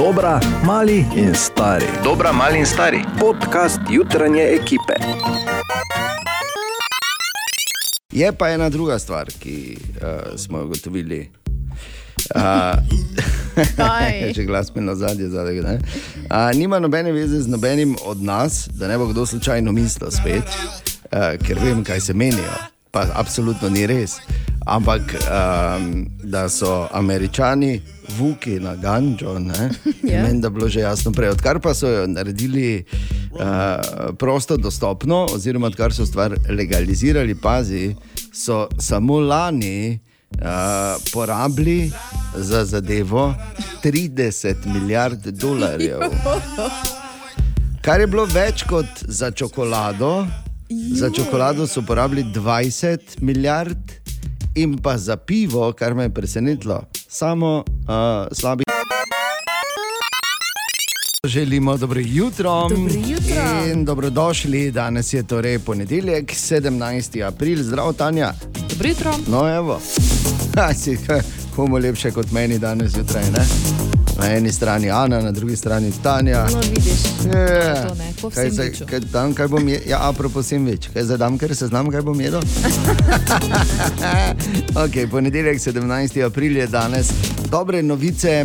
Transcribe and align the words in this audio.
Dobra, 0.00 0.40
mali 0.64 1.04
in 1.16 1.34
stari. 1.34 1.84
Dobra, 2.04 2.32
mali 2.32 2.58
in 2.58 2.66
stari. 2.66 3.04
Podcast 3.18 3.80
jutranje 3.90 4.42
ekipe. 4.42 4.96
Je 8.12 8.32
pa 8.32 8.48
ena 8.48 8.68
druga 8.68 8.98
stvar, 8.98 9.28
ki 9.38 9.76
uh, 9.76 10.40
smo 10.40 10.58
jo 10.58 10.64
ugotovili. 10.64 11.30
Uh, 12.34 12.40
Kaj? 13.76 14.32
Če 14.36 14.44
glas 14.44 14.74
mi 14.74 14.80
na 14.80 14.94
zadnje, 14.94 15.28
zadaj? 15.28 15.60
Uh, 15.60 15.68
nima 16.54 16.78
nobene 16.78 17.12
veze 17.12 17.40
z 17.40 17.48
nobenim 17.48 17.96
od 18.04 18.22
nas, 18.22 18.68
da 18.72 18.88
ne 18.88 18.98
bo 18.98 19.06
kdo 19.06 19.26
slučajno 19.26 19.72
mislil 19.72 20.10
spet, 20.10 20.48
uh, 21.12 21.36
ker 21.46 21.60
vem, 21.60 21.84
kaj 21.84 22.00
se 22.00 22.14
menijo. 22.14 22.56
Pa 22.90 23.04
absolutno 23.14 23.68
ni 23.68 23.86
res. 23.86 24.16
Ampak 24.66 25.02
um, 25.14 26.06
da 26.22 26.48
so 26.48 26.88
američani 26.92 27.80
vuki 28.18 28.60
na 28.60 28.76
ganjo, 28.76 29.38
ne? 29.38 29.70
Ja. 30.12 30.22
Meni, 30.22 30.40
da 30.40 30.46
je 30.46 30.50
bilo 30.50 30.68
že 30.68 30.80
jasno 30.80 31.12
prej. 31.12 31.28
Odkar 31.28 31.60
pa 31.60 31.74
so 31.74 31.88
jo 31.88 32.06
naredili 32.06 32.84
uh, 33.32 34.14
prosto 34.18 34.56
dostopno, 34.56 35.26
oziroma 35.32 35.66
odkar 35.66 35.92
so 35.92 36.06
stvar 36.06 36.34
legalizirali, 36.48 37.34
pazi, 37.34 37.94
so 38.32 38.68
samo 38.78 39.20
lani 39.20 39.98
uh, 40.38 41.02
porabili 41.12 41.92
za 42.36 42.64
zadevo 42.64 43.34
30 43.84 44.54
milijard 44.66 45.26
dolarjev. 45.26 46.00
Kar 47.84 48.00
je 48.00 48.06
bilo 48.06 48.24
več 48.24 48.62
kot 48.68 49.04
za 49.08 49.30
čokolado. 49.30 50.26
Za 50.94 51.10
čokolado 51.10 51.66
so 51.66 51.82
porabili 51.82 52.24
20 52.24 52.98
milijard, 53.20 53.78
in 54.54 54.78
pa 54.78 54.98
za 54.98 55.16
pivo, 55.16 55.72
kar 55.72 55.94
me 55.94 56.02
je 56.02 56.14
presenetilo, 56.14 56.82
samo 57.08 57.64
uh, 57.66 58.28
slabi. 58.32 58.64
Želimo 61.24 61.76
dobro 61.76 62.00
jutro. 62.04 62.68
Dobro 62.68 62.94
jutro. 62.94 63.72
In 63.72 63.84
dobrodošli. 63.84 64.70
Danes 64.70 65.12
je 65.12 65.26
torej 65.26 65.58
ponedeljek, 65.58 66.32
17. 66.32 67.26
april, 67.26 67.62
zdrav 67.62 67.92
Tanja. 67.92 68.32
Dobro 68.70 68.88
jutro. 68.88 69.14
No, 69.26 69.56
evo. 69.56 69.80
Ha, 70.56 70.74
si, 70.74 70.98
komu 71.56 71.76
lepše 71.78 72.10
kot 72.10 72.30
meni 72.32 72.58
danes 72.58 72.92
zjutraj, 72.92 73.24
ne? 73.30 73.99
Na 74.20 74.26
eni 74.28 74.52
strani 74.52 74.90
Ana, 74.90 75.20
na 75.20 75.30
drugi 75.30 75.56
strani 75.56 75.92
Tanja. 76.02 76.46
No, 76.46 76.60
vidiš. 76.60 77.00
Je. 77.24 77.74
To 77.78 77.94
ne, 77.94 78.12
po 78.20 78.30
Kaj 78.30 78.44
vsem 78.44 78.52
zdaj- 78.52 78.70
niču. 78.70 78.86
kaj 78.86 79.00
dam, 79.02 79.34
kaj 79.34 79.48
bom 79.48 79.68
jedel? 79.68 79.88
Ja, 79.88 79.98
apropo 80.02 80.42
sem 80.42 80.66
več. 80.66 80.88
Kaj 80.88 81.02
zdaj 81.04 81.18
dam, 81.18 81.38
ker 81.38 81.56
se 81.56 81.66
znam, 81.66 81.90
kaj 81.90 82.02
bom 82.02 82.20
jedel? 82.20 82.40
okay, 84.76 85.06
ponedeljek, 85.06 85.58
17. 85.58 85.80
april 86.22 86.56
je 86.56 86.66
danes. 86.68 87.10
Dobre 87.48 87.82
novice. 87.82 88.44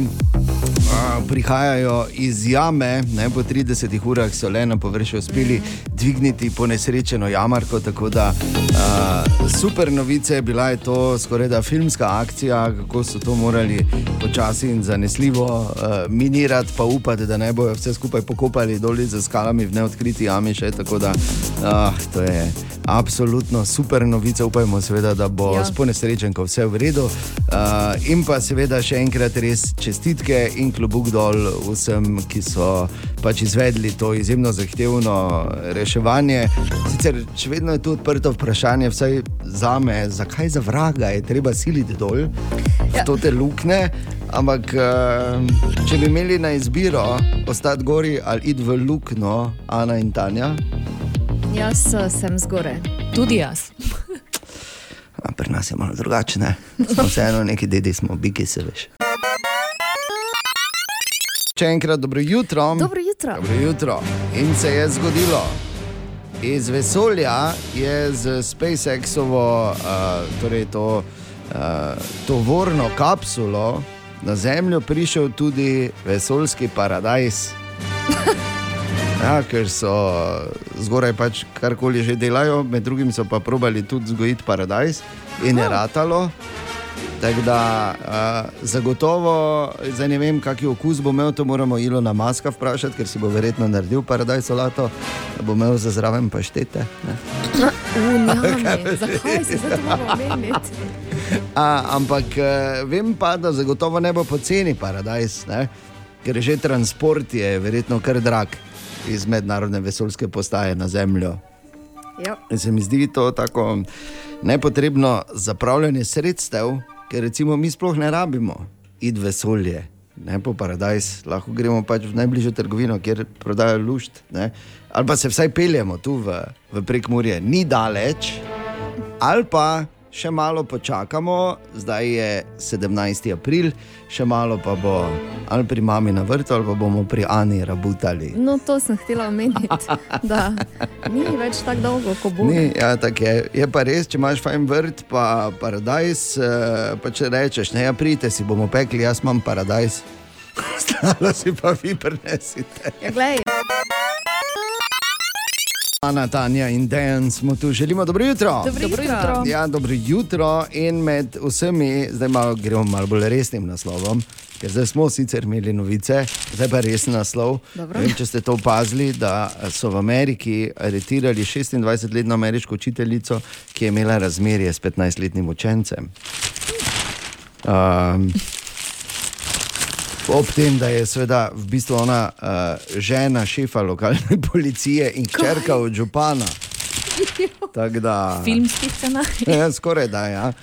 A, 1.05 1.21
Prihajajo 1.27 2.05
iz 2.13 2.47
jame, 2.47 3.03
ne, 3.15 3.29
po 3.29 3.43
30 3.43 3.99
urah 4.05 4.33
so 4.33 4.49
le 4.49 4.65
na 4.65 4.77
površju 4.77 5.19
uspeli 5.19 5.61
dvigniti 5.87 6.49
ponesrečeno 6.49 7.27
jamarko. 7.27 7.79
Tako 7.79 8.09
da 8.09 8.33
a, 8.77 9.23
super 9.59 9.91
novice, 9.91 10.41
bila 10.41 10.69
je 10.69 10.77
to 10.77 11.17
skoraj 11.19 11.47
da 11.47 11.61
filmska 11.61 12.07
akcija, 12.09 12.75
kako 12.77 13.03
so 13.03 13.19
to 13.19 13.35
morali 13.35 13.85
počasi 14.21 14.69
in 14.69 14.83
zanesljivo 14.83 15.73
a, 15.81 16.05
minirati, 16.09 16.73
pa 16.77 16.83
upati, 16.83 17.25
da 17.25 17.37
ne 17.37 17.53
bojo 17.53 17.73
vse 17.73 17.93
skupaj 17.93 18.21
pokopali 18.21 18.79
dol 18.79 18.95
za 18.95 19.21
skalami 19.21 19.65
v 19.65 19.71
neodkriti 19.71 20.23
jami. 20.23 20.53
Še, 20.53 20.71
tako 20.71 20.99
da 20.99 21.13
ah, 21.63 21.93
to 22.13 22.21
je 22.21 22.51
absolutno 22.85 23.65
super 23.65 24.07
novica, 24.07 24.45
upajmo 24.45 24.81
seveda, 24.81 25.13
da 25.13 25.27
bo 25.27 25.53
Ja. 25.53 25.59
ja. 25.59 25.65
s 25.65 25.71
ponesrečenko 25.71 26.43
vse 26.43 26.65
v 26.65 26.77
redu. 26.77 27.03
Uh, 27.05 28.09
in 28.09 28.23
pa 28.25 28.39
seveda 28.41 28.81
še 28.81 28.97
enkrat 28.97 29.37
res 29.37 29.73
čestitke 29.79 30.49
in 30.55 30.71
klobuk 30.95 31.11
dol 31.11 31.35
vsem, 31.67 32.21
ki 32.31 32.39
so 32.39 32.87
pač 33.19 33.41
izvedli 33.43 33.91
to 33.99 34.13
izjemno 34.15 34.53
zahtevno 34.55 35.43
reševanje. 35.75 36.45
Sicer 36.87 37.17
še 37.35 37.49
vedno 37.51 37.75
je 37.75 37.81
tu 37.83 37.95
odprto 37.97 38.31
vprašanje, 38.31 38.87
vsaj 38.93 39.19
za 39.43 39.73
me, 39.79 39.97
zakaj 40.09 40.53
za 40.55 40.61
vraga 40.63 41.09
je 41.11 41.21
treba 41.21 41.51
siliti 41.53 41.97
dol 41.99 42.29
v 42.31 42.95
Ja. 42.95 43.03
to 43.03 43.17
te 43.17 43.31
luknje. 43.31 43.89
Ampak, 44.31 44.71
eh, 44.71 45.83
če 45.83 45.97
bi 45.99 46.07
imeli 46.07 46.39
na 46.39 46.53
izbiro 46.55 47.19
ostati 47.47 47.83
gori 47.83 48.15
ali 48.23 48.55
iti 48.55 48.63
v 48.63 48.79
luknjo, 48.87 49.51
Ana 49.67 49.99
in 49.99 50.11
Tanja, 50.15 50.55
Jaz 51.51 51.91
eh, 51.93 52.07
sem 52.09 52.39
zgoraj. 52.39 52.79
Tudi 53.11 53.43
jaz. 53.43 53.75
A 55.27 55.31
pri 55.35 55.51
nas 55.51 55.71
je 55.71 55.75
malo 55.75 55.91
drugačne. 55.95 56.55
Smo 56.87 57.03
vseeno 57.03 57.43
neki 57.43 57.67
dedi, 57.67 57.93
smo 57.93 58.15
biki, 58.15 58.45
se 58.45 58.63
veš. 58.63 59.04
Še 61.55 61.69
enkrat 61.71 62.01
dobro 62.03 62.19
jutro. 62.19 62.63
Dobro 62.75 62.99
jutro. 62.99 63.35
Dobro 63.39 63.53
jutro. 63.55 63.93
In 64.35 64.49
se 64.59 64.67
je 64.73 64.89
zgodilo. 64.89 65.39
Iz 66.43 66.67
vesolja 66.69 67.53
je 67.71 68.11
z 68.11 68.43
SpaceXovo, 68.43 69.71
uh, 69.71 70.41
torej 70.41 70.65
to 70.73 70.99
uh, 70.99 71.55
tovorno 72.27 72.89
kapsulo 72.97 73.83
na 74.27 74.35
Zemljo 74.35 74.81
prišel 74.81 75.31
tudi 75.31 75.91
vesoljski 76.05 76.67
paradajz. 76.75 77.47
Ja, 79.23 79.39
ker 79.41 79.71
so 79.71 79.95
zgoraj 80.77 81.13
pač 81.17 81.45
karkoli 81.55 82.03
že 82.03 82.13
delajo, 82.19 82.65
med 82.67 82.83
drugim 82.83 83.15
so 83.15 83.23
pa 83.23 83.39
probali 83.39 83.81
tudi 83.81 84.11
vzgojiti 84.11 84.43
paradajz 84.43 84.99
in 85.47 85.57
je 85.57 85.69
ratalo. 85.69 86.27
Tako 87.21 87.41
da 87.41 87.93
uh, 87.99 88.67
zagotovo, 88.67 89.71
zdaj 89.95 90.07
ne 90.07 90.17
vem, 90.17 90.41
kakšen 90.41 90.69
okus 90.69 91.01
bo 91.01 91.09
imel, 91.09 91.31
to 91.31 91.45
moramo 91.45 91.77
Ilona 91.79 92.13
Maska 92.13 92.51
vprašati, 92.51 92.97
ker 92.97 93.07
si 93.07 93.19
bo 93.19 93.27
verjetno 93.27 93.67
naredil 93.67 94.03
paradajz 94.03 94.45
solato, 94.45 94.89
da 95.37 95.43
bo 95.43 95.53
imel 95.53 95.77
za 95.77 95.91
zraven 95.91 96.29
paštete. 96.29 96.85
Ne? 97.07 97.17
Unjami. 98.15 98.97
Zakaj 98.99 99.43
si 99.45 99.57
se 99.57 99.79
omeniti? 100.11 100.69
A, 101.55 101.83
ampak 101.95 102.37
uh, 102.37 102.89
vem 102.89 103.13
pa, 103.13 103.37
da 103.37 103.51
zagotovo 103.51 103.99
ne 103.99 104.13
bo 104.13 104.23
poceni 104.23 104.75
paradajz, 104.75 105.45
ne? 105.47 105.67
ker 106.25 106.41
že 106.41 106.57
transport 106.57 107.33
je 107.33 107.59
verjetno 107.59 107.99
kar 108.01 108.19
drag 108.21 108.47
iz 109.07 109.27
mednarodne 109.27 109.79
vesoljske 109.79 110.27
postaje 110.27 110.75
na 110.75 110.87
Zemljo. 110.87 111.37
Ja. 112.25 112.37
In 112.51 112.59
se 112.59 112.71
mi 112.71 112.81
zdi 112.81 113.07
to 113.13 113.31
tako 113.31 113.77
nepotrebno 114.43 115.21
zapravljanje 115.33 116.05
sredstev, 116.05 116.77
ker 117.09 117.25
recimo 117.27 117.57
mi 117.57 117.71
sploh 117.71 117.97
ne 117.97 118.09
rabimo 118.11 118.65
v 119.01 119.21
vesolje, 119.21 119.83
ne 120.17 120.39
po 120.41 120.55
paradajz, 120.57 121.27
lahko 121.29 121.53
gremo 121.53 121.83
pač 121.85 122.07
v 122.09 122.15
najbližjo 122.17 122.55
trgovino, 122.57 122.97
kjer 122.97 123.25
prodajajo 123.39 123.83
lušt. 123.85 124.23
Ne? 124.33 124.49
Ali 124.89 125.05
pa 125.05 125.17
se 125.19 125.29
vsaj 125.29 125.51
peljemo 125.53 125.99
tu 126.01 126.17
v, 126.23 126.39
v 126.73 126.81
prekmurje, 126.81 127.37
ni 127.43 127.65
daleč, 127.67 128.39
ali 129.21 129.45
pa 129.45 129.85
še 130.15 130.31
malo 130.31 130.63
počakamo, 130.63 131.57
zdaj 131.75 132.07
je 132.07 132.29
17. 132.57 133.33
april, 133.35 133.71
še 134.07 134.23
malo 134.25 134.55
pa 134.63 134.75
bo 134.79 135.03
ali 135.51 135.67
pri 135.67 135.83
mami 135.83 136.13
na 136.15 136.23
vrtu, 136.23 136.55
ali 136.55 136.65
pa 136.65 136.73
bomo 136.73 137.03
pri 137.03 137.25
Ani 137.29 137.59
rabutali. 137.65 138.31
No, 138.37 138.55
to 138.57 138.79
sem 138.79 138.97
htela 138.97 139.27
omeniti. 139.27 139.67
Da 140.25 140.55
ni 141.11 141.25
več 141.37 141.59
tako 141.65 141.81
dolgo, 141.83 142.15
ko 142.21 142.31
bo. 142.33 142.47
Ni, 142.47 142.71
ja, 142.73 142.95
tako 142.97 143.27
je. 143.27 143.35
je 143.53 143.67
pa 143.67 143.83
res, 143.85 144.07
če 144.07 144.17
imaš 144.17 144.41
fajn 144.41 144.65
vrt, 144.69 145.05
pa 145.11 145.51
paradajz, 145.59 146.21
eh, 146.39 146.95
pa 147.03 147.11
če 147.11 147.29
rečeš, 147.29 147.75
ne, 147.75 147.85
ja, 147.85 147.93
pridite 147.93 148.31
si 148.31 148.47
bomo 148.47 148.69
pekli, 148.71 149.03
jaz 149.05 149.21
imam 149.25 149.43
paradajz. 149.43 150.01
Ostalo 150.77 151.33
si 151.35 151.51
pa 151.51 151.75
vi 151.75 151.93
prenesite. 151.99 152.95
Ja, 153.03 153.11
glej, 153.11 153.44
Ana, 156.05 156.27
Tanja 156.27 156.69
in 156.69 156.87
Dejan 156.87 157.31
smo 157.31 157.55
tu, 157.55 157.71
želimo 157.73 158.05
dobro 158.05 158.25
jutro. 158.25 158.63
dobro, 158.65 158.81
dobro 158.81 159.03
jutro. 159.03 159.43
Ja, 159.45 159.67
dobro 159.67 159.93
jutro 159.93 160.65
in 160.71 160.95
med 160.95 161.37
vsemi, 161.41 162.07
zdaj 162.11 162.27
malo, 162.27 162.55
gremo 162.55 162.83
malo 162.83 163.07
bolj 163.07 163.29
resnim 163.29 163.65
naslovom. 163.67 164.23
Ker 164.61 164.71
zdaj 164.71 164.85
smo 164.85 165.09
sicer 165.09 165.43
imeli 165.43 165.73
novice, 165.73 166.25
zdaj 166.53 166.69
pa 166.69 166.79
resen 166.79 167.13
naslov. 167.13 167.57
Dobro. 167.73 167.99
Vem, 167.99 168.13
če 168.13 168.25
ste 168.25 168.41
to 168.41 168.53
opazili, 168.53 169.13
da 169.13 169.49
so 169.71 169.89
v 169.89 169.97
Ameriki 169.97 170.69
aretirali 170.77 171.43
26-letno 171.43 172.33
ameriško 172.33 172.75
učiteljico, 172.75 173.41
ki 173.73 173.85
je 173.85 173.89
imela 173.89 174.17
razmerje 174.17 174.73
s 174.73 174.81
15-letnim 174.81 175.49
učencem. 175.49 176.11
Um, 177.65 178.33
ob 180.27 180.51
tem, 180.55 180.77
da 180.77 180.89
je 180.89 181.05
seveda 181.05 181.49
v 181.53 181.67
bistvu 181.69 181.95
ona 181.95 182.29
uh, 182.29 182.99
žena 183.01 183.45
šefa 183.45 183.81
lokalne 183.81 184.41
policije 184.51 185.11
in 185.15 185.25
hčerka 185.25 185.75
od 185.75 185.93
župana. 185.93 186.45
Da. 187.99 188.41
Filmski 188.45 188.89
scenarij. 188.89 189.45
Ja, 189.59 189.71
skoraj 189.71 190.07
da. 190.07 190.27
Ja. 190.27 190.53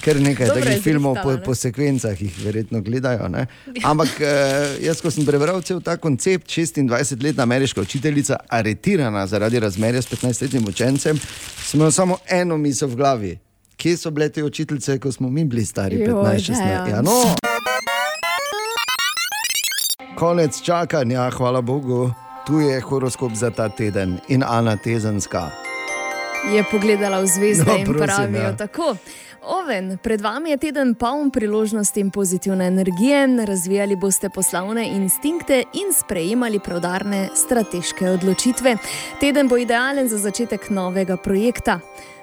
Ker 0.00 0.20
nekaj 0.20 0.46
Dobro 0.46 0.58
je 0.58 0.64
takih 0.64 0.82
filmov 0.82 1.16
po, 1.22 1.36
po 1.44 1.54
sekvencah 1.54 2.22
jih 2.22 2.38
verjetno 2.44 2.80
gledajo. 2.80 3.28
Ne? 3.28 3.46
Ampak 3.84 4.20
eh, 4.20 4.78
jaz, 4.86 5.02
ko 5.04 5.10
sem 5.10 5.26
prebral 5.28 5.60
cel 5.62 5.82
ta 5.84 5.98
koncept, 6.00 6.48
26-letna 6.48 7.42
ameriška 7.42 7.80
učiteljica, 7.80 8.38
aretirana 8.48 9.26
zaradi 9.26 9.60
razmerja 9.60 10.02
s 10.02 10.08
15-letnim 10.08 10.68
učencem, 10.68 11.20
sem 11.66 11.80
imel 11.80 11.92
samo 11.92 12.18
eno 12.28 12.56
misel 12.56 12.88
v 12.88 12.96
glavi. 12.96 13.38
Kje 13.76 13.96
so 13.96 14.10
bile 14.10 14.28
te 14.28 14.44
učiteljice, 14.44 14.98
ko 14.98 15.12
smo 15.12 15.28
mi 15.30 15.44
bili 15.44 15.64
stari 15.64 16.00
Joj, 16.00 16.08
15-16? 16.08 16.64
Dejan. 16.64 16.88
Ja, 16.88 17.02
no. 17.02 17.49
Konec 20.14 20.60
čakanja, 20.60 21.30
hvala 21.30 21.60
Bogu. 21.60 22.10
Tu 22.46 22.60
je 22.60 22.80
horoskop 22.80 23.32
za 23.32 23.50
ta 23.50 23.68
teden 23.68 24.18
in 24.28 24.44
Ana 24.46 24.76
Tezenska. 24.76 25.50
Je 26.54 26.64
pogledala 26.70 27.20
v 27.20 27.26
zvezde 27.26 27.64
No, 27.66 27.76
in 27.76 27.84
prosim, 27.84 28.06
pravijo 28.06 28.42
ja. 28.42 28.56
tako. 28.56 28.96
Oven, 29.42 29.98
pred 30.02 30.20
vami 30.20 30.50
je 30.50 30.56
teden 30.56 30.94
poln 30.94 31.30
priložnosti 31.30 32.00
in 32.00 32.10
pozitivne 32.10 32.66
energije, 32.66 33.44
razvijali 33.46 33.96
boste 33.96 34.28
poslovne 34.28 34.88
instinkte 34.88 35.62
in 35.72 35.92
sprejemali 35.92 36.58
preudarne 36.58 37.28
strateške 37.34 38.10
odločitve. 38.10 38.76
Teden 39.20 39.48
bo 39.48 39.56
idealen 39.56 40.08
za 40.08 40.18
začetek 40.18 40.70
novega 40.70 41.16
projekta. 41.16 41.80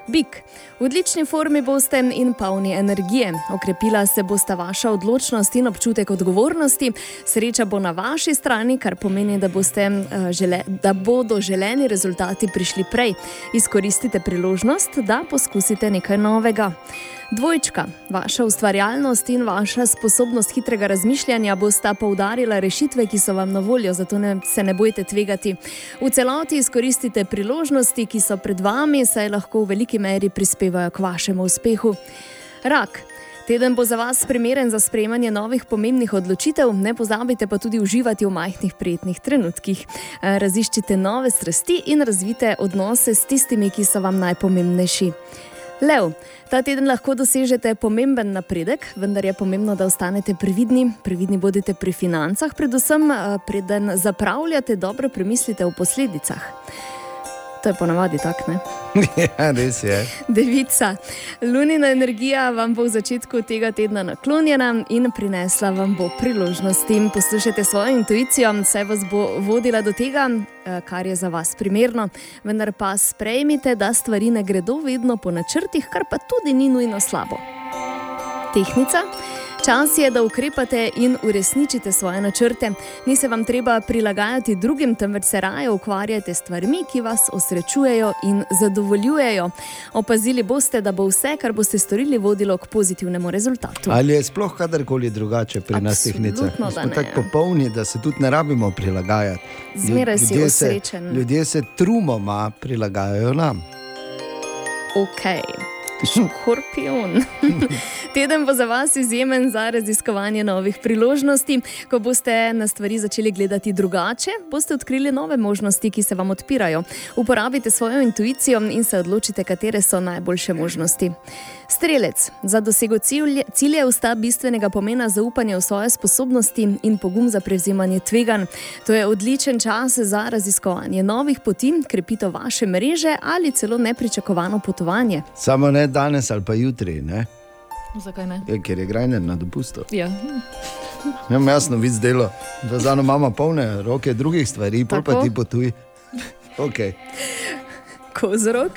Bik, 0.08 0.44
v 0.80 0.86
odlični 0.86 1.26
formi 1.26 1.62
boste 1.62 2.00
in 2.00 2.34
polni 2.34 2.72
energije. 2.74 3.34
Okrepila 3.54 4.06
se 4.08 4.24
bosta 4.24 4.56
vaša 4.56 4.92
odločnost 4.92 5.56
in 5.56 5.68
občutek 5.68 6.10
odgovornosti. 6.12 6.92
Sreča 7.26 7.66
bo 7.66 7.80
na 7.80 7.92
vaši 7.92 8.36
strani, 8.36 8.78
kar 8.78 8.96
pomeni, 8.96 9.40
da, 9.40 9.48
boste, 9.48 9.82
eh, 9.82 10.32
žele, 10.32 10.62
da 10.68 10.94
bodo 10.94 11.42
želeni 11.42 11.88
rezultati 11.88 12.48
prišli 12.54 12.84
prej. 12.92 13.14
Izkoristite 13.54 14.20
priložnost, 14.20 14.98
da 14.98 15.24
poskusite 15.30 15.92
nekaj 15.92 16.18
novega. 16.18 16.72
Dvojčka, 17.32 17.86
vaša 18.10 18.46
ustvarjalnost 18.46 19.30
in 19.30 19.44
vaša 19.44 19.86
sposobnost 19.86 20.54
hitrega 20.56 20.88
razmišljanja 20.88 21.56
bosta 21.56 21.94
poudarila 21.94 22.60
rešitve, 22.60 23.06
ki 23.06 23.20
so 23.20 23.34
vam 23.34 23.52
na 23.52 23.60
voljo, 23.60 23.94
zato 23.94 24.20
ne, 24.20 24.38
se 24.46 24.64
ne 24.64 24.74
bojte 24.74 25.04
tvegati. 25.04 25.56
V 26.02 26.10
celoti 26.10 26.58
izkoristite 26.58 27.26
priložnosti, 27.26 28.06
ki 28.06 28.22
so 28.22 28.38
pred 28.38 28.62
vami, 28.62 29.06
saj 29.06 29.30
lahko 29.30 29.66
v 29.66 29.74
veliki 29.74 30.00
meri 30.00 30.30
prispevajo 30.30 30.90
k 30.90 31.00
vašemu 31.00 31.44
uspehu. 31.44 31.96
Rak. 32.64 33.02
Teden 33.48 33.76
bo 33.76 33.86
za 33.86 33.96
vas 33.96 34.26
primeren 34.26 34.70
za 34.70 34.80
sprejemanje 34.80 35.32
novih 35.32 35.66
pomembnih 35.66 36.14
odločitev, 36.14 36.74
ne 36.74 36.94
pozabite 36.94 37.48
pa 37.48 37.58
tudi 37.58 37.80
uživati 37.80 38.26
v 38.26 38.30
majhnih 38.30 38.74
prijetnih 38.74 39.20
trenutkih. 39.20 39.86
Raziščite 40.22 40.98
nove 40.98 41.32
strasti 41.32 41.82
in 41.86 42.04
razvite 42.04 42.56
odnose 42.60 43.16
s 43.16 43.26
tistimi, 43.26 43.70
ki 43.70 43.86
so 43.86 44.00
vam 44.04 44.20
najpomembnejši. 44.20 45.12
Lev, 45.82 46.12
ta 46.50 46.64
teden 46.66 46.88
lahko 46.90 47.14
dosežete 47.14 47.76
pomemben 47.78 48.32
napredek, 48.34 48.82
vendar 48.98 49.26
je 49.26 49.34
pomembno, 49.38 49.76
da 49.78 49.86
ostanete 49.86 50.34
previdni. 50.34 50.88
Previdni 51.04 51.38
bodite 51.38 51.76
pri 51.78 51.94
financah, 51.94 52.56
predvsem 52.58 53.12
preden 53.48 53.92
zapravljate, 53.94 54.76
dobro 54.76 55.10
premislite 55.10 55.66
o 55.66 55.72
posledicah. 55.72 56.42
To 57.64 57.70
je 57.70 57.76
ponavadi 57.80 58.18
tako, 58.18 58.52
ne? 58.52 58.60
ja, 59.40 59.52
res 59.52 59.84
je. 59.84 60.06
Devica, 60.28 60.96
lunina 61.42 61.90
energija 61.92 62.50
vam 62.50 62.74
bo 62.74 62.84
v 62.84 62.90
začetku 62.90 63.42
tega 63.42 63.72
tedna 63.72 64.04
naklonjena 64.04 64.84
in 64.90 65.12
prinesla 65.12 65.72
vam 65.72 65.96
bo 65.96 66.10
priložnosti. 66.20 67.02
Poslušajte 67.14 67.64
svojo 67.64 67.98
intuicijo, 67.98 68.54
saj 68.64 68.84
vas 68.84 69.06
bo 69.12 69.28
vodila 69.40 69.82
do 69.82 69.92
tega, 69.92 70.30
eh, 70.30 70.82
kar 70.82 71.08
je 71.08 71.16
za 71.16 71.30
vas 71.30 71.56
primerno. 71.56 72.10
Vendar 72.44 72.72
pa 72.72 72.98
sprejmite, 72.98 73.76
da 73.76 73.94
stvari 73.94 74.32
ne 74.32 74.44
gredo 74.44 74.78
vedno 74.78 75.18
po 75.18 75.32
načrtih, 75.32 75.88
kar 75.94 76.04
pa 76.10 76.18
tudi 76.18 76.54
ni 76.54 76.70
nujno 76.70 77.00
slabo. 77.00 77.38
Tehnica. 78.54 78.98
Čas 79.66 79.98
je, 79.98 80.12
da 80.12 80.24
ukrepate 80.24 80.90
in 80.96 81.18
uresničite 81.24 81.92
svoje 81.92 82.22
načrte. 82.22 82.72
Ni 83.06 83.16
se 83.16 83.28
vam 83.28 83.46
treba 83.46 83.82
prilagajati 83.82 84.56
drugim, 84.56 84.96
temveč 84.96 85.24
se 85.24 85.42
raje 85.42 85.70
ukvarjate 85.70 86.34
s 86.34 86.38
stvarmi, 86.38 86.78
ki 86.92 87.02
vas 87.02 87.20
osrečujejo 87.34 88.14
in 88.24 88.44
zadovoljujejo. 88.62 89.50
Opazili 89.94 90.44
boste, 90.44 90.82
da 90.82 90.92
bo 90.92 91.08
vse, 91.08 91.38
kar 91.42 91.52
boste 91.52 91.80
storili, 91.80 92.18
vodilo 92.18 92.58
k 92.58 92.68
pozitivnemu 92.68 93.32
rezultatu. 93.32 93.92
Ali 93.92 94.14
je 94.14 94.24
sploh 94.24 94.58
kadarkoli 94.58 95.10
drugače 95.10 95.62
pri 95.62 95.82
nas 95.82 96.04
tehnicah? 96.04 96.48
Absolutno, 96.48 96.66
da 96.66 96.82
Smo 96.82 97.04
tako 97.04 97.22
popolni, 97.24 97.70
da 97.70 97.86
se 97.86 98.02
tudi 98.02 98.18
ne 98.20 98.30
rabimo 98.30 98.72
prilagajati. 98.72 99.42
Zmeraj 99.76 100.18
si 100.18 100.44
osrečen. 100.44 101.12
Ljudje 101.14 101.46
se 101.46 101.62
trumoma 101.76 102.52
prilagajajo 102.60 103.34
nam. 103.34 103.64
Ok. 104.96 105.77
Škorpion. 106.06 107.24
Teden 108.14 108.46
bo 108.46 108.54
za 108.54 108.66
vas 108.66 108.96
izjemen 108.96 109.52
za 109.52 109.70
raziskovanje 109.70 110.44
novih 110.44 110.78
priložnosti. 110.84 111.62
Ko 111.90 112.00
boste 112.00 112.54
na 112.54 112.68
stvari 112.68 113.00
začeli 113.00 113.32
gledati 113.32 113.74
drugače, 113.74 114.32
boste 114.52 114.74
odkrili 114.74 115.12
nove 115.12 115.38
možnosti, 115.38 115.92
ki 115.92 116.04
se 116.04 116.16
vam 116.16 116.30
odpirajo. 116.30 116.84
Uporabite 117.16 117.70
svojo 117.70 118.02
intuicijo 118.02 118.62
in 118.62 118.84
se 118.84 119.00
odločite, 119.00 119.44
katere 119.44 119.82
so 119.82 120.00
najboljše 120.00 120.54
možnosti. 120.54 121.12
Strelec, 121.70 122.32
za 122.44 122.60
dosego 122.60 122.96
cilje- 122.96 123.44
ciljev 123.54 123.92
sta 123.92 124.16
bistvenega 124.16 124.70
pomena 124.70 125.10
zaupanje 125.10 125.56
v 125.56 125.62
svoje 125.62 125.90
sposobnosti 125.90 126.78
in 126.84 126.98
pogum 126.98 127.30
za 127.30 127.40
prevzemanje 127.40 128.00
tveganj. 128.00 128.46
To 128.86 128.94
je 128.94 129.06
odličen 129.06 129.60
čas 129.60 129.98
za 129.98 130.30
raziskovanje 130.30 131.04
novih 131.04 131.40
poti, 131.40 131.74
krepitev 131.88 132.34
vaše 132.34 132.66
mreže 132.66 133.16
ali 133.24 133.52
celo 133.52 133.78
nepričakovano 133.78 134.60
potovanje. 134.60 135.22
Samo 135.36 135.72
ne 135.72 135.88
danes 135.88 136.32
ali 136.32 136.44
pa 136.44 136.54
jutri, 136.54 137.02
ne? 137.02 137.26
Zakaj 137.96 138.28
ne? 138.28 138.42
Je, 138.48 138.62
ker 138.62 138.80
je 138.80 138.86
grajner 138.86 139.22
na 139.22 139.36
dopustu. 139.36 139.82
Ja. 139.92 140.08
Imam 141.30 141.48
jasno 141.48 141.78
vid 141.78 141.94
delo, 141.94 142.32
da 142.64 142.80
za 142.80 142.92
eno 142.92 143.02
imamo 143.02 143.32
polne 143.32 143.82
roke 143.82 144.14
drugih 144.14 144.50
stvari, 144.50 144.86
pa 144.86 145.02
ti 145.24 145.34
potuj. 145.34 145.72
Okay. 146.58 146.94
Kozorog. 148.20 148.72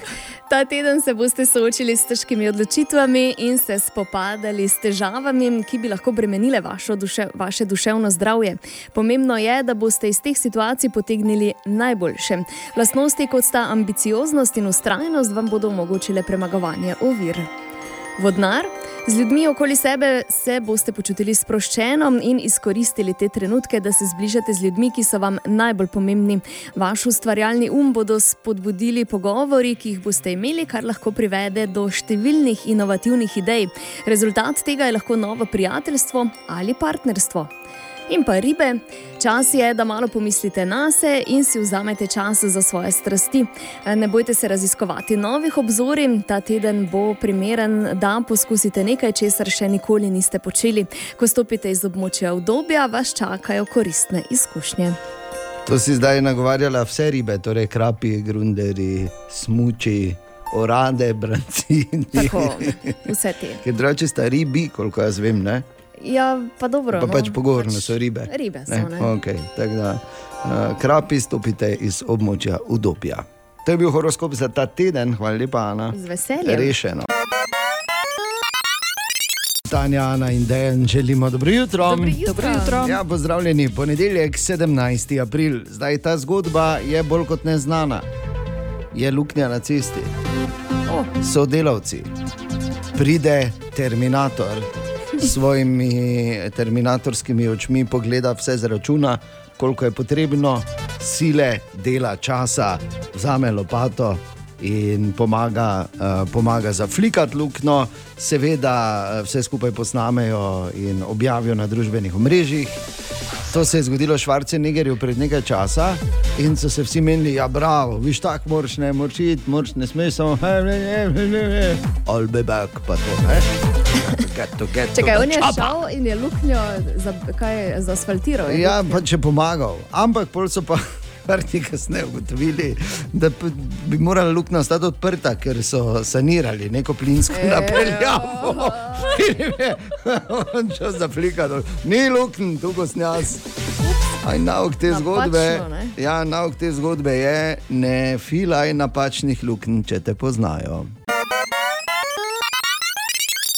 Ta 0.50 0.64
teden 0.64 1.00
se 1.00 1.14
boste 1.14 1.46
soočili 1.46 1.96
s 1.96 2.06
težkimi 2.06 2.48
odločitvami 2.48 3.34
in 3.38 3.58
se 3.58 3.78
spopadali 3.78 4.68
s 4.68 4.80
težavami, 4.82 5.64
ki 5.64 5.78
bi 5.78 5.88
lahko 5.88 6.12
bremenile 6.12 6.60
vašo 6.60 6.96
duše, 6.96 7.28
vaše 7.34 7.64
duševno 7.64 8.10
zdravje. 8.10 8.56
Pomembno 8.94 9.36
je, 9.38 9.62
da 9.62 9.74
boste 9.74 10.08
iz 10.08 10.20
teh 10.20 10.38
situacij 10.38 10.90
potegnili 10.90 11.52
najboljše. 11.64 12.42
Lastnosti 12.76 13.26
kot 13.26 13.44
sta 13.44 13.66
ambicioznost 13.70 14.56
in 14.56 14.66
ustrajnost 14.66 15.32
vam 15.32 15.48
bodo 15.48 15.68
omogočile 15.68 16.22
premagovanje 16.22 16.94
ovir. 17.00 17.40
Vodnar. 18.20 18.66
Z 19.06 19.18
ljudmi 19.18 19.48
okoli 19.48 19.76
sebe 19.76 20.22
se 20.28 20.60
boste 20.60 20.92
počutili 20.92 21.34
sproščeno 21.34 22.10
in 22.22 22.40
izkoristili 22.42 23.14
te 23.18 23.28
trenutke, 23.32 23.80
da 23.80 23.92
se 23.92 24.04
zbližate 24.12 24.52
z 24.52 24.64
ljudmi, 24.64 24.90
ki 24.92 25.04
so 25.04 25.18
vam 25.18 25.38
najbolj 25.46 25.88
pomembni. 25.94 26.36
Vaš 26.76 27.06
ustvarjalni 27.06 27.70
um 27.72 27.92
bodo 27.96 28.20
spodbudili 28.20 29.04
pogovori, 29.04 29.74
ki 29.74 29.94
jih 29.94 30.02
boste 30.04 30.34
imeli, 30.36 30.66
kar 30.68 30.84
lahko 30.84 31.14
privede 31.16 31.64
do 31.66 31.86
številnih 31.88 32.66
inovativnih 32.74 33.38
idej. 33.40 33.70
Rezultat 34.06 34.60
tega 34.68 34.90
je 34.90 34.98
lahko 34.98 35.16
novo 35.16 35.48
prijateljstvo 35.48 36.26
ali 36.48 36.76
partnerstvo. 36.76 37.48
In 38.10 38.24
pa 38.24 38.38
ribe, 38.38 38.78
čas 39.22 39.54
je, 39.54 39.74
da 39.74 39.84
malo 39.84 40.08
pomislite 40.08 40.66
na 40.66 40.90
sebe 40.92 41.22
in 41.26 41.44
si 41.44 41.58
vzamete 41.58 42.06
čas 42.06 42.44
za 42.44 42.62
svoje 42.62 42.92
strasti. 42.92 43.44
Ne 43.86 44.08
bojte 44.08 44.34
se 44.34 44.48
raziskovati 44.48 45.16
novih 45.16 45.58
obzorij, 45.58 46.22
ta 46.26 46.40
teden 46.40 46.88
bo 46.92 47.14
primeren, 47.14 47.88
da 47.98 48.22
poskusite 48.28 48.84
nekaj, 48.84 49.12
česar 49.12 49.50
še 49.50 49.68
nikoli 49.68 50.10
niste 50.10 50.38
počeli. 50.38 50.86
Ko 51.16 51.26
stopite 51.26 51.70
iz 51.70 51.84
območja 51.84 52.34
obdobja, 52.34 52.86
vas 52.86 53.14
čakajo 53.14 53.64
koristne 53.70 54.24
izkušnje. 54.30 54.92
To 55.68 55.78
si 55.78 55.94
zdaj 55.94 56.22
nagovarjala 56.22 56.82
vse 56.82 57.10
ribe, 57.10 57.38
torej 57.38 57.66
krapi, 57.70 58.22
grunderi, 58.26 59.06
smuči, 59.30 60.14
orade, 60.58 61.12
brancini. 61.14 62.04
Tako, 62.12 62.48
vse 63.06 63.32
te. 63.40 63.54
Ker 63.64 63.74
drugače 63.74 64.08
sta 64.08 64.28
ribi, 64.28 64.68
koliko 64.68 65.06
jaz 65.06 65.18
vem, 65.22 65.44
ne? 65.46 65.62
Ja, 66.04 66.40
pa 66.58 66.68
dobro. 66.68 67.00
Pa 67.00 67.06
no, 67.06 67.12
pač 67.12 67.30
pogovorno 67.34 67.80
so 67.80 67.98
ribe. 67.98 68.28
Ribe 68.36 68.64
so, 68.66 68.88
ne. 68.88 69.00
Okay, 69.00 69.36
tako 69.56 69.74
da, 69.74 69.98
uh, 70.44 70.78
krapi 70.80 71.20
stopite 71.20 71.74
iz 71.80 72.02
območja 72.06 72.58
udobja. 72.68 73.24
To 73.66 73.72
je 73.72 73.76
bil 73.76 73.90
horoskop 73.90 74.34
za 74.34 74.48
ta 74.48 74.66
teden, 74.66 75.14
hvala 75.14 75.36
lepa, 75.36 75.70
Ana. 75.70 75.92
Z 75.96 76.08
veseljem. 76.08 76.56
Rešeno. 76.60 77.04
Tanja, 79.70 80.02
Ana 80.02 80.30
in 80.30 80.46
Dejan, 80.46 80.86
želimo 80.86 81.30
dobro 81.30 81.50
jutro. 81.50 81.90
Dobro 81.90 82.08
jutro. 82.08 82.34
Dobro 82.34 82.48
jutro. 82.48 82.86
Ja, 82.88 83.04
pozdravljeni, 83.04 83.68
ponedeljek 83.68 84.36
17. 84.36 85.22
april. 85.22 85.60
Zdaj 85.66 85.98
ta 85.98 86.18
zgodba 86.18 86.78
je 86.88 87.02
bolj 87.02 87.26
kot 87.26 87.44
neznana. 87.44 88.00
Je 88.94 89.10
luknja 89.10 89.48
na 89.48 89.58
cesti. 89.58 90.00
O, 90.92 91.04
Sodelavci. 91.32 92.02
Pride 92.98 93.52
Terminator 93.76 94.89
svojimi 95.22 95.92
terminatorskimi 96.56 97.48
očmi, 97.48 97.84
pogleda 97.84 98.32
vse 98.32 98.56
z 98.56 98.64
računa, 98.64 99.18
koliko 99.56 99.84
je 99.84 99.90
potrebno, 99.90 100.62
sile, 101.00 101.58
dela, 101.84 102.16
časa, 102.16 102.78
vzame 103.14 103.50
lopato 103.50 104.16
in 104.62 105.12
pomaga, 105.12 105.86
uh, 105.94 106.30
pomaga 106.32 106.72
zaflikati 106.72 107.36
luknjo, 107.36 107.86
seveda 108.18 109.08
eh, 109.12 109.22
vse 109.22 109.42
skupaj 109.42 109.72
posnamejo 109.72 110.70
in 110.74 111.02
objavijo 111.02 111.54
na 111.54 111.66
družbenih 111.66 112.14
omrežjih. 112.14 112.68
To 113.52 113.64
se 113.64 113.78
je 113.78 113.82
zgodilo 113.82 114.18
Švarcenegerju 114.18 114.96
pred 114.96 115.18
nekaj 115.18 115.42
časa 115.42 115.94
in 116.38 116.56
so 116.56 116.70
se 116.70 116.82
vsi 116.82 117.00
menili, 117.00 117.34
ja, 117.34 117.48
bravo, 117.48 117.98
viš 117.98 118.20
tako, 118.20 118.48
moraš 118.48 118.76
ne 118.76 118.92
morčiti, 118.92 119.42
moraš 119.46 119.74
ne 119.74 119.86
smeš 119.86 120.14
samo, 120.14 120.36
he, 120.36 120.46
ne, 120.46 120.78
ne, 120.78 121.08
ne, 121.08 121.26
ne, 121.28 121.48
ne. 121.48 121.76
All 122.06 122.26
be 122.26 122.42
back, 122.42 122.72
pa 122.86 122.94
to, 122.96 123.22
ne. 123.28 123.69
The 124.94 125.16
on 125.16 125.30
je 125.30 125.38
šel 125.54 125.88
in 125.90 126.06
je 126.06 126.14
luknjo 126.14 126.60
za, 126.96 127.12
kaj, 127.38 127.80
zaasfaltiral. 127.80 128.50
je 128.50 128.60
Ja, 128.60 128.78
luknjo. 128.78 128.92
pa 128.92 129.00
če 129.02 129.18
pomagal. 129.18 129.76
Ampak 129.92 130.28
pol 130.28 130.48
so 130.48 130.62
pa 130.62 130.78
vrti 131.26 131.60
kasneje 131.60 132.04
ugotovili, 132.04 132.76
da 133.12 133.30
bi 133.86 133.98
morala 133.98 134.32
luknja 134.32 134.58
ostati 134.58 134.84
odprta, 134.84 135.34
ker 135.34 135.62
so 135.62 136.04
sanirali 136.04 136.70
neko 136.70 136.94
plinsko 136.94 137.34
Ejo. 137.36 137.50
napeljavo. 137.50 138.70
Je 139.60 139.76
šel 140.74 140.90
zaplikati, 140.92 141.54
ni 141.84 142.08
luknj, 142.10 142.56
tu 142.56 142.72
ko 142.72 142.86
snjas. 142.86 143.36
Aj 144.26 144.38
nauk 144.38 144.74
te 144.76 144.86
Napačno, 144.86 145.00
zgodbe, 145.02 145.44
ne? 145.70 145.88
ja, 145.96 146.24
nauk 146.24 146.54
te 146.54 146.72
zgodbe 146.72 147.12
je, 147.12 147.36
ne 147.70 147.94
filaj 148.18 148.74
napačnih 148.74 149.44
luknj, 149.44 149.82
če 149.82 150.00
te 150.00 150.14
poznajo. 150.14 150.84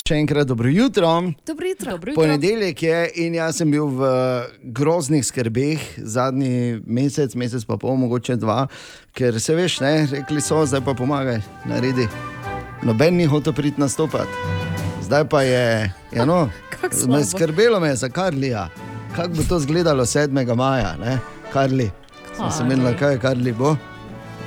Še 0.03 0.17
enkrat 0.19 0.49
dobro 0.51 0.67
jutro. 0.67 1.09
Dobro 1.47 1.69
jutro. 1.69 1.93
Dobro 1.93 2.15
Ponedeljek 2.15 2.83
je 2.83 3.11
in 3.23 3.37
jaz 3.39 3.61
sem 3.61 3.71
bil 3.71 3.87
v 3.87 4.09
groznih 4.75 5.23
skrbeh 5.23 5.85
zadnji 6.03 6.81
mesec, 6.91 7.37
mesec 7.39 7.63
pa 7.69 7.77
pol, 7.79 7.95
mogoče 8.01 8.35
dva, 8.43 8.65
ker 9.15 9.39
se 9.39 9.55
veš, 9.55 9.79
ne, 9.85 9.93
rekli 10.11 10.43
so, 10.43 10.59
zdaj 10.67 10.83
pa 10.83 10.97
pomagaj, 10.99 11.39
naredi. 11.71 12.09
Noben 12.83 13.15
ni 13.15 13.31
hotel 13.31 13.55
priti 13.55 13.79
nastopati. 13.79 14.59
Zdaj 15.07 15.29
pa 15.31 15.45
je, 15.47 15.65
ja 16.19 16.27
no, 16.27 16.49
me 17.13 17.23
skrbelo 17.23 17.79
me 17.79 17.95
je 17.95 18.03
za 18.03 18.11
Karlija. 18.11 18.67
Kako 19.15 19.39
bo 19.39 19.47
to 19.49 19.63
izgledalo 19.63 20.03
7. 20.03 20.35
maja, 20.57 20.97
ne? 20.99 21.21
Karli. 21.53 21.93
Sem 22.35 22.51
se 22.51 22.65
menila, 22.67 22.97
kaj 22.99 23.15
je 23.15 23.23
Karli 23.23 23.55
bo? 23.55 23.77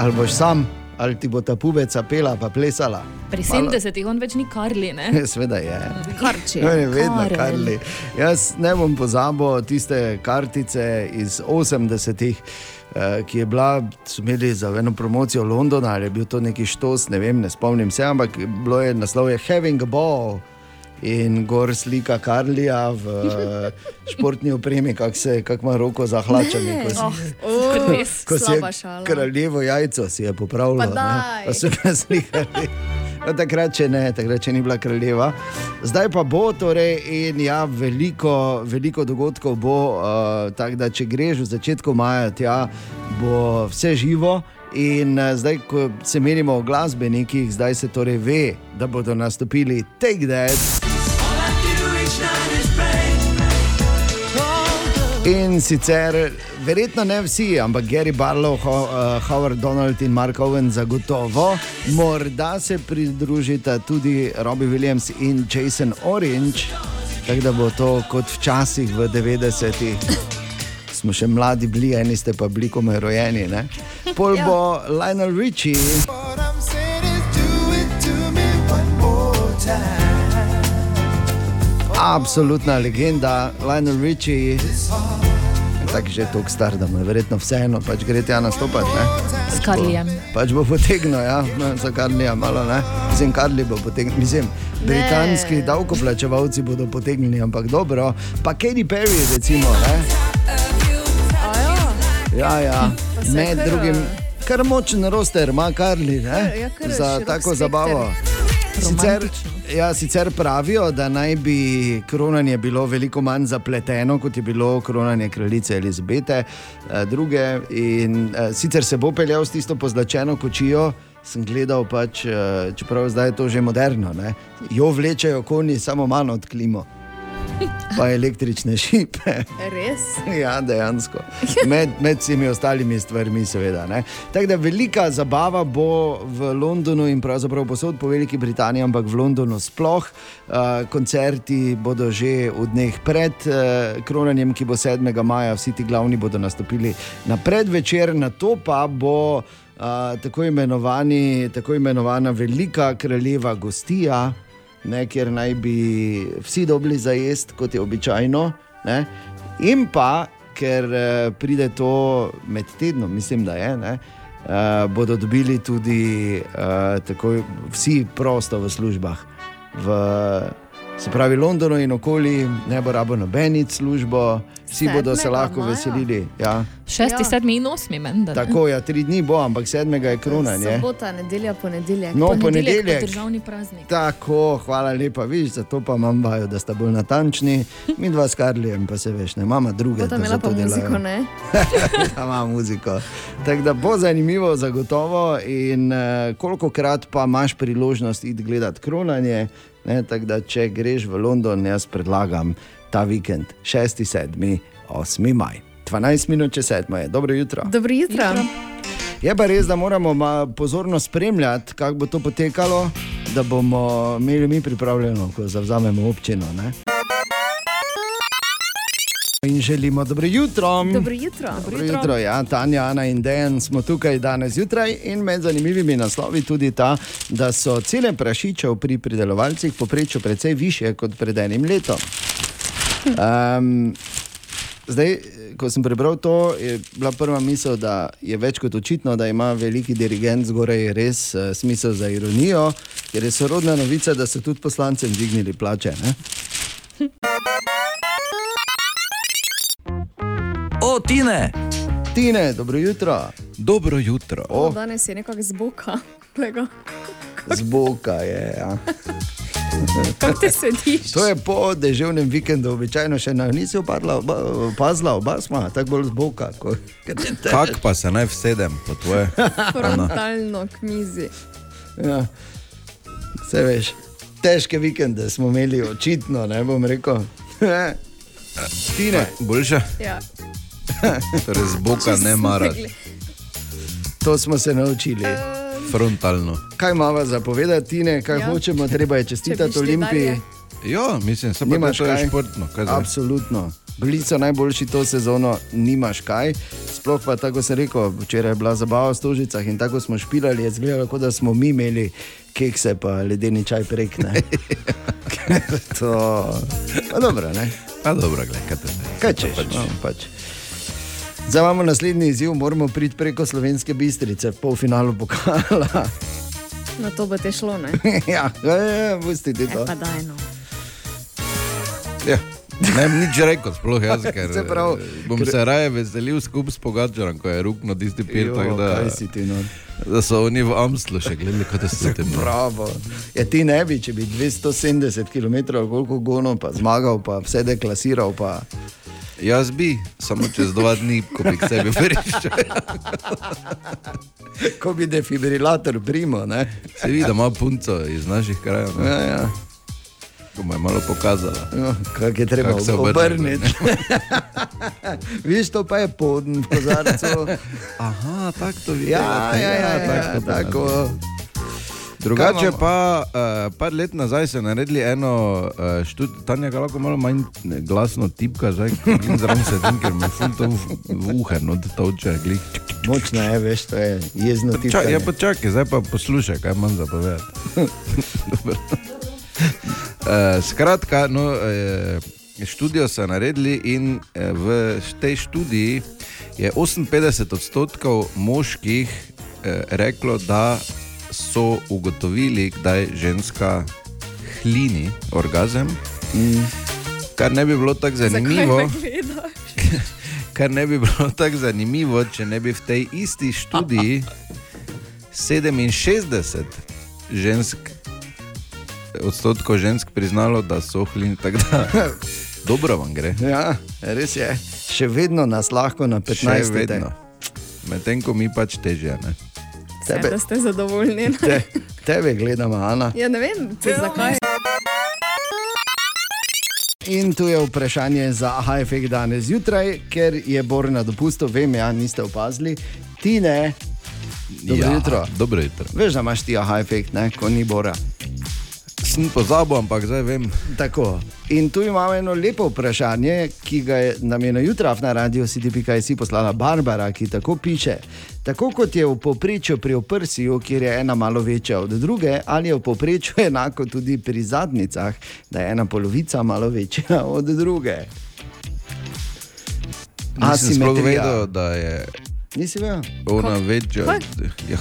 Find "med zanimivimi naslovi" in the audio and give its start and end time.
225.20-226.42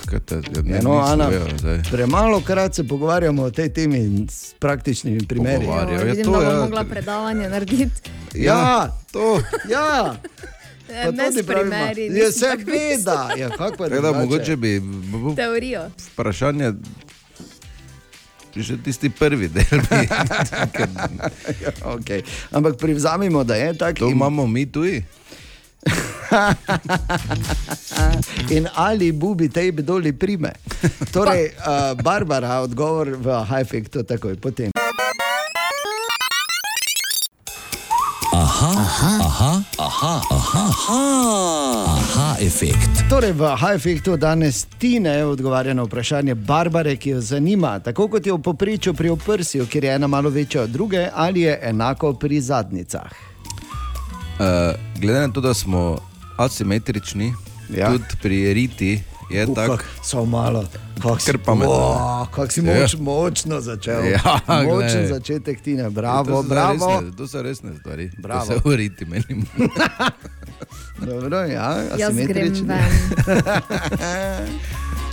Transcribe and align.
ne, 0.62 0.70
Ja, 0.70 0.82
no, 0.82 0.92
Ana, 0.92 1.26
vedel, 1.26 1.58
zdaj. 1.58 1.82
premalo 1.84 2.40
krat 2.40 2.74
se 2.74 2.84
pogovarjamo 2.84 3.42
o 3.42 3.50
tej 3.50 3.68
temi 3.70 3.98
s 4.28 4.54
praktičnimi 4.54 5.20
primeri. 5.20 5.64
Jo, 5.64 5.72
ja, 5.90 6.02
vidim, 6.02 6.24
to 6.24 6.30
da 6.30 6.38
bom 6.40 6.48
je- 6.48 6.60
mogla 6.60 6.84
predavanje 6.84 7.48
narediti. 7.48 8.10
Ja, 8.34 8.88
to. 9.12 9.40
ja. 9.66 10.14
Pa 10.86 11.10
Ne 11.10 11.26
tudi 11.26 11.42
s 11.42 11.46
primeri. 11.46 12.04
Ja, 12.04 12.12
nisem 12.12 12.32
se 12.32 12.40
tako 12.40 12.62
veda. 12.66 13.28
Ja, 13.36 13.48
kako 13.50 13.58
pa 13.72 13.84
Tako 13.84 13.90
da 13.92 14.00
drugače? 14.02 14.18
mogoče 14.20 14.56
bi 14.56 14.80
b- 14.80 14.86
b- 15.20 15.34
Teorijo. 15.36 15.90
vprašanje. 16.06 16.72
Že 18.56 18.76
tisti 18.78 19.10
prvi 19.10 19.48
del. 19.48 19.64
Bi, 19.80 19.96
Ja, 21.58 21.70
okay. 21.84 22.22
Ampak 22.50 22.76
privzamemo, 22.76 23.44
da 23.44 23.54
je 23.56 23.74
tako. 23.74 23.98
to 23.98 24.04
in- 24.04 24.12
imamo 24.12 24.46
mi 24.46 24.66
tuji. 24.66 25.02
In 28.56 28.68
ali 28.74 29.12
bubi 29.12 29.48
tej 29.48 29.72
doli 29.72 30.12
prime. 30.12 30.52
Torej, 31.12 31.50
uh, 31.54 32.02
Barbara, 32.02 32.60
odgovor 32.60 33.16
v 33.16 33.44
Hajfektu 33.44 34.02
takoj 34.02 34.36
potem. 34.36 34.70
Aha, 41.86 42.36
efekt. 42.40 42.90
Torej, 43.10 43.32
v 43.32 43.56
Hajfektu 43.56 44.16
danes 44.16 44.66
Tine 44.78 45.24
odgovarja 45.24 45.74
na 45.74 45.82
vprašanje 45.82 46.34
Barbare, 46.34 46.96
ki 46.96 47.10
jo 47.10 47.20
zanima, 47.20 47.80
tako 47.80 48.08
kot 48.08 48.26
je 48.26 48.32
v 48.32 48.42
poprečju 48.42 48.94
pri 48.94 49.10
oprsju, 49.10 49.66
kjer 49.66 49.84
je 49.84 49.94
ena 49.94 50.06
malo 50.06 50.30
večja 50.30 50.62
od 50.62 50.70
druge, 50.70 51.08
ali 51.14 51.40
je 51.40 51.58
enako 51.62 52.12
pri 52.12 52.40
zadnjicah. 52.40 53.10
Uh, 54.38 54.44
glede 55.04 55.20
na 55.20 55.28
to, 55.28 55.40
da 55.40 55.54
smo 55.54 55.98
asimetrični, 56.36 57.34
Ja. 57.68 57.78
ja. 57.78 57.86
tudi 57.88 58.04
pri 58.22 58.54
riti 58.54 59.00
je 59.30 59.46
Kako- 59.46 59.54
tako. 59.56 59.78
Samo 60.02 60.24
malo, 60.26 60.64
kako 60.94 61.18
si. 61.18 61.32
Wow, 61.32 62.26
kako 62.26 62.48
si 62.48 62.60
Ja. 62.60 62.74
moč, 62.74 62.94
močno 62.96 63.60
začel. 63.60 64.04
Ja, 64.06 64.40
Močen 64.46 64.76
glej. 64.98 65.08
začetek 65.08 65.60
tine, 65.60 65.84
to 65.84 65.90
bravo, 65.90 66.42
so 66.42 66.42
bravo. 66.44 66.86
Resne, 66.90 67.12
to 67.12 67.26
so 67.26 67.42
resne 67.42 67.70
stvari. 67.76 68.10
Bravo. 68.18 68.46
To 68.46 68.52
se 68.52 68.60
uriti 68.64 69.04
meni. 69.04 69.44
Dobro, 71.06 71.38
ja, 71.38 71.76
Jaz 71.90 72.14
grem 72.14 72.18
asimetrični. 72.18 72.68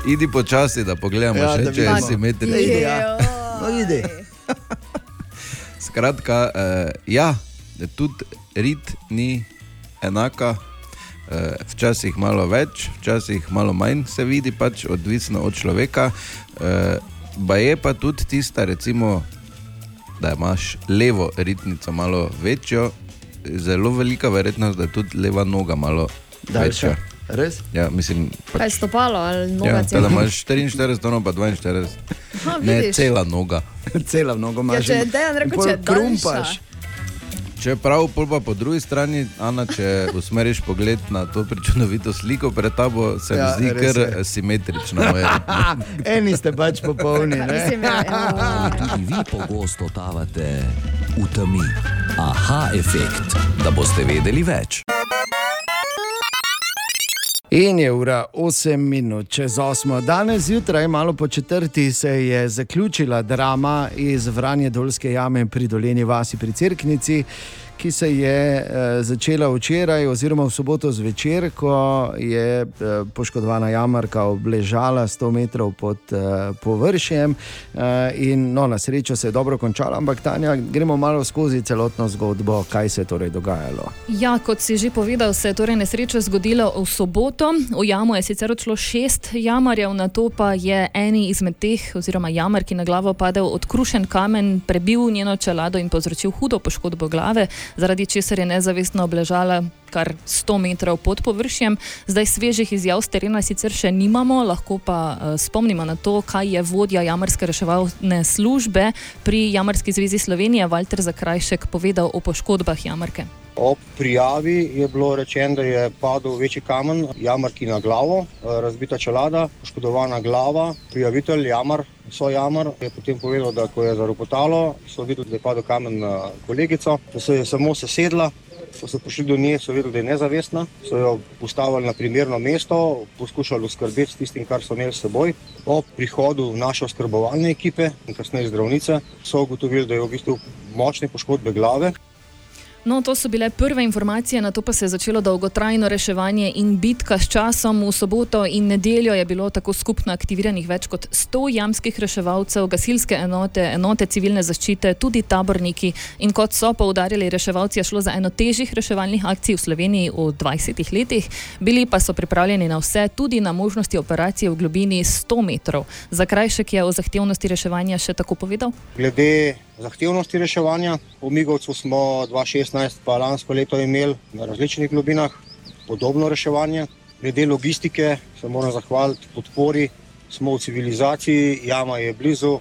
Idi 0.08 0.28
počasi, 0.28 0.84
da 0.84 0.96
pogledamo, 0.96 1.40
Ja, 1.40 1.56
še, 1.56 1.64
da 1.64 1.72
če 1.72 1.82
je. 1.82 1.88
Idi, 2.58 2.82
ja. 2.82 3.18
No, 3.62 3.70
idi. 3.72 4.04
Skratka, 5.82 6.50
uh, 6.50 6.62
ja, 7.08 7.36
tudi 7.88 8.14
rit 8.56 8.80
ni 9.10 9.46
enaka. 10.02 10.56
Uh, 11.24 11.38
včasih 11.68 12.18
malo 12.18 12.46
več, 12.46 12.90
včasih 12.98 13.52
malo 13.52 13.74
manj 13.74 14.04
se 14.06 14.26
vidi, 14.26 14.52
pač 14.52 14.86
odvisno 14.86 15.40
od 15.40 15.54
človeka. 15.54 16.12
Uh, 16.52 17.00
ba 17.38 17.56
je 17.56 17.78
pa 17.78 17.94
tudi 17.94 18.26
tista, 18.26 18.66
recimo, 18.66 19.24
da 20.20 20.34
imaš 20.34 20.78
levo 20.90 21.32
ritnico 21.38 21.92
malo 21.92 22.30
večjo, 22.42 22.92
zelo 23.46 23.92
velika 23.92 24.30
verjetnost, 24.30 24.78
da 24.78 24.84
je 24.84 24.92
tudi 24.92 25.18
leva 25.18 25.44
noga 25.44 25.76
malo 25.76 26.08
Daljša. 26.44 26.88
večja. 26.88 26.96
Res? 27.30 27.62
Ja, 27.74 27.90
mislim, 27.90 28.30
Kaj 28.52 28.70
stopalo 28.70 29.20
ali 29.20 29.52
noga 29.52 29.70
ja, 29.72 30.02
da 30.02 30.08
imaš 30.10 30.46
44, 30.46 31.08
ono 31.08 31.24
pa 31.24 31.32
42, 31.32 31.86
Aha, 32.36 32.58
ne 32.62 32.76
vidiš. 32.76 32.96
cela 32.96 33.24
noga. 33.24 33.62
Cela 34.08 34.36
mnogo 34.36 34.60
Ja, 34.60 34.64
imaš. 34.64 34.86
če 34.86 34.94
je 34.94 35.06
Dejan 35.06 35.38
rekel, 35.38 35.56
Pol 35.56 35.66
če 35.66 35.72
je 35.72 35.78
krumpaš. 35.86 36.60
Čeprav 37.62 38.10
pol 38.10 38.26
pa 38.26 38.40
po 38.40 38.54
drugi 38.54 38.80
strani, 38.80 39.28
Ana, 39.38 39.66
če 39.66 40.10
usmeriš 40.14 40.62
pogled 40.62 40.98
na 41.10 41.26
to 41.26 41.44
prečudovito 41.46 42.10
sliko 42.10 42.50
pred 42.52 42.74
tabo, 42.74 43.20
se 43.20 43.34
mi 43.34 43.40
Ja, 43.40 43.54
zdi 43.54 43.70
res 43.70 43.94
kar 43.94 44.02
je. 44.02 44.08
ritma. 44.68 45.04
Eni 46.18 46.34
ste 46.34 46.52
pač 46.52 46.82
popolni. 46.82 47.38
Tudi 47.38 49.06
vi 49.06 49.22
pogosto 49.32 49.86
totavate 49.86 50.66
v 51.14 51.28
temi. 51.36 51.62
Aha, 52.18 52.74
efekt, 52.74 53.38
da 53.64 53.70
boste 53.70 54.04
vedeli 54.04 54.42
več. 54.44 54.82
In 57.54 57.80
je 57.80 57.92
ura 57.92 58.26
8 58.34 58.78
minut 58.78 59.30
čez 59.30 59.58
8. 59.58 60.06
Danes 60.06 60.44
zjutraj, 60.44 60.88
malo 60.88 61.14
po 61.14 61.28
četrti, 61.28 61.92
se 61.92 62.10
je 62.10 62.50
zaključila 62.50 63.22
drama 63.22 63.90
iz 63.98 64.28
Vranje 64.28 64.70
Dolske 64.70 65.12
jame 65.12 65.46
pri 65.46 65.68
Doleni 65.68 66.04
vasi 66.04 66.38
pri 66.38 66.52
Cerknici, 66.52 67.24
ki 67.82 67.92
se 67.92 68.18
je 68.18 68.66
eh, 68.68 69.04
začela 69.04 69.50
včeraj, 69.50 70.08
oziroma 70.08 70.44
v 70.46 70.54
soboto 70.54 70.92
zvečer, 70.92 71.50
ko 71.50 72.14
je 72.18 72.62
eh, 72.62 72.66
poškodovana 73.14 73.70
jamarka 73.70 74.24
obležala 74.30 75.08
100 75.08 75.32
metrov 75.32 75.74
pod 75.74 75.98
eh, 76.12 76.54
površjem. 76.62 77.36
In 78.16 78.54
no, 78.54 78.68
na 78.68 78.78
srečo 78.78 79.16
se 79.16 79.28
je 79.28 79.32
dobro 79.32 79.58
končala, 79.58 79.98
ampak 79.98 80.22
Tanja, 80.22 80.56
gremo 80.56 80.98
malo 80.98 81.24
skozi 81.24 81.62
celotno 81.62 82.08
zgodbo, 82.08 82.64
kaj 82.70 82.90
se 82.90 83.02
je 83.02 83.06
torej 83.06 83.30
dogajalo. 83.30 83.90
Ja, 84.08 84.38
kot 84.46 84.60
si 84.60 84.78
že 84.78 84.92
povedal, 84.92 85.34
se 85.34 85.48
je 85.48 85.54
torej 85.54 85.76
nesreča 85.76 86.22
zgodila 86.22 86.70
v 86.78 86.86
soboto. 86.86 87.54
V 87.72 87.86
jamo 87.88 88.16
je 88.16 88.22
sicer 88.22 88.52
odšlo 88.52 88.76
šest 88.76 89.30
jamarjev, 89.34 89.94
na 89.94 90.08
to 90.08 90.30
pa 90.30 90.54
je 90.54 90.90
eni 90.94 91.30
izmed 91.30 91.58
teh, 91.58 91.82
oziroma 91.96 92.30
jamar, 92.30 92.64
ki 92.64 92.76
na 92.76 92.84
glavo 92.84 93.14
padel 93.14 93.48
odkrušen 93.48 94.06
kamen, 94.06 94.60
prebil 94.68 95.10
njeno 95.12 95.36
čelado 95.36 95.80
in 95.80 95.90
povzročil 95.90 96.32
hudo 96.32 96.60
poškodbo 96.60 97.08
glave, 97.08 97.48
zaradi 97.78 98.06
česar 98.06 98.40
je 98.40 98.46
nezavestno 98.46 99.04
obležala 99.04 99.64
kar 99.92 100.14
100 100.26 100.58
metrov 100.64 100.98
pod 101.04 101.22
površjem. 101.22 101.76
Zdaj 102.08 102.26
svežih 102.32 102.74
izjav 102.74 103.04
z 103.04 103.12
terena 103.12 103.44
sicer 103.44 103.76
še 103.76 103.92
nimamo, 103.92 104.40
lahko 104.48 104.80
pa 104.80 105.00
uh, 105.12 105.36
spomnimo 105.36 105.86
na 105.86 106.00
to, 106.00 106.22
kaj 106.24 106.56
je 106.56 106.64
vodja 106.64 107.04
jamarske 107.04 107.46
reševalne 107.46 108.24
službe 108.24 108.92
pri 109.28 109.52
Jamarski 109.52 109.92
zvezi 109.92 110.20
Slovenije, 110.20 110.72
Walter 110.72 111.04
Zakrajšek, 111.04 111.68
povedal 111.68 112.10
o 112.14 112.24
poškodbah 112.24 112.80
jamarke. 112.86 113.28
Ob 113.56 113.78
prijavi 113.98 114.72
je 114.76 114.88
bilo 114.88 115.16
rečeno, 115.16 115.56
da 115.56 115.64
je 115.64 115.90
padel 116.02 116.36
večji 116.36 116.62
kamen, 116.62 117.08
jamarki 117.20 117.66
na 117.66 117.80
glavo, 117.80 118.22
eh, 118.24 118.62
razbita 118.62 118.98
čelada, 118.98 119.50
poškodovana 119.62 120.20
glava. 120.22 120.74
Prijavitelj, 120.92 121.48
jamar, 121.48 121.84
so 122.12 122.30
jamar, 122.30 122.70
je 122.82 122.90
potem 122.90 123.20
povedal, 123.20 123.52
da 123.52 123.68
ko 123.68 123.84
je 123.84 123.96
zaropotalo, 123.96 124.76
so 124.88 125.04
videli, 125.04 125.30
da 125.30 125.36
je 125.36 125.40
padel 125.40 125.64
kamen 125.64 126.00
na 126.00 126.30
kolegico, 126.48 126.98
da 127.14 127.20
se 127.20 127.36
je 127.36 127.46
samo 127.46 127.76
sesedla. 127.76 128.32
Ko 128.80 128.88
so 128.88 129.00
prišli 129.00 129.26
do 129.26 129.38
nje, 129.38 129.60
so 129.60 129.74
videli, 129.74 129.92
da 129.94 130.00
je 130.00 130.04
nezavestna, 130.04 130.66
so 130.88 130.98
jo 130.98 131.12
postavili 131.40 131.86
na 131.86 131.94
primerno 131.94 132.40
mesto, 132.40 133.06
poskušali 133.18 133.66
oskrbeti 133.66 134.12
s 134.12 134.16
tistim, 134.16 134.46
kar 134.46 134.64
so 134.64 134.74
imeli 134.74 134.94
s 134.94 135.02
seboj. 135.04 135.34
Po 135.66 135.82
prihodu 135.98 136.48
naše 136.56 136.86
oskrbovalne 136.86 137.52
ekipe 137.52 137.92
in 138.08 138.16
kasneje 138.16 138.48
zdravnice 138.48 139.00
so 139.24 139.44
ugotovili, 139.44 139.86
da 139.86 139.94
je 139.94 140.02
v 140.02 140.10
bistvu 140.16 140.40
močne 140.76 141.08
poškodbe 141.08 141.52
glave. 141.52 141.94
No, 142.86 143.02
to 143.02 143.16
so 143.16 143.30
bile 143.30 143.50
prve 143.50 143.84
informacije, 143.84 144.42
na 144.42 144.52
to 144.52 144.62
pa 144.62 144.74
se 144.74 144.86
je 144.86 144.90
začelo 144.90 145.22
dolgotrajno 145.22 145.90
reševanje 145.90 146.52
in 146.56 146.78
bitka 146.78 147.20
s 147.20 147.30
časom. 147.30 147.84
V 147.84 147.92
soboto 147.92 148.46
in 148.46 148.68
nedeljo 148.68 149.14
je 149.14 149.26
bilo 149.26 149.50
tako 149.50 149.74
skupno 149.74 150.14
aktiviranih 150.14 150.68
več 150.68 150.88
kot 150.88 151.06
100 151.12 151.56
jamskih 151.56 152.00
reševalcev, 152.00 152.68
gasilske 152.68 153.16
enote, 153.16 153.62
enote 153.76 154.06
civilne 154.06 154.44
zaščite, 154.44 154.94
tudi 154.94 155.22
taborniki. 155.22 155.94
In 156.20 156.34
kot 156.34 156.58
so 156.58 156.74
poudarjali 156.74 157.30
reševalci, 157.30 157.80
je 157.80 157.84
šlo 157.84 158.02
za 158.02 158.18
eno 158.18 158.30
težjih 158.30 158.74
reševalnih 158.74 159.26
akcij 159.26 159.56
v 159.56 159.62
Sloveniji 159.62 160.10
v 160.10 160.32
20 160.34 160.94
letih. 160.94 161.30
Bili 161.60 161.86
pa 161.86 162.00
so 162.00 162.18
pripravljeni 162.18 162.68
na 162.68 162.82
vse, 162.82 163.08
tudi 163.16 163.42
na 163.42 163.52
možnosti 163.54 163.98
operacije 163.98 164.50
v 164.50 164.56
globini 164.56 165.04
100 165.04 165.42
metrov. 165.46 165.86
Zakrajšek 166.10 166.74
je 166.74 166.84
o 166.84 166.92
zahtevnosti 166.92 167.48
reševanja 167.48 168.02
še 168.02 168.18
tako 168.18 168.36
povedal. 168.36 168.74
Glede 168.98 169.71
zahtevnosti 169.82 170.38
reševanja, 170.38 170.98
v 171.22 171.30
Migovcu 171.30 171.74
smo 171.74 172.26
2016 172.30 173.02
pa 173.06 173.18
lansko 173.18 173.54
leto 173.54 173.80
imeli 173.80 174.16
na 174.34 174.46
različnih 174.46 174.90
globinah 174.90 175.32
podobno 175.88 176.30
reševanje. 176.30 176.86
Glede 177.22 177.46
logistike 177.46 178.18
se 178.42 178.50
moram 178.50 178.72
zahvaliti 178.72 179.28
podpori, 179.36 179.90
smo 180.30 180.56
v 180.56 180.60
civilizaciji, 180.60 181.60
jama 181.64 181.98
je 181.98 182.14
blizu, 182.14 182.60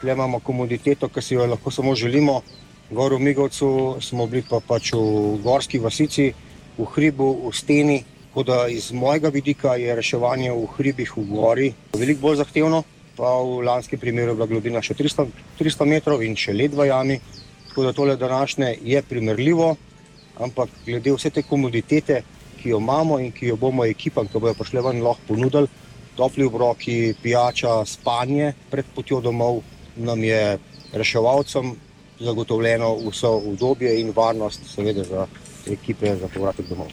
tle 0.00 0.12
imamo 0.12 0.40
komoditeto, 0.40 1.08
ki 1.08 1.22
si 1.22 1.34
jo 1.34 1.46
lahko 1.46 1.70
samo 1.70 1.94
želimo. 1.94 2.42
Gor 2.90 3.14
v 3.14 3.18
Migovcu 3.18 3.96
smo 4.00 4.26
bili 4.26 4.44
pa 4.50 4.60
pač 4.60 4.92
v 4.92 5.38
gorski 5.42 5.78
vasici, 5.78 6.32
v 6.78 6.84
hribu, 6.94 7.48
v 7.48 7.54
steni. 7.54 8.04
Tako 8.28 8.42
da 8.42 8.68
iz 8.68 8.92
mojega 8.92 9.28
vidika 9.28 9.74
je 9.74 9.94
reševanje 9.94 10.52
v 10.52 10.66
hribih 10.76 11.16
v 11.16 11.24
gori 11.26 11.72
veliko 11.92 12.20
bolj 12.20 12.36
zahtevno 12.36 12.84
pa 13.18 13.34
v 13.42 13.66
lanskem 13.66 13.98
primeru 13.98 14.32
je 14.32 14.38
bila 14.38 14.46
globina 14.46 14.82
še 14.84 14.94
300, 14.94 15.26
300 15.58 15.90
metrov 15.90 16.22
in 16.22 16.38
še 16.38 16.54
led 16.54 16.74
v 16.78 16.86
jami. 16.86 17.18
Tako 17.68 17.86
da 17.86 17.92
tole 17.92 18.16
današnje 18.16 18.76
je 18.82 19.02
primerljivo, 19.02 19.72
ampak 20.38 20.70
glede 20.86 21.14
vse 21.14 21.30
te 21.34 21.42
komoditete, 21.42 22.22
ki 22.58 22.72
jo 22.72 22.78
imamo 22.82 23.18
in 23.22 23.32
ki 23.34 23.50
jo 23.50 23.56
bomo 23.58 23.86
ekipam, 23.86 24.30
ki 24.30 24.42
bojo 24.42 24.54
prišle 24.58 24.82
ven, 24.86 25.02
lahko 25.02 25.34
ponudili, 25.34 25.70
topli 26.18 26.46
obroki, 26.46 27.14
pijača, 27.22 27.82
spanje 27.86 28.52
pred 28.70 28.86
potjo 28.94 29.20
domov, 29.22 29.60
nam 29.96 30.22
je 30.24 30.58
reševalcem 30.94 31.74
zagotovljeno 32.18 32.94
vso 33.10 33.36
udobje 33.52 34.00
in 34.00 34.14
varnost, 34.16 34.66
seveda 34.74 35.04
za 35.06 35.26
ekipe 35.70 36.16
za 36.16 36.30
povratek 36.34 36.66
domov. 36.70 36.90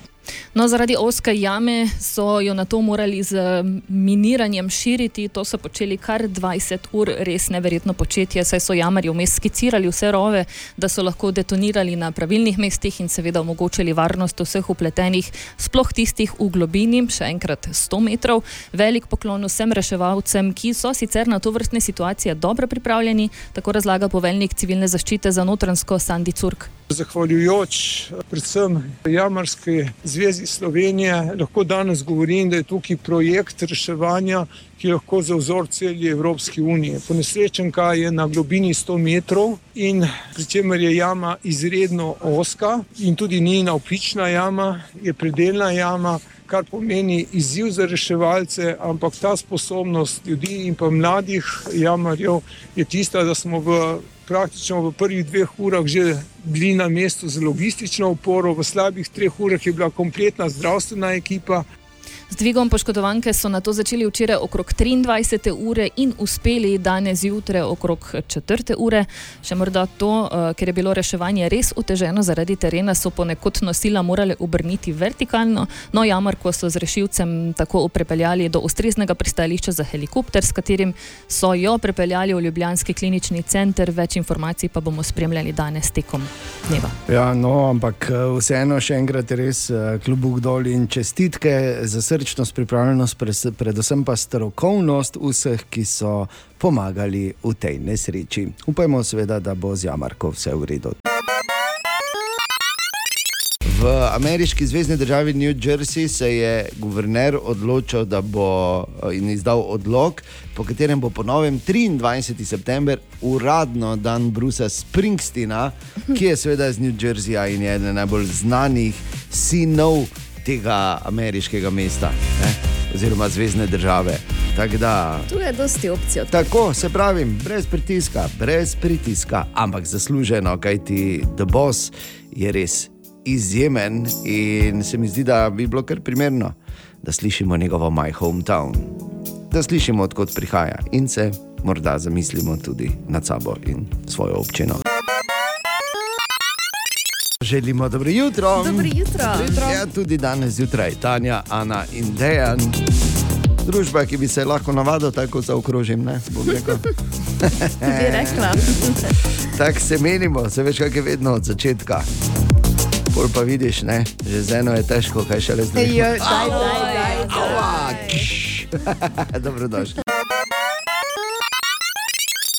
No, 0.54 0.67
zaradi 0.67 0.95
oske 0.95 1.34
jame 1.36 1.88
so 2.00 2.39
jo 2.39 2.54
na 2.54 2.65
to 2.65 2.82
morali 2.82 3.24
z 3.24 3.63
miniranjem 3.88 4.69
širiti. 4.69 5.28
To 5.28 5.43
so 5.45 5.58
počeli 5.58 5.98
kar 5.98 6.21
20 6.28 6.88
ur, 6.91 7.12
res 7.28 7.50
neverjetno 7.50 7.93
početje, 7.93 8.43
saj 8.45 8.60
so 8.60 8.74
jamarji 8.74 9.12
vmes 9.12 9.36
skicirali 9.36 9.89
vse 9.91 10.12
rove, 10.12 10.45
da 10.78 10.89
so 10.89 11.04
lahko 11.04 11.32
detonirali 11.32 11.95
na 11.95 12.12
pravilnih 12.12 12.60
mestih 12.60 13.02
in 13.02 13.10
seveda 13.10 13.41
omogočili 13.41 13.93
varnost 13.93 14.39
vseh 14.39 14.69
upletenih, 14.69 15.32
sploh 15.58 15.91
tistih 15.93 16.32
v 16.39 16.50
globini, 16.50 17.04
še 17.12 17.28
enkrat 17.34 17.67
100 17.74 18.02
metrov. 18.06 18.43
Velik 18.74 19.10
poklon 19.12 19.43
vsem 19.50 19.76
reševalcem, 19.76 20.54
ki 20.54 20.74
so 20.74 20.93
sicer 20.93 21.28
na 21.28 21.39
to 21.39 21.52
vrstne 21.52 21.82
situacije 21.82 22.36
dobro 22.36 22.67
pripravljeni, 22.67 23.30
tako 23.54 23.76
razlaga 23.76 24.10
poveljnik 24.10 24.54
civilne 24.54 24.88
zaščite 24.88 25.32
za 25.32 25.43
notransko 25.43 26.00
Sandi 26.00 26.32
Curk. 26.32 26.69
Zahvaljujoč 26.89 27.78
predvsem 28.30 28.93
Jamarski 29.06 29.86
zvezi 30.04 30.45
Slovenije, 30.45 31.34
lahko 31.39 31.63
danes 31.63 32.04
govorim, 32.04 32.50
da 32.50 32.56
je 32.56 32.63
tukaj 32.63 32.98
projekt 32.98 33.63
reševanja, 33.63 34.45
ki 34.78 34.88
je 34.88 34.93
lahko 34.93 35.21
za 35.21 35.36
vzor 35.36 35.67
celi 35.67 36.08
Evropski 36.08 36.62
uniji. 36.62 37.00
Ponesrečenka 37.08 37.93
je 37.93 38.12
na 38.12 38.28
globini 38.28 38.74
100 38.74 38.98
metrov 38.98 39.58
in 39.76 40.06
pri 40.36 40.45
čemer 40.45 40.82
je 40.82 40.95
jama 40.95 41.38
izredno 41.43 42.15
oska 42.21 42.80
in 43.00 43.15
tudi 43.15 43.41
ni 43.41 43.63
navpična 43.63 44.28
jama, 44.28 44.82
je 45.02 45.13
predeljna 45.13 45.71
jama, 45.71 46.19
kar 46.45 46.65
pomeni 46.71 47.26
izziv 47.32 47.69
za 47.69 47.86
reševalce, 47.86 48.76
ampak 48.80 49.13
ta 49.21 49.38
sposobnost 49.38 50.21
ljudi 50.26 50.67
in 50.67 50.76
pa 50.76 50.89
mladih 50.89 51.45
jamarjev 51.74 52.39
je 52.76 52.86
tista, 52.86 53.24
da 53.24 53.36
smo 53.36 53.60
v 53.60 53.98
praktično 54.27 54.81
v 54.81 54.91
prvih 54.91 55.25
dveh 55.25 55.59
urah 55.59 55.85
že 55.85 56.17
bili 56.43 56.73
na 56.75 56.89
mestu 56.89 57.29
z 57.29 57.41
logistično 57.41 58.09
oporo, 58.09 58.53
v 58.53 58.63
slabih 58.63 59.09
treh 59.09 59.39
urah 59.39 59.65
je 59.65 59.73
bila 59.73 59.89
kompletna 59.89 60.49
zdravstvena 60.49 61.13
ekipa. 61.13 61.63
Z 62.29 62.41
dvigom 62.41 62.69
poškodovanke 62.69 63.33
so 63.33 63.49
na 63.49 63.61
to 63.61 63.73
začeli 63.73 64.05
včeraj 64.05 64.35
okrog 64.41 64.73
23. 64.73 65.51
ure 65.51 65.89
in 65.95 66.13
uspeli 66.17 66.77
danes 66.77 67.19
zjutraj 67.19 67.61
okrog 67.61 68.15
4. 68.27 68.73
ure. 68.77 69.05
Še 69.43 69.55
morda 69.55 69.85
to, 69.85 70.25
eh, 70.25 70.53
ker 70.53 70.67
je 70.69 70.73
bilo 70.73 70.93
reševanje 70.93 71.49
res 71.49 71.73
oteženo 71.75 72.23
zaradi 72.23 72.55
terena, 72.55 72.95
so 72.95 73.09
ponekod 73.09 73.59
nosila 73.61 74.01
morali 74.01 74.35
obrniti 74.39 74.93
vertikalno. 74.93 75.67
No, 75.93 76.03
jamarko 76.03 76.51
so 76.51 76.69
z 76.69 76.75
rešilcem 76.81 77.53
tako 77.53 77.88
prepeljali 77.88 78.49
do 78.49 78.59
ustreznega 78.59 79.15
pristališča 79.15 79.71
za 79.71 79.83
helikopter, 79.83 80.45
s 80.45 80.51
katerim 80.51 80.93
so 81.27 81.53
jo 81.53 81.77
prepeljali 81.77 82.33
v 82.33 82.41
Ljubljanski 82.41 82.93
klinični 82.93 83.43
center. 83.43 83.91
Več 83.91 84.15
informacij 84.15 84.69
pa 84.69 84.81
bomo 84.81 85.03
spremljali 85.03 85.51
danes 85.51 85.91
tekom 85.91 86.23
dneva. 86.67 86.89
Ja, 87.07 87.33
no, 87.33 87.69
ampak 87.69 88.09
eh, 88.09 88.39
vseeno 88.39 88.79
še 88.81 88.95
enkrat 88.95 89.31
res 89.31 89.69
eh, 89.69 89.99
klubuk 90.03 90.39
dol 90.39 90.65
in 90.67 90.88
čestitke 90.88 91.85
za 91.85 92.01
srčnost, 92.15 92.56
pripravljenost, 92.56 93.15
predvsem 93.58 94.04
pa 94.04 94.15
strokovnost 94.15 95.17
vseh, 95.19 95.63
ki 95.69 95.84
so 95.86 96.28
pomagali 96.58 97.34
v 97.43 97.54
tej 97.60 97.80
nesreči. 97.84 98.47
Upajmo 98.71 99.04
seveda, 99.04 99.39
da 99.39 99.56
bo 99.56 99.75
z 99.75 99.89
Jamarko 99.89 100.32
vse 100.32 100.56
v 100.56 100.69
redu. 100.69 100.93
V 103.75 103.91
ameriški 104.15 104.65
zvezdni 104.65 104.95
državi 104.97 105.34
New 105.34 105.51
Jersey 105.60 106.08
se 106.08 106.30
je 106.36 106.69
guverner 106.80 107.36
odločil, 107.36 108.06
da 108.06 108.21
bo 108.21 108.86
in 109.12 109.30
izdal 109.30 109.60
odlog, 109.67 110.21
po 110.56 110.63
katerem 110.63 110.99
bo 110.99 111.10
po 111.10 111.23
novem 111.23 111.60
23. 111.60 112.45
september 112.45 112.99
uradno 113.21 113.95
dan 113.95 114.32
Brusa 114.32 114.69
Springsteena, 114.69 115.71
ki 116.15 116.25
je 116.25 116.38
seveda 116.38 116.71
iz 116.71 116.80
New 116.80 116.95
Jerseyja 116.95 117.49
in 117.51 117.62
je 117.62 117.75
eden 117.75 117.95
najbolj 117.95 118.25
znanih 118.25 118.95
sinov 119.30 120.08
tega 120.45 121.01
ameriškega 121.05 121.69
mesta 121.69 122.12
ne, 122.41 122.53
oziroma 122.95 123.29
zvezdne 123.29 123.67
države. 123.67 124.17
Tako 124.55 124.77
da. 124.77 125.19
Tu 125.29 125.39
je 125.39 125.53
dosti 125.53 125.89
opcij. 125.89 126.25
Tako 126.31 126.73
se 126.73 126.89
pravi, 126.89 127.25
brez 127.25 127.65
pritiska, 127.65 128.29
brez 128.39 128.75
pritiska, 128.75 129.45
ampak 129.53 129.86
zasluženo, 129.86 130.58
kajti 130.58 131.23
The 131.38 131.45
Boss 131.45 131.91
je 132.31 132.51
res 132.51 132.89
izjemen 133.25 134.05
in 134.25 134.84
se 134.84 134.97
mi 134.97 135.08
zdi, 135.08 135.23
da 135.23 135.49
bi 135.49 135.67
bilo 135.67 135.84
kar 135.84 135.99
primerno, 135.99 136.53
da 137.03 137.12
slišimo 137.12 137.58
njegovo 137.58 137.89
My 137.89 138.13
Hometown, 138.13 138.73
da 139.51 139.63
slišimo, 139.63 140.03
odkot 140.03 140.36
prihaja 140.36 140.79
in 140.91 141.08
se 141.08 141.31
morda 141.63 141.99
zamislimo 141.99 142.58
tudi 142.58 142.91
nad 143.10 143.25
sabo 143.25 143.55
in 143.65 143.86
svojo 144.08 144.36
občino. 144.36 144.94
Želimo 147.41 147.89
dobro 147.89 148.10
jutro. 148.10 148.63
Dobro 148.63 148.86
jutro. 148.95 149.24
Ja, 149.74 149.86
tudi 149.95 150.17
danes 150.17 150.54
zjutraj, 150.54 150.91
Tanja, 151.02 151.43
Ana 151.50 151.84
in 151.93 152.15
Dejan. 152.15 152.60
Družba, 153.65 154.06
ki 154.06 154.17
bi 154.17 154.28
se 154.28 154.45
lahko 154.45 154.71
navadila, 154.71 155.12
tako 155.12 155.41
zaokrožim, 155.41 156.04
ne, 156.04 156.19
bom 156.30 156.50
rekel. 156.50 156.76
Bi 157.80 158.06
rekla. 158.12 158.52
Tako 159.58 159.80
se 159.80 159.98
menimo, 159.98 160.50
se 160.50 160.63
veš, 160.63 160.78
kaj 160.78 160.89
je 160.95 161.02
vedno 161.02 161.34
od 161.34 161.43
začetka. 161.43 162.02
Pol 163.15 163.28
pa 163.34 163.41
vidiš, 163.41 163.82
ne, 163.82 164.04
že 164.30 164.41
z 164.41 164.52
eno 164.52 164.74
je 164.74 164.84
težko, 164.84 165.26
kaj 165.28 165.41
še 165.41 165.56
le 165.56 165.65
zdaj. 165.65 165.95
Jo, 165.95 166.06
daj, 166.06 166.50
daj, 166.50 167.15
daj. 167.36 167.95
Dobrodošli. 169.45 170.14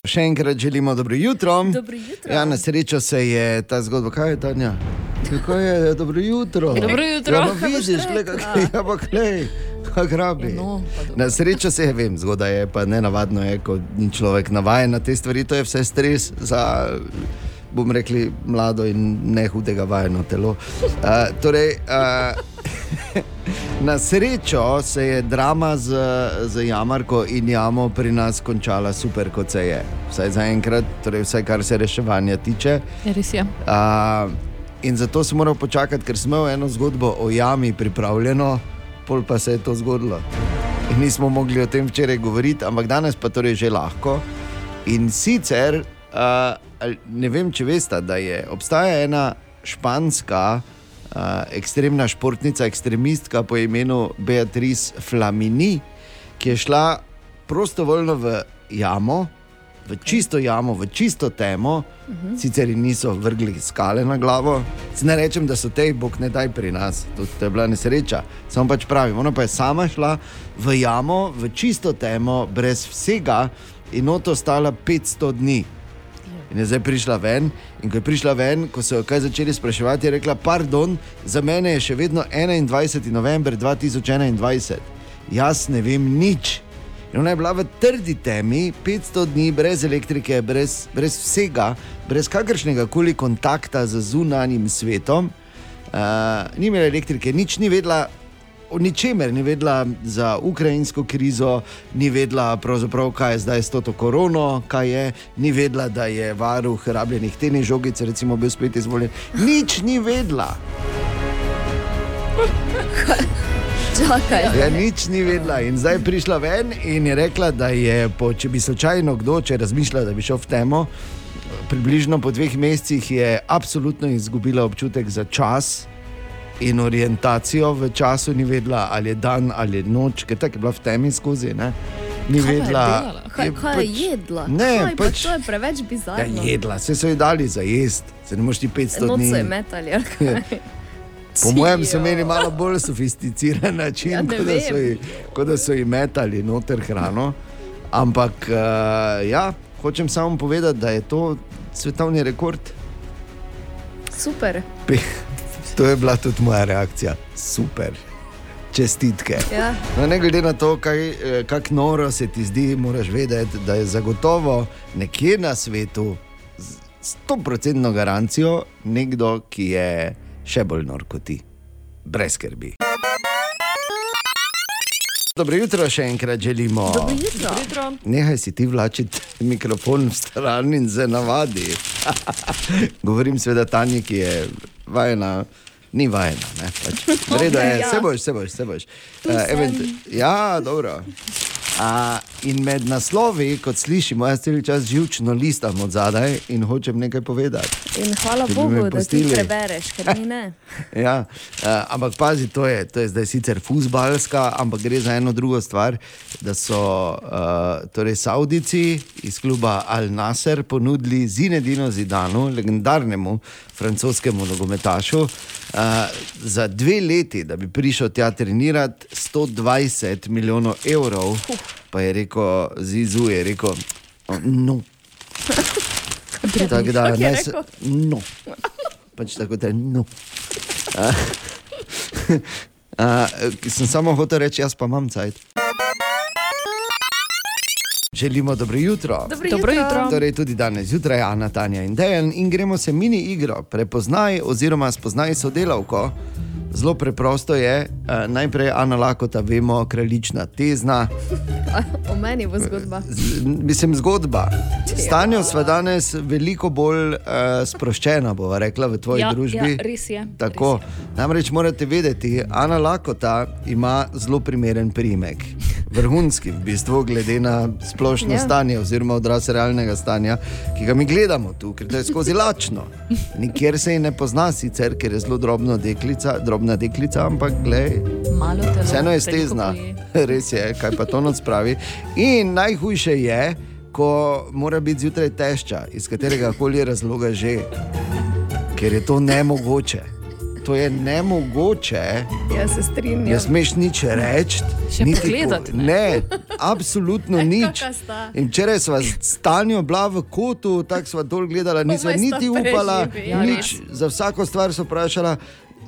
Še 0.06 0.20
enkrat 0.20 0.58
želimo 0.58 0.94
dobro 0.94 1.14
jutro. 1.14 1.64
Dobro 1.64 1.96
jutro. 1.96 2.32
Ja, 2.32 2.44
na 2.44 2.56
srečo 2.56 3.00
se 3.00 3.28
je 3.28 3.62
ta 3.62 3.82
zgodba, 3.82 4.10
kaj 4.10 4.30
je 4.30 4.40
Tanja? 4.40 4.72
Kako 5.30 5.52
je, 5.52 5.94
dobro 5.94 6.20
jutro. 6.20 6.74
Dobro 6.74 7.04
jutro. 7.04 7.34
Ja, 7.34 7.44
no, 7.44 7.52
vidiš, 7.52 8.06
glej, 8.12 8.24
kak 8.24 8.40
je, 8.56 8.68
ampak 8.78 9.10
glej, 9.10 9.48
kak 9.94 10.12
rabi. 10.12 10.48
Ja, 10.48 10.56
no, 10.56 10.82
pa. 10.96 11.16
Na 11.16 11.30
srečo 11.30 11.70
se 11.70 11.84
je, 11.84 11.92
vem, 11.92 12.18
zgodaj 12.18 12.58
je, 12.58 12.66
pa 12.66 12.84
ne 12.84 13.00
navadno 13.00 13.44
je, 13.44 13.58
ko 13.58 13.78
človek 14.12 14.50
navajen 14.50 14.90
na 14.90 15.00
te 15.00 15.16
stvari, 15.16 15.44
to 15.44 15.54
je 15.54 15.62
vse 15.62 15.84
stres 15.84 16.32
za, 16.40 16.88
bom 17.76 17.92
rekli, 17.92 18.30
mlado 18.46 18.86
in 18.88 19.18
ne 19.36 19.46
hudega 19.52 19.84
vajeno 19.84 20.24
telo. 20.28 20.56
Uh, 20.82 21.28
torej, 21.42 21.76
uh, 21.84 22.40
Na 23.80 23.98
srečo 23.98 24.82
se 24.82 25.04
je 25.04 25.22
drama 25.22 25.76
z, 25.76 25.96
z 26.46 26.66
Jamarko 26.66 27.24
in 27.28 27.48
Jamo 27.48 27.88
pri 27.88 28.12
nas 28.12 28.40
končala 28.40 28.92
super, 28.92 29.30
kot 29.30 29.50
se 29.50 29.66
je. 29.66 29.82
Vsaj 30.10 30.30
za 30.30 30.46
enkrat, 30.46 30.84
torej 31.04 31.22
vsaj 31.22 31.44
kar 31.44 31.64
se 31.64 31.76
reševanja 31.78 32.36
tiče. 32.36 32.80
Res 33.04 33.34
je. 33.34 33.42
Uh, 33.42 34.32
in 34.82 34.96
zato 34.96 35.24
sem 35.24 35.38
moral 35.38 35.54
počakati, 35.54 36.04
ker 36.04 36.18
smo 36.18 36.36
imeli 36.36 36.54
eno 36.54 36.68
zgodbo 36.68 37.14
o 37.20 37.30
jami 37.30 37.72
pripravljeno, 37.72 38.58
pol 39.06 39.22
pa 39.22 39.38
se 39.38 39.52
je 39.52 39.58
to 39.58 39.74
zgodilo. 39.74 40.20
In 40.90 41.00
nismo 41.00 41.28
mogli 41.28 41.60
o 41.60 41.66
tem 41.66 41.86
včeraj 41.86 42.18
govoriti, 42.18 42.64
ampak 42.64 42.86
danes 42.86 43.16
pa 43.16 43.28
torej 43.28 43.54
že 43.54 43.70
lahko. 43.70 44.20
In 44.86 45.10
sicer, 45.10 45.82
uh, 46.14 46.65
ne 47.06 47.28
vem, 47.28 47.52
če 47.52 47.64
veste, 47.64 48.00
da 48.04 48.18
je 48.20 48.42
obstaja 48.52 49.02
ena 49.04 49.24
španska 49.66 50.42
uh, 50.60 51.20
ekstremna 51.56 52.08
športnica, 52.08 52.66
ekstremistka 52.66 53.42
po 53.42 53.56
imenu 53.56 54.10
Beatriz 54.18 54.92
Flamini, 55.00 55.80
ki 56.38 56.54
je 56.54 56.60
šla 56.66 56.84
prostovoljno 57.46 58.14
v 58.20 58.36
jamo, 58.70 59.26
v 59.86 59.96
čisto 60.02 60.38
jamo, 60.42 60.74
v 60.74 60.88
čisto 60.90 61.30
temo, 61.30 61.76
uh 61.78 62.14
-huh. 62.14 62.38
sicer 62.38 62.68
ji 62.68 62.76
niso 62.76 63.14
vrgli 63.14 63.60
skale 63.60 64.04
na 64.04 64.16
glavo. 64.16 64.62
Ne 65.02 65.16
rečem, 65.16 65.46
da 65.46 65.56
so 65.56 65.68
te, 65.68 65.92
bog 65.94 66.20
ne 66.20 66.28
daj 66.28 66.48
pri 66.48 66.72
nas, 66.72 67.06
to, 67.16 67.26
to 67.38 67.44
je 67.44 67.50
bila 67.50 67.66
nesreča. 67.66 68.22
Samo 68.48 68.68
pač 68.68 68.86
pravim, 68.86 69.18
ona 69.18 69.32
pa 69.32 69.42
je 69.42 69.48
sama 69.48 69.88
šla 69.88 70.18
v 70.58 70.80
jamo, 70.80 71.30
v 71.30 71.48
čisto 71.54 71.92
temo, 71.92 72.46
brez 72.46 72.86
vsega 72.88 73.48
in 73.92 74.08
oto 74.08 74.34
stala 74.34 74.72
500 74.72 75.32
dni. 75.32 75.64
In 76.50 76.58
je 76.58 76.66
zdaj 76.70 76.80
prišla 76.86 77.16
ven, 77.18 77.50
in 77.82 77.90
ko 77.90 77.98
je 77.98 78.06
prišla 78.06 78.32
ven, 78.38 78.68
ko 78.70 78.82
so 78.82 79.00
jo 79.00 79.06
kaj 79.06 79.24
začeli 79.26 79.54
spraševati, 79.54 80.06
je 80.06 80.10
rekla: 80.18 80.34
Pardon, 80.34 80.98
za 81.24 81.42
mene 81.42 81.74
je 81.74 81.80
še 81.90 81.94
vedno 81.98 82.22
21. 82.30 83.10
november 83.10 83.56
2021. 83.58 84.78
Jaz 85.32 85.66
ne 85.68 85.82
vem 85.82 86.06
nič. 86.18 86.60
In 87.12 87.20
ona 87.20 87.32
je 87.32 87.36
bila 87.36 87.52
v 87.56 87.64
trdi 87.80 88.14
temi, 88.14 88.70
500 88.84 89.26
dni 89.32 89.50
brez 89.54 89.84
elektrike, 89.86 90.38
brez, 90.42 90.86
brez 90.94 91.16
vsega, 91.18 91.74
brez 92.08 92.28
kakršnega 92.28 92.86
koli 92.86 93.14
kontakta 93.14 93.86
z 93.86 94.02
zunanjim 94.04 94.68
svetom. 94.68 95.30
Uh, 95.86 96.46
ni 96.58 96.68
imela 96.68 96.86
elektrike, 96.90 97.32
nič 97.32 97.58
ni 97.62 97.70
vedela, 97.72 98.06
o 98.70 98.78
ničemer 98.78 99.32
ni 99.34 99.42
vedela 99.42 99.86
za 100.04 100.38
ukrajinsko 100.42 101.04
krizo, 101.04 101.60
ni 101.94 102.10
vedela, 102.10 102.58
kaj 103.16 103.32
je 103.32 103.38
zdaj 103.38 103.62
s 103.62 103.70
to 103.70 103.92
korono, 103.92 104.62
kaj 104.68 104.88
je, 104.88 105.12
ni 105.36 105.52
vedela, 105.52 105.88
da 105.88 106.06
je 106.06 106.34
varuh 106.34 106.88
rabljenih 106.88 107.36
tenis 107.36 107.66
žogic, 107.66 108.00
recimo, 108.00 108.36
bil 108.36 108.50
spet 108.50 108.76
izvoljen. 108.76 109.10
Nič 109.34 109.82
ni 109.82 109.98
vedela. 109.98 110.56
Čakaj. 113.96 114.42
Ja, 114.60 114.70
nič 114.70 115.08
ni 115.08 115.22
vedela 115.22 115.60
in 115.60 115.78
zdaj 115.78 115.94
je 115.94 116.04
prišla 116.04 116.36
ven 116.38 116.72
in 116.84 117.06
je 117.06 117.14
rekla, 117.14 117.50
da 117.50 117.68
je, 117.68 118.08
po, 118.18 118.32
če 118.34 118.48
bi 118.48 118.60
slučajno 118.60 119.16
kdo, 119.16 119.40
če 119.40 119.56
razmišlja, 119.56 120.04
da 120.04 120.12
bi 120.12 120.22
šel 120.22 120.36
v 120.36 120.46
temo, 120.50 120.86
približno 121.70 122.18
po 122.20 122.30
dveh 122.30 122.58
mesecih 122.60 123.10
je 123.10 123.38
absolutno 123.48 124.08
izgubila 124.08 124.64
občutek 124.64 125.08
za 125.08 125.24
čas. 125.24 125.86
In 126.60 126.80
orientacijo 126.80 127.72
v 127.74 127.90
času 127.90 128.32
ni 128.32 128.44
vedela, 128.44 128.88
ali 128.90 129.08
je 129.08 129.14
dan 129.16 129.52
ali 129.54 129.76
je 129.76 129.82
noč, 129.84 130.24
ker 130.24 130.38
tako 130.38 130.54
je 130.54 130.60
bila 130.60 130.72
v 130.72 130.80
temi 130.80 131.10
skozi. 131.12 131.52
Ne? 131.52 131.72
Ni 132.28 132.40
Kaj 132.40 132.48
vedela? 132.50 133.12
Kaj, 133.28 133.46
je 133.46 133.52
kaj 133.52 133.76
je 133.76 133.90
jedla? 134.02 134.46
Ne, 134.48 134.78
kaj, 134.78 134.96
pa 134.96 135.04
pač- 135.04 135.22
to 135.22 135.30
je 135.30 135.40
preveč 135.40 135.78
Ja, 135.78 135.84
bizarno. 135.84 136.42
jedla, 136.42 136.78
se 136.78 136.94
so 136.94 137.06
ji 137.06 137.16
dali 137.16 137.48
za 137.48 137.60
jesti, 137.60 138.12
se 138.24 138.36
ne 138.36 138.42
moreš 138.42 138.58
ti 138.58 138.68
500 138.70 139.00
Noč 139.02 139.18
dni. 139.18 139.30
so 139.30 139.36
je 139.36 139.44
metali. 139.44 139.92
ali 139.92 140.04
kaj? 140.18 140.58
Po 141.36 141.52
mojem 141.52 141.84
so 141.84 141.98
imeli 141.98 142.24
malo 142.24 142.50
bolj 142.50 142.78
sofisticiran 142.80 143.76
način, 143.84 144.10
Ja, 144.10 144.18
ja, 144.18 144.24
kot, 144.28 144.46
da 144.46 144.60
so 144.62 144.76
ji, 144.76 144.98
kot 145.32 145.46
da 145.46 145.56
so 145.56 145.72
ji 145.72 145.84
metali 145.84 146.42
noter 146.42 146.80
hrano. 146.80 147.32
Ampak 147.92 148.32
uh, 148.42 148.56
ja, 149.22 149.52
hočem 149.82 150.08
samo 150.08 150.36
povedati, 150.36 150.78
da 150.78 150.90
je 150.90 151.00
to 151.02 151.36
svetovni 151.72 152.22
rekord. 152.22 152.60
Super. 154.10 154.62
Pe- 154.86 154.98
To 155.76 155.84
je 155.86 155.96
bila 155.96 156.16
tudi 156.16 156.42
moja 156.42 156.64
reakcija. 156.64 157.14
Super. 157.34 157.90
Čestitke. 158.72 159.36
Ja. 159.52 159.74
No, 160.00 160.06
ne 160.06 160.18
glede 160.18 160.42
na 160.42 160.52
to, 160.52 160.78
eh, 160.84 161.44
kako 161.46 161.74
noro 161.74 162.10
se 162.10 162.26
ti 162.26 162.44
zdi, 162.44 162.76
moraš 162.76 163.08
vedeti, 163.08 163.58
da 163.66 163.74
je 163.74 163.84
zagotovo 163.84 164.66
nekje 164.94 165.38
na 165.38 165.54
svetu 165.54 166.16
z 166.58 166.76
100% 167.28 167.92
garancijo 167.92 168.62
nekdo, 168.84 169.40
ki 169.40 169.64
je 169.64 170.16
še 170.44 170.64
bolj 170.64 170.84
nor 170.84 171.04
kot 171.04 171.24
ti. 171.24 171.40
Brez 172.04 172.32
skrbi. 172.32 172.74
Dobro 175.36 175.56
jutro, 175.56 175.90
še 175.90 176.02
enkrat 176.02 176.40
želimo. 176.40 176.92
Dobro 176.94 177.14
jutro. 177.14 177.50
Jutro. 177.60 177.92
Nehaj 178.04 178.38
si 178.38 178.52
ti 178.52 178.66
vlačiti 178.66 179.20
mikrofon 179.40 180.08
v 180.08 180.14
stran 180.14 180.74
in 180.74 180.88
se 180.90 181.08
navadi. 181.08 181.76
Govorim 183.06 183.38
seveda 183.38 183.64
Tanji, 183.64 184.00
ki 184.02 184.16
je 184.16 184.48
vajena 184.86 185.44
ni 185.92 186.08
vajena. 186.08 186.46
ne, 186.62 186.70
Pač. 186.84 187.06
V 187.28 187.40
redu 187.40 187.58
je, 187.58 187.84
se 187.90 188.00
boš, 188.00 188.20
se 188.20 188.32
boš, 188.32 188.50
se 188.50 188.64
boš. 188.64 188.86
Uh, 189.24 189.34
event, 189.48 189.76
ja, 190.10 190.60
dobro. 190.60 191.00
A, 191.80 192.18
in 192.42 192.62
med 192.64 192.88
naslovi, 192.88 193.58
kot 193.58 193.76
slišimo, 193.76 194.26
jaz 194.26 194.40
cel 194.40 194.62
čas 194.62 194.84
živčno 194.84 195.32
listam 195.32 195.80
od 195.80 195.90
zadaj 195.90 196.38
in 196.48 196.64
hočem 196.64 196.98
nekaj 196.98 197.20
povedati. 197.20 197.68
In 198.04 198.14
hvala 198.22 198.46
Če 198.46 198.54
Bogu, 198.54 198.88
da 198.90 199.04
ti 199.04 199.22
prebereš, 199.32 199.90
ker 199.96 200.12
mi 200.18 200.26
ne. 200.26 200.52
Ja, 201.06 201.24
uh, 201.28 201.66
ampak 201.94 202.16
pazi, 202.18 202.48
to 202.48 202.66
je, 202.66 202.84
to 202.88 203.00
je 203.00 203.08
zdaj 203.08 203.26
sicer 203.26 203.60
fusbalska, 203.60 204.52
ampak 204.58 204.82
gre 204.82 205.00
za 205.00 205.14
eno 205.16 205.32
drugo 205.32 205.60
stvar. 205.60 205.96
Da 206.40 206.54
so 206.54 206.80
uh, 207.16 207.88
torej 207.92 208.16
Saudici 208.16 209.00
iz 209.22 209.40
kluba 209.40 209.82
Al 209.88 210.10
Nasser 210.12 210.62
ponudili 210.62 211.28
Zinedinu 211.28 211.90
Zidanu, 211.90 212.48
legendarnemu 212.48 213.38
francoskemu 213.74 214.46
nogometašu, 214.46 215.20
uh, 215.20 215.28
za 216.42 216.66
dve 216.66 217.00
leti, 217.00 217.44
da 217.44 217.56
bi 217.56 217.68
prišel 217.68 218.08
tja 218.08 218.30
trenirati 218.30 219.06
120 219.12 220.28
milijonov 220.28 220.74
evrov. 220.84 221.36
Pa 221.90 222.00
je 222.00 222.12
rekel, 222.12 222.68
Zizu 222.76 223.30
je 223.30 223.44
rekel, 223.44 223.74
no. 224.42 224.80
Tako 226.68 226.92
da 226.92 227.16
ne 227.16 227.36
se. 227.36 227.52
No. 227.80 228.20
Pač 229.14 229.34
tako 229.34 229.56
da 229.56 229.72
no. 229.72 230.04
Uh, 230.96 231.14
uh, 232.98 233.28
sem 233.68 233.86
samo 233.86 234.14
hotel 234.14 234.38
reči, 234.38 234.62
jaz 234.62 234.74
pa 234.74 234.84
imam 234.84 235.08
cajt. 235.08 235.40
Želimo 238.12 238.54
dobro 238.54 238.78
jutro. 238.78 239.26
Dobro, 239.30 239.50
Dobro 239.50 239.72
jutro. 239.72 240.10
Torej, 240.10 240.32
tudi 240.32 240.54
danes 240.54 240.86
zjutraj, 240.86 241.20
Ana, 241.20 241.48
Tanja 241.48 241.82
in 241.82 241.94
Dejan, 241.94 242.32
in 242.34 242.50
gremo 242.50 242.78
se 242.78 242.92
mini 242.92 243.18
igro. 243.18 243.62
Prepoznaj 243.62 244.40
oziroma 244.44 244.92
spoznaj 244.92 245.34
sodelavko. 245.34 246.10
Zelo 246.76 246.94
preprosto 246.94 247.54
je, 247.54 247.88
uh, 247.88 248.28
najprej 248.28 248.70
Ana 248.70 248.96
Lakota, 248.96 249.40
vemo, 249.40 249.84
kraljična 249.84 250.46
tezna, 250.46 251.08
O 252.10 252.14
meni 252.16 252.46
bo 252.46 252.58
zgodba. 252.58 253.00
Z- 253.02 253.40
mislim, 253.44 253.94
zgodba. 253.94 254.48
Stanjo 254.98 255.42
sva 255.42 255.62
danes 255.62 256.14
veliko 256.14 256.68
bolj 256.70 257.08
uh, 257.08 257.18
sproščena, 257.66 258.34
bova 258.34 258.58
rekla, 258.58 258.86
v 258.86 258.98
tvoji 258.98 259.20
Ja, 259.20 259.32
družbi. 259.32 259.56
ja, 259.56 259.76
res 259.78 260.10
je, 260.10 260.26
Tako. 260.36 260.80
Namreč 261.16 261.50
morate 261.50 261.86
vedeti, 261.86 262.42
Ana 262.50 262.78
Lakota 262.78 263.34
ima 263.66 264.06
zelo 264.14 264.40
primeren 264.40 264.90
primek. 264.90 265.44
Vrhunski, 265.88 266.50
v 266.50 266.60
bistvu, 266.60 267.04
glede 267.04 267.40
na 267.40 267.54
splošno 267.82 268.28
Ja. 268.28 268.34
ja. 268.34 268.40
stanje, 268.40 268.78
oziroma 268.78 269.14
odraz 269.14 269.48
realnega 269.48 269.96
stanja, 269.96 270.36
ki 270.78 270.84
ga 270.84 270.94
mi 270.94 271.04
gledamo 271.04 271.52
tu, 271.52 271.72
ker 271.72 271.86
to 271.86 271.96
je 271.96 272.04
skozi 272.04 272.32
lačno. 272.32 272.84
Nikjer 273.38 273.78
se 273.78 273.92
ji 273.92 273.98
ne 273.98 274.12
pozna, 274.12 274.52
sicer, 274.52 274.94
ker 274.94 275.12
je 275.12 275.20
zelo 275.20 275.38
drobna 275.38 275.76
deklica, 275.78 276.38
drobna 276.38 276.65
deklica 276.74 277.22
ampak 277.22 277.52
glej. 277.62 278.02
Vseeno 278.82 279.12
je 279.12 279.20
stezna, 279.20 279.70
res 280.26 280.50
je, 280.50 280.74
kaj 280.74 280.90
pa 280.92 281.04
to 281.04 281.20
noč 281.20 281.38
pravi. 281.40 281.76
In 282.16 282.50
najhujše 282.52 283.14
je, 283.14 283.54
ko 283.92 284.10
mora 284.50 284.80
biti 284.80 285.00
zjutraj 285.00 285.30
tešča, 285.30 285.86
iz 285.92 286.04
katerega 286.04 286.50
koli 286.52 286.82
razloga 286.82 287.30
že, 287.32 287.58
ker 288.74 288.92
je 288.92 289.00
to 289.02 289.20
nemogoče. 289.20 290.02
To 290.60 290.74
je 290.74 290.90
nemogoče, 290.90 292.24
Jaz 292.50 292.74
se 292.74 292.82
strinjam. 292.82 293.24
ne 293.24 293.38
smeš 293.38 293.74
nič 293.76 294.02
reči. 294.04 294.58
Še 294.90 295.04
niti 295.04 295.20
pogledati, 295.22 295.70
ko- 295.70 295.76
ne. 295.76 295.84
Ne, 295.84 296.22
absolutno 296.58 297.38
nič. 297.54 297.82
In 298.34 298.48
včeraj 298.48 298.78
smo 298.80 298.98
s 298.98 299.38
Tanjo 299.38 299.82
bila 299.82 300.08
v 300.08 300.22
kotu, 300.24 300.82
tako 300.82 301.06
smo 301.06 301.22
dol 301.22 301.46
gledali, 301.46 301.84
nismo 301.84 302.10
niti 302.12 302.50
upala. 302.50 303.06
Ja, 303.16 303.40
nič. 303.40 303.76
Za 303.88 304.06
vsako 304.06 304.42
stvar 304.42 304.74
so 304.74 304.82
vprašala. 304.82 305.36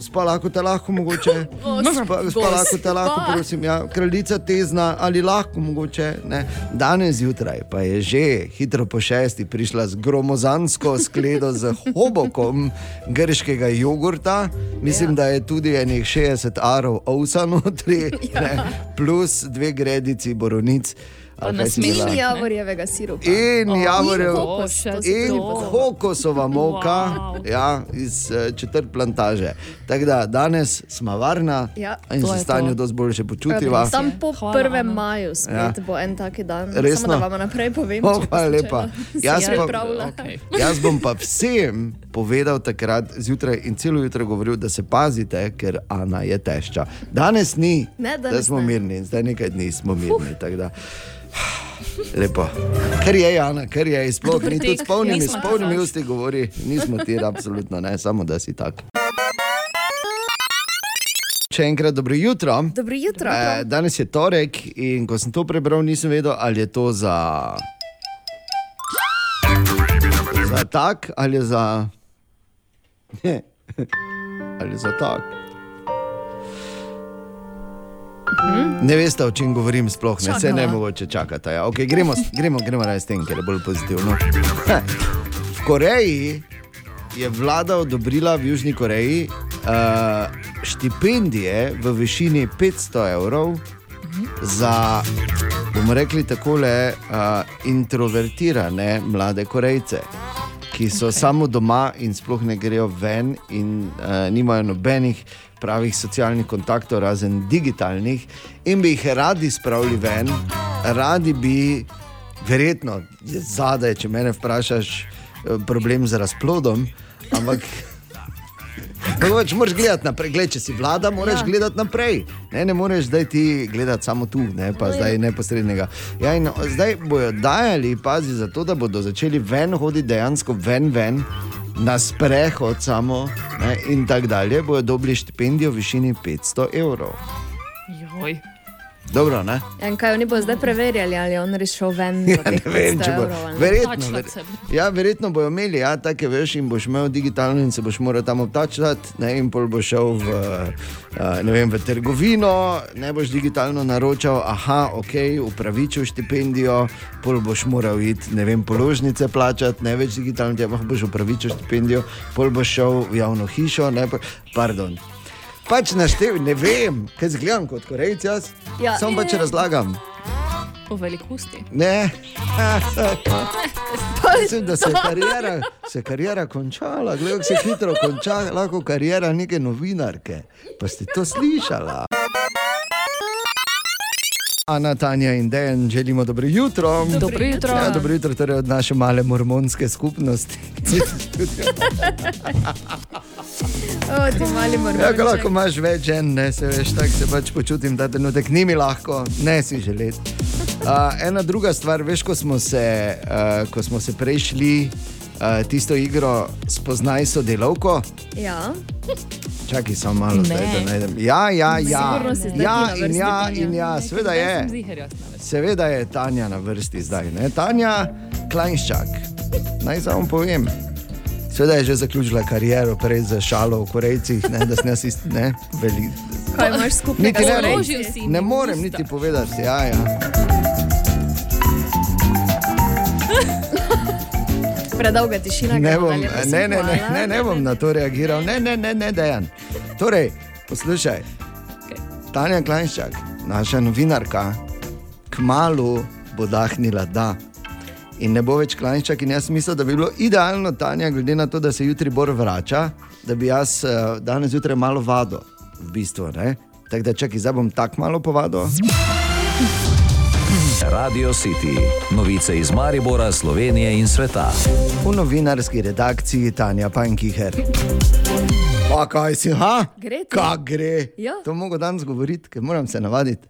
Spa 0.01 0.25
lahko 0.25 0.51
te 0.51 0.63
lahko 0.63 0.93
mogoče, 0.93 1.35
spa, 1.95 2.05
spa 2.05 2.23
Gos, 2.25 2.37
lahko 2.37 2.79
te 2.83 2.93
lahko, 2.93 3.33
prosim, 3.33 3.65
ja, 3.65 3.79
kraljica 3.95 4.39
tezna 4.39 4.97
ali 4.99 5.23
lahko 5.23 5.61
mogoče. 5.61 6.13
Ne. 6.29 6.45
Danes 6.73 7.17
zjutraj 7.17 7.61
pa 7.71 7.81
je 7.81 8.01
že 8.03 8.47
hitro 8.57 8.87
po 8.87 9.01
šesti 9.01 9.45
prišla 9.45 9.87
z 9.87 9.95
gromozansko 9.95 10.99
skledo 10.99 11.53
z 11.53 11.75
hobokom 11.95 12.71
grškega 13.09 13.69
jogurta, 13.69 14.49
mislim, 14.83 15.11
ja. 15.11 15.15
da 15.15 15.27
je 15.27 15.47
tudi 15.47 15.75
enih 15.75 16.05
60 16.05 16.59
arov 16.63 17.01
ovsa 17.07 17.47
notri, 17.47 18.11
ja. 18.35 18.65
plus 18.97 19.43
dve 19.43 19.73
gredici 19.73 20.35
boronic. 20.35 20.95
In 21.79 22.15
javorjevega 22.15 22.87
sirupa. 22.89 23.23
In 23.25 23.71
O, 23.71 23.77
javorjev, 23.77 24.35
kokos, 24.35 24.87
in 24.87 24.93
tudi 24.93 25.31
pozabila. 25.31 25.71
kokosova 25.71 26.49
moka, 26.49 26.89
Wow. 26.89 27.51
ja, 27.51 27.83
iz 27.95 28.31
uh, 28.31 28.57
četrt 28.57 28.87
plantaže. 28.93 29.53
Tako 29.87 30.05
da 30.05 30.27
danes 30.27 30.83
smo 30.89 31.19
varna 31.19 31.69
Ja. 31.77 31.97
in 32.11 32.23
se 32.23 32.39
stanju 32.39 32.75
dosti 32.75 32.95
boljše 32.95 33.25
počutiva. 33.25 33.87
Sam 33.87 34.11
po 34.13 34.33
Hvala, 34.33 34.55
1. 34.55 34.67
Ana. 34.71 34.83
maju 34.85 35.35
spet 35.35 35.55
Ja. 35.55 35.73
bo 35.79 35.99
en 35.99 36.17
taki 36.17 36.45
dan. 36.45 36.73
Resno? 36.73 36.97
Samo 36.99 37.13
da 37.15 37.27
vam 37.29 37.41
naprej 37.41 37.71
povem. 37.71 38.05
O, 38.05 38.09
če 38.13 38.27
hvala 38.27 38.51
boste 38.51 38.63
lepa. 38.63 38.89
Jaz 39.15 39.45
pa- 39.47 39.85
okej. 40.09 40.39
Jaz 40.61 40.81
bom 40.81 40.99
pa 40.99 41.13
vsem 41.13 41.93
povedal 42.13 42.59
takrat 42.61 43.05
zjutraj 43.17 43.61
in 43.65 43.75
celo 43.75 44.03
jutro 44.03 44.27
govoril, 44.27 44.57
da 44.57 44.69
se 44.69 44.83
pazite, 44.85 45.51
ker 45.51 45.79
Ana 45.89 46.23
je 46.23 46.39
tešča. 46.39 46.87
Danes 47.13 47.57
ni, 47.57 47.87
Ne, 47.99 48.19
danes 48.19 48.31
zdaj 48.31 48.43
smo 48.43 48.59
ne. 48.59 48.65
mirni, 48.65 49.05
zdaj 49.05 49.23
nekaj 49.23 49.51
dni 49.51 49.73
smo 49.73 49.95
mirni. 49.95 50.35
da- 50.57 50.71
Lepo. 52.17 52.47
Ker 53.05 53.17
je, 53.17 53.39
Ana, 53.41 53.67
ker 53.67 53.89
je, 53.89 54.13
sploh 54.13 54.43
ni 54.43 54.59
tudi 54.59 54.77
s 54.79 54.87
polnimi, 54.87 55.29
s 55.29 55.37
polnimi 55.43 55.79
usti 55.79 56.03
govori, 56.03 56.49
nismo 56.67 56.99
ti, 57.05 57.19
absolutno 57.25 57.81
ne, 57.81 57.99
samo 57.99 58.25
da 58.25 58.39
si 58.39 58.53
tak. 58.53 58.83
Še 61.55 61.67
enkrat 61.67 61.95
dobro 61.95 62.15
jutro. 62.15 62.55
Dobro 62.75 62.95
jutro. 62.95 63.33
Eh, 63.35 63.65
danes 63.65 63.99
je 63.99 64.07
torek 64.07 64.61
in 64.77 65.07
ko 65.11 65.19
sem 65.19 65.33
to 65.35 65.43
prebral, 65.43 65.83
nisem 65.83 66.11
vedel, 66.11 66.37
ali 66.39 66.63
je 66.63 66.69
to 66.71 66.93
za. 66.93 67.17
Za 70.49 70.65
tak 70.71 71.11
ali 71.17 71.43
za. 71.43 71.89
Ne. 73.25 73.41
Ali 74.61 74.77
za 74.79 74.93
tak. 75.01 75.38
Ne 78.83 78.97
veste, 78.97 79.25
o 79.25 79.31
čem 79.31 79.55
govorim, 79.55 79.91
sploh 79.91 80.19
ne, 80.27 80.41
se 80.41 80.53
ne 80.53 80.67
mogoče 80.67 81.07
čakati. 81.07 81.49
Ja. 81.49 81.65
Okay, 81.67 81.89
gremo, 81.89 82.15
gremo, 82.37 82.59
gremo 82.59 82.85
raje 82.85 83.01
s 83.01 83.07
tem, 83.07 83.25
ker 83.27 83.39
je 83.39 83.43
bolj 83.43 83.63
pozitivno. 83.65 84.17
V 85.59 85.65
Koreji 85.67 86.43
je 87.17 87.29
vlada 87.29 87.77
odobrila 87.77 88.37
v 88.37 88.53
Južni 88.53 88.73
Koreji 88.73 89.29
uh, 89.29 90.31
štipendije 90.63 91.75
v 91.83 91.93
višini 91.93 92.47
500 92.47 93.13
evrov 93.13 93.59
za, 94.43 95.03
bomo 95.75 95.95
rekli, 95.95 96.25
takole 96.25 96.93
uh, 96.93 97.43
introvertirane 97.65 99.01
mlade 99.01 99.45
Korejce, 99.45 100.01
ki 100.79 100.87
so 100.91 101.09
okay. 101.09 101.19
samo 101.19 101.47
doma 101.51 101.93
in 101.99 102.15
sploh 102.15 102.43
ne 102.47 102.55
grejo 102.57 102.87
ven 102.87 103.35
in 103.51 103.91
uh, 103.99 104.31
nimajo 104.31 104.63
nobenih 104.63 105.25
pravih 105.61 105.97
socialnih 105.97 106.47
kontaktov, 106.47 107.03
razen 107.03 107.49
digitalnih, 107.51 108.27
in 108.65 108.83
bi 108.83 108.95
jih 108.95 109.07
radi 109.19 109.51
spravili 109.51 109.99
ven, 109.99 110.31
radi 110.85 111.35
bi, 111.35 111.85
verjetno, 112.47 113.01
je 113.27 113.43
zadaj, 113.43 113.97
če 113.99 114.09
me 114.09 114.23
vprašaš, 114.31 114.93
eh, 115.03 115.59
problem 115.67 116.07
z 116.07 116.23
razplodom, 116.23 116.87
ampak. 117.35 117.67
Pač 119.49 119.53
moraš 119.53 119.75
gledati 119.75 120.05
naprej, 120.05 120.31
Gled, 120.31 120.51
če 120.51 120.61
si 120.61 120.73
vlada, 120.77 121.11
moraš 121.11 121.41
ja. 121.41 121.47
gledati 121.47 121.77
naprej. 121.79 122.25
Ne, 122.53 122.65
ne 122.65 122.75
moreš 122.75 123.07
zdaj 123.09 123.25
ti 123.33 123.69
gledati 123.73 124.05
samo 124.05 124.27
tu, 124.27 124.43
ne 124.55 124.73
pa 124.77 124.91
zdaj 124.93 125.19
neposrednega. 125.19 125.89
Ja, 126.21 126.35
in 126.35 126.51
zdaj 126.75 126.97
bojo 127.07 127.33
dajali, 127.33 127.97
pazi, 128.03 128.35
za 128.35 128.51
to, 128.53 128.65
da 128.65 128.75
bodo 128.75 129.03
začeli 129.03 129.39
ven 129.39 129.75
hoditi, 129.79 130.09
dejansko 130.09 130.53
ven, 130.53 130.91
ven, 130.93 131.23
na 131.79 131.99
sprehod 131.99 132.83
samo 132.83 133.29
ne, 133.61 133.77
in 133.89 134.07
tako 134.07 134.27
dalje, 134.27 134.63
bojo 134.63 134.83
dobili 134.83 135.15
štipendijo 135.15 135.71
v 135.71 135.81
višini 135.81 136.15
500 136.25 136.69
evrov. 136.75 137.15
Joj. 137.89 138.41
Dobro, 139.13 139.43
ne? 139.43 139.61
Ja, 139.81 139.89
in 139.89 139.97
kaj 139.97 140.13
oni 140.15 140.27
bodo 140.29 140.43
zdaj 140.43 140.57
preverjali, 140.61 141.17
ali 141.17 141.33
je 141.33 141.41
on 141.41 141.55
res 141.55 141.73
šel 141.73 141.95
ven? 141.97 142.19
Ja, 142.29 142.43
ne 142.45 142.61
vem, 142.65 142.99
500 142.99 143.05
če 143.05 143.13
bo. 143.17 143.23
evrov? 143.23 143.61
Verjetno, 143.61 144.11
ver, 144.13 144.27
ja, 144.73 144.89
verjetno 144.89 145.31
bojo 145.31 145.49
imeli, 145.49 145.81
ja, 145.81 145.95
take 145.97 146.29
veš, 146.29 146.59
in 146.61 146.69
boš 146.69 146.87
imel 146.91 147.09
digitalno 147.09 147.65
in 147.65 147.73
se 147.73 147.83
boš 147.83 147.99
moral 148.05 148.23
tam 148.23 148.41
obtačati, 148.45 149.17
ne, 149.19 149.33
in 149.39 149.51
pol 149.51 149.69
boš 149.69 149.91
šel 149.95 150.13
v, 150.21 150.37
uh, 151.17 151.41
ne 151.43 151.57
vem, 151.57 151.73
v 151.73 151.81
trgovino, 151.87 152.53
ne 153.01 153.13
boš 153.17 153.33
digitalno 153.33 153.85
naročal, 153.85 154.43
aha, 154.45 154.91
ok, 155.01 155.15
upravičil 155.47 156.05
štipendijo, 156.05 156.85
pol 157.25 157.41
boš 157.41 157.65
moral 157.65 158.01
iti, 158.03 158.35
ne 158.37 158.45
vem, 158.45 158.63
položnice 158.63 159.29
plačati, 159.33 159.85
ne 159.85 159.97
več 159.97 160.21
digitalno, 160.21 160.57
ti 160.57 160.69
pa 160.69 160.85
boš 160.85 161.09
upravičil 161.09 161.57
štipendijo, 161.57 162.05
pol 162.37 162.53
boš 162.53 162.75
šel 162.77 163.07
v 163.09 163.23
javno 163.25 163.49
hišo, 163.49 163.91
ne, 163.91 164.05
pa, 164.11 164.21
pardon. 164.55 164.99
Pač 165.69 165.93
naštev, 165.93 166.41
ne 166.41 166.55
vem, 166.55 167.07
kaj 167.21 167.29
zgledam 167.31 167.67
kot 167.67 167.85
korejc 167.85 168.25
jaz, 168.25 168.49
Ja. 168.81 168.97
samo 168.99 169.17
pač 169.17 169.33
razlagam. 169.35 169.97
Po 170.89 170.97
velikosti. 170.97 171.65
Ne. 171.71 172.11
Mislim, 174.41 174.67
da 174.67 174.77
se 174.77 174.89
je 174.89 174.95
karijera, 175.03 175.61
se 175.89 175.99
je 175.99 176.03
karijera 176.03 176.47
končala, 176.47 177.17
gledaj, 177.17 177.43
se 177.43 177.55
hitro 177.65 177.95
konča, 178.03 178.51
lahko 178.51 178.81
karijera 178.81 179.33
neke 179.33 179.59
novinarke. 179.59 180.43
Pa 180.81 180.89
ste 180.89 181.05
to 181.05 181.25
slišala? 181.25 182.07
Ana, 184.69 184.95
Tanja 184.95 185.35
in 185.35 185.51
Dejan, 185.51 185.91
želimo 185.91 186.25
dobro 186.25 186.47
jutro. 186.47 187.07
Dobro 187.21 187.45
jutro. 187.45 187.71
Ja, 187.71 187.91
dobro 187.91 188.13
jutro 188.13 188.35
torej 188.35 188.57
od 188.57 188.69
naše 188.69 188.95
male 188.95 189.23
mormonske 189.23 189.89
skupnosti. 189.89 190.59
O, 194.09 194.31
ti 194.33 194.53
mali 194.55 194.79
Ja, 195.01 195.25
lahko 195.25 195.49
imaš 195.49 195.77
več 195.77 196.03
žen, 196.03 196.35
ne 196.35 196.53
se 196.53 196.67
veš, 196.67 196.95
tako 196.97 197.09
se 197.19 197.27
pač 197.31 197.51
počutim, 197.53 197.97
da 197.97 198.09
trenutek 198.09 198.49
ni 198.49 198.65
mi 198.65 198.75
lahko, 198.75 199.25
ne 199.45 199.63
si 199.63 199.81
želeti. 199.81 200.19
Uh, 200.83 201.13
ena 201.23 201.43
druga 201.43 201.73
stvar, 201.73 202.03
veš, 202.03 202.23
ko 202.23 202.35
smo 202.35 202.59
se, 202.59 203.17
uh, 203.25 203.69
ko 203.71 203.83
smo 203.83 204.01
se 204.01 204.13
prešli 204.17 204.89
uh, 204.89 205.67
tisto 205.69 205.97
igro 205.97 206.49
Spoznaj 206.69 207.27
sodelovko. 207.27 208.03
Ja, 208.37 208.73
Čakaj, 209.69 209.95
samo 209.95 210.21
malo, 210.21 210.37
Ne. 210.37 210.45
zdaj, 210.45 210.67
da 210.75 210.91
najdem. 210.91 211.15
Ja, 211.19 211.51
ja, 211.51 211.79
ja. 211.79 212.21
Ja, 212.57 212.89
na 212.89 213.07
in 213.07 213.17
ja, 213.17 213.51
in 213.55 213.75
ja, 213.75 214.01
seveda 214.01 214.33
je. 214.33 214.69
Seveda 215.39 215.87
je 215.87 216.07
Tanja 216.07 216.49
na 216.49 216.57
vrsti 216.57 217.03
zdaj. 217.03 217.31
Ne? 217.31 217.51
Tanja 217.51 218.07
Klajnščak, 218.53 219.09
naj 219.85 220.01
samo 220.01 220.27
povem. 220.31 220.67
Seveda 221.53 221.75
je 221.75 221.85
že 221.85 221.95
zaključila 221.97 222.43
kariero, 222.43 222.97
prej 222.97 223.21
za 223.21 223.41
šalo 223.41 223.85
v 223.85 223.91
Korejcih, 223.93 224.51
ne, 224.51 224.67
da 224.67 224.77
se 224.77 224.89
nas 224.89 225.05
isti 225.05 225.29
ne 225.29 225.53
veli. 225.83 226.09
kaj 226.57 226.69
imaš 226.69 226.93
skupnega 226.95 227.41
Niti 227.41 228.05
s 228.05 228.17
ne, 228.17 228.23
ne 228.29 228.41
mi 228.41 228.47
morem 228.47 228.81
niti 228.83 229.05
povedati. 229.05 229.63
Ja, 229.63 229.85
ja. 229.85 229.95
Predolga 234.99 235.39
tišina. 235.39 235.79
Ne, 235.79 235.99
bom, 235.99 236.21
ne, 236.21 236.29
ne, 236.47 236.69
ne, 236.69 237.09
ne, 237.13 237.27
ne 237.27 237.43
bom 237.45 237.63
na 237.63 237.75
to 237.75 237.93
reagiral, 237.93 238.45
ne, 238.45 238.61
ne, 238.61 238.77
ne, 238.77 238.95
ne 238.95 239.13
dejan. 239.13 239.47
Torej, 239.99 240.33
poslušaj, 240.69 241.23
Tanja 242.33 242.63
Klajnščak, 242.63 243.15
naša 243.47 243.81
novinarka, 243.81 244.53
kmalu 245.31 246.03
bo 246.37 246.47
dahnila 246.47 247.05
da. 247.05 247.35
In 248.19 248.35
ne 248.35 248.43
bo 248.43 248.59
več 248.59 248.75
Klajnščak, 248.79 249.23
in 249.23 249.37
jaz 249.37 249.51
mislim, 249.55 249.77
da 249.79 249.87
bi 249.87 249.95
bilo 249.95 250.11
idealno, 250.19 250.73
Tanja, 250.73 251.11
glede 251.15 251.35
na 251.39 251.47
to, 251.47 251.61
da 251.61 251.73
se 251.73 251.87
jutri 251.87 252.11
Bor 252.11 252.31
vrača, 252.35 252.91
da 253.23 253.35
bi 253.35 253.53
jaz 253.53 253.85
uh, 253.85 254.19
danes 254.19 254.51
zjutraj 254.51 254.77
malo 254.77 255.01
vadil, 255.01 255.39
v 255.81 255.93
bistvu. 255.95 256.33
ne. 256.37 256.57
Tako 256.91 257.03
da 257.03 257.13
čakaj, 257.13 257.39
zdaj 257.39 257.53
bom 257.53 257.71
tako 257.71 258.01
malo 258.01 258.21
povadil. 258.21 258.67
Radio 260.91 261.33
City, 261.33 261.77
novice 262.17 262.59
iz 262.59 262.71
Maribora, 262.71 263.33
Slovenije 263.33 263.99
in 263.99 264.09
sveta. 264.09 264.53
V 265.05 265.17
novinarski 265.17 265.83
redakciji 265.83 266.51
Tanja 266.51 266.91
Pankiher. 266.91 267.57
Pa 268.91 269.09
kaj 269.09 269.35
si, 269.35 269.51
ha? 269.51 269.85
Gre 269.97 270.19
ti? 270.19 270.31
Kaj 270.31 270.57
gre? 270.65 271.07
Ja. 271.17 271.33
To 271.45 271.55
mogo 271.55 271.79
danes 271.79 272.05
govoriti, 272.05 272.49
ker 272.49 272.63
moram 272.63 272.87
se 272.87 273.01
navaditi. 273.01 273.49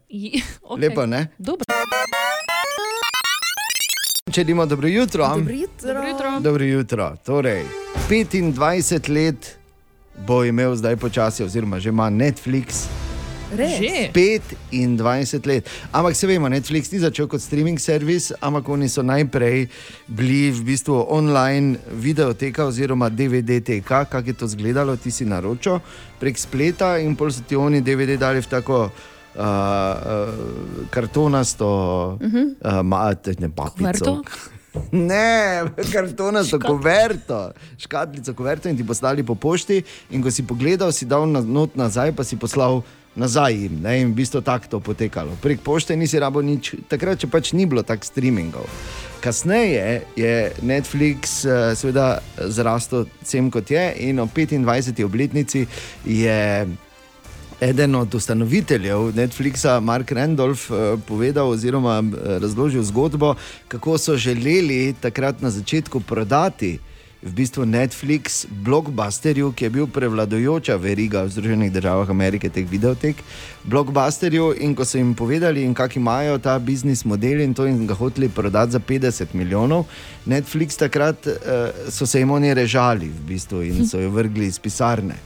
Okay. 0.63 0.81
Lepo, 0.81 1.07
ne? 1.07 1.27
Dobro. 1.39 1.65
Če 4.33 4.41
idemo 4.41 4.67
dobro 4.67 4.89
jutro. 4.89 5.29
Dobro 5.29 5.55
jutro. 5.55 5.95
Dobro 5.95 6.09
jutro. 6.09 6.41
Dobro 6.41 6.65
jutro. 6.65 7.17
Torej, 7.25 7.65
25 8.09 9.11
let 9.15 9.59
bo 10.27 10.45
imel 10.45 10.75
zdaj 10.77 10.97
počasi, 10.97 11.45
oziroma 11.45 11.81
že 11.81 11.89
ima 11.89 12.11
Netflix. 12.11 12.87
Že. 13.49 14.13
25 14.13 15.47
let. 15.47 15.65
Ampak 15.93 16.17
se 16.17 16.27
vemo, 16.27 16.49
Netflix 16.49 16.93
ni 16.93 17.01
začel 17.01 17.27
kot 17.27 17.41
streaming 17.41 17.81
servis, 17.81 18.33
ampak 18.45 18.69
oni 18.69 18.89
so 18.89 19.01
najprej 19.01 19.69
bili 20.05 20.53
v 20.53 20.61
bistvu 20.69 21.09
online 21.09 21.81
videoteka 21.89 22.69
oziroma 22.69 23.09
DVD-teka, 23.09 24.05
kako 24.05 24.29
je 24.29 24.37
to 24.37 24.45
izgledalo, 24.45 24.97
ti 24.97 25.11
si 25.11 25.25
naročil 25.25 25.81
prek 26.21 26.37
spleta 26.37 26.99
in 27.01 27.17
pol 27.17 27.33
so 27.33 27.41
ti 27.41 27.57
oni 27.57 27.81
DVD 27.81 28.21
dali 28.21 28.45
v 28.45 28.49
tako. 28.49 28.91
Uh, 29.39 29.45
uh, 29.45 30.91
kartonasto, 30.91 31.69
uh 32.19 32.27
-huh. 32.27 32.59
uh, 32.59 32.83
mate, 32.83 33.39
ne 33.39 33.49
papico. 33.55 34.19
Ne, 34.93 35.65
kartonasto 35.93 36.59
kuverto, 36.61 37.53
škatlico 37.79 38.35
kuverto 38.35 38.69
in 38.69 38.77
ti 38.77 38.87
poslali 38.87 39.23
po 39.23 39.35
pošti. 39.35 39.83
In 40.11 40.23
ko 40.23 40.31
si 40.31 40.43
pogledal, 40.43 40.93
si 40.93 41.07
dal 41.07 41.29
na, 41.29 41.41
not 41.41 41.77
nazaj, 41.77 42.13
pa 42.13 42.25
si 42.25 42.37
poslal 42.37 42.83
nazaj 43.19 43.55
jim. 43.55 43.81
Ne, 43.83 43.99
in 44.01 44.13
v 44.13 44.21
bistvu 44.23 44.41
tako 44.47 44.71
to 44.71 44.81
potekalo. 44.81 45.37
Prek 45.43 45.61
pošte 45.65 45.97
nisi 45.97 46.21
rabo 46.23 46.43
nič, 46.43 46.75
takrat 46.89 47.21
če 47.21 47.31
pač 47.31 47.53
ni 47.53 47.67
bilo 47.67 47.83
tako 47.83 48.07
streamingov. 48.07 48.67
Kasneje 49.21 50.03
je 50.17 50.35
Netflix 50.63 51.43
uh, 51.43 51.75
seveda 51.75 52.21
zrastel 52.39 53.09
sem 53.27 53.51
kot 53.51 53.71
je 53.71 53.83
in 54.07 54.23
ob 54.23 54.31
25. 54.31 55.03
obletnici 55.05 55.67
je 56.07 56.39
eden 57.61 57.95
od 57.95 58.15
ustanoviteljev 58.15 59.13
Netflixa, 59.15 59.81
Mark 59.81 60.13
Randolph, 60.13 60.71
eh, 60.71 60.97
povedal 61.07 61.49
oziroma 61.49 62.03
eh, 62.03 62.39
razložil 62.39 62.83
zgodbo, 62.83 63.35
kako 63.69 63.99
so 63.99 64.17
želeli 64.17 64.95
takrat 65.01 65.43
na 65.43 65.51
začetku 65.51 66.01
prodati. 66.01 66.79
V 67.19 67.33
bistvu 67.35 67.65
Netflix, 67.67 68.47
blockbusterju, 68.47 69.51
ki 69.51 69.65
je 69.67 69.71
bil 69.75 69.87
prevladujoča 69.91 70.77
veriga 70.79 71.25
v 71.27 71.33
Združenih 71.35 71.73
državah 71.75 72.11
Amerike, 72.15 72.47
teh 72.47 72.63
videotek, 72.63 73.19
blockbusterju, 73.67 74.53
in 74.63 74.77
ko 74.79 74.87
so 74.87 75.01
jim 75.01 75.17
povedali, 75.19 75.67
kako 75.75 75.99
imajo 75.99 76.39
ta 76.39 76.55
biznis 76.63 77.03
model, 77.03 77.43
in 77.43 77.57
to 77.59 77.67
jim 77.67 77.89
ga 77.91 77.97
hoteli 77.99 78.29
prodati 78.31 78.73
za 78.73 78.79
50 78.79 79.35
milijonov, 79.35 79.91
Netflix 80.31 80.79
takrat 80.79 81.27
uh, 81.27 81.91
so 81.91 82.07
se 82.07 82.23
jim 82.23 82.31
oni 82.31 82.55
režali 82.55 83.11
v 83.11 83.27
bistvu 83.35 83.65
in 83.67 83.83
so 83.89 83.99
jo 83.99 84.15
vrgli 84.15 84.47
iz 84.47 84.59
pisarne. 84.63 85.19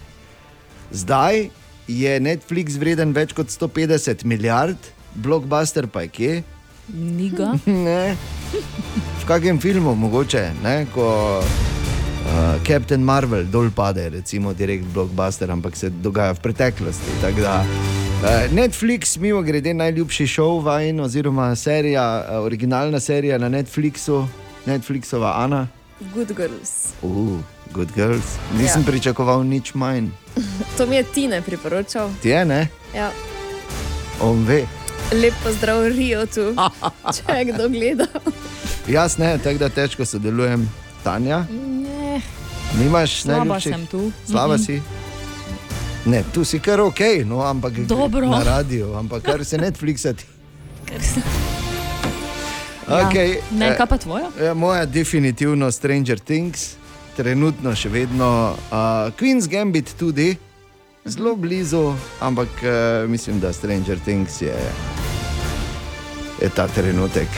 Zdaj 0.91 1.51
je 1.89 2.17
Netflix 2.21 2.81
vreden 2.81 3.13
več 3.13 3.37
kot 3.37 3.53
150 3.53 4.25
milijard, 4.25 4.81
blockbuster 5.15 5.87
pa 5.93 6.09
je 6.09 6.09
kje? 6.09 6.43
Niga. 6.93 7.59
Ne. 7.67 8.17
V 9.21 9.25
kakem 9.25 9.61
filmu 9.61 9.95
mogoče, 9.95 10.51
ne? 10.63 10.87
ko 10.95 11.39
uh, 11.41 12.65
Captain 12.67 13.01
Marvel 13.01 13.45
dol 13.45 13.71
pade, 13.71 14.09
recimo 14.09 14.53
direkt 14.53 14.85
blockbuster, 14.95 15.51
ampak 15.51 15.77
se 15.77 15.91
dogaja 15.91 16.35
v 16.35 16.41
preteklosti. 16.41 17.11
Da, 17.41 17.65
uh, 17.65 18.53
Netflix, 18.53 19.17
mimo 19.17 19.43
grede, 19.43 19.75
najljubši 19.75 20.27
šov 20.27 20.65
vajen, 20.65 21.01
oziroma 21.01 21.55
serija, 21.57 22.27
uh, 22.29 22.45
originalna 22.45 23.01
serija 23.01 23.39
na 23.39 23.49
Netflixu, 23.49 24.27
Netflixova 24.67 25.33
Ana. 25.37 25.69
Good 26.15 26.37
girls. 26.37 26.93
Uh, 27.03 27.39
good 27.73 27.95
girls. 27.95 28.37
Nisem 28.59 28.83
ja. 28.83 28.87
pričakoval 28.87 29.45
nič 29.45 29.75
manj. 29.75 30.11
To 30.77 30.87
mi 30.87 30.97
je 30.97 31.03
Tine 31.03 31.43
priporočal. 31.43 32.11
Ti 32.23 32.29
je, 32.29 32.45
ne? 32.45 32.69
Ja. 32.95 33.11
On 34.21 34.45
ve. 34.45 34.82
Lep 35.13 35.35
pozdrav 35.43 35.83
Rio 35.89 36.27
tu, 36.27 36.55
če 37.15 37.35
je 37.35 37.45
kdo 37.47 37.69
gleda. 37.69 38.07
Jaz 38.87 39.19
ne, 39.19 39.39
tako 39.39 39.59
da 39.59 39.69
težko 39.71 40.05
sodelujem. 40.05 40.69
Tanja, 41.03 41.45
Ne, 41.51 42.21
nimaš 42.79 43.17
slaba 43.19 43.39
najljubših? 43.41 43.73
sem 43.73 43.87
tu. 43.87 44.13
Slaba 44.25 44.55
Mhm. 44.55 44.63
si. 44.63 44.83
Ne, 46.05 46.25
tu 46.33 46.45
si 46.45 46.59
kar 46.59 46.81
ok, 46.81 47.01
no, 47.25 47.41
ampak 47.43 47.73
Dobro. 47.81 48.27
na 48.29 48.43
radiju, 48.45 48.95
ampak 48.95 49.23
kar 49.23 49.45
se 49.45 49.59
Netflixa 49.59 50.13
ti. 50.13 50.25
Ker 50.85 51.03
se- 51.03 51.23
Okay, 52.85 53.29
Ja. 53.31 53.43
Ne, 53.53 53.77
kaj 53.77 53.87
pa 53.87 53.97
tvoja? 53.97 54.31
Ja, 54.39 54.55
moja 54.55 54.87
definitivno 54.87 55.71
Stranger 55.71 56.19
Things, 56.21 56.75
trenutno 57.17 57.75
še 57.75 57.89
vedno 57.89 58.29
uh, 58.51 58.77
Queen's 59.13 59.49
Gambit 59.49 59.95
tudi, 59.95 60.37
zelo 61.05 61.37
blizu, 61.37 61.95
ampak 62.21 62.49
uh, 62.49 63.11
mislim, 63.11 63.41
da 63.41 63.53
Stranger 63.53 63.99
Things 64.01 64.43
je, 64.43 64.57
je 66.43 66.49
ta 66.49 66.69
trenutek 66.69 67.29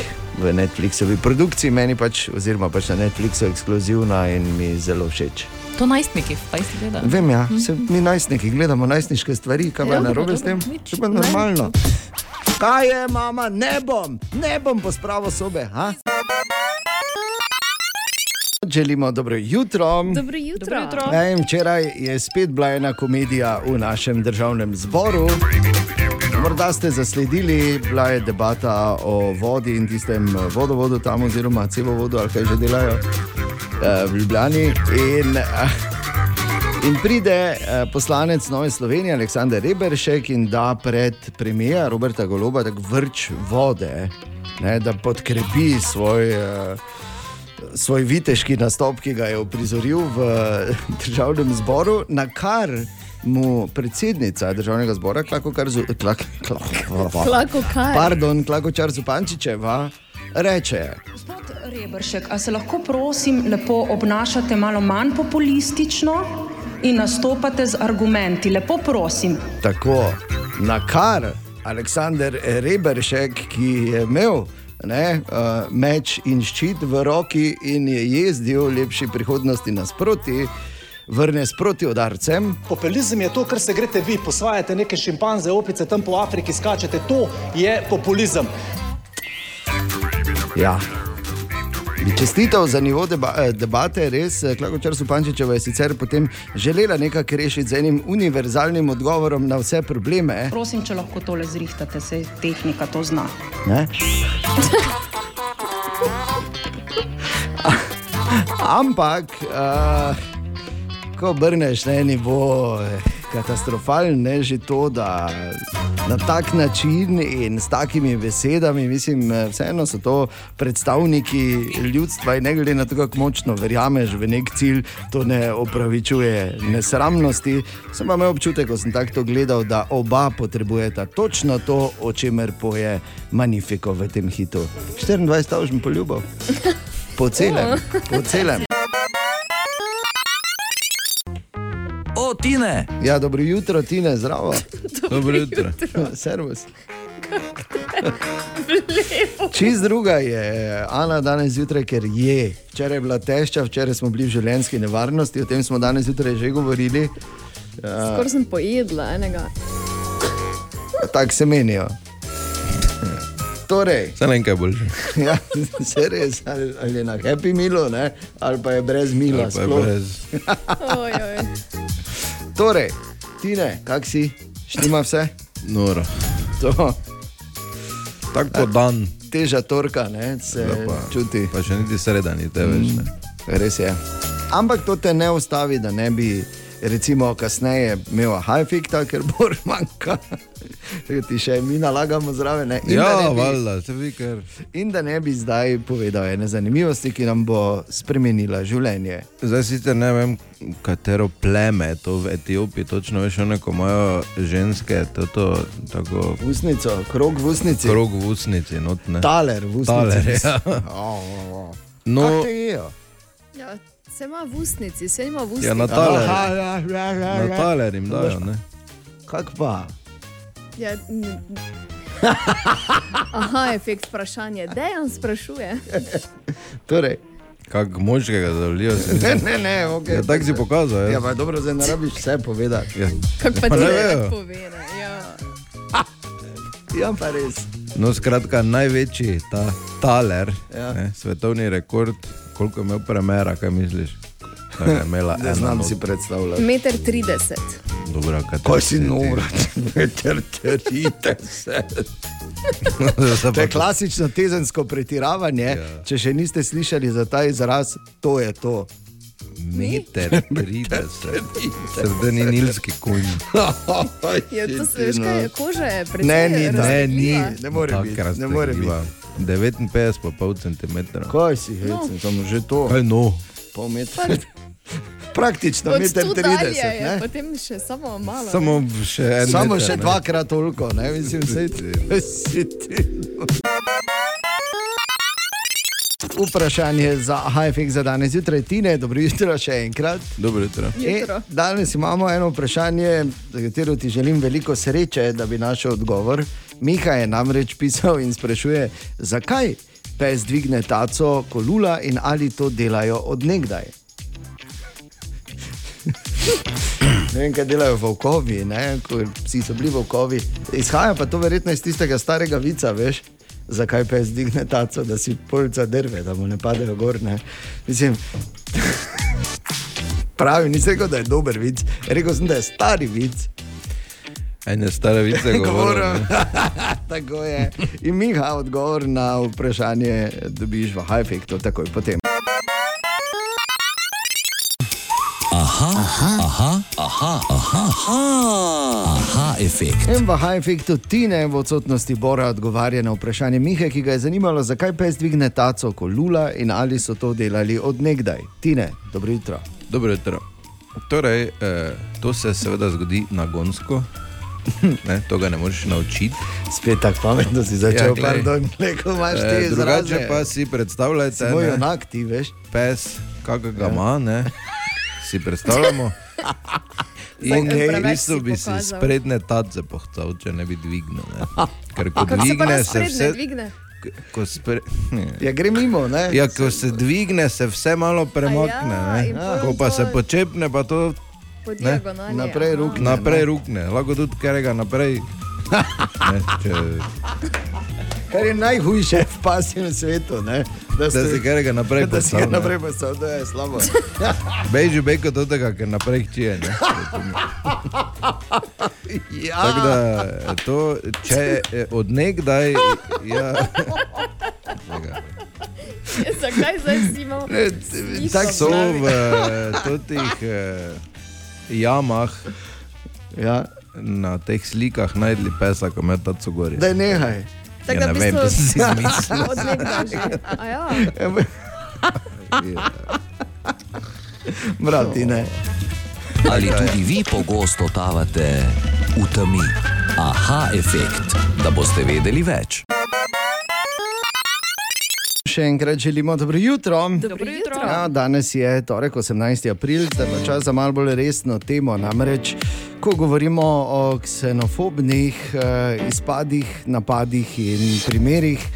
v 0.42 0.52
Netflixovi 0.52 1.16
produkciji, 1.16 1.70
meni 1.70 1.96
pač, 1.96 2.28
oziroma 2.36 2.68
pač 2.68 2.88
na 2.88 2.96
Netflixu 3.06 3.46
ekskluzivna 3.46 4.28
in 4.34 4.56
mi 4.58 4.74
zelo 4.78 5.08
všeč. 5.08 5.46
To 5.78 5.86
najstniki, 5.86 6.36
pa 6.50 6.58
jsi 6.58 6.78
gledal. 6.80 7.02
Vem, 7.04 7.30
ja, 7.30 7.48
se, 7.66 7.74
mi 7.88 8.00
najstniki 8.00 8.50
gledamo 8.50 8.86
najstniške 8.86 9.34
stvari, 9.36 9.70
kaj 9.70 9.86
pa 9.86 9.92
Ja, 9.92 9.98
je 9.98 10.04
narobe 10.04 10.36
s 10.36 10.42
tem? 10.42 10.58
je 10.92 10.98
pa 11.00 11.08
normalno. 11.08 11.70
Kaj 12.58 12.86
je, 12.86 13.08
mama, 13.08 13.48
ne 13.48 13.80
bom, 13.82 14.18
ne 14.32 14.60
bom 14.60 14.80
pospravil 14.80 15.30
sobe. 15.30 15.64
Ha? 15.74 15.92
Želimo 18.70 19.12
dobro 19.12 19.36
jutro. 19.36 20.02
Dobro 20.02 20.38
jutro. 20.38 20.80
Dobro 20.80 20.98
jutro. 20.98 21.18
Ej, 21.18 21.36
včeraj 21.36 21.92
je 21.96 22.18
spet 22.18 22.50
bila 22.50 22.68
ena 22.68 22.92
komedija 22.92 23.60
v 23.66 23.78
našem 23.78 24.22
državnem 24.22 24.76
zboru. 24.76 25.28
Morda 26.42 26.72
ste 26.72 26.90
zasledili, 26.90 27.80
bila 27.88 28.08
je 28.08 28.20
debata 28.20 28.96
o 29.04 29.34
vodi 29.40 29.76
in 29.76 29.88
tistem 29.88 30.36
vodovodu 30.54 30.98
tam, 30.98 31.22
oziroma 31.22 31.66
cevovodu, 31.66 32.18
ali 32.18 32.28
kaj 32.28 32.44
že 32.44 32.56
delajo 32.56 32.92
eh, 32.92 34.06
v 34.06 34.16
Ljubljani. 34.16 34.64
In, 34.64 35.36
eh, 35.36 35.94
In 36.84 36.98
pride 37.02 37.30
eh, 37.30 37.56
poslanec 37.92 38.48
Nove 38.48 38.70
Slovenije, 38.70 39.14
Aleksandr 39.14 39.62
Reberšek, 39.62 40.30
in 40.30 40.46
da 40.46 40.74
pred 40.82 41.14
premijer 41.38 41.88
Roberta 41.90 42.26
Goloba 42.26 42.62
tak 42.64 42.74
vrč 42.90 43.30
vode, 43.50 44.08
ne, 44.60 44.80
da 44.80 44.92
podkrepi 44.92 45.80
svoj, 45.80 46.32
eh, 46.32 46.76
svoj 47.74 48.02
viteški 48.02 48.56
nastop, 48.56 49.00
ki 49.00 49.14
ga 49.14 49.26
je 49.26 49.38
uprizoril 49.38 49.98
v 49.98 50.26
državnem 51.00 51.54
zboru, 51.54 52.04
na 52.08 52.26
kar 52.26 52.70
mu 53.24 53.66
predsednica 53.68 54.52
državnega 54.52 54.94
zbora, 54.94 55.22
Klakokar 55.22 55.66
Zu- 55.68 55.86
Klak- 55.94 56.24
Klak- 56.42 57.24
Klako 57.24 57.62
kaj? 57.72 57.94
Pardon, 57.94 58.44
Klakočar 58.44 58.90
Zupančičeva, 58.90 59.90
reče. 60.34 60.82
Gospod 61.12 61.44
Rebršek, 61.64 62.26
a 62.30 62.38
se 62.38 62.50
lahko 62.50 62.78
prosim 62.78 63.44
lepo 63.48 63.86
obnašate 63.90 64.56
malo 64.56 64.80
manj 64.80 65.14
populistično 65.16 66.14
in 66.82 66.96
nastopate 66.96 67.66
z 67.66 67.76
argumenti? 67.80 68.50
Lepo 68.50 68.76
prosim. 68.78 69.38
Tako, 69.62 70.12
na 70.60 70.86
kar 70.86 71.30
Aleksandr 71.64 72.36
Reberšek, 72.60 73.32
ki 73.48 73.62
je 73.88 74.02
imel 74.02 74.44
ne, 74.86 75.20
uh, 75.20 75.70
meč 75.70 76.18
in 76.24 76.42
ščit 76.42 76.82
v 76.82 77.02
roki 77.04 77.54
in 77.62 77.88
je 77.88 78.02
jezdil 78.10 78.70
lepši 78.74 79.08
prihodnosti 79.12 79.72
nasproti, 79.72 80.46
vrne 81.06 81.46
s 81.46 81.52
proti 81.58 81.86
udarcem. 81.86 82.54
Populizem 82.68 83.20
je 83.20 83.32
to, 83.34 83.44
kar 83.44 83.60
se 83.60 83.74
greste 83.76 84.00
vi, 84.06 84.18
posvajate 84.24 84.76
neke 84.76 84.96
šimpanze, 84.96 85.52
opice 85.52 85.86
tam 85.86 86.02
po 86.02 86.18
Afriki, 86.20 86.52
skačete. 86.52 87.02
To 87.08 87.28
je 87.54 87.80
populizem. 87.90 88.48
Ja. 90.56 90.78
Bi 92.04 92.16
čestitev 92.18 92.66
za 92.66 92.80
nivo 92.80 93.06
deba, 93.06 93.34
eh, 93.38 93.52
debate, 93.52 94.10
res, 94.10 94.42
eh, 94.42 94.54
Klakočar 94.54 94.94
Supančičeva 94.96 95.54
je 95.54 95.60
sicer 95.60 95.94
potem 95.98 96.28
želela 96.54 96.96
nekako 96.96 97.36
rešiti 97.36 97.68
z 97.68 97.78
enim 97.78 98.02
univerzalnim 98.06 98.90
odgovorom 98.90 99.46
na 99.48 99.56
vse 99.56 99.82
probleme. 99.82 100.48
Prosim, 100.50 100.82
če 100.84 100.94
lahko 100.94 101.20
tole 101.20 101.44
zrihtate, 101.44 102.00
se 102.00 102.24
tehnika 102.42 102.86
to 102.86 103.04
zna. 103.04 103.24
Ne? 103.66 103.86
Ampak, 108.80 109.24
uh, 109.42 110.16
ko 111.20 111.30
obrneš 111.30 111.84
na 111.84 111.92
eni 111.92 112.16
bo 112.16 112.78
katastrofalen, 113.34 114.22
ne 114.22 114.42
že 114.42 114.58
to, 114.58 114.88
da 114.88 115.30
na 116.08 116.16
tak 116.26 116.52
način 116.54 117.20
in 117.20 117.60
s 117.60 117.68
takimi 117.68 118.16
besedami, 118.16 118.88
mislim, 118.88 119.32
eh, 119.32 119.48
vseeno 119.48 119.86
so 119.86 119.98
to 119.98 120.26
predstavniki 120.56 121.54
ljudstva 121.94 122.36
in 122.36 122.42
ne 122.42 122.54
glede 122.54 122.74
na 122.74 122.84
to, 122.84 122.96
kako 122.96 123.18
močno 123.18 123.54
verjameš 123.54 124.12
v 124.14 124.26
nek 124.26 124.50
cilj, 124.56 124.82
to 125.12 125.24
ne 125.24 125.52
opravičuje 125.52 126.58
nesramnosti. 126.70 127.62
Sem 127.92 128.10
imel 128.10 128.28
občutek, 128.28 128.68
ko 128.68 128.76
sem 128.76 128.92
tako 128.92 129.24
gledal, 129.24 129.64
da 129.64 129.86
oba 129.90 130.30
potrebujeta 130.38 131.06
točno 131.06 131.58
to, 131.58 131.90
o 132.00 132.12
čemer 132.12 132.52
poje 132.60 133.00
Manifiko 133.30 133.92
v 133.92 134.08
tem 134.08 134.28
hitu. 134.28 134.66
24 135.00 135.42
stavžen 135.42 135.80
poljubov. 135.80 136.22
Po 137.16 137.28
celem, 137.30 137.78
po 138.10 138.22
celem. 138.22 138.73
O, 142.16 142.34
Tine! 142.34 142.86
Ja, 143.02 143.18
dobro 143.18 143.42
jutro, 143.42 143.82
Tine, 143.82 144.16
zdravo. 144.16 144.54
Dobro 145.10 145.36
jutro. 145.36 145.64
Servus. 146.14 146.58
Čist 149.52 149.82
druga 149.82 150.12
je 150.12 150.86
Ana 150.90 151.20
danes 151.20 151.52
zjutraj, 151.52 151.84
ker 151.84 152.04
je. 152.04 152.56
Včeraj 152.72 152.96
je 152.96 153.00
bila 153.00 153.18
težka, 153.18 153.62
včeraj 153.62 153.94
smo 153.94 154.10
bili 154.10 154.24
v 154.24 154.28
življenjski 154.30 154.78
nevarnosti, 154.78 155.42
o 155.42 155.44
tem 155.44 155.64
smo 155.64 155.78
danes 155.78 156.04
zjutraj 156.04 156.36
že 156.36 156.50
govorili. 156.50 157.08
Skoraj 157.78 158.28
sem 158.28 158.44
pojedla 158.44 159.14
enega. 159.14 159.46
Tako 161.12 161.32
se 161.32 161.46
menijo. 161.46 161.88
Torej, 163.66 164.12
Vse 164.14 164.26
ne 164.26 164.42
kaj 164.42 164.54
boljše. 164.54 164.84
ja, 165.16 165.36
se 165.84 166.08
res, 166.08 166.42
ali, 166.44 166.74
ali 166.82 166.98
je 166.98 167.04
na 167.04 167.18
happy 167.18 167.54
milo, 167.54 167.88
ne? 167.88 168.14
ali 168.40 168.62
pa 168.62 168.72
je 168.72 168.82
brez 168.82 169.14
mila. 169.14 169.38
Pa 169.38 169.44
je 169.60 169.66
sploh. 169.66 169.82
brez. 169.82 170.02
Oj, 170.98 171.12
oj. 171.12 171.36
Torej, 172.56 172.90
Tine, 173.42 173.80
kak 173.84 174.06
si? 174.06 174.30
Štima 174.68 175.00
vse? 175.00 175.28
Noro. 175.64 176.02
To, 176.60 176.94
Tako 178.34 178.50
po 178.50 178.66
dan. 178.66 179.06
teža 179.30 179.62
torka, 179.62 180.08
ne? 180.08 180.38
se 180.38 180.60
Ja, 180.60 180.76
pa, 180.86 180.96
čuti. 181.12 181.48
pa 181.52 181.62
še 181.62 181.76
niti 181.76 181.98
sreda 181.98 182.34
ni 182.34 182.48
te 182.48 182.64
več. 182.64 182.94
Ne. 182.94 183.04
Res 183.48 183.78
je. 183.78 183.90
Ampak 184.50 184.84
to 184.86 184.96
te 184.96 185.12
ne 185.12 185.30
ustavi, 185.30 185.78
da 185.78 185.90
ne 185.90 186.10
bi, 186.10 186.44
recimo, 186.84 187.34
kasneje 187.34 187.96
imel 188.10 188.36
hajfikta, 188.38 189.04
ker 189.04 189.22
bo 189.22 189.48
manjka. 189.64 190.18
Ti 191.24 191.38
še 191.38 191.60
mi 191.60 191.78
nalagamo 191.78 192.32
zraven. 192.32 192.68
ne. 192.68 192.80
In, 192.84 192.96
da 192.96 193.02
Ja, 193.02 193.20
ne 193.20 193.30
bi- 193.30 193.40
valjda, 193.40 193.82
se 193.82 193.92
vi 193.92 194.12
kar. 194.12 194.38
in 194.72 194.90
da 194.90 195.02
ne 195.02 195.20
bi 195.20 195.32
zdaj 195.32 195.78
povedal 195.80 196.24
ene 196.26 196.48
zanimivosti, 196.48 197.12
ki 197.12 197.24
nam 197.24 197.44
bo 197.44 197.60
spremenila 197.90 198.64
življenje. 198.64 199.22
Zdaj 199.42 199.62
sicer 199.64 199.96
ne 199.96 200.12
vem, 200.12 200.36
katero 200.82 201.28
pleme 201.30 201.94
to 201.96 202.18
v 202.18 202.28
Etiopiji, 202.30 202.84
točno 202.86 203.20
veš, 203.20 203.38
one, 203.38 203.58
ko 203.58 203.70
imajo 203.70 204.06
ženske, 204.38 205.04
to, 205.12 205.26
to 205.26 205.46
tako 205.88 206.36
Usnico, 206.44 206.98
krog 207.10 207.38
v 207.38 207.46
usnici. 207.46 207.88
krog 207.88 208.12
v 208.12 208.26
usnici, 208.26 208.80
notne. 208.80 209.20
Taler 209.20 209.64
v 209.64 209.76
usnici. 209.76 209.88
Taler, 209.88 210.28
ja. 210.34 210.60
No. 212.06 212.20
Kako 212.22 212.42
te 212.42 212.50
jejo? 212.52 212.90
Ja, 213.54 213.76
se 214.14 214.24
ima 214.24 214.46
v 214.46 214.56
usnici, 214.56 215.08
se 215.08 215.26
ima 215.26 215.40
v 215.40 215.44
usnici. 215.44 215.66
ja, 215.66 215.74
na 215.74 215.86
taler, 215.86 216.22
ja, 216.22 216.78
ja, 216.80 217.12
ja, 217.12 217.46
na 217.46 217.56
taler 217.56 217.94
jim 217.94 218.08
dajo, 218.08 218.40
ne? 218.40 218.54
Kak 219.26 219.50
pa? 219.58 219.86
Ja, 220.78 220.96
Aha, 223.32 223.74
efekt 223.74 224.06
vprašanja. 224.06 224.66
Dejan 224.66 225.10
sprašuje. 225.10 225.76
Torej, 226.86 227.16
Kak 227.68 227.88
moškega 227.90 228.52
zavlijo 228.52 228.96
se. 228.96 229.14
ne, 229.14 229.34
ne, 229.36 229.58
ne, 229.58 229.86
okay. 229.86 230.14
Ja, 230.14 230.22
tako 230.22 230.44
si 230.44 230.54
pokazal, 230.54 230.98
Ja, 231.00 231.08
ja. 231.08 231.20
pa 231.20 231.34
dobro, 231.34 231.60
zdaj 231.60 231.74
ne 231.74 231.86
rabiš 231.86 232.12
vse 232.12 232.38
povedati. 232.38 233.00
ja. 233.00 233.08
Kako 233.42 233.54
pa 233.54 233.68
Pa 233.68 233.76
ti 233.76 233.80
ne 233.80 233.86
ne 233.86 233.92
vejo. 233.94 234.30
pove? 234.30 234.54
ne, 234.54 234.70
Ja. 235.00 235.20
Ja, 236.96 237.12
pa 237.12 237.30
res. 237.30 237.54
No, 237.96 238.14
skratka, 238.14 238.62
največji 238.62 239.40
ta 239.50 239.66
taler, 240.00 240.52
ja. 240.72 240.92
ne, 240.92 241.12
svetovni 241.16 241.68
rekord, 241.68 242.14
koliko 242.54 242.80
je 242.80 242.84
imel 242.84 242.98
premera, 242.98 243.56
kaj 243.56 243.70
misliš? 243.70 244.10
Da 244.78 244.84
je 244.84 245.02
imela 245.06 245.36
Ne 245.38 245.44
ena 245.44 245.54
znam 245.54 245.78
not- 245.78 245.88
si 245.88 245.96
predstavljati. 245.96 246.62
Meter 246.62 246.92
trideset. 247.04 247.60
Dobro, 248.08 248.42
kaj 248.50 248.58
Kaj 248.60 248.80
si 248.80 248.98
nora, 248.98 249.42
meter 249.94 250.42
trideset. 250.52 251.94
To 253.54 253.60
je 253.60 253.68
klasično 253.68 254.28
tezensko 254.28 254.84
pretiravanje. 254.84 255.64
Ja. 255.64 256.04
Če 256.04 256.18
še 256.18 256.32
niste 256.34 256.62
slišali 256.62 257.10
za 257.10 257.24
ta 257.24 257.44
izraz, 257.44 257.88
to 258.20 258.40
je 258.40 258.52
to. 258.52 258.86
Meter 259.58 260.42
30, 260.50 260.94
srednji 261.94 262.44
nilski 262.44 262.92
konj. 263.00 263.24
Ja, 264.50 264.66
to 264.68 264.86
se 264.86 265.06
veš, 265.06 265.16
kaj 265.16 265.42
je 265.42 265.48
koža, 265.48 265.84
je 265.84 266.04
precej 266.04 266.26
Ne, 266.26 266.48
ni, 266.48 266.72
ne, 266.72 267.06
ni, 267.06 267.32
ne 267.62 267.70
more 267.70 268.02
biti. 268.02 268.22
Ne 268.36 268.46
more 268.46 268.74
biti. 268.74 269.23
59 269.36 269.90
pa 270.18 270.30
pol 270.30 270.54
centimetra. 270.54 271.24
Kaj 271.24 271.56
si 271.56 271.74
hecen, 271.76 272.18
samo 272.18 272.44
že 272.44 272.60
to, 272.62 272.88
Kaj 272.88 273.02
no? 273.02 273.32
pol 273.70 273.88
metra. 273.88 274.24
Praktično 275.32 275.92
Od 275.92 276.00
meter 276.00 276.22
tu 276.24 276.34
dalje 276.34 276.56
trideset. 276.58 276.84
je, 276.84 277.00
ne? 277.02 277.18
potem 277.18 277.46
še 277.58 277.78
samo 277.80 278.18
malo. 278.20 278.46
Samo 278.46 278.74
še 279.02 279.24
en 279.40 279.48
Samo 279.48 279.74
meter, 279.74 279.82
še 279.82 279.96
ne. 279.96 280.02
dvakrat 280.02 280.46
toliko, 280.46 280.92
ne 280.92 281.10
mislim, 281.10 281.42
sej 281.42 281.68
si 282.22 282.62
ti. 282.62 282.94
Vprašanje 286.36 287.16
za 287.18 287.36
HFX 287.38 287.90
za 287.90 288.02
danes 288.02 288.30
zjutraj, 288.30 288.62
Tine, 288.62 288.96
dobro 288.96 289.20
jutro 289.20 289.58
še 289.58 289.72
enkrat. 289.82 290.20
Dobro 290.36 290.62
jutro. 290.62 290.90
Jutro. 290.96 291.36
E, 291.36 291.42
danes 291.48 291.94
imamo 291.94 292.30
eno 292.30 292.48
vprašanje, 292.48 293.24
za 293.52 293.60
katero 293.60 293.96
ti 293.96 294.08
želim 294.10 294.40
veliko 294.40 294.76
sreče, 294.76 295.32
da 295.32 295.46
bi 295.46 295.58
našel 295.58 295.92
odgovor. 295.92 296.44
Miha 296.80 297.12
je 297.12 297.26
namreč 297.26 297.74
pisal 297.78 298.20
in 298.20 298.34
sprašuje, 298.34 298.88
zakaj 299.18 299.74
pes 300.18 300.46
dvigne 300.46 300.82
taco, 300.82 301.44
ko 301.50 301.60
lula 301.60 302.00
in 302.02 302.18
ali 302.22 302.50
to 302.50 302.70
delajo 302.70 303.16
odnegdaj. 303.16 303.84
Ne 307.34 307.40
vem, 307.40 307.52
kaj 307.52 307.64
delajo 307.64 307.96
volkovi, 307.96 308.64
ne? 308.64 308.98
ko 309.02 309.22
psi 309.44 309.62
so 309.62 309.74
bili 309.74 309.90
volkovi. 309.90 310.40
Izhaja 310.72 311.14
pa 311.14 311.26
to 311.26 311.38
verjetno 311.38 311.72
iz 311.72 311.82
tistega 311.82 312.18
starega 312.18 312.58
vica, 312.62 312.92
veš, 312.92 313.22
zakaj 313.68 314.04
pes 314.04 314.30
digne 314.36 314.64
taco, 314.70 315.04
da 315.04 315.18
si 315.18 315.36
polca 315.50 315.86
drve, 315.86 316.22
da 316.22 316.34
mu 316.34 316.46
ne 316.46 316.58
padejo 316.58 316.94
gor. 316.96 317.22
Ne? 317.22 317.38
Mislim, 317.86 318.14
pravi, 320.38 320.68
nisem 320.68 320.92
rekel, 320.92 321.08
da 321.08 321.16
je 321.16 321.30
dober 321.30 321.58
vic, 321.58 321.82
rekel 322.06 322.34
sem, 322.34 322.46
da 322.46 322.54
je 322.54 322.62
stari 322.62 323.06
vic. 323.06 323.48
Ene 324.66 324.90
stare 324.90 325.22
vice 325.22 325.58
govoril. 325.66 326.12
Ne. 326.12 326.26
Tako 327.08 327.44
je. 327.44 327.70
In 328.02 328.14
Miha, 328.14 328.54
odgovor 328.54 329.08
na 329.08 329.40
vprašanje 329.40 330.30
dobiš 330.48 330.94
v 330.94 331.00
Hajfektu, 331.00 331.58
takoj 331.58 331.84
potem. 331.94 332.18
Aha, 335.52 335.90
aha, 335.96 336.30
aha, 336.40 336.82
aha, 336.96 337.40
aha, 337.50 337.82
aha, 338.08 339.04
aha 339.06 339.54
efekt. 339.60 340.08
In 340.08 340.26
v 340.26 340.32
aha 340.32 340.54
efektu 340.56 340.96
Tine 340.98 341.46
v 341.46 341.54
odsotnosti 341.54 342.14
Bora 342.14 342.48
odgovarja 342.48 343.02
na 343.02 343.12
vprašanje 343.12 343.58
Mihe, 343.58 343.90
ki 343.90 344.02
ga 344.02 344.12
je 344.12 344.18
zanimalo, 344.18 344.62
zakaj 344.62 344.96
pes 344.96 345.18
dvigne 345.18 345.50
taco, 345.50 345.92
ko 345.92 346.06
lula 346.06 346.52
in 346.56 346.70
ali 346.70 346.98
so 346.98 347.14
to 347.14 347.34
delali 347.34 347.78
odnegdaj. 347.78 348.40
Tine, 348.60 348.90
dobro 349.12 349.32
jutro. 349.32 349.60
Dobro 349.90 350.10
jutro. 350.10 350.40
Torej, 351.10 351.42
eh, 351.42 351.92
to 352.20 352.32
se 352.34 352.54
seveda 352.54 352.90
zgodi 352.90 353.24
nagonsko, 353.30 354.02
ne, 355.08 355.20
to 355.28 355.38
ga 355.38 355.48
ne 355.48 355.56
moreš 355.56 355.84
naučiti. 355.84 356.34
Spet 356.72 357.00
tako 357.00 357.18
pametno 357.22 357.62
si 357.62 357.76
začel, 357.76 358.06
Ja, 358.10 358.22
pardon, 358.22 358.68
leko 358.78 359.10
imaš 359.12 359.40
te 359.40 359.56
Eh, 359.58 359.68
drugače 359.68 360.04
izraze. 360.04 360.28
pa 360.28 360.44
si 360.44 360.66
predstavljajte, 360.66 361.50
Moj 361.50 361.68
enak 361.70 362.04
ti, 362.04 362.24
veš. 362.24 362.48
pes, 362.72 363.06
kako 363.42 363.70
ga 363.70 363.84
Ja. 363.84 363.90
ima, 363.90 364.18
ne, 364.18 364.44
si 365.24 365.40
predstavljamo. 365.40 366.10
In 367.40 367.54
Okej. 367.60 367.88
v 367.90 368.02
bistvu 368.02 368.40
bi 368.40 368.56
si 368.56 368.70
sprednje 368.80 369.38
tace 369.40 369.82
pohcal, 369.82 370.32
če 370.34 370.52
ne 370.52 370.64
bi 370.64 370.76
dvignil. 370.76 371.24
Ne. 371.30 371.66
Ker 371.92 372.10
ko 372.10 372.24
dvigne, 372.26 372.84
se 372.84 373.00
vse. 373.02 373.32
dvigne? 373.32 373.70
Ko 374.32 374.44
spre... 374.44 374.80
Ja, 375.40 375.52
gre 375.52 375.70
mimo, 375.70 376.08
ne? 376.08 376.28
Ja, 376.32 376.44
ko 376.46 376.70
se 376.70 376.90
dvigne, 376.90 377.48
se 377.48 377.66
vse 377.66 377.96
malo 377.96 378.26
premakne. 378.26 378.94
A 378.94 379.16
ja, 379.18 379.58
Ko 379.60 379.74
pa 379.74 379.90
se 379.90 380.04
počepne, 380.06 380.68
pa 380.68 380.82
to 380.82 381.12
Po 381.64 381.74
diagonali. 381.74 382.36
naprej 382.36 382.72
aha. 382.72 382.78
rukne. 382.78 383.04
naprej 383.04 383.44
rukne. 383.44 383.82
Lahko 383.88 384.14
tudi 384.14 384.36
kerega 384.40 384.72
naprej. 384.72 385.20
Ne, 386.24 386.40
če, 386.62 386.70
Kar 388.34 388.46
je 388.46 388.54
najhujše 388.54 389.24
v 389.24 389.42
pasjem 389.42 389.94
svetu, 389.94 390.42
ne? 390.42 390.64
da, 390.98 391.08
da 391.08 391.24
si 391.24 391.40
kerega 391.42 391.72
naprej 391.72 392.06
da 392.06 392.20
si 392.20 392.36
ga 392.36 392.38
postavil, 392.38 392.50
naprej 392.50 392.78
postavil, 392.78 393.16
da 393.16 393.26
je 393.26 393.46
slabo. 393.46 393.78
Beži 394.72 395.00
bejko 395.00 395.30
do 395.30 395.46
tega, 395.46 395.72
ker 395.72 395.88
naprej 395.88 396.26
ne. 396.36 396.58
Ja. 399.30 399.56
Tako 399.62 399.80
da 399.86 400.54
to, 400.64 400.96
če 401.22 401.60
odnegdaj, 401.90 402.74
ja, 403.24 403.54
Zakaj 406.40 406.78
zdaj 406.82 406.98
si 407.14 407.22
imel? 407.22 407.40
Tako 408.32 408.52
so 408.52 408.70
v 408.70 409.06
eh, 409.10 409.98
teh 410.08 410.42
eh, 410.42 411.13
jamah 411.70 412.30
Ja. 413.36 413.64
na 413.94 414.38
teh 414.38 414.58
slikah 414.58 415.14
najdli 415.14 415.50
pesa, 415.58 415.90
ko 415.90 416.02
me 416.02 416.16
ta 416.18 416.34
cugori. 416.34 416.76
Daj 416.76 416.94
nehaj. 416.94 417.44
Tako 417.86 418.00
Ja, 418.00 418.06
da 418.06 418.12
ne 418.12 418.20
vem, 418.20 418.34
sem 418.34 418.50
si 418.50 418.78
izmislil. 418.80 419.42
Od 419.50 419.58
nekdaj 419.58 420.06
že. 420.06 420.18
A 420.58 420.64
ja. 420.66 420.82
Brati, 424.78 425.26
ne. 425.26 425.44
Ali 426.50 426.68
tudi 426.68 427.02
vi 427.04 427.24
pogosto 427.24 427.84
totavate 427.88 428.62
v 429.16 429.24
temi? 429.34 429.64
Aha 430.18 430.68
efekt, 430.74 431.34
da 431.62 431.70
boste 431.70 432.04
vedeli 432.04 432.42
več. 432.42 432.84
Še 435.54 435.68
enkrat 435.70 435.98
želimo 435.98 436.34
dobro 436.36 436.58
jutro. 436.58 437.08
Dobro 437.08 437.50
jutro. 437.50 437.78
Ja, 437.86 438.08
danes 438.08 438.54
je 438.54 438.82
torek, 438.82 439.14
18. 439.14 439.70
april, 439.70 440.06
da 440.16 440.24
je 440.24 440.40
čas 440.46 440.64
za 440.64 440.72
malo 440.72 440.92
bolj 440.92 441.14
resno 441.14 441.58
temo. 441.58 441.94
Namreč, 441.96 442.56
ko 443.00 443.14
govorimo 443.14 443.62
o 443.88 444.18
ksenofobnih 444.22 445.54
eh, 445.54 446.08
izpadih, 446.08 446.66
napadih 446.86 447.58
in 447.58 448.00
primerih, 448.06 448.66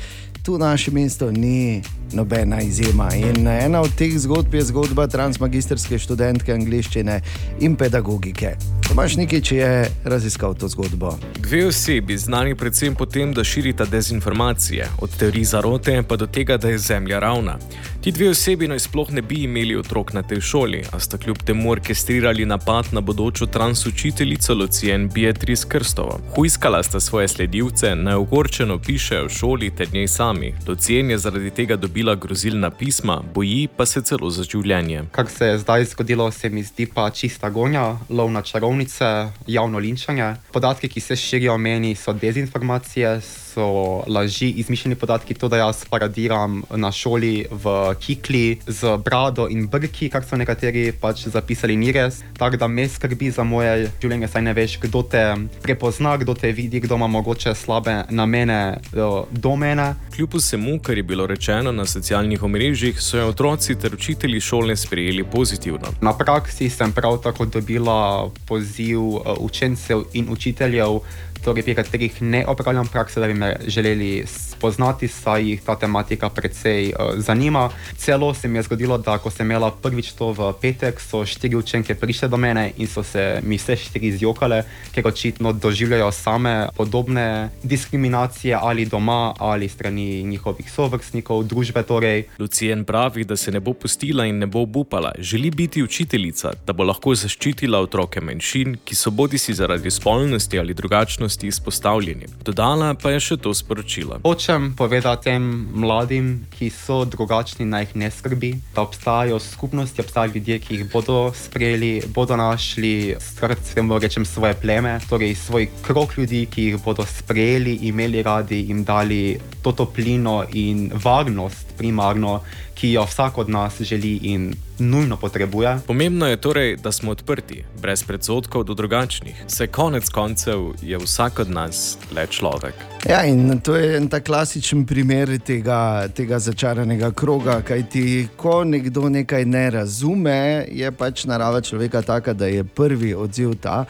tu 0.42 0.58
naše 0.58 0.90
mesto 0.90 1.30
ni 1.30 1.82
nobena 2.12 2.60
izjema. 2.60 3.08
In 3.14 3.48
ena 3.48 3.80
od 3.80 3.94
teh 3.94 4.18
zgodb 4.18 4.54
je 4.54 4.62
zgodba 4.62 5.06
transmagistrske 5.06 5.98
študentke 5.98 6.52
angliščine 6.52 7.20
in 7.60 7.76
pedagogike. 7.76 8.56
Tomaš 8.88 9.16
Nikič 9.16 9.52
je 9.52 9.90
raziskal 10.04 10.54
to 10.54 10.68
zgodbo. 10.68 11.18
Dve 11.38 11.66
osebi, 11.66 12.16
znani 12.18 12.54
predvsem 12.54 12.94
po 12.94 13.06
tem, 13.06 13.34
da 13.34 13.44
širita 13.44 13.84
dezinformacije, 13.84 14.88
od 15.00 15.16
teorij 15.18 15.44
zarote 15.44 16.02
pa 16.08 16.16
do 16.16 16.26
tega, 16.26 16.56
da 16.56 16.68
je 16.68 16.78
Zemlja 16.78 17.18
ravna. 17.18 17.58
Ti 18.00 18.12
dve 18.12 18.30
osebi 18.30 18.68
naj 18.68 18.78
sploh 18.78 19.10
ne 19.12 19.22
bi 19.22 19.42
imeli 19.44 19.76
otrok 19.76 20.12
na 20.12 20.22
tej 20.22 20.40
šoli, 20.40 20.82
a 20.92 21.00
sta 21.00 21.18
kljub 21.18 21.42
temu 21.44 21.70
orkestrirali 21.70 22.46
napad 22.46 22.86
na 22.92 23.00
bodočo 23.00 23.46
transučiteljico 23.46 24.54
Lucien 24.54 25.08
Beatrice 25.14 25.68
Krstovo. 25.68 26.20
Huiskala 26.34 26.82
sta 26.82 27.00
svoje 27.00 27.28
sledilce, 27.28 27.94
naj 27.94 28.14
ogorčeno 28.14 28.78
pišejo 28.78 29.26
v 29.26 29.28
šoli 29.28 29.70
ter 29.70 29.88
njej 29.92 30.08
sami. 30.08 30.54
Lucien 30.68 31.10
je 31.10 31.18
zaradi 31.18 31.50
tega 31.50 31.76
dobila 31.98 32.14
grozilna 32.14 32.70
pisma, 32.70 33.22
boji 33.34 33.68
pa 33.76 33.86
se 33.86 34.00
celo 34.06 34.30
za 34.30 34.44
življenje. 34.46 35.08
Kar 35.10 35.26
se 35.26 35.46
je 35.46 35.56
zdaj 35.58 35.84
zgodilo, 35.90 36.28
se 36.30 36.46
mi 36.48 36.62
zdi 36.62 36.86
pa 36.86 37.08
čista 37.10 37.50
gonja, 37.50 37.98
lov 38.08 38.30
na 38.30 38.42
čarovnice, 38.42 39.32
javno 39.50 39.82
linčanje. 39.82 40.36
Podatki, 40.54 40.86
ki 40.88 41.00
se 41.00 41.16
širijo 41.18 41.56
o 41.56 41.58
meni, 41.58 41.96
so 41.98 42.14
dezinformacije, 42.14 43.16
so 43.54 44.02
laži, 44.06 44.50
izmišljeni 44.50 44.96
podatki. 44.96 45.34
To, 45.34 45.48
da 45.48 45.56
jaz 45.56 45.84
paradiram 45.90 46.62
na 46.70 46.92
šoli 46.92 47.46
v 47.50 47.94
Kikli 48.00 48.58
z 48.66 48.96
brado 49.04 49.48
in 49.50 49.66
brki, 49.66 50.08
kar 50.12 50.24
so 50.24 50.36
nekateri 50.36 50.92
pač 50.92 51.26
zapisali, 51.32 51.76
ni 51.76 51.92
res. 51.92 52.22
Tako 52.38 52.56
da 52.56 52.68
me 52.68 52.88
skrbi 52.88 53.30
za 53.30 53.44
moje 53.44 53.90
življenje, 54.02 54.28
saj 54.28 54.44
ne 54.44 54.54
veš, 54.56 54.78
kdo 54.84 55.02
te 55.02 55.22
prepozna, 55.62 56.16
kdo 56.20 56.34
te 56.34 56.52
vidi, 56.52 56.80
kdo 56.84 56.98
ima 56.98 57.08
mogoče 57.18 57.54
slabe 57.54 58.02
namene 58.10 58.58
eh, 58.78 59.18
do 59.30 59.56
mene. 59.56 59.94
Kljub 60.14 60.34
vsemu, 60.38 60.78
kar 60.82 60.98
je 60.98 61.06
bilo 61.06 61.26
rečeno 61.26 61.72
na 61.72 61.86
socialnih 61.86 62.42
omrežjih, 62.42 63.00
so 63.00 63.18
jo 63.18 63.28
otroci 63.32 63.78
ter 63.78 63.94
učitelji 63.94 64.40
šole 64.40 64.76
sprejeli 64.76 65.24
pozitivno. 65.24 65.94
Na 66.00 66.12
praksi 66.18 66.70
sem 66.70 66.92
prav 66.92 67.20
tako 67.22 67.46
dobila 67.46 68.30
poziv 68.46 69.00
eh, 69.00 69.34
učencev 69.38 70.04
in 70.12 70.28
učiteljev, 70.32 71.00
torej 71.44 71.62
pri 71.62 71.74
katerih 71.74 72.22
ne 72.22 72.44
opravljam 72.46 72.86
prakse, 72.86 73.20
da 73.20 73.26
bi 73.26 73.34
me 73.34 73.56
želeli 73.66 74.24
spoznati, 74.26 75.08
saj 75.08 75.50
jih 75.50 75.62
ta 75.62 75.76
tematika 75.78 76.28
precej 76.28 76.92
uh, 76.92 77.14
zanima. 77.16 77.70
Celo 77.96 78.34
se 78.34 78.48
mi 78.48 78.58
je 78.58 78.62
zgodilo, 78.62 78.98
da 78.98 79.18
ko 79.18 79.30
sem 79.30 79.46
imela 79.46 79.70
prvič 79.70 80.12
to 80.12 80.32
v 80.32 80.52
petek, 80.60 81.00
so 81.00 81.24
štiri 81.26 81.56
učenke 81.56 81.94
prišle 81.94 82.28
do 82.28 82.36
mene 82.36 82.72
in 82.76 82.86
so 82.86 83.02
se 83.02 83.40
mi 83.42 83.56
vse 83.56 83.76
štiri 83.76 84.06
izjokale, 84.06 84.62
ker 84.94 85.06
očitno 85.06 85.52
doživljajo 85.52 86.10
same 86.12 86.68
podobne 86.76 87.50
diskriminacije 87.62 88.58
ali 88.60 88.86
doma 88.86 89.34
ali 89.38 89.68
strani 89.68 90.22
njihovih 90.24 90.70
sovrstnikov, 90.70 91.44
družbe 91.44 91.82
torej. 91.82 92.24
Lucien 92.38 92.84
pravi, 92.84 93.24
da 93.24 93.36
se 93.36 93.50
ne 93.50 93.60
bo 93.60 93.72
pustila 93.72 94.26
in 94.26 94.38
ne 94.38 94.46
bo 94.46 94.62
obupala. 94.66 95.12
Želi 95.18 95.50
biti 95.50 95.82
učiteljica, 95.82 96.52
da 96.66 96.72
bo 96.72 96.84
lahko 96.84 97.14
zaščitila 97.14 97.80
otroke 97.80 98.20
manjšin, 98.20 98.76
ki 98.84 98.94
so 98.94 99.10
bodi 99.10 99.38
si 99.38 99.54
zaradi 99.54 99.90
spolnosti 99.90 100.58
ali 100.58 100.74
drugačnosti 100.74 101.27
izpostavljeni. 101.28 102.26
Dodala 102.44 102.94
pa 102.94 103.10
je 103.10 103.20
še 103.20 103.36
to 103.36 103.54
sporočila. 103.54 104.20
Hočem 104.24 104.72
povedati 104.76 105.28
tem 105.28 105.44
mladim, 105.74 106.46
ki 106.50 106.70
so 106.70 107.04
drugačni, 107.04 107.66
naj 107.68 107.88
jih 107.88 107.96
ne 108.02 108.10
skrbi, 108.10 108.52
da 108.74 108.82
obstajajo 108.82 109.38
skupnosti, 109.38 110.00
obstajajo 110.00 110.34
ljudje, 110.34 110.58
ki 110.58 110.74
jih 110.74 110.86
bodo 110.92 111.32
sprejeli, 111.34 111.92
bodo 112.14 112.36
našli 112.36 113.16
srcem, 113.20 113.92
rečem, 113.98 114.24
svoje 114.24 114.54
pleme, 114.54 114.98
torej 115.08 115.34
svoj 115.34 115.68
krok 115.82 116.16
ljudi, 116.18 116.46
ki 116.50 116.70
jih 116.70 116.78
bodo 116.84 117.06
sprejeli, 117.06 117.78
imeli 117.90 118.22
radi, 118.22 118.64
jim 118.68 118.84
dali 118.84 119.38
to 119.62 119.72
toplino 119.72 120.44
in 120.52 120.90
varnost 120.94 121.76
primarno, 121.78 122.40
ki 122.74 122.92
jo 122.92 123.04
vsak 123.04 123.38
od 123.38 123.48
nas 123.48 123.82
želi 123.82 124.16
in 124.22 124.52
nujno 124.78 125.16
potrebuje. 125.16 125.78
Pomembno 125.86 126.26
je 126.26 126.36
torej, 126.36 126.76
da 126.76 126.92
smo 126.92 127.10
odprti, 127.10 127.64
brez 127.82 128.04
predsotkov 128.04 128.64
do 128.64 128.74
drugačnih. 128.74 129.44
Se 129.46 129.66
konec 129.66 130.08
koncev 130.08 130.72
je 130.82 130.98
vsak 130.98 131.38
od 131.38 131.50
nas 131.50 131.98
le 132.14 132.26
človek. 132.26 132.74
Ja, 133.08 133.24
in 133.24 133.60
to 133.60 133.76
je 133.76 133.96
en 133.96 134.08
ta 134.08 134.20
klasičen 134.20 134.86
primer 134.86 135.38
tega, 135.38 136.08
tega 136.14 136.38
začaranega 136.38 137.10
kroga. 137.10 137.62
Kaj 137.62 137.88
ti, 137.88 138.28
ko 138.36 138.64
nekdo 138.64 139.08
nekaj 139.08 139.44
ne 139.44 139.70
razume, 139.70 140.66
je 140.72 140.92
pač 140.92 141.24
narava 141.24 141.60
človeka 141.60 142.02
taka, 142.02 142.32
da 142.32 142.46
je 142.46 142.64
prvi 142.64 143.14
odziv 143.14 143.54
ta. 143.60 143.84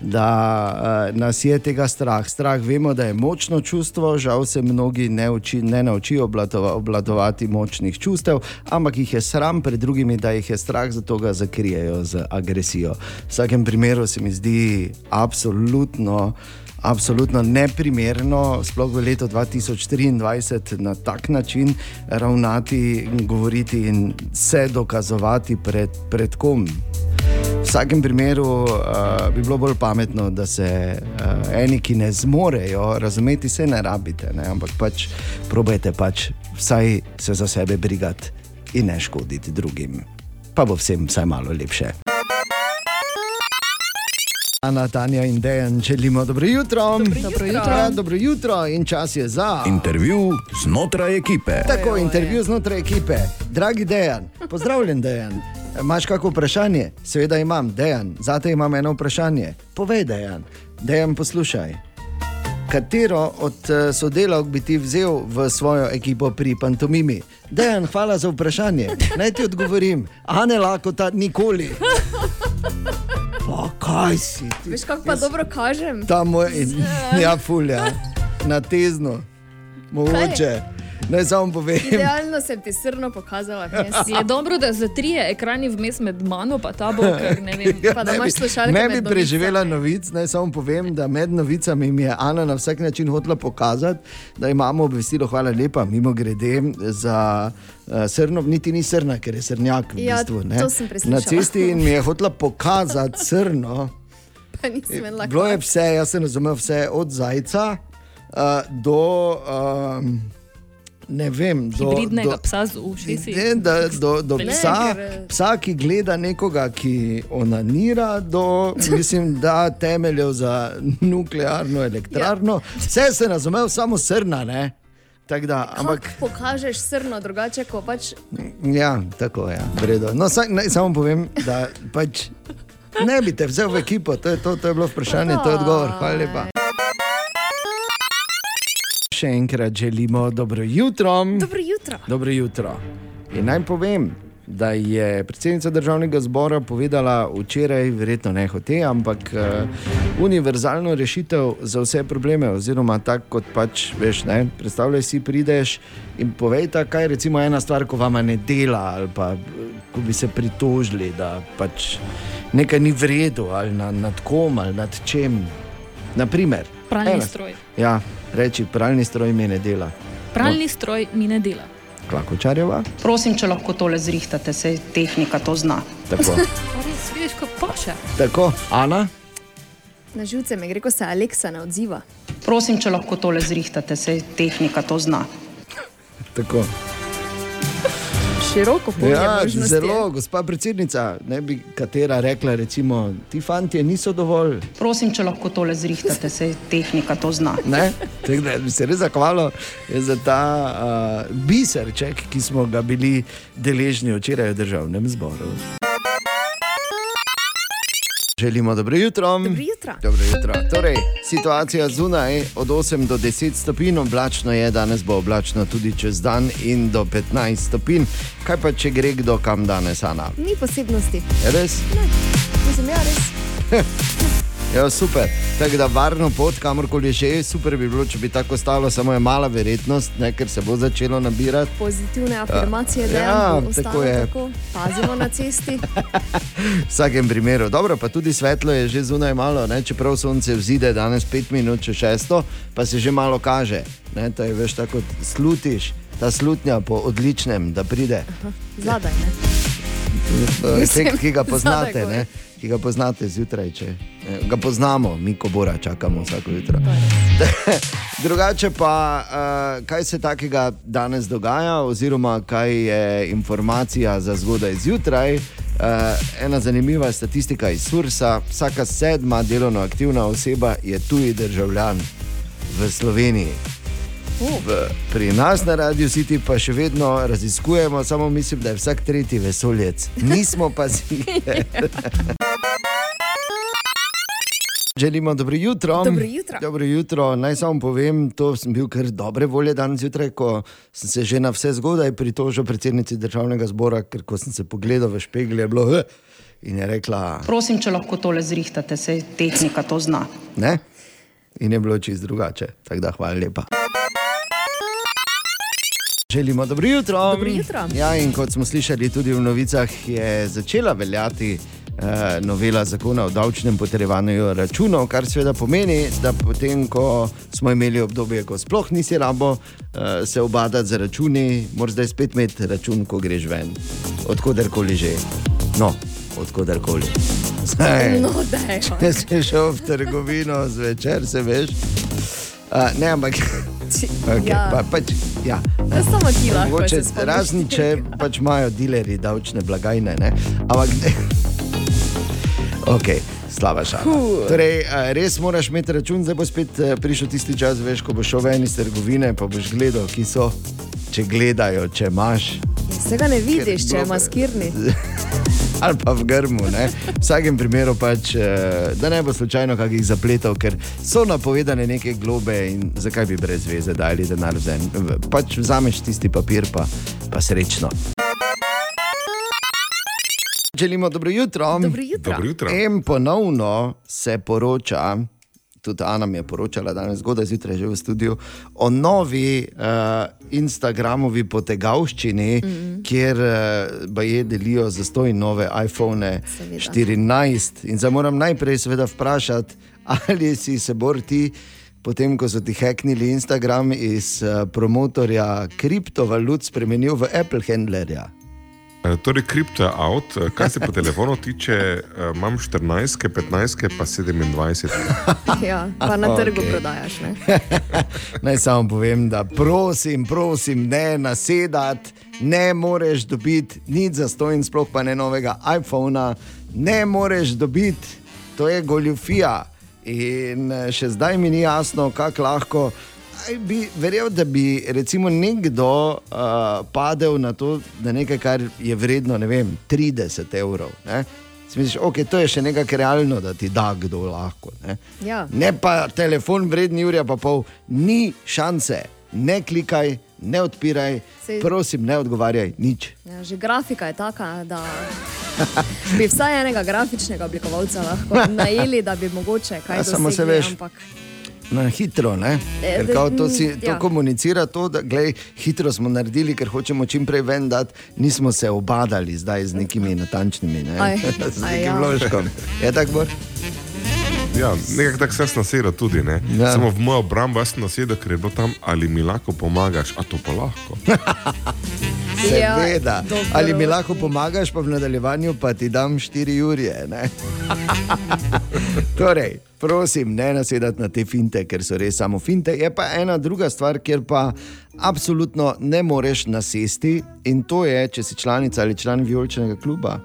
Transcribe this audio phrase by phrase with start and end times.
[0.00, 2.28] Da uh, nas je tega strah.
[2.28, 7.48] Strah vemo, da je močno čustvo, žal se mnogi ne, uči, ne naučijo obladova, obladovati
[7.48, 8.40] močnih čustev,
[8.70, 12.92] ampak jih je sram pred drugimi, da jih je strah, zato ga zakrijejo z agresijo.
[12.92, 16.32] V vsakem primeru se mi zdi absolutno.
[16.84, 21.74] Absolutno neprimerno, sploh v letu 2023, na tak način
[22.08, 26.68] ravnati, govoriti in se dokazovati pred, pred kom.
[27.64, 28.68] V vsakem primeru uh,
[29.34, 34.32] bi bilo bolj pametno, da se uh, eni, ki ne zmorejo razumeti, se ne rabite,
[34.36, 34.44] ne?
[34.46, 35.06] ampak pač
[35.48, 38.30] probajte pač vsaj se za sebe brigati
[38.74, 40.04] in ne škoditi drugim.
[40.54, 41.94] Pa bo vsem vsaj malo lepše.
[44.60, 46.98] Ana, Tanja in Dejan, želimo dobro jutro.
[46.98, 47.72] Dobro jutro.
[47.72, 49.64] Ja, dobro jutro in čas je za.
[49.66, 50.32] Intervju
[50.64, 51.62] znotraj ekipe.
[51.66, 53.16] Tako, intervju znotraj ekipe.
[53.50, 55.63] Dragi Dejan, pozdravljen Dejan.
[55.80, 56.90] Imaš kakšno vprašanje?
[57.04, 58.16] Seveda imam, Dejan.
[58.20, 59.54] Zate imam eno vprašanje.
[59.74, 60.44] Povej, Dejan.
[60.82, 61.74] Dejan, poslušaj.
[62.70, 67.20] Katero od eh, sodelavk bi ti vzel v svojo ekipo pri pantomimi?
[67.50, 68.88] Dejan, hvala za vprašanje.
[69.16, 70.06] Naj ti odgovorim.
[70.24, 71.70] Ane lahko ta nikoli.
[73.46, 74.70] Pa kaj si ti?
[74.70, 76.06] Veš, kako pa dobro kažem?
[76.06, 76.50] Ta moj,
[77.22, 77.84] ja, fulja,
[78.46, 79.20] na tezno,
[79.90, 80.73] mogoče.
[81.08, 81.76] Naj samo povem.
[81.86, 83.94] Idealno sem ti srno pokazala, vmes.
[84.08, 87.94] Je dobro, da za tri je ekrani vmes med mano in tabo, ker ne vem.
[87.94, 91.92] Pa da Ne imaš slušalke Ne bi preživela novic, naj samo povem, da med novicami
[91.92, 94.00] mi je Ana na vsak način hotela pokazati,
[94.36, 97.50] da imamo obvestilo, hvala lepa, mimo grede za
[97.86, 100.42] uh, srno, niti ni srna, ker je srnjak v Ja, bistvu.
[100.44, 100.56] ne.
[101.04, 103.88] Na cesti in mi je hotela pokazati srno.
[104.62, 104.68] Pa
[105.26, 107.76] Bilo je vse, jaz sem razumel vse od zajca
[108.30, 108.38] uh,
[108.82, 109.30] do.
[109.98, 110.20] Um,
[111.08, 113.34] Ne vem, do, Hibridnega do, psa z ušesi.
[113.34, 116.94] Ne, da, do, do psa, ker- psa, ki gleda nekoga, ki
[117.30, 122.60] onanira, do mislim, da temeljev za nuklearno elektrarno.
[122.76, 124.44] Vse se razumel, samo srna.
[124.44, 124.70] Ne?
[125.26, 128.12] Tak Da, ampak, Ampak pokažeš srno, drugače ko pač.
[128.62, 130.10] ja, tako je, ja, vredo.
[130.14, 132.28] No, saj, naj samo povem, da pač
[133.00, 135.56] ne bi te vzel v ekipo, to je, to, to je bilo vprašanje, to je
[135.56, 135.88] odgovor.
[135.98, 136.63] Hvala lepa.
[139.14, 141.24] Še enkrat želimo dobro jutro.
[141.24, 141.98] Dobro jutro.
[142.08, 142.76] Dobro jutro.
[143.34, 144.10] In naj povem,
[144.46, 149.68] da je predsednica državnega zbora povedala včeraj, verjetno ne hote, ampak uh,
[150.24, 155.78] univerzalno rešitev za vse probleme, oziroma tako kot pač veš, ne, predstavljaj si, prideš
[156.18, 160.00] in povej, kaj je recimo ena stvar, ko vama ne dela, ali pa eh, ko
[160.00, 161.96] bi se pritožili, da pač
[162.52, 165.44] nekaj ni v redu, ali na, nad kom, ali nad čem.
[166.16, 167.54] Naprimer, Pralni stroj.
[167.76, 168.00] Ja,
[168.34, 169.90] reči, pralni stroj mi ne dela.
[170.34, 171.62] Pralni stroj mi ne dela.
[172.10, 172.82] Klakočarjeva.
[173.02, 175.80] Prosim, če lahko tole zrihtate, sej tehnika to zna.
[176.10, 176.36] Tako.
[176.86, 177.94] Res, vidiš, kako paše.
[178.18, 179.06] Tako, Ana.
[180.14, 182.02] Na živce mi gre, ko se Aleksa ne odziva.
[182.44, 185.24] Prosim, če lahko tole zrihtate, sej tehnika to zna.
[186.34, 186.64] Tako.
[188.54, 189.68] Široko polje Ja, možnosti.
[189.68, 194.60] zelo, gospa predsednica, ne bi katera rekla, recimo, ti fanti niso dovolj.
[194.78, 197.56] Prosim, če lahko tole zrihtate, sej tehnika to zna.
[197.66, 197.92] Ne?
[198.22, 199.50] Tako da bi se res zahvalil
[199.90, 200.40] za ta
[201.26, 203.24] uh, biserček, ki smo ga bili
[203.56, 205.50] deležni včeraj v državnem zboru.
[208.40, 209.38] Želimo dobro jutro.
[209.38, 209.94] Dobro jutro.
[210.02, 210.54] Dobro jutro.
[210.70, 216.22] Torej, situacija zunaj od 8 do 10 stopinj, oblačno je, danes bo oblačno tudi čez
[216.22, 218.04] dan in do 15 stopinj.
[218.46, 220.30] Kaj pa če gre kdo kam danes, Ana?
[220.36, 221.22] Ni posebnosti.
[221.52, 221.78] Res?
[222.68, 223.84] Mislim, ja, res.
[224.74, 225.28] Ja, super.
[225.58, 229.18] Tako da varno pot, kamorkoli že, super bi bilo, če bi tako stalo, samo je
[229.18, 231.70] mala verjetnost, ne, ker se bo začelo nabirati.
[231.78, 234.20] Pozitivne afirmacije, da Ja, tako ostalo je.
[234.20, 234.50] tako.
[234.72, 235.78] Pazimo na cesti.
[236.56, 237.68] V vsakem primeru.
[237.68, 239.82] Dobro, pa tudi svetlo je že zunaj malo, ne?
[239.82, 242.42] čeprav sonce vzide danes 5 minut čez šesto,
[242.74, 243.82] pa se že malo kaže.
[244.16, 244.30] Ne?
[244.30, 248.24] To je veš tako, slutiš, ta slutnja po odličnem, da pride.
[248.78, 249.28] Zadaj, ne?
[250.82, 252.10] Efekt, ki ga Zadaj poznate, gor.
[252.10, 252.26] ne?
[252.60, 253.70] ki ga poznate zjutraj.
[253.70, 253.86] Če,
[254.48, 256.78] ga poznamo, mi ko bora čakamo vsako jutro.
[258.24, 265.34] Drugače pa, uh, kaj se takega danes dogaja, oziroma kaj je informacija za zgodaj zjutraj.
[265.34, 265.40] Uh,
[266.40, 272.00] ena zanimiva statistika iz Sursa: vsaka sedma delovno aktivna oseba je tuji državljan
[272.78, 273.52] v Sloveniji.
[274.40, 279.00] V, pri nas na Radio City pa še vedno raziskujemo, samo mislim, da je vsak
[279.00, 280.08] tretji vesoljec.
[280.16, 281.64] Nismo pa zjutraj.
[285.00, 286.04] Želimo dobro jutro.
[286.04, 286.58] Dobro jutro.
[286.60, 287.36] Dobro jutro.
[287.36, 291.40] Naj samo povem, to sem bil kar dobre volje danes zjutraj, ko sem se že
[291.40, 295.68] na vse zgodaj pritožil predsednici državnega zbora, ker ko sem se pogledal v špegel, je
[295.68, 296.02] bilo "H",
[296.62, 300.26] in je rekla Prosim, če lahko tole zrihtate, sej tehnika to zna.
[300.56, 300.78] ne.
[301.60, 302.66] In je bilo čist drugače.
[302.84, 303.64] Tako da hvala lepa.
[306.32, 307.18] Želimo dobro jutro.
[307.18, 307.88] Dobro jutro.
[307.94, 311.58] Ja, in kot smo slišali tudi v novicah, je začela veljati
[312.40, 318.44] novela zakona o davčnem potrjevanju računov, kar seveda pomeni, da potem, ko smo imeli obdobje,
[318.44, 323.18] ko sploh nisi rabo eh, se obadati za računi, moraš zdaj spet imeti račun, ko
[323.18, 323.70] greš ven,
[324.28, 325.12] odkudarkoli že.
[325.78, 325.94] No,
[326.40, 327.06] odkudarkoli.
[327.64, 328.80] Zdaj, No, daj.
[329.00, 331.70] Če si šel v trgovino zvečer, se veš.
[332.74, 333.34] Uh, ne, ampak.
[334.26, 334.68] Okay, Ja.
[334.72, 335.12] pa, pač,
[335.46, 335.62] ja.
[336.10, 336.82] Samo ti lahko
[337.24, 340.16] razni, če pač imajo dilerji davčne blagajne.
[340.18, 340.32] Ne?
[340.68, 341.53] Ampak.
[342.86, 343.20] Okay.
[343.50, 344.02] Slaba šala.
[344.48, 348.12] Torej, eh, res moraš imeti račun, zdaj bo spet eh, prišel tisti čas, veš, ko
[348.12, 350.50] boš šel ven iz trgovine, pa boš gledal, ki so,
[351.14, 352.54] če gledajo, če imaš.
[353.08, 354.72] Se ga ne vidiš, če je maskirni.
[355.84, 356.70] Ali pa v grmu.
[356.72, 356.86] Ne?
[356.88, 362.14] V vsakem primeru, pač, eh, da ne bo slučajno kakih zapletov, ker so napovedane neke
[362.20, 364.90] globe in zakaj bi brez veze dali denar za en.
[365.30, 366.86] Pač vzameš tisti papir, pa,
[367.30, 367.92] pa srečno.
[370.74, 371.78] Želimo dobro jutro.
[371.78, 372.32] Dobro jutro.
[372.32, 372.70] Dobro jutro.
[372.70, 375.16] In ponovno se poroča,
[375.80, 378.36] tudi Ana mi je poročala danes zgodaj zjutraj že v studiu,
[378.74, 379.84] o novi uh,
[380.50, 383.02] Instagramovi potegavščini, mm -hmm.
[383.04, 383.36] kjer
[384.16, 386.76] uh, je delijo za stoj nove iPhone Seveda.
[386.76, 387.70] 14.
[387.82, 391.52] In zdaj moram najprej seveda vprašati, ali si se bor ti.
[392.02, 398.43] Potem, ko so ti heknili Instagram iz uh, promotorja kriptovalut, spremenil v Apple Handlerja.
[399.04, 402.02] E, Torej, kripto je out, E, kar se po telefonu tiče, e,
[402.34, 404.88] imam 14, 15, pa 27.
[405.66, 406.70] Ja, pa na trgu Okej.
[406.70, 407.20] prodajaš.
[407.20, 407.58] Ne?
[408.42, 414.64] Naj samo povem, da prosim, prosim, ne nasedati, ne moreš dobiti nič za to, in
[414.64, 416.34] sploh pa ne novega iPhona,
[416.74, 418.08] ne moreš dobiti,
[418.56, 419.64] to je goljufija.
[420.04, 422.90] In eh, še zdaj mi ni jasno, kako lahko.
[423.60, 426.18] Bi verjel, da bi recimo nekdo uh,
[426.92, 430.90] padel na to, da nekaj, kar je vredno ne vem, 30 evrov.
[431.06, 431.24] Ne?
[431.70, 434.70] Si Misliš, okay, to je še nekaj realno, da ti da kdo lahko.
[434.86, 434.96] Ne?
[435.26, 435.46] Ja.
[435.52, 442.04] Ne pa telefon vreden Jurija, pa pol, ni šanse, ne klikaj, ne odpiraj, Sej- prosim,
[442.06, 443.10] ne odgovarjaj, nič.
[443.24, 444.82] Ja, že grafika je taka, da
[446.18, 450.52] bi vsaj enega grafičnega oblikovalca lahko najeli, da bi mogoče kaj Ja, samo se dosegli,
[450.56, 450.92] veš, ampak
[451.70, 452.58] Na hitro, ne?
[452.82, 453.98] E, ker kao to, si, to ja.
[453.98, 458.70] komunicira to, da glej, hitro smo naredili, ker hočemo čim prej ven dati, nismo se
[458.70, 461.00] obadali zdaj z nekimi natančnimi, ne?
[461.00, 461.18] Aj,
[461.56, 461.98] z aj, nekim ja.
[461.98, 462.52] vložkom.
[462.82, 463.26] Je tako, Bor?
[464.58, 466.22] Ja, nekako tako sem nasedel tudi.
[466.22, 466.32] Ne?
[466.32, 466.64] Ja.
[466.64, 466.72] Ja.
[466.72, 470.14] Samo v mojo obrambo jaz sem nasedel, ker je bilo tam, ali mi lahko pomagaš,
[470.16, 470.98] a to pa lahko.
[472.60, 473.22] Ja, Seveda.
[473.28, 473.44] dobro.
[473.52, 477.06] Ali mi lahko pomagaš, pa v nadaljevanju pa ti dam 4 ure.
[477.08, 477.28] ne?
[479.18, 482.74] torej, prosim, ne nasedati na te finte, ker so res samo finte.
[482.76, 484.52] Je pa ena druga stvar, kjer pa
[484.98, 490.18] absolutno ne moreš nasesti, in to je, če si članica ali član vijoličnega kluba.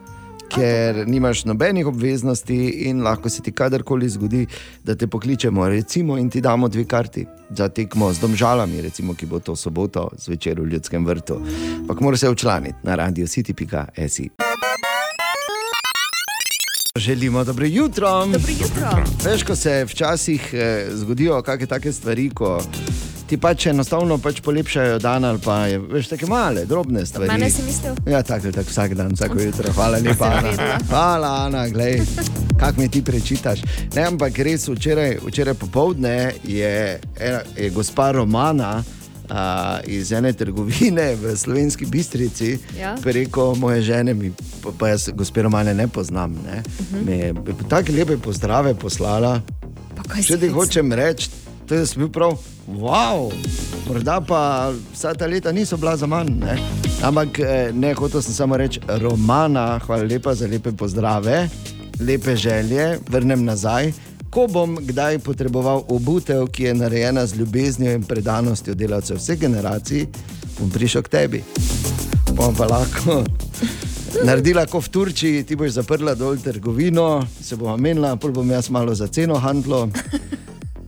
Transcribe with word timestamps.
Ker 0.50 1.08
nimaš 1.08 1.45
nobenih 1.45 1.88
obveznosti 1.88 2.58
in 2.89 3.04
lahko 3.04 3.30
se 3.30 3.41
ti 3.41 3.52
kadarkoli 3.52 4.10
zgodi, 4.10 4.45
da 4.84 4.95
te 4.95 5.08
pokličemo, 5.08 5.68
recimo, 5.70 6.18
in 6.18 6.30
ti 6.30 6.41
damo 6.41 6.68
dve 6.68 6.86
karti 6.86 7.26
za 7.50 7.70
tekmo 7.70 8.14
z 8.14 8.20
domžalami, 8.20 8.82
recimo, 8.82 9.14
ki 9.14 9.26
bo 9.26 9.39
to 9.39 9.56
soboto 9.56 10.10
zvečer 10.18 10.62
v 10.62 10.66
Ljudskem 10.74 11.06
vrtu. 11.06 11.41
Ampak 11.80 12.02
moraš 12.02 12.20
se 12.20 12.30
včlaniti 12.30 12.78
na 12.84 12.95
radio 12.95 13.28
city.si. 13.28 14.30
Želimo 16.95 17.43
dobro 17.43 17.66
jutro. 17.66 18.10
Dobro 18.26 18.52
jutro. 18.60 19.04
Veš, 19.26 19.43
ko 19.43 19.56
se 19.56 19.86
včasih 19.86 20.54
eh, 20.54 20.88
zgodijo 20.91 21.41
kakšne 21.41 21.68
take 21.68 21.91
stvari, 21.91 22.30
ko 22.30 22.62
ti 23.30 23.38
pač 23.38 23.66
enostavno 23.70 24.18
pač 24.18 24.42
polepšajo 24.42 24.98
dan 25.00 25.26
ali 25.26 25.40
pa 25.44 25.66
je, 25.70 25.78
veš, 25.80 26.08
tako 26.16 26.28
male, 26.34 26.66
drobne 26.66 27.06
stvari. 27.06 27.30
mene 27.30 27.50
si 27.50 27.62
mislil? 27.64 27.94
Ja, 28.10 28.24
tako 28.24 28.48
je 28.48 28.54
tako 28.58 28.70
vsak 28.70 28.94
dan, 28.98 29.14
vsako 29.14 29.40
jutro. 29.42 29.74
Hvala 29.74 29.98
lepa, 30.02 30.26
Ana. 30.26 30.78
Hvala, 30.90 31.30
Ana, 31.46 31.68
glej, 31.70 32.02
kak 32.60 32.78
mi 32.78 32.90
ti 32.90 33.04
prečitaš. 33.06 33.62
Ne, 33.94 34.08
ampak 34.10 34.40
res 34.40 34.66
včeraj, 34.68 35.20
včeraj 35.28 35.54
popovdne 35.54 36.34
je, 36.44 37.00
je 37.58 37.70
gospa 37.70 38.12
Romana. 38.12 38.84
Uh, 39.30 39.36
iz 39.86 40.10
ene 40.12 40.34
trgovine 40.34 41.14
v 41.16 41.36
Slovenski 41.38 41.86
Bistrici, 41.86 42.58
Ja. 42.74 42.96
preko 42.98 43.54
moje 43.56 43.82
žene, 43.86 44.14
mi, 44.18 44.32
pa, 44.64 44.74
pa 44.74 44.88
jaz, 44.90 45.12
gospe 45.14 45.46
Romane, 45.46 45.74
ne 45.78 45.86
poznam. 45.88 46.34
Ne? 46.34 46.64
Uh 46.66 46.86
-huh. 46.98 47.06
Mi 47.06 47.18
je 47.18 47.34
tako 47.70 47.92
lepe 47.94 48.18
pozdrave 48.18 48.74
poslala. 48.74 49.42
Če 50.26 50.38
ti 50.38 50.48
hočem 50.50 50.94
reči, 50.94 51.30
to 51.70 51.76
je 51.76 51.86
bil 51.95 52.09
prav, 52.09 52.32
wow, 52.67 53.30
morda 53.88 54.22
pa 54.22 54.72
vsa 54.93 55.13
ta 55.13 55.28
leta 55.28 55.51
niso 55.51 55.78
bila 55.78 55.97
za 55.97 56.07
manj. 56.07 56.30
Ne? 56.39 56.57
Ampak 57.03 57.39
eh, 57.39 57.70
ne, 57.74 57.93
hotel 57.93 58.22
sem 58.22 58.34
samo 58.34 58.57
reči, 58.57 58.82
Romana, 58.88 59.80
hvala 59.86 60.03
lepa 60.03 60.34
za 60.34 60.47
lepe 60.47 60.72
pozdrave, 60.72 61.49
lepe 61.99 62.36
želje, 62.36 62.97
vrnem 63.09 63.45
nazaj. 63.45 63.91
Ko 64.30 64.47
bom 64.47 64.78
kdaj 64.82 65.20
potreboval 65.20 65.84
obutev, 65.88 66.47
ki 66.47 66.63
je 66.63 66.74
narejena 66.74 67.26
z 67.26 67.38
ljubeznijo 67.38 67.93
in 67.93 68.03
predanostjo 68.03 68.74
delavcev 68.74 69.17
vseh 69.17 69.39
generacij, 69.39 70.07
bom 70.59 70.70
prišel 70.74 71.05
k 71.05 71.09
tebi. 71.09 71.43
Bom 72.34 72.55
pa 72.55 72.65
lahko 72.65 73.22
naredila 74.28 74.65
kot 74.65 74.89
v 74.89 74.89
Turčiji, 74.89 75.45
ti 75.45 75.55
boš 75.55 75.78
zaprla 75.78 76.15
dol 76.17 76.38
trgovino, 76.41 77.22
se 77.41 77.55
bomo 77.55 77.78
menila, 77.78 78.15
pol 78.15 78.34
bom 78.34 78.51
jaz 78.51 78.70
malo 78.70 78.95
za 78.95 79.07
ceno 79.07 79.38
handlo, 79.38 79.86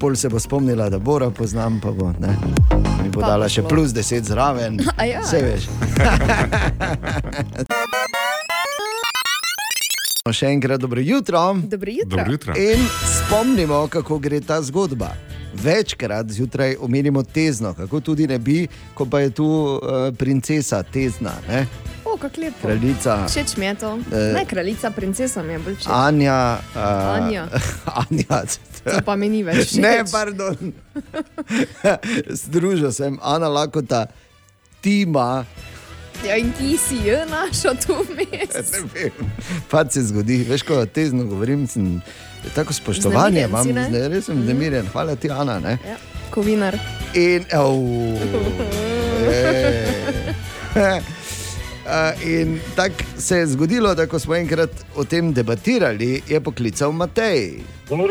pol 0.02 0.16
se 0.16 0.30
bo 0.30 0.40
spomnila, 0.40 0.90
da 0.90 1.00
Bora 1.00 1.30
poznam, 1.30 1.80
pa 1.80 1.92
bo 1.92 2.14
ne. 2.20 2.34
Mi 3.04 3.10
bo 3.10 3.22
Pa 3.22 3.28
dala 3.28 3.50
še 3.50 3.62
plus 3.62 3.94
10 3.94 4.24
zraven. 4.26 4.80
A 4.98 5.06
ja. 5.06 5.22
Vse 5.22 5.42
veš. 5.46 5.70
Še 10.32 10.48
enkrat 10.54 10.82
dobro 10.82 11.02
jutro. 11.02 11.54
Dobro 11.70 11.92
jutro. 11.92 12.18
Dobro 12.18 12.32
jutro. 12.32 12.54
In 12.58 12.82
spomnimo, 13.06 13.88
kako 13.92 14.18
gre 14.18 14.40
ta 14.42 14.62
zgodba. 14.62 15.12
Večkrat 15.54 16.32
zjutraj 16.32 16.76
omenimo 16.80 17.24
tezno, 17.24 17.74
kako 17.74 18.00
tudi 18.00 18.28
ne 18.28 18.40
bi, 18.40 18.68
ko 18.96 19.06
pa 19.06 19.20
je 19.20 19.30
tu 19.36 19.46
uh, 19.46 19.80
princesa 20.18 20.84
tezna, 20.84 21.34
ne? 21.50 21.66
O, 22.06 22.18
kako 22.18 22.42
lepo. 22.42 22.58
kraljica 22.62 23.28
Všeč 23.28 23.58
mi 23.58 23.66
je 23.66 23.76
to. 23.76 23.98
Eh, 24.14 24.34
Ne, 24.34 24.46
kraljica, 24.46 24.92
princesa 24.96 25.44
mi 25.44 25.54
je 25.54 25.60
bolj 25.60 25.76
všeč. 25.76 25.92
Anja. 25.92 26.58
Uh, 26.74 26.80
Anja. 27.18 27.46
Anja. 28.06 28.46
To 28.86 29.02
pa 29.06 29.16
mi 29.16 29.30
ni 29.30 29.44
več 29.46 29.74
všeč. 29.74 29.82
Ne, 29.82 30.04
pardon. 30.10 30.74
Združil 32.42 32.92
sem 32.96 33.20
Ana 33.22 33.50
Lakota, 33.52 34.08
Tima. 34.82 35.46
Ja, 36.22 36.38
in 36.38 36.52
ki 36.54 36.78
si 36.78 37.00
jo 37.02 37.18
našel 37.30 37.78
tu 37.82 37.98
vmes. 38.06 38.74
Ne 38.94 39.10
pač 39.72 39.98
se 39.98 40.04
zgodi. 40.10 40.44
Veš, 40.46 40.64
ko 40.68 40.86
tezno 40.86 41.26
govorim, 41.26 41.68
sem 41.70 42.02
tako 42.56 42.74
spoštovanje 42.74 43.46
imam, 43.48 43.68
ne? 43.74 43.88
zdaj 43.90 44.08
res 44.14 44.26
sem 44.30 44.44
znemirjen. 44.46 44.86
Hvala 44.94 45.16
ti, 45.18 45.30
Ana. 45.34 45.60
Ne? 45.64 45.78
Ja, 45.86 45.98
kovinar. 46.34 46.78
In, 47.18 47.46
oh, 47.58 48.22
in 52.40 52.60
tako 52.78 53.04
se 53.18 53.38
je 53.38 53.48
zgodilo, 53.48 53.96
da 53.96 54.08
ko 54.08 54.20
smo 54.20 54.36
enkrat 54.36 54.70
o 54.96 55.04
tem 55.04 55.34
debatirali, 55.34 56.22
je 56.30 56.42
poklical 56.42 56.92
Matej. 56.92 57.81
Dobro 57.92 58.08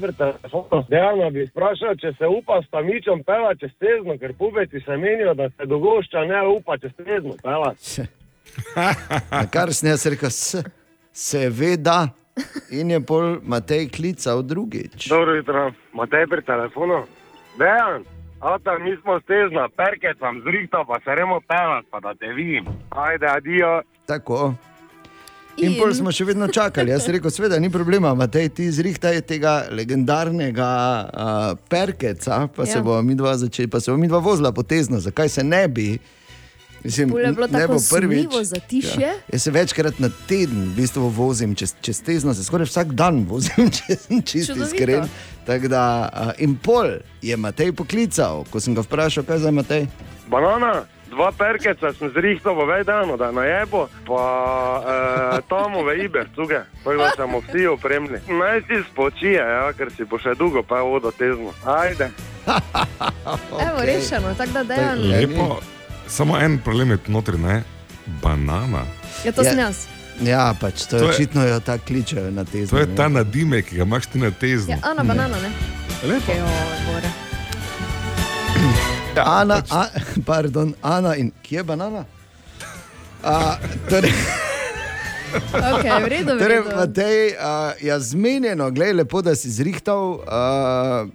pri 0.00 0.12
telefonu. 0.12 0.84
Dejano 0.88 1.30
bi 1.30 1.46
vprašal, 1.48 1.94
če 1.96 2.12
se 2.18 2.26
upa 2.28 2.60
s 2.62 2.68
tamičem 2.70 3.22
pela 3.24 3.54
čez 3.54 3.70
tezno, 3.80 4.18
ker 4.20 4.34
pubeci 4.38 4.80
se 4.84 4.96
menijo, 4.96 5.34
da 5.34 5.48
se 5.56 5.64
dogošča 5.66 6.20
ne 6.28 6.40
upa 6.48 6.76
čez 6.78 6.92
tezno 6.96 7.32
pela. 7.42 7.72
Kar 9.54 9.72
sem 9.74 9.88
jaz 9.88 10.06
rekel, 10.06 10.28
"S- 10.30 10.64
seveda. 11.12 12.08
in 12.70 12.90
je 12.90 13.00
pol 13.00 13.38
Matej 13.42 13.88
klical 13.88 14.42
drugič. 14.42 15.08
Dobro 15.08 15.34
jutro, 15.34 15.72
Matej 15.92 16.26
pri 16.26 16.42
telefonu. 16.42 17.04
Dejan, 17.58 18.04
avta, 18.40 18.78
mi 18.78 18.96
smo 19.00 19.20
stezna, 19.20 19.68
perket 19.76 20.20
vam 20.20 20.42
zrihta, 20.44 20.84
pa 20.84 21.00
se 21.04 21.14
remo 21.14 21.40
pelat, 21.48 21.84
pa 21.90 22.00
da 22.00 22.14
te 22.14 22.26
vidim. 22.26 22.64
Ajde, 22.90 23.26
adijo. 23.26 23.80
Tako. 24.06 24.54
In, 25.56 25.72
in 25.72 25.78
pol 25.80 25.94
smo 25.94 26.12
še 26.12 26.24
vedno 26.24 26.48
čakali. 26.48 26.90
Jaz 26.90 27.06
sem 27.06 27.14
rekel, 27.16 27.30
sveda 27.30 27.58
ni 27.58 27.70
problema, 27.70 28.14
Matej, 28.14 28.48
ti 28.48 28.68
zrihtaj 28.70 29.22
tega 29.24 29.66
legendarnega 29.70 30.68
uh, 31.06 31.58
perkeca, 31.68 32.48
pa 32.48 32.62
ja. 32.62 32.72
se 32.72 32.82
bomo 32.82 33.00
mi 33.02 33.14
dva 33.14 33.36
začeli, 33.36 33.68
pa 33.68 33.80
se 33.80 33.90
bomo 33.90 34.00
mi 34.00 34.08
dva 34.08 34.18
vozila 34.18 34.52
potezno. 34.52 35.00
Zakaj 35.00 35.28
se 35.28 35.44
ne 35.44 35.68
bi? 35.68 35.98
Mislim, 36.84 37.10
Pol 37.10 37.20
je 37.20 37.32
bilo 37.32 37.46
ne 37.46 37.58
tako 37.58 37.72
bo 37.72 37.80
prvič. 37.90 38.22
sumivo 38.22 38.44
zatišje. 38.44 39.00
Ja. 39.02 39.14
Jaz 39.32 39.42
se 39.42 39.50
večkrat 39.50 39.98
na 39.98 40.10
teden 40.28 40.68
v 40.68 40.76
bistvu 40.76 41.08
vozim 41.08 41.54
čez, 41.54 41.74
čez 41.80 41.98
tezno, 42.00 42.34
se 42.34 42.44
skoraj 42.44 42.66
vsak 42.66 42.92
dan 42.92 43.24
vozim, 43.24 43.70
če 43.76 43.96
sem 43.96 44.22
čisto 44.22 44.52
Čudovito. 44.54 44.76
iskren. 44.76 45.08
Tako 45.46 45.68
Da, 45.68 45.82
uh, 46.04 46.30
in 46.38 46.56
pol 46.56 46.98
je 47.22 47.36
Matej 47.36 47.72
poklical, 47.72 48.44
ko 48.50 48.60
sem 48.60 48.74
ga 48.74 48.84
vprašal, 48.84 49.24
kaj 49.24 49.38
za 49.38 49.50
Matej. 49.50 49.86
Banana, 50.30 50.84
dva 51.10 51.32
perkeca 51.32 51.92
sem 51.92 52.10
zrihtal 52.10 52.54
v 52.54 52.66
več 52.66 52.86
dano, 52.86 53.16
da 53.16 53.30
na 53.30 53.44
jebo, 53.44 53.86
pa 54.06 54.22
eh, 55.36 55.42
tam 55.48 55.72
v 55.80 56.04
Iber, 56.04 56.26
cuge, 56.34 56.60
tako 56.84 56.96
da 56.98 57.10
smo 57.16 57.40
vsi 57.40 57.66
opremljeni. 57.66 58.20
Naj 58.28 58.60
si 58.60 58.82
spočije, 58.92 59.38
ja, 59.40 59.72
ker 59.72 59.90
si 59.90 60.04
bo 60.04 60.18
še 60.18 60.34
dolgo 60.34 60.62
pa 60.62 60.82
vodo 60.82 61.10
tezno. 61.10 61.54
Ajde. 61.64 62.10
Evo, 63.66 63.80
rešeno, 63.80 64.34
tako 64.34 64.50
da 64.52 64.64
dejan. 64.64 64.98
Lepo. 65.00 65.60
Samo 66.08 66.38
en 66.38 66.58
problem 66.58 66.90
je 66.90 66.98
notri, 67.06 67.38
ne? 67.38 67.62
Banana. 68.22 68.84
Ja, 69.24 69.32
to 69.32 69.44
sem 69.44 69.58
jaz. 69.58 69.86
Ja, 70.16 70.54
pač 70.54 70.86
to, 70.86 70.96
To 70.96 70.96
je 70.96 71.02
je- 71.02 71.08
očitno 71.10 71.42
jo 71.44 71.60
tako 71.60 71.84
kličejo 71.86 72.30
na 72.30 72.44
tezno. 72.44 72.70
To 72.70 72.80
je 72.80 72.86
ne. 72.86 72.94
ta 72.96 73.08
nadimek, 73.08 73.66
ki 73.66 73.76
ga 73.76 73.82
imaš 73.82 74.06
ti 74.06 74.18
na 74.18 74.30
tezni. 74.30 74.72
Ja, 74.72 74.78
Ana, 74.82 75.04
banana, 75.04 75.36
ne? 75.36 75.50
Lepo. 76.04 76.32
Jo, 76.32 76.46
bore. 79.24 79.40
Ana, 79.40 79.62
a, 79.70 79.86
pardon, 80.28 80.74
Ana 80.82 81.16
in 81.16 81.32
kje 81.42 81.62
je 81.62 81.64
banana? 81.64 82.04
A, 83.22 83.56
torej, 83.88 84.12
Okay, 85.52 85.90
v 86.02 86.08
redu, 86.08 86.32
v 86.36 86.40
torej, 86.42 86.58
redu. 86.62 86.76
Matej, 86.76 87.20
a, 87.36 87.74
ja, 87.82 87.96
zmenjeno, 88.00 88.70
gledaj, 88.70 88.94
lepo, 89.02 89.22
da 89.22 89.34
si 89.34 89.50
zrihtal. 89.50 90.22
A, 90.26 90.40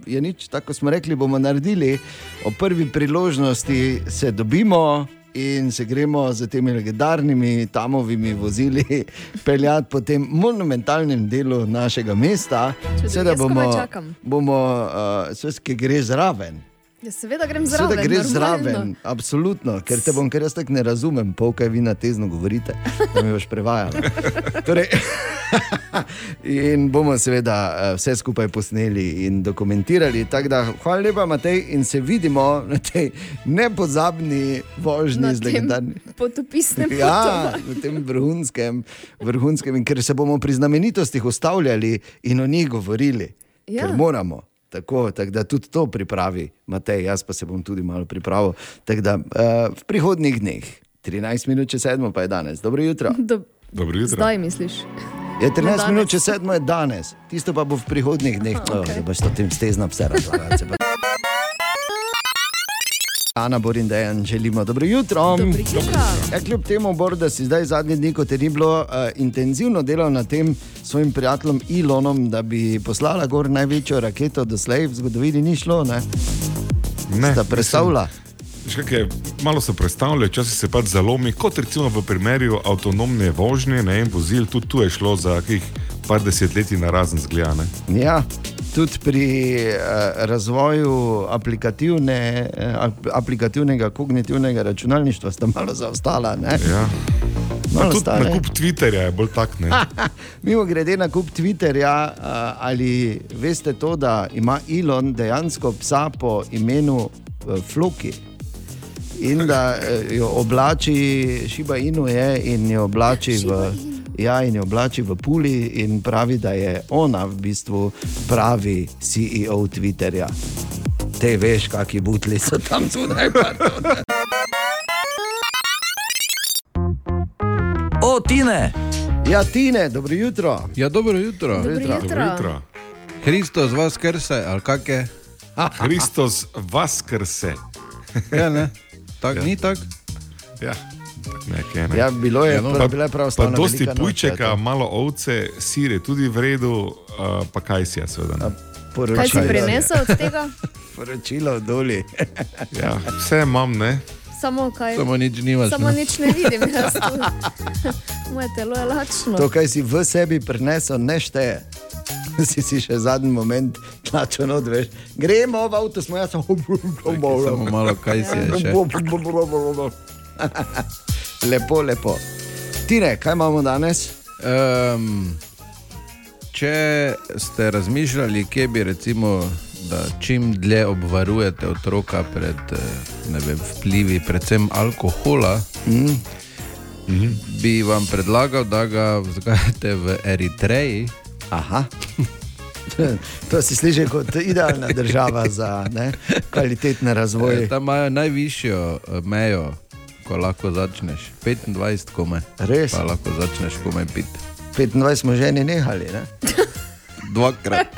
je 0.06 0.20
nič, 0.20 0.48
tako 0.48 0.74
smo 0.74 0.90
rekli, 0.90 1.16
bomo 1.16 1.38
naredili. 1.38 1.98
O 2.44 2.52
prvi 2.58 2.88
priložnosti 2.92 4.02
se 4.08 4.30
dobimo. 4.30 5.06
In 5.32 5.72
se 5.72 5.84
gremo 5.88 6.28
z 6.32 6.44
temi 6.46 6.72
legendarnimi 6.72 7.66
tamovimi 7.66 8.34
vozili 8.34 8.84
peljati 9.44 9.88
po 9.90 10.00
tem 10.00 10.26
monumentalnem 10.28 11.24
delu 11.28 11.64
našega 11.66 12.14
mesta. 12.14 12.74
Seveda 13.08 13.32
bomo, 13.34 13.64
bomo 14.22 14.58
uh, 14.84 15.32
vse, 15.32 15.56
ki 15.64 15.72
gre 15.74 16.02
zraven. 16.04 16.60
Ja, 17.02 17.10
seveda 17.10 17.46
grem 17.46 17.66
zraven. 17.66 17.88
Seveda 17.88 18.02
gre 18.02 18.16
normalno. 18.16 18.30
zraven, 18.30 18.96
absolutno, 19.04 19.80
ker 19.80 20.00
te 20.00 20.12
bom, 20.12 20.28
ker 20.30 20.42
jaz 20.42 20.54
tako 20.54 20.72
ne 20.72 20.82
razumem, 20.82 21.32
pol 21.32 21.50
kaj 21.52 21.68
vi 21.68 21.80
na 21.80 21.94
tezno 21.94 22.28
govorite, 22.28 22.76
da 23.14 23.22
mi 23.22 23.32
boš 23.32 23.46
prevajali. 23.46 24.02
Torej, 24.66 24.86
in 26.68 26.90
bomo 26.90 27.16
seveda 27.18 27.56
eh, 27.70 27.94
vse 27.96 28.14
skupaj 28.16 28.48
posneli 28.48 29.26
in 29.26 29.42
dokumentirali. 29.42 30.22
Da, 30.46 30.62
hvala 30.82 31.00
lepa, 31.00 31.26
Matej, 31.26 31.64
in 31.68 31.84
se 31.84 32.00
vidimo 32.00 32.62
na 32.62 32.78
tej 32.78 33.10
nepozabni 33.44 34.62
vožnji 34.78 35.34
z 35.34 35.44
legendarnim. 35.44 35.98
Potopisnem 36.14 36.92
Ja, 36.98 37.50
v 37.58 37.80
tem 37.82 37.98
vrhunskem, 37.98 38.84
vrhunskem, 39.20 39.76
in 39.76 39.84
ker 39.84 40.02
se 40.02 40.14
bomo 40.14 40.38
pri 40.38 40.52
znamenitostih 40.52 41.24
ustavljali 41.24 41.98
in 42.22 42.40
o 42.40 42.46
njih 42.46 42.68
govorili, 42.68 43.32
Ja. 43.66 43.86
ker 43.86 43.96
moramo. 43.96 44.42
Tako, 44.72 45.10
tako 45.10 45.30
da 45.30 45.44
tudi 45.44 45.68
to 45.68 45.86
pripravi 45.86 46.48
Matej, 46.66 47.04
jaz 47.04 47.22
pa 47.22 47.32
se 47.32 47.46
bom 47.46 47.62
tudi 47.62 47.82
malo 47.82 48.04
pripravil. 48.04 48.52
Tako 48.84 49.00
da 49.00 49.14
uh, 49.16 49.22
v 49.76 49.84
prihodnih 49.84 50.40
dneh, 50.40 50.64
13 51.04 51.48
minut 51.48 51.68
čez 51.68 51.82
sedmo, 51.82 52.12
pa 52.12 52.24
je 52.24 52.28
danes. 52.28 52.60
Dobro 52.64 52.82
jutro. 52.82 53.12
Do, 53.28 53.42
Dobro 53.72 53.98
jutro. 53.98 54.16
zdaj 54.16 54.38
misliš? 54.38 54.72
Je 55.42 55.48
Ne 55.48 55.54
13 55.54 55.62
danes. 55.64 55.88
minut 55.88 56.08
čez 56.08 56.24
sedmo 56.24 56.52
je 56.52 56.60
danes, 56.60 57.14
tisto 57.30 57.52
pa 57.52 57.64
bo 57.64 57.76
v 57.76 57.84
prihodnih 57.84 58.40
dneh, 58.40 58.56
A, 58.56 58.80
oh, 58.80 58.86
da 58.86 59.02
boš 59.02 59.18
to 59.18 59.30
tem 59.36 59.50
stezna 59.50 59.88
psa 59.88 60.08
razlagal. 60.08 60.91
Ana 63.34 63.58
Borin, 63.58 63.88
da 63.88 63.96
je 63.96 64.24
želimo 64.24 64.64
dobro 64.64 64.86
jutro. 64.86 65.36
Dobro 65.36 65.58
jutro. 65.58 65.80
Ja, 66.32 66.40
kljub 66.40 66.64
temu, 66.64 66.92
Bor, 66.92 67.16
da 67.16 67.30
si 67.30 67.44
zdaj 67.44 67.64
zadnji 67.64 67.96
dni, 67.96 68.12
ko 68.12 68.24
te 68.24 68.38
ni 68.38 68.48
bilo, 68.48 68.80
uh, 68.80 68.86
intenzivno 69.16 69.82
delal 69.82 70.12
na 70.12 70.24
tem 70.24 70.54
s 70.82 70.88
svojim 70.88 71.12
prijateljem 71.12 71.60
Ilonom, 71.68 72.30
da 72.30 72.42
bi 72.42 72.80
poslala 72.84 73.26
gor 73.26 73.50
največjo 73.50 74.00
raketo 74.00 74.44
doslej 74.44 74.86
v 74.86 74.94
zgodovini, 74.94 75.42
ni 75.42 75.56
šlo. 75.56 75.84
Ne? 75.84 76.02
Ne, 77.14 77.32
Sta 77.32 77.44
predstavlja. 77.44 78.06
Veš, 78.66 78.74
kak 78.76 78.92
je, 78.92 79.08
malo 79.42 79.60
se 79.60 79.72
predstavlja, 79.72 80.26
včasih 80.26 80.58
se 80.58 80.68
pač 80.68 80.92
zalomi, 80.92 81.32
kot 81.32 81.58
recimo 81.58 81.88
v 81.88 82.02
primeru 82.06 82.60
avtonomne 82.64 83.30
vožnje, 83.30 83.82
ne 83.82 84.00
en 84.00 84.12
vozil, 84.12 84.46
tudi 84.46 84.68
tu 84.68 84.82
je 84.82 84.90
šlo 84.90 85.16
za 85.16 85.40
kakih 85.40 85.62
par 86.08 86.20
desetletij 86.20 86.78
na 86.78 86.90
razen 86.90 87.18
zgledane. 87.18 87.64
Ja, 87.88 88.22
tudi 88.74 88.98
pri 89.04 89.56
uh, 89.66 89.82
razvoju 90.16 91.26
aplikativne, 91.28 92.50
uh, 92.56 92.92
aplikativnega 93.12 93.90
kognitivnega 93.90 94.62
računalništva 94.62 95.32
sta 95.32 95.46
malo 95.54 95.74
zaostala. 95.74 96.36
Ne? 96.36 96.58
Ja. 96.70 96.88
Malo 97.74 98.00
stare. 98.00 98.24
nakup 98.24 98.46
Twitterja 98.46 99.00
je 99.00 99.12
bolj 99.12 99.28
tak. 99.34 99.60
Ne? 99.60 99.70
Mimo 100.42 100.64
grede 100.64 100.96
na 100.96 101.08
kup 101.08 101.30
Twitterja, 101.36 102.08
uh, 102.08 102.22
ali 102.60 103.20
veste 103.34 103.72
to, 103.72 103.96
da 103.96 104.26
ima 104.34 104.58
Elon 104.80 105.14
dejansko 105.14 105.72
psa 105.72 106.10
po 106.10 106.42
imenu 106.50 106.96
uh, 106.96 107.62
Floki. 107.72 108.12
In 109.20 109.46
da 109.46 109.76
eh, 109.76 110.16
jo 110.16 110.28
oblači, 110.28 111.44
Šiba 111.48 111.76
Inu 111.76 112.08
je 112.08 112.40
in 112.44 112.70
jo 112.70 112.84
oblači 112.84 113.36
v. 113.46 113.91
Ja, 114.18 114.42
in 114.42 114.54
jo 114.54 114.62
oblači 114.62 115.02
v 115.02 115.16
Puli 115.16 115.66
in 115.82 116.02
pravi, 116.02 116.38
da 116.38 116.52
je 116.52 116.82
ona 116.90 117.24
v 117.24 117.34
bistvu 117.34 117.90
pravi 118.28 118.88
CEO 119.00 119.66
Twitterja. 119.66 120.28
Te 121.20 121.36
veš, 121.36 121.68
kakšni 121.68 122.00
butli 122.00 122.38
so 122.38 122.58
tam 122.58 122.88
zunaj. 122.90 123.30
O, 128.02 128.20
Tine! 128.20 128.72
Ja, 129.28 129.44
Tine, 129.44 129.88
dobro 129.88 130.14
jutro. 130.14 130.68
Ja, 130.76 130.88
dobro 130.88 131.18
jutro. 131.18 131.56
Dobro 131.56 131.70
jutro. 131.72 132.00
Dobro 132.00 132.24
jutro. 132.24 132.62
Hristos 133.24 133.72
vas 133.72 133.96
krse, 133.96 134.44
ali 134.46 134.60
kak 134.60 134.88
je? 134.88 135.08
Kristus 135.84 136.46
vas 136.72 137.02
krse. 137.02 137.54
Ja, 138.32 138.50
ne. 138.50 138.70
Tak, 139.20 139.36
ja. 139.36 139.42
Ni 139.42 139.56
tako? 139.56 139.80
Ja. 140.60 140.74
Nekaj, 141.46 141.88
ne. 141.88 141.98
Ja, 141.98 142.10
bilo 142.10 142.44
je, 142.46 142.54
Ja, 142.54 142.60
no. 142.60 142.74
pa, 142.78 142.88
bila 142.88 143.04
je 143.04 143.08
prav 143.10 143.30
slavna 143.30 143.56
dosti 143.56 143.76
velika 143.76 144.02
noč, 144.02 144.24
ja, 144.24 144.30
pujčeka, 144.30 144.56
malo 144.56 144.88
ovce, 144.90 145.48
sir 145.58 145.92
je 145.92 146.02
tudi 146.02 146.28
v 146.28 146.40
redu, 146.40 146.72
uh, 146.72 147.46
pa 147.52 147.60
kaj 147.60 147.86
si 147.86 148.00
jaz, 148.00 148.14
seveda. 148.14 148.50
Kaj 149.16 149.28
si 149.28 149.38
prinesel 149.48 149.96
od 150.08 150.16
tega? 150.18 150.48
Poročilo 150.96 151.60
doli. 151.60 152.04
Ja, 152.82 152.98
vse 153.18 153.42
imam, 153.42 153.72
ne. 153.72 153.98
Samo 154.40 154.70
kaj? 154.70 154.96
Samo 154.96 155.16
nič 155.16 155.38
nimaš. 155.42 155.70
Samo 155.70 155.90
ne? 155.90 155.96
nič 155.96 156.18
ne 156.18 156.26
vidim. 156.26 156.62
jaz 156.74 156.92
tu. 156.92 157.14
Moje 158.34 158.48
telo 158.56 158.76
je 158.76 158.84
lačno. 158.84 159.38
To, 159.38 159.48
kar 159.48 159.68
si 159.68 159.82
v 159.82 160.04
sebi 160.04 160.40
prinesel, 160.40 160.98
ne 160.98 161.20
šteje. 161.20 161.62
Si 162.42 162.62
si 162.62 162.80
še 162.80 162.98
zadnji 162.98 163.30
moment 163.30 163.78
tlačen 164.08 164.50
odveš. 164.50 164.86
Gremo 165.16 165.68
v 165.68 165.74
avto, 165.76 166.02
smo 166.02 166.16
jaz 166.16 166.30
samo 166.32 166.44
Samo 167.04 167.70
malo, 167.70 167.94
kaj 167.94 168.24
si 168.24 168.36
je 168.36 168.46
še. 168.58 168.72
Lepo, 171.42 171.82
lepo. 171.82 172.18
Tine, 172.86 173.16
kaj 173.16 173.32
imamo 173.32 173.62
danes? 173.62 174.08
Um, 174.94 175.34
če 176.52 176.74
ste 177.36 177.70
razmišljali, 177.70 178.44
kje 178.44 178.68
bi 178.68 178.84
recimo, 178.84 179.50
da 179.90 180.04
čim 180.20 180.52
dlje 180.54 180.86
obvarujete 180.86 181.68
otroka 181.68 182.24
pred 182.34 182.56
eh, 182.72 182.78
vem, 183.38 183.58
vplivi, 183.70 184.20
predvsem 184.26 184.68
alkohola, 184.72 185.60
Mm. 187.06 187.34
bi 187.62 187.82
vam 187.82 188.06
predlagal, 188.06 188.64
da 188.64 188.86
ga 188.86 189.18
vzgajate 189.18 189.94
v 189.94 190.16
Eritreji. 190.24 191.08
Aha. 191.50 191.84
To 193.50 193.62
si 193.62 193.76
sliši 193.76 194.04
kot 194.06 194.36
idealna 194.36 194.88
država 194.88 195.48
za 195.48 195.86
ne, 195.92 196.12
kvalitetne 196.50 197.14
razvoje. 197.14 197.64
Eh, 197.64 197.68
Tam 197.68 197.82
imajo 197.82 198.10
najvišjo 198.10 198.78
eh, 198.98 199.20
mejo, 199.20 199.74
ko 200.32 200.40
lahko 200.40 200.70
začneš. 200.72 201.28
25 201.44 202.08
kome. 202.16 202.40
Res? 202.64 202.96
Pa 202.96 203.04
lahko 203.04 203.28
začneš 203.36 203.76
kome 203.84 204.06
piti. 204.08 204.32
25 204.72 205.16
smo 205.20 205.36
že 205.36 205.52
ne 205.52 205.60
nehali. 205.64 206.08
Ne? 206.08 206.24
Dvakrat. 207.36 207.92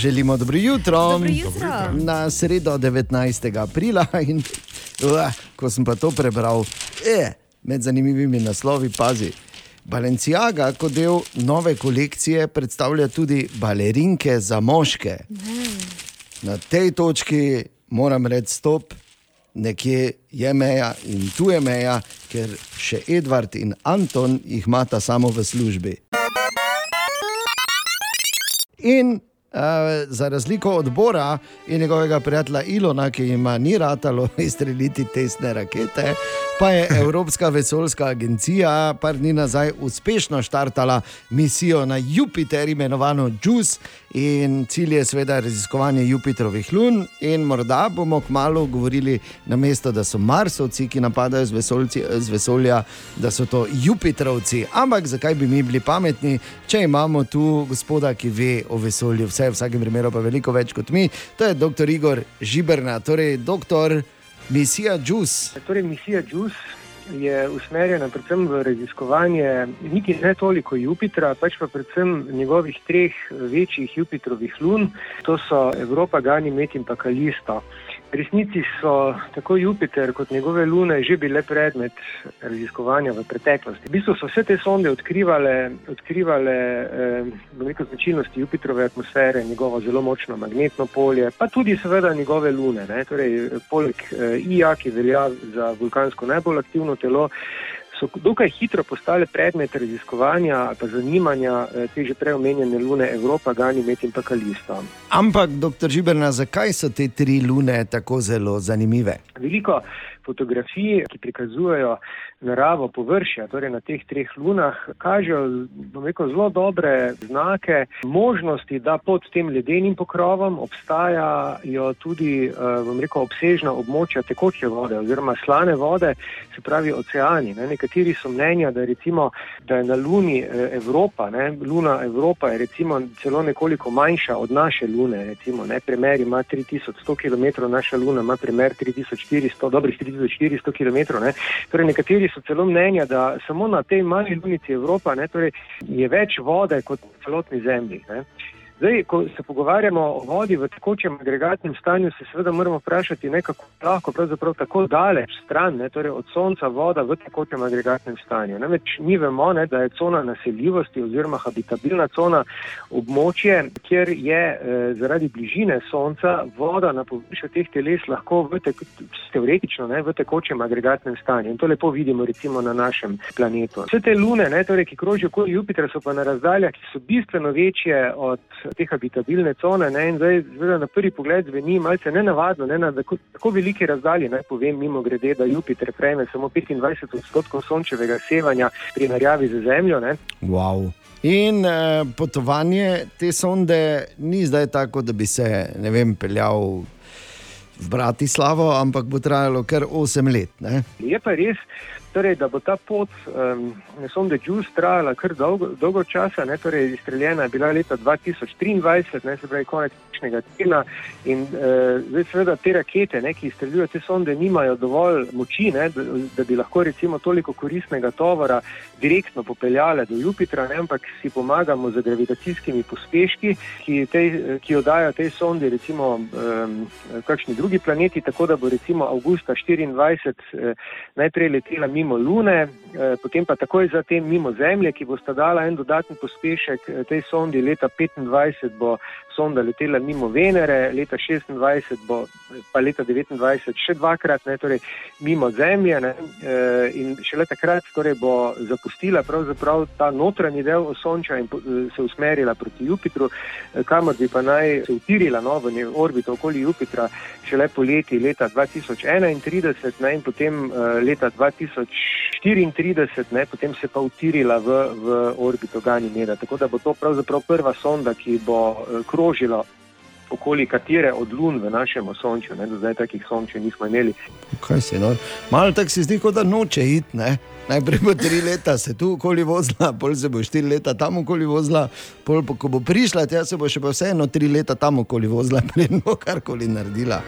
Želimo 0.00 0.36
dobro 0.36 0.56
jutro. 0.56 1.12
Dobro 1.12 1.28
jutro. 1.28 1.92
Na 1.92 2.30
sredo 2.30 2.78
19. 2.78 3.58
aprila. 3.60 4.06
In, 4.24 4.42
uh, 5.04 5.28
ko 5.56 5.70
sem 5.70 5.84
pa 5.84 5.94
to 5.94 6.10
prebral, 6.10 6.64
je, 7.04 7.32
med 7.62 7.82
zanimivimi 7.82 8.40
naslovi, 8.40 8.88
pazi. 8.88 9.32
Balenciaga 9.84 10.72
kot 10.72 10.92
del 10.96 11.20
nove 11.34 11.76
kolekcije 11.76 12.48
predstavlja 12.48 13.08
tudi 13.08 13.48
balerinke 13.60 14.40
za 14.40 14.60
moške. 14.60 15.18
Na 16.42 16.56
tej 16.56 16.90
točki 16.96 17.64
moram 17.90 18.26
reči 18.26 18.54
stop, 18.54 18.94
nekje 19.54 20.12
je 20.30 20.54
meja 20.54 20.94
in 21.04 21.30
tu 21.36 21.50
je 21.50 21.60
meja, 21.60 22.00
ker 22.30 22.52
še 22.78 23.02
Edvard 23.08 23.56
in 23.58 23.74
Anton 23.82 24.38
jih 24.44 24.66
imata 24.66 25.00
samo 25.00 25.28
v 25.28 25.44
službi. 25.44 25.96
In 28.78 29.18
za 30.08 30.28
razliko 30.28 30.70
od 30.70 30.90
Bora 30.90 31.38
in 31.66 31.80
njegovega 31.80 32.20
prijatelja 32.20 32.62
Ilona, 32.62 33.10
ki 33.10 33.24
jima 33.24 33.58
ni 33.58 33.78
ratalo 33.78 34.28
izstreliti 34.36 35.04
testne 35.14 35.52
rakete, 35.52 36.14
pa 36.58 36.70
je 36.70 36.88
Evropska 37.00 37.48
vesoljska 37.48 38.04
agencija 38.04 38.94
par 39.00 39.16
dni 39.16 39.32
nazaj 39.32 39.70
uspešno 39.80 40.42
štartala 40.42 41.00
misijo 41.30 41.86
na 41.86 41.96
Jupiter, 41.96 42.68
imenovano 42.68 43.30
JUICE. 43.44 43.78
In 44.14 44.66
cilj 44.66 44.94
je 44.94 45.04
seveda 45.04 45.40
raziskovanje 45.40 46.04
Jupitrovih 46.04 46.72
lun, 46.72 47.06
in 47.20 47.42
morda 47.42 47.88
bomo 47.96 48.20
kmalo 48.20 48.66
govorili, 48.66 49.18
na 49.46 49.56
mesto, 49.56 49.92
da 49.92 50.04
so 50.04 50.18
Marsovci, 50.18 50.88
ki 50.88 51.00
napadajo 51.00 51.46
z, 51.46 51.52
vesoljci, 51.52 52.02
z 52.18 52.30
vesolja, 52.30 52.82
da 53.16 53.30
so 53.30 53.46
to 53.46 53.66
Jupitrovci. 53.84 54.64
Ampak 54.72 55.06
zakaj 55.06 55.34
bi 55.34 55.46
mi 55.46 55.62
bili 55.62 55.80
pametni, 55.80 56.38
če 56.66 56.82
imamo 56.82 57.24
tu 57.24 57.66
gospoda, 57.68 58.14
ki 58.14 58.28
ve 58.28 58.62
o 58.68 58.76
vesolju, 58.76 59.26
vse 59.26 59.39
v 59.48 59.54
vsakem 59.54 59.80
primeru 59.80 60.10
pa 60.12 60.20
veliko 60.20 60.52
več 60.52 60.74
kot 60.76 60.90
mi. 60.90 61.08
To 61.36 61.48
je 61.48 61.54
dr. 61.54 61.88
Igor 61.88 62.20
Žiberna, 62.40 63.00
torej 63.00 63.38
doktor 63.38 64.02
misija 64.50 64.98
JUS. 65.06 65.54
Torej, 65.66 65.82
misija 65.82 66.22
JUS 66.26 66.52
je 67.12 67.48
usmerjena 67.48 68.08
predvsem 68.08 68.46
v 68.48 68.62
raziskovanje 68.62 69.66
niti 69.82 70.14
ne 70.22 70.34
toliko 70.34 70.76
Jupitra, 70.76 71.34
pač 71.34 71.56
pa 71.58 71.66
predvsem 71.66 72.28
njegovih 72.30 72.76
treh 72.86 73.14
večjih 73.30 73.98
Jupitrovih 73.98 74.54
lun, 74.60 74.90
to 75.22 75.38
so 75.48 75.70
Evropa, 75.78 76.20
Ganymed 76.20 76.74
in 76.74 76.84
pa 76.84 76.96
Kalisto. 76.96 77.62
Resnici 78.12 78.62
so 78.80 79.14
tako 79.34 79.56
Jupiter 79.56 80.12
kot 80.12 80.30
njegove 80.30 80.66
lune 80.66 81.02
že 81.02 81.16
bile 81.16 81.42
predmet 81.42 81.92
raziskovanja 82.42 83.12
v 83.12 83.24
preteklosti. 83.28 83.88
V 83.88 83.92
bistvu 83.92 84.14
so 84.18 84.26
vse 84.26 84.42
te 84.42 84.56
sonde 84.58 84.90
odkrivale, 84.90 85.70
odkrivale 85.88 86.52
eh, 86.52 87.84
značilnosti 87.90 88.40
Jupitrove 88.40 88.84
atmosfere, 88.84 89.44
njegovo 89.44 89.80
zelo 89.80 90.02
močno 90.02 90.36
magnetno 90.36 90.86
polje, 90.86 91.30
pa 91.38 91.48
tudi 91.48 91.76
seveda 91.76 92.14
njegove 92.14 92.52
lune. 92.52 92.86
Ne? 92.88 93.04
Torej, 93.04 93.48
poleg 93.70 93.94
eh, 94.12 94.38
Ija, 94.38 94.74
ki 94.74 94.90
velja 94.90 95.28
za 95.54 95.74
vulkansko 95.80 96.26
najbolj 96.26 96.58
aktivno 96.58 96.96
telo, 96.96 97.28
so 98.00 98.08
dokaj 98.14 98.50
hitro 98.50 98.82
postale 98.82 99.26
predmet 99.26 99.74
raziskovanja 99.74 100.56
ali 100.56 100.90
zanimanja 100.90 101.66
eh, 101.74 101.88
te 101.94 102.04
že 102.04 102.14
prej 102.14 102.32
omenjene 102.32 102.78
lune 102.78 103.08
Evropa, 103.14 103.52
Ganymed 103.52 103.98
in 104.02 104.12
pa 104.12 104.22
Kalisto. 104.22 104.84
Ampak, 105.10 105.50
doktor 105.50 105.90
Žiberna, 105.90 106.32
zakaj 106.32 106.72
so 106.72 106.88
te 106.88 107.08
tri 107.08 107.40
lune 107.40 107.84
tako 107.84 108.20
zelo 108.20 108.60
zanimive? 108.60 109.16
Veliko 109.38 109.80
fotografij, 110.26 111.04
ki 111.10 111.18
prikazujejo 111.18 111.96
naravo 112.40 112.88
površja, 112.88 113.46
torej 113.46 113.70
na 113.70 113.80
teh 113.80 114.00
treh 114.08 114.28
lunah, 114.36 114.76
kažejo 114.98 115.66
rekel, 116.04 116.28
zelo 116.28 116.48
dobre 116.48 117.12
znake 117.12 117.84
možnosti, 118.04 118.78
da 118.78 118.98
pod 118.98 119.22
tem 119.32 119.48
ledenim 119.48 119.94
pokrovom 119.94 120.58
obstajajo 120.58 121.92
tudi 121.98 122.50
rekel, 123.00 123.22
obsežna 123.22 123.72
območja 123.72 124.22
tekoče 124.22 124.68
vode 124.68 124.98
oziroma 124.98 125.34
slane 125.44 125.74
vode, 125.76 126.14
se 126.54 126.60
pravi 126.60 126.92
oceani. 126.92 127.54
Ne. 127.54 127.66
Nekateri 127.66 128.14
so 128.14 128.28
mnenja, 128.28 128.70
da, 128.70 128.84
recimo, 128.84 129.30
da 129.68 129.76
je 129.76 129.84
na 129.84 129.96
luni 129.96 130.40
Evropa, 130.72 131.30
ne. 131.30 131.50
luna 131.50 132.00
Evropa 132.04 132.48
je 132.48 132.58
recimo 132.58 133.00
celo 133.22 133.42
nekoliko 133.42 133.90
manjša 133.90 134.36
od 134.36 134.50
naše 134.50 134.86
lune. 134.86 135.24
Recimo, 135.24 135.66
ne. 135.66 135.80
Primer 135.80 136.20
ima 136.20 136.42
3100 136.42 137.16
km, 137.16 137.68
naša 137.68 137.96
luna 137.96 138.20
ima 138.20 138.36
primer 138.36 138.72
3400, 138.74 139.70
dobrih 139.70 139.98
3400 139.98 140.72
km. 140.72 141.24
Ne. 141.24 141.32
Torej, 141.70 141.86
nekateri 141.86 142.29
so 142.34 142.40
celo 142.46 142.64
mnenja, 142.64 143.04
da 143.04 143.36
samo 143.46 143.68
na 143.68 143.82
tej 143.82 144.02
mali 144.02 144.34
lunici 144.34 144.72
Evropa 144.72 145.14
ne, 145.14 145.28
torej 145.28 145.52
je 145.88 146.08
več 146.08 146.38
vode 146.38 146.82
kot 146.82 147.02
na 147.02 147.24
celotni 147.24 147.60
zemlji. 147.60 148.04
Ne. 148.08 148.24
Zdaj, 148.80 149.04
ko 149.04 149.24
se 149.36 149.42
pogovarjamo 149.42 150.00
o 150.00 150.20
vodi 150.26 150.56
v 150.56 150.68
tekočem 150.68 151.18
agregatnem 151.20 151.74
stanju, 151.74 152.10
se 152.10 152.24
seveda 152.32 152.52
moramo 152.52 152.78
vprašati, 152.78 153.30
ne, 153.30 153.42
kako 153.42 153.64
lahko 153.82 154.12
pravzaprav 154.12 154.54
tako 154.54 154.86
daleč 154.86 155.30
stran, 155.44 155.76
ne, 155.76 155.88
torej 155.88 156.10
od 156.10 156.24
Sonca 156.32 156.66
voda 156.66 157.02
v 157.02 157.16
tekočem 157.16 157.62
agregatnem 157.62 158.16
stanju. 158.24 158.58
Namreč 158.58 158.96
mi 158.98 159.18
vemo, 159.18 159.52
ne, 159.52 159.66
da 159.66 159.82
je 159.82 159.88
cona 159.88 160.22
naseljivosti 160.22 161.02
oziroma 161.02 161.38
habitabilna 161.44 162.08
cona 162.08 162.40
območje, 162.90 163.58
kjer 163.82 164.14
je 164.16 164.40
eh, 164.40 164.94
zaradi 164.94 165.28
bližine 165.28 165.80
Sonca 165.90 166.46
voda 166.56 166.92
na 166.92 167.04
površju 167.04 167.52
teh 167.52 167.68
teles 167.68 168.08
lahko 168.08 168.42
v 168.48 168.62
tek, 168.64 168.80
teoretično 169.32 169.90
ne, 169.92 170.00
v 170.02 170.16
tekočem 170.16 170.60
agregatnem 170.60 171.20
stanju. 171.20 171.50
In 171.50 171.60
to 171.60 171.66
lepo 171.66 171.90
vidimo 171.90 172.24
recimo 172.24 172.64
na 172.64 172.72
našem 172.72 173.18
planetu. 173.36 173.84
Vse 173.92 174.00
te 174.00 174.16
lune, 174.16 174.48
ne, 174.48 174.64
torej, 174.64 174.88
ki 174.88 174.96
krožijo 174.96 175.28
okoli 175.28 175.52
Jupitra, 175.52 175.88
so 175.92 176.00
pa 176.00 176.16
na 176.16 176.24
razdaljah, 176.24 176.72
ki 176.72 176.92
so 176.94 177.04
bistveno 177.04 177.52
večje 177.52 178.02
od 178.16 178.40
te 178.76 178.86
habitabilne 178.90 179.54
cone. 179.60 179.90
Ne, 179.90 180.08
in 180.08 180.16
zdaj, 180.16 180.42
zdaj 180.56 180.78
na 180.78 180.86
prvi 180.86 181.10
pogled 181.10 181.46
zveni 181.46 181.78
malce 181.80 182.12
nenavadno, 182.12 182.66
ne, 182.66 182.78
na 182.78 182.92
tako, 182.92 183.16
tako 183.32 183.50
veliki 183.50 183.86
razdalji. 183.86 184.28
Naj 184.28 184.42
povem 184.48 184.78
mimo 184.78 185.02
grede, 185.02 185.34
da 185.34 185.44
Jupiter 185.44 185.92
prejme 185.96 186.26
samo 186.32 186.48
25 186.48 187.18
odstotkov 187.18 187.62
sončevega 187.68 188.18
sevanja 188.28 188.70
pri 188.94 189.08
narjavi 189.08 189.48
za 189.48 189.60
Zemljo. 189.60 190.00
Ne. 190.00 190.16
Wow. 190.42 190.90
In 191.22 191.64
eh, 191.64 192.04
potovanje 192.16 193.04
te 193.18 193.32
sonde 193.32 194.04
ni 194.18 194.46
zdaj 194.46 194.66
tako, 194.66 195.02
da 195.02 195.12
bi 195.12 195.26
se 195.26 195.68
ne 195.78 195.90
vem, 195.90 196.14
peljal 196.16 196.80
v 197.80 197.88
Bratislavo, 197.88 198.70
ampak 198.72 199.04
bo 199.04 199.18
trajalo 199.20 199.62
kar 199.62 199.84
8 199.84 200.32
let. 200.32 200.52
Ne? 200.60 200.82
Je 200.98 201.20
pa 201.20 201.34
res, 201.36 201.60
torej, 202.12 202.36
da 202.36 202.48
bo 202.48 202.60
ta 202.60 202.76
pot 202.76 203.08
um, 203.26 203.72
sonde 204.08 204.38
JUICE 204.44 204.74
trajala 204.74 205.14
kar 205.14 205.34
dolgo, 205.34 205.72
dolgo 205.80 206.04
časa. 206.04 206.44
Ne? 206.44 206.56
Torej, 206.56 206.94
izstreljena 206.94 207.42
je 207.42 207.48
bila 207.48 207.72
leta 207.72 207.96
2023, 207.96 209.24
ne 209.24 209.36
se 209.36 209.48
pravi 209.48 209.64
konec 209.64 209.92
prejšnjega 210.10 210.40
tedna. 210.56 210.84
In 211.24 211.42
uh, 211.42 212.00
zdaj, 212.08 212.24
seveda, 212.32 212.56
te 212.56 212.72
rakete, 212.72 213.20
ne, 213.20 213.34
ki 213.34 213.46
izstreljujejo 213.46 213.86
te 213.86 214.00
sonde, 214.00 214.34
nimajo 214.34 214.76
dovolj 214.76 215.26
moči, 215.32 215.70
ne, 215.74 215.88
da, 215.88 216.04
da 216.36 216.44
bi 216.44 216.56
lahko 216.56 216.84
recimo 216.84 217.18
toliko 217.18 217.52
koristnega 217.52 218.10
tovora 218.10 218.60
direktno 219.00 219.42
popeljale 219.42 220.04
do 220.06 220.16
Jupitra, 220.16 220.68
ne, 220.68 220.76
ampak 220.76 221.06
si 221.22 221.30
pomagamo 221.30 221.90
z 221.90 222.02
gravitacijskimi 222.02 222.82
pospeški, 222.82 223.56
ki, 223.84 224.06
tej, 224.12 224.58
ki 224.60 224.72
jo 224.72 224.82
dajo 224.82 225.12
tej 225.12 225.30
sondi, 225.30 225.70
recimo 225.70 226.14
um, 226.14 226.86
kakšni 227.26 227.54
drugi 227.54 227.78
planeti, 227.78 228.20
tako 228.20 228.46
da 228.46 228.56
bo 228.56 228.68
recimo 228.68 229.04
avgusta 229.04 229.54
24 229.54 230.32
eh, 230.52 230.74
najprej 231.16 231.48
letela 231.48 231.86
mimo 232.00 232.16
Lune, 232.16 232.58
eh, 232.64 233.16
potem 233.20 233.44
pa 233.44 233.56
takoj 233.56 233.88
zatem 233.92 234.24
mimo 234.24 234.52
Zemlje, 234.56 234.92
ki 234.92 235.04
bo 235.04 235.18
sta 235.20 235.36
dala 235.36 235.66
en 235.68 235.76
dodatni 235.76 236.16
pospešek 236.16 236.88
eh, 236.88 237.04
tej 237.04 237.20
sondi, 237.28 237.60
leta 237.60 237.92
25 237.92 238.72
bo 238.80 238.96
sonda 239.40 239.62
letela 239.62 239.98
mimo 239.98 240.28
Venere, 240.28 240.92
leta 240.92 241.16
26 241.16 242.04
bo, 242.04 242.28
pa 242.72 242.80
leta 242.84 243.04
29 243.08 243.72
še 243.72 243.96
dvakrat, 243.96 244.44
ne, 244.44 244.58
torej 244.60 244.80
mimo 245.24 245.48
Zemlje 245.50 246.00
ne, 246.04 246.12
eh, 246.44 246.92
in 247.00 247.16
šele 247.24 247.46
takrat 247.48 247.88
torej 247.94 248.18
bo 248.20 248.52
zapustila 248.68 249.24
ta 249.96 250.10
notranji 250.10 250.62
del 250.62 250.84
Osonča 250.92 251.38
in 251.40 251.48
eh, 251.48 251.88
se 251.96 252.02
usmerila 252.02 252.54
proti 252.54 252.84
Jupitru, 252.84 253.30
eh, 253.30 253.82
kamor 253.84 254.14
bi 254.20 254.28
pa 254.28 254.42
naj 254.44 254.84
se 254.86 254.92
utirila 254.92 255.40
no, 255.40 255.58
v 255.58 255.88
orbito 255.94 256.36
okoli 256.36 256.60
Jupitra 256.60 257.08
šele 257.48 257.68
poleti 257.68 258.18
leta 258.20 258.48
2031 258.48 260.00
ne, 260.04 260.14
in 260.14 260.22
potem 260.22 260.70
leta 261.00 261.30
2034, 261.30 263.32
ne, 263.32 263.46
potem 263.46 263.74
se 263.80 263.88
pa 263.88 264.00
utirila 264.04 264.58
v, 264.58 264.68
v 265.00 265.34
orbito 265.38 265.80
Ganimeda. 265.80 266.36
Tako 266.36 266.56
da 266.60 266.68
bo 266.68 266.78
to 266.78 266.94
pravzaprav 266.94 267.42
prva 267.48 267.72
sonda, 267.74 268.14
ki 268.14 268.38
bo 268.44 268.86
krožila 269.08 269.29
okoli 270.30 270.66
katere 270.66 271.12
od 271.12 271.32
lun 271.32 271.58
v 271.58 271.70
našem 271.70 272.08
osončju. 272.08 272.56
Ne, 272.56 272.66
do 272.66 272.78
zdaj 272.78 272.94
takih 272.94 273.24
sončev 273.28 273.62
nismo 273.62 273.86
imeli. 273.86 274.14
Kaj 274.60 274.80
se 274.80 274.98
no? 274.98 275.14
Malo 275.50 275.72
tako 275.72 275.90
se 275.90 276.02
zdi, 276.02 276.18
kot 276.18 276.34
da 276.34 276.44
noče 276.44 276.86
iti. 276.92 277.16
Ne? 277.16 277.36
Najprej 277.68 277.98
bo 278.02 278.14
tri 278.14 278.40
leta 278.40 278.78
se 278.78 278.94
tu 278.94 279.12
okoli 279.12 279.42
vozila, 279.42 279.92
pol 279.92 280.14
se 280.14 280.28
bo 280.28 280.42
štiri 280.42 280.68
leta 280.68 280.94
tam 280.94 281.18
okoli 281.18 281.46
vozila, 281.46 281.88
pol 282.24 282.42
pa, 282.42 282.54
ko 282.54 282.68
bo 282.68 282.80
prišla, 282.80 283.26
tja 283.26 283.44
se 283.44 283.56
bo 283.56 283.68
še 283.68 283.80
pa 283.80 283.94
vseeno 283.94 284.26
tri 284.26 284.48
leta 284.48 284.74
tam 284.74 284.98
okoli 285.04 285.30
vozila, 285.30 285.62
preden 285.74 286.02
bo 286.04 286.16
karkoli 286.16 286.68
naredila. 286.68 287.22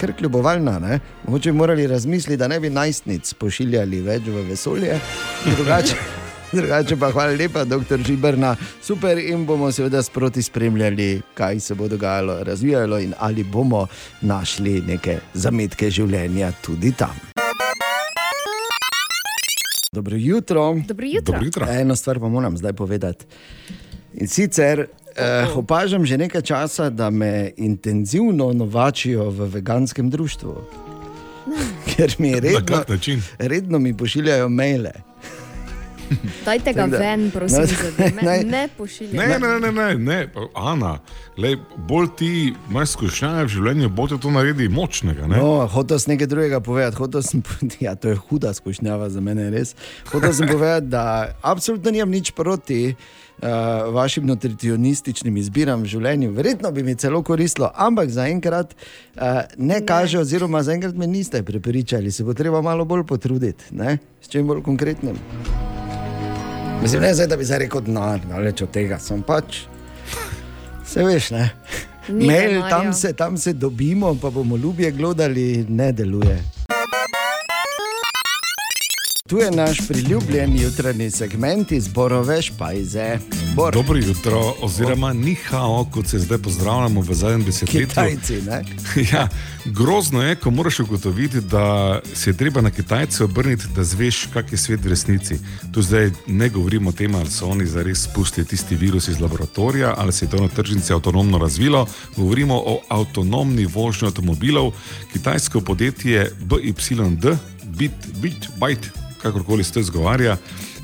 Ker 0.00 0.12
kljubovalna, 0.18 0.78
ne? 0.82 0.98
mogoče 1.26 1.52
bi 1.52 1.58
morali 1.58 1.86
razmisliti, 1.86 2.38
da 2.38 2.48
ne 2.48 2.60
bi 2.60 2.70
najstnic 2.70 3.34
pošiljali 3.38 4.02
več 4.02 4.26
v 4.26 4.48
vesolje, 4.50 4.98
drugače. 5.54 6.13
Drugače 6.58 6.96
pa 6.96 7.10
hvala 7.10 7.32
lepa, 7.32 7.64
doktor 7.64 8.00
Žibrna, 8.02 8.56
super 8.82 9.18
in 9.18 9.46
bomo 9.46 9.72
seveda 9.72 10.02
sproti 10.02 10.42
spremljali, 10.42 11.22
kaj 11.34 11.60
se 11.60 11.74
bo 11.74 11.88
dogajalo, 11.88 12.44
razvijalo 12.44 12.98
in 12.98 13.14
ali 13.18 13.44
bomo 13.44 13.86
našli 14.20 14.82
neke 14.86 15.18
zametke 15.34 15.90
življenja 15.90 16.52
tudi 16.62 16.92
tam. 16.92 17.14
Dobro 19.92 20.16
jutro. 20.16 20.74
Dobro 20.86 21.06
jutro. 21.06 21.32
Dobro 21.32 21.44
jutro. 21.46 21.66
Eno 21.70 21.96
stvar 21.96 22.20
pa 22.20 22.28
moram 22.28 22.56
zdaj 22.56 22.72
povedati. 22.72 23.24
In 24.14 24.28
sicer 24.28 24.80
eh, 24.80 25.46
opažam 25.54 26.06
že 26.06 26.18
nekaj 26.18 26.42
časa, 26.42 26.90
da 26.90 27.10
me 27.10 27.50
intenzivno 27.56 28.52
novačijo 28.52 29.30
v 29.30 29.48
veganskem 29.48 30.10
društvu. 30.10 30.54
Ker 31.96 32.14
mi 32.18 32.30
Na 32.30 32.38
redno, 32.40 32.84
način? 32.88 33.22
redno 33.38 33.78
mi 33.78 33.96
pošiljajo 33.96 34.48
maile. 34.48 35.13
Dajte 36.44 36.72
ga 36.72 36.86
da- 36.86 36.98
ven, 36.98 37.30
prosim, 37.30 37.58
No, 37.60 37.66
za 37.66 37.74
me. 37.98 38.22
naj- 38.22 38.44
Ne 38.44 38.68
pošiljajte. 38.68 39.38
Ne, 39.38 39.60
ne, 39.60 39.60
ne, 39.60 39.72
ne, 39.72 39.94
ne. 39.96 40.28
pa 40.28 40.40
Ana, 40.54 40.98
lej, 41.36 41.56
bolj 41.78 42.06
ti 42.18 42.30
imaš 42.70 42.88
izkušnje 42.90 43.44
v 43.44 43.48
življenju, 43.48 43.88
bolj 43.88 44.08
te 44.08 44.18
to 44.18 44.30
naredi 44.30 44.68
močnega. 44.68 45.26
Ne? 45.26 45.36
No, 45.36 45.66
hotel 45.66 45.98
sem 45.98 46.12
nekaj 46.12 46.26
drugega 46.26 46.60
povedati. 46.60 46.96
Hotel 46.96 47.22
Sem, 47.22 47.42
ja, 47.80 47.94
to 47.94 48.08
je 48.08 48.16
huda 48.18 48.54
skušnjava 48.54 49.10
za 49.10 49.20
mene, 49.20 49.50
res. 49.50 49.74
Hotel 50.06 50.32
sem 50.32 50.48
povedati, 50.48 50.86
da 50.86 51.04
absolutno 51.42 51.90
nimam 51.90 52.10
nič 52.10 52.30
proti 52.30 52.94
uh, 53.36 53.48
vašim 53.90 54.26
nutricionističnim 54.26 55.36
izbiram 55.36 55.82
v 55.82 55.86
življenju. 55.86 56.30
Verjetno 56.30 56.70
bi 56.70 56.82
mi 56.82 56.94
celo 56.94 57.22
koristilo, 57.22 57.70
ampak 57.76 58.08
zaenkrat 58.10 58.74
uh, 58.74 59.22
ne 59.56 59.80
kaže, 59.80 60.18
oziroma 60.18 60.62
zaenkrat 60.62 60.94
me 60.94 61.06
niste 61.06 61.42
prepričali. 61.42 62.10
Se 62.10 62.24
bo 62.24 62.34
treba 62.34 62.62
malo 62.62 62.84
bolj 62.84 63.04
potruditi, 63.04 63.64
ne? 63.72 63.98
s 64.20 64.28
čim 64.28 64.46
bolj 64.46 64.62
konkretnim. 64.62 65.16
Mislim, 66.84 67.02
ne 67.02 67.14
zdaj, 67.14 67.26
da 67.26 67.36
bi 67.36 67.44
zdaj 67.44 67.58
rekel, 67.58 67.80
da 67.80 68.16
ne 68.16 68.62
od 68.62 68.70
tega 68.70 68.98
sem 68.98 69.22
pač. 69.22 69.62
Se 70.84 71.04
veš, 71.04 71.30
ne. 71.30 71.50
Ni 72.08 72.26
Mail, 72.26 72.50
denarja. 72.50 72.68
tam 72.68 72.92
se, 72.92 73.12
tam 73.12 73.36
se 73.36 73.52
dobimo, 73.52 74.14
pa 74.22 74.30
bomo 74.30 74.56
ljubje 74.56 74.90
gledali, 74.90 75.64
ne 75.68 75.92
deluje. 75.92 76.42
Tu 79.28 79.38
je 79.38 79.50
naš 79.50 79.78
priljubljen 79.88 80.60
jutranji 80.60 81.10
segment 81.10 81.72
iz 81.72 81.88
Borove 81.88 82.42
špajze. 82.42 83.18
Bor. 83.56 83.74
Dobro 83.74 83.98
jutro, 83.98 84.54
oziroma 84.60 85.12
ni 85.12 85.34
hao, 85.34 85.86
kot 85.92 86.06
se 86.06 86.18
zdaj 86.18 86.38
pozdravljamo 86.38 87.00
v 87.00 87.14
zadnjem 87.14 87.44
desetletju. 87.44 87.88
Kitajci, 87.88 88.42
ne? 88.42 88.64
Ja, 89.12 89.28
grozno 89.64 90.22
je, 90.22 90.36
ko 90.36 90.50
moraš 90.50 90.80
ugotoviti, 90.80 91.40
da 91.40 92.00
se 92.14 92.30
je 92.30 92.36
treba 92.36 92.60
na 92.60 92.70
Kitajce 92.70 93.24
obrniti, 93.24 93.64
da 93.76 93.84
zveš, 93.84 94.26
kak 94.32 94.52
je 94.52 94.58
svet 94.58 94.84
v 94.84 94.88
resnici. 94.88 95.38
Tu 95.72 95.82
zdaj 95.82 96.10
ne 96.26 96.48
govorimo 96.48 96.90
o 96.90 96.92
tem, 96.92 97.14
ali 97.14 97.30
so 97.30 97.46
oni 97.46 97.66
zares 97.66 98.04
spustili 98.04 98.46
tisti 98.46 98.76
virus 98.76 99.08
iz 99.08 99.20
laboratorija, 99.20 99.94
ali 99.96 100.12
se 100.12 100.24
je 100.24 100.30
to 100.30 100.36
na 100.36 100.48
tržnici 100.48 100.92
avtonomno 100.92 101.38
razvilo. 101.38 101.86
Govorimo 102.16 102.54
o 102.66 102.80
avtonomni 102.88 103.66
vožnji 103.66 104.06
avtomobilov. 104.06 104.72
Kitajsko 105.12 105.60
podjetje 105.60 106.30
BYD, 106.40 107.36
Bit, 107.64 107.92
Bit, 108.20 108.48
Byte, 108.60 109.03
kakorkoli 109.24 109.64
se 109.64 109.72
to 109.72 109.80
izgovarja, 109.80 110.36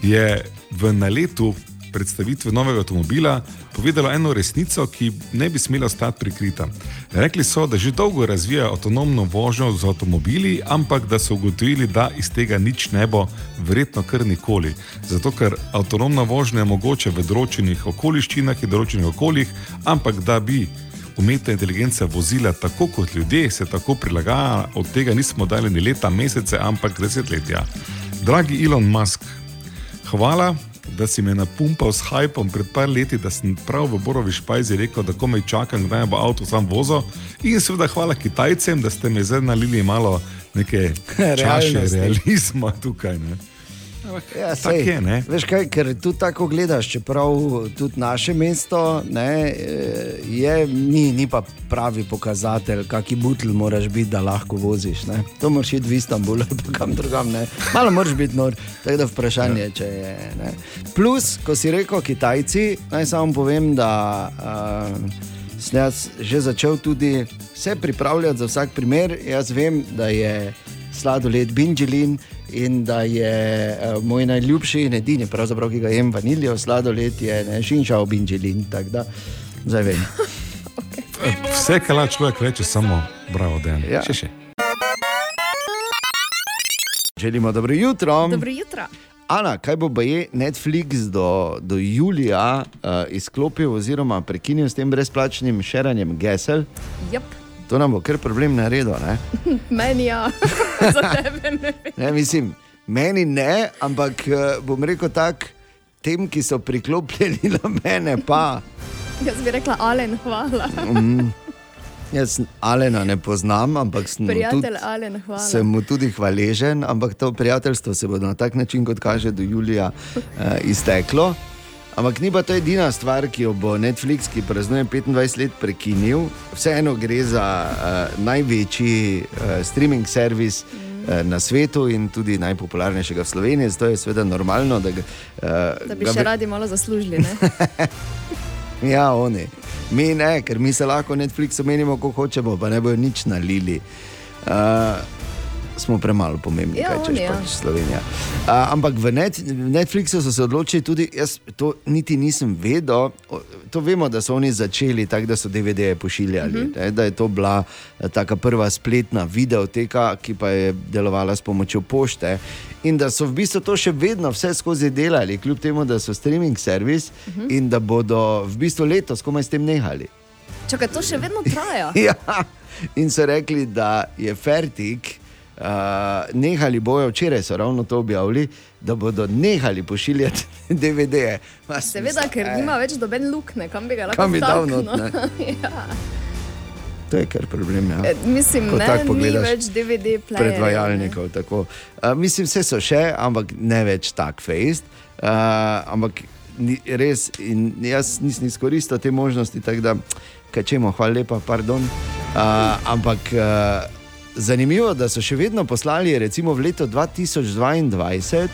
je 0.02 0.40
v 0.70 0.92
naletu 0.92 1.54
predstavitve 1.92 2.52
novega 2.52 2.78
avtomobila 2.80 3.40
povedalo 3.76 4.10
eno 4.12 4.32
resnico, 4.32 4.86
ki 4.86 5.12
ne 5.32 5.48
bi 5.48 5.58
smela 5.58 5.86
ostati 5.86 6.18
prikrita. 6.20 6.68
Rekli 7.12 7.44
so, 7.44 7.66
da 7.66 7.76
že 7.76 7.90
dolgo 7.90 8.26
razvijajo 8.26 8.70
avtonomno 8.72 9.24
vožnjo 9.24 9.72
z 9.72 9.84
avtomobili, 9.84 10.60
ampak 10.66 11.06
da 11.06 11.18
so 11.18 11.34
ugotovili, 11.34 11.86
da 11.86 12.10
iz 12.16 12.30
tega 12.30 12.58
nič 12.58 12.90
ne 12.92 13.06
bo, 13.06 13.26
verjetno 13.58 14.02
kar 14.02 14.26
nikoli. 14.26 14.74
Zato, 15.08 15.30
ker 15.30 15.56
avtonomna 15.72 16.22
vožnja 16.22 16.60
je 16.60 16.70
mogoče 16.74 17.10
v 17.10 17.26
določenih 17.26 17.86
okoliščinah 17.86 18.62
in 18.62 18.70
določenih 18.70 19.10
okoljih, 19.10 19.48
ampak 19.84 20.22
da 20.24 20.40
bi 20.40 20.68
umetna 21.20 21.52
inteligenca 21.52 22.04
vozila 22.04 22.52
tako 22.52 22.86
kot 22.86 23.14
ljudje, 23.14 23.50
se 23.50 23.66
tako 23.66 23.94
prilagaja, 23.94 24.68
od 24.74 24.92
tega 24.92 25.14
nismo 25.14 25.46
dali 25.46 25.70
ni 25.70 25.80
leta, 25.80 26.10
mesece, 26.10 26.58
ampak 26.60 27.00
desetletja. 27.00 27.64
Dragi 28.22 28.64
Elon 28.64 28.84
Musk, 28.84 29.24
hvala, 30.10 30.54
da 30.98 31.06
si 31.06 31.22
me 31.22 31.34
napumpal 31.34 31.92
s 31.92 32.00
hajpom 32.00 32.50
pred 32.50 32.66
par 32.72 32.88
leti, 32.88 33.18
da 33.18 33.30
sem 33.30 33.56
prav 33.66 33.88
v 33.88 34.00
Borovi 34.04 34.32
špajzi 34.32 34.76
rekel, 34.76 35.02
da 35.02 35.12
komaj 35.12 35.40
čakam, 35.46 35.86
kdaj 35.88 36.06
bo 36.06 36.20
avto 36.20 36.44
sam 36.44 36.68
vozil. 36.68 37.00
In 37.42 37.60
seveda 37.60 37.88
hvala 37.88 38.14
Kitajcem, 38.14 38.82
da 38.82 38.90
ste 38.90 39.08
me 39.08 39.24
zdaj 39.24 39.40
nalili 39.40 39.82
malo 39.82 40.20
neke 40.54 40.92
čaše 41.42 41.86
realizma 41.92 42.72
tukaj. 42.82 43.18
Ne? 43.18 43.38
Ja, 44.38 44.56
sej, 44.56 44.80
je, 44.88 45.00
ne? 45.00 45.20
Veš 45.28 45.44
kaj, 45.44 45.66
ker 45.68 45.90
tudi 46.00 46.18
tako 46.18 46.46
gledaš, 46.48 46.88
čeprav 46.88 47.36
tudi 47.78 48.00
naše 48.00 48.34
mesto 48.34 49.02
ne, 49.10 49.52
eh, 49.52 50.20
je, 50.28 50.66
ni, 50.66 51.12
ni 51.12 51.26
pa 51.26 51.42
pravi 51.68 52.04
pokazatelj, 52.04 52.86
kakšen 52.88 53.20
butl 53.20 53.52
moraš 53.52 53.88
biti, 53.88 54.10
da 54.10 54.20
lahko 54.20 54.56
voziš. 54.56 55.04
Ne. 55.06 55.22
To 55.40 55.50
moraš 55.50 55.72
iti 55.72 55.88
v 55.88 55.92
Istanbul 55.92 56.40
ali 56.42 56.72
kam 56.72 56.94
drugam. 56.94 57.30
Ne. 57.32 57.46
Malo 57.74 57.90
moraš 57.90 58.14
biti 58.14 58.36
nor, 58.36 58.56
tako 58.84 58.96
da 58.96 59.06
vprašanje, 59.06 59.60
Ja. 59.60 59.70
če 59.70 59.84
je. 59.84 60.16
Ne. 60.38 60.52
Plus, 60.94 61.36
ko 61.44 61.56
si 61.56 61.70
rekel 61.70 62.00
Kitajci, 62.00 62.76
naj 62.90 63.06
samo 63.06 63.32
povem, 63.32 63.74
da. 63.74 63.90
Uh, 64.38 65.30
Sem 65.60 65.76
jaz 65.76 66.08
že 66.20 66.40
začel 66.40 66.78
tudi 66.80 67.26
se 67.54 67.76
pripravljati 67.76 68.38
za 68.38 68.46
vsak 68.46 68.70
primer. 68.74 69.18
Jaz 69.28 69.50
vem, 69.50 69.84
da 69.92 70.08
je 70.08 70.54
sladoled 70.92 71.52
Binžilin 71.52 72.18
in 72.52 72.84
da 72.84 73.02
je 73.02 73.32
uh, 73.72 74.04
moj 74.04 74.26
najljubši 74.26 74.82
in 74.82 74.94
edini, 74.94 75.26
ki 75.70 75.80
ga 75.80 75.88
jem 75.88 76.12
vaniljev 76.12 76.58
sladoled, 76.58 77.22
je 77.22 77.44
ne. 77.44 77.62
Tako 78.70 78.90
da 78.90 79.04
zdaj 79.66 79.82
vem. 79.82 80.04
Vse, 81.52 81.80
kar 81.86 81.96
lahko 81.96 82.14
človek 82.14 82.40
reče, 82.40 82.64
samo 82.64 83.02
bravo, 83.32 83.60
da 83.64 83.70
je. 83.70 83.92
Ja. 83.92 84.02
Še, 84.02 84.14
še. 84.14 84.28
Želimo 87.20 87.52
dobro 87.52 87.74
jutro. 87.74 88.28
Dobro 88.28 88.50
jutro. 88.50 88.86
Ana, 89.28 89.58
kaj 89.58 89.76
bo 89.76 89.88
baje 89.88 90.26
Netflix 90.32 91.10
do, 91.10 91.58
do 91.60 91.76
julija 91.76 92.62
uh, 92.64 92.90
izklopil 93.08 93.72
oziroma 93.72 94.20
prekinil 94.20 94.68
s 94.68 94.74
tem 94.74 94.90
brezplačnim 94.90 95.62
šeranjem 95.62 96.16
gesel? 96.18 96.64
Yep. 97.12 97.49
To 97.70 97.78
nam 97.78 97.92
bo 97.92 98.00
kar 98.02 98.18
problem 98.18 98.56
naredil. 98.58 98.96
Ne? 98.98 99.18
Meni 99.78 100.04
ja, 100.04 100.30
za 100.94 101.02
tebe 101.14 101.50
ne. 101.54 101.72
Ne, 101.96 102.12
mislim, 102.12 102.54
meni 102.86 103.24
ne, 103.24 103.70
ampak 103.80 104.26
eh, 104.28 104.58
bom 104.66 104.84
rekel 104.84 105.12
tako, 105.14 105.46
tem, 106.02 106.26
ki 106.26 106.42
so 106.42 106.58
priklopljeni 106.58 107.52
na 107.54 107.70
mene, 107.84 108.16
pa. 108.26 108.58
Jaz 109.26 109.38
bi 109.44 109.54
rekla, 109.54 109.76
Alen, 109.78 110.16
hvala. 110.24 110.66
Mm, 110.88 111.28
jaz 112.12 112.40
Alena 112.60 113.04
ne 113.04 113.16
poznam, 113.20 113.76
ampak 113.76 114.08
sem 114.08 114.26
Prijatelj 114.26 114.62
tudi, 114.64 114.82
Alen, 114.82 115.20
hvala. 115.26 115.42
sem 115.44 115.66
mu 115.66 115.82
tudi 115.82 116.10
hvaležen, 116.10 116.82
ampak 116.88 117.14
to 117.14 117.32
prijateljstvo 117.32 117.94
se 117.94 118.08
bo 118.08 118.18
na 118.18 118.34
tak 118.34 118.54
način, 118.54 118.84
kot 118.84 118.98
kaže, 118.98 119.30
do 119.30 119.42
julija 119.42 119.90
eh, 120.16 120.58
izteklo. 120.64 121.34
Ampak 121.96 122.20
ni 122.20 122.30
pa 122.30 122.42
to 122.46 122.54
edina 122.54 122.86
stvar, 122.92 123.26
ki 123.28 123.42
jo 123.48 123.52
bo 123.52 123.74
Netflix, 123.78 124.30
ki 124.30 124.42
praznuje 124.46 124.84
25 124.84 125.38
let, 125.38 125.56
prekinil. 125.60 126.28
Vseeno 126.54 126.94
gre 126.94 127.18
za 127.24 127.46
uh, 127.66 128.22
največji 128.24 129.24
uh, 129.26 129.58
streaming 129.66 130.06
servis 130.08 130.62
uh, 130.62 131.20
na 131.26 131.40
svetu 131.40 131.88
in 131.90 132.08
tudi 132.08 132.38
najpopularnejšega 132.38 133.26
v 133.26 133.28
Sloveniji. 133.28 133.74
Zato 133.74 133.90
je 133.90 133.96
seveda 133.96 134.24
normalno, 134.24 134.80
da 134.80 134.94
ga. 134.94 135.02
Uh, 135.42 135.88
Da 135.90 135.98
bi 135.98 136.06
še 136.06 136.24
radi 136.24 136.46
malo 136.46 136.70
zaslužili. 136.70 137.20
Ja, 138.82 139.12
oni. 139.12 139.44
Mi 139.90 140.14
ne, 140.14 140.42
ker 140.42 140.58
mi 140.58 140.72
se 140.72 140.86
lahko 140.86 141.12
Netflix 141.12 141.60
omenimo, 141.60 141.98
ko 142.00 142.10
hočemo, 142.16 142.56
pa 142.56 142.70
ne 142.72 142.80
bojo 142.80 142.96
nič 142.96 143.26
nalili. 143.28 143.76
Uh, 144.46 144.96
smo 145.80 145.98
premalo 145.98 146.38
pomembni, 146.38 146.78
Ja, 146.78 146.88
kaj 146.88 147.06
češ 147.06 147.18
ja. 147.18 147.32
pač 147.32 147.48
Slovenija. 147.50 147.98
Uh, 147.98 148.72
ampak 148.72 148.94
v, 148.96 149.12
net, 149.12 149.38
Netflixu 149.48 150.20
so 150.20 150.32
se 150.32 150.42
odločili 150.42 150.82
tudi, 150.82 151.08
jaz 151.12 151.38
to 151.56 151.74
niti 151.86 152.16
nisem 152.16 152.54
vedel. 152.54 153.10
To 153.70 153.80
vemo, 153.80 154.08
da 154.08 154.20
so 154.20 154.34
oni 154.34 154.52
začeli 154.52 155.06
tako, 155.06 155.26
da 155.26 155.36
so 155.36 155.48
DVD-je 155.48 155.94
pošiljali. 155.96 156.52
Mhm. 156.52 156.60
Mm 156.60 156.72
-hmm. 156.74 156.90
Da 156.90 157.04
je 157.04 157.10
to 157.10 157.28
bila 157.28 157.64
eh, 158.00 158.08
taka 158.08 158.36
prva 158.36 158.70
spletna 158.70 159.24
videoteka, 159.24 160.16
ki 160.16 160.34
pa 160.34 160.48
je 160.48 160.72
delovala 160.72 161.36
s 161.36 161.40
pomočjo 161.40 161.80
pošte. 161.80 162.38
In 162.82 162.96
da 162.96 163.10
so 163.10 163.26
v 163.26 163.32
bistvu 163.32 163.60
to 163.60 163.76
še 163.76 163.92
vedno 163.92 164.30
vse 164.30 164.54
skozi 164.54 164.90
delali, 164.90 165.38
kljub 165.38 165.58
temu, 165.58 165.84
da 165.84 165.98
so 165.98 166.14
streaming 166.14 166.58
servis 166.58 167.08
uh 167.08 167.28
Mhm. 167.28 167.40
-huh. 167.40 167.52
in 167.52 167.68
da 167.68 167.78
bodo 167.78 168.44
v 168.44 168.56
bistvu 168.56 168.84
letos 168.84 169.22
komaj 169.22 169.42
s 169.42 169.48
tem 169.48 169.64
nehali. 169.64 170.06
Čakaj, 170.68 170.88
to 170.88 171.02
še 171.02 171.16
vedno 171.16 171.42
traja. 171.44 171.92
Ja, 172.06 172.14
in 172.96 173.10
so 173.10 173.26
rekli, 173.26 173.66
da 173.66 174.04
je 174.18 174.34
Fertig. 174.34 175.19
Uh, 175.60 175.66
nehali 176.32 176.80
bojo, 176.80 177.08
včeraj 177.08 177.42
so 177.42 177.56
ravno 177.56 177.84
to 177.84 177.98
objavili, 177.98 178.48
da 178.80 178.94
bodo 178.94 179.26
nehali 179.26 179.82
pošiljati 179.82 180.46
DVD-je. 180.80 181.38
Seveda, 181.80 182.24
ker 182.32 182.46
eh, 182.46 182.56
nima 182.56 182.78
več 182.80 182.94
doben 182.96 183.28
lukne, 183.30 183.68
kam 183.68 183.88
bi 183.88 183.98
ga 183.98 184.06
lahko 184.08 184.28
dal 184.40 184.64
ja. 185.62 185.84
To 187.10 187.16
je 187.16 187.26
kar 187.26 187.46
problem. 187.46 187.90
Ja. 187.90 188.10
E, 188.10 188.14
Mislim, 188.24 188.70
Ko 188.70 188.78
ne, 188.78 188.88
ni 189.04 189.30
več 189.36 189.68
DVD 189.68 190.16
playerjev. 190.22 190.38
predvajalnikov. 190.38 191.28
tako. 191.28 191.66
Uh, 192.02 192.14
mislim, 192.14 192.46
vse 192.46 192.62
so 192.64 192.80
še, 192.80 193.02
ampak 193.18 193.52
ne 193.58 193.84
več 193.84 194.14
tak 194.16 194.40
fejst. 194.40 194.84
Uh, 195.20 195.28
ampak 195.92 196.22
ni, 196.58 196.78
res, 196.86 197.28
jaz 197.82 198.16
nisem 198.24 198.46
izkoristil 198.46 198.98
te 198.98 199.10
možnosti, 199.10 199.60
tako 199.60 199.84
da, 199.84 199.96
kaj 200.54 200.64
čemo, 200.64 200.94
hvala 200.96 201.20
lepa, 201.20 201.40
pardon. 201.46 201.84
Uh, 202.30 202.78
ampak 202.88 203.34
uh, 203.34 203.99
zanimivo, 204.36 204.94
da 204.94 205.08
so 205.08 205.22
še 205.22 205.36
vedno 205.36 205.64
poslali, 205.64 206.18
recimo 206.18 206.54
v 206.54 206.70
letu 206.70 206.86
2022, 206.86 208.48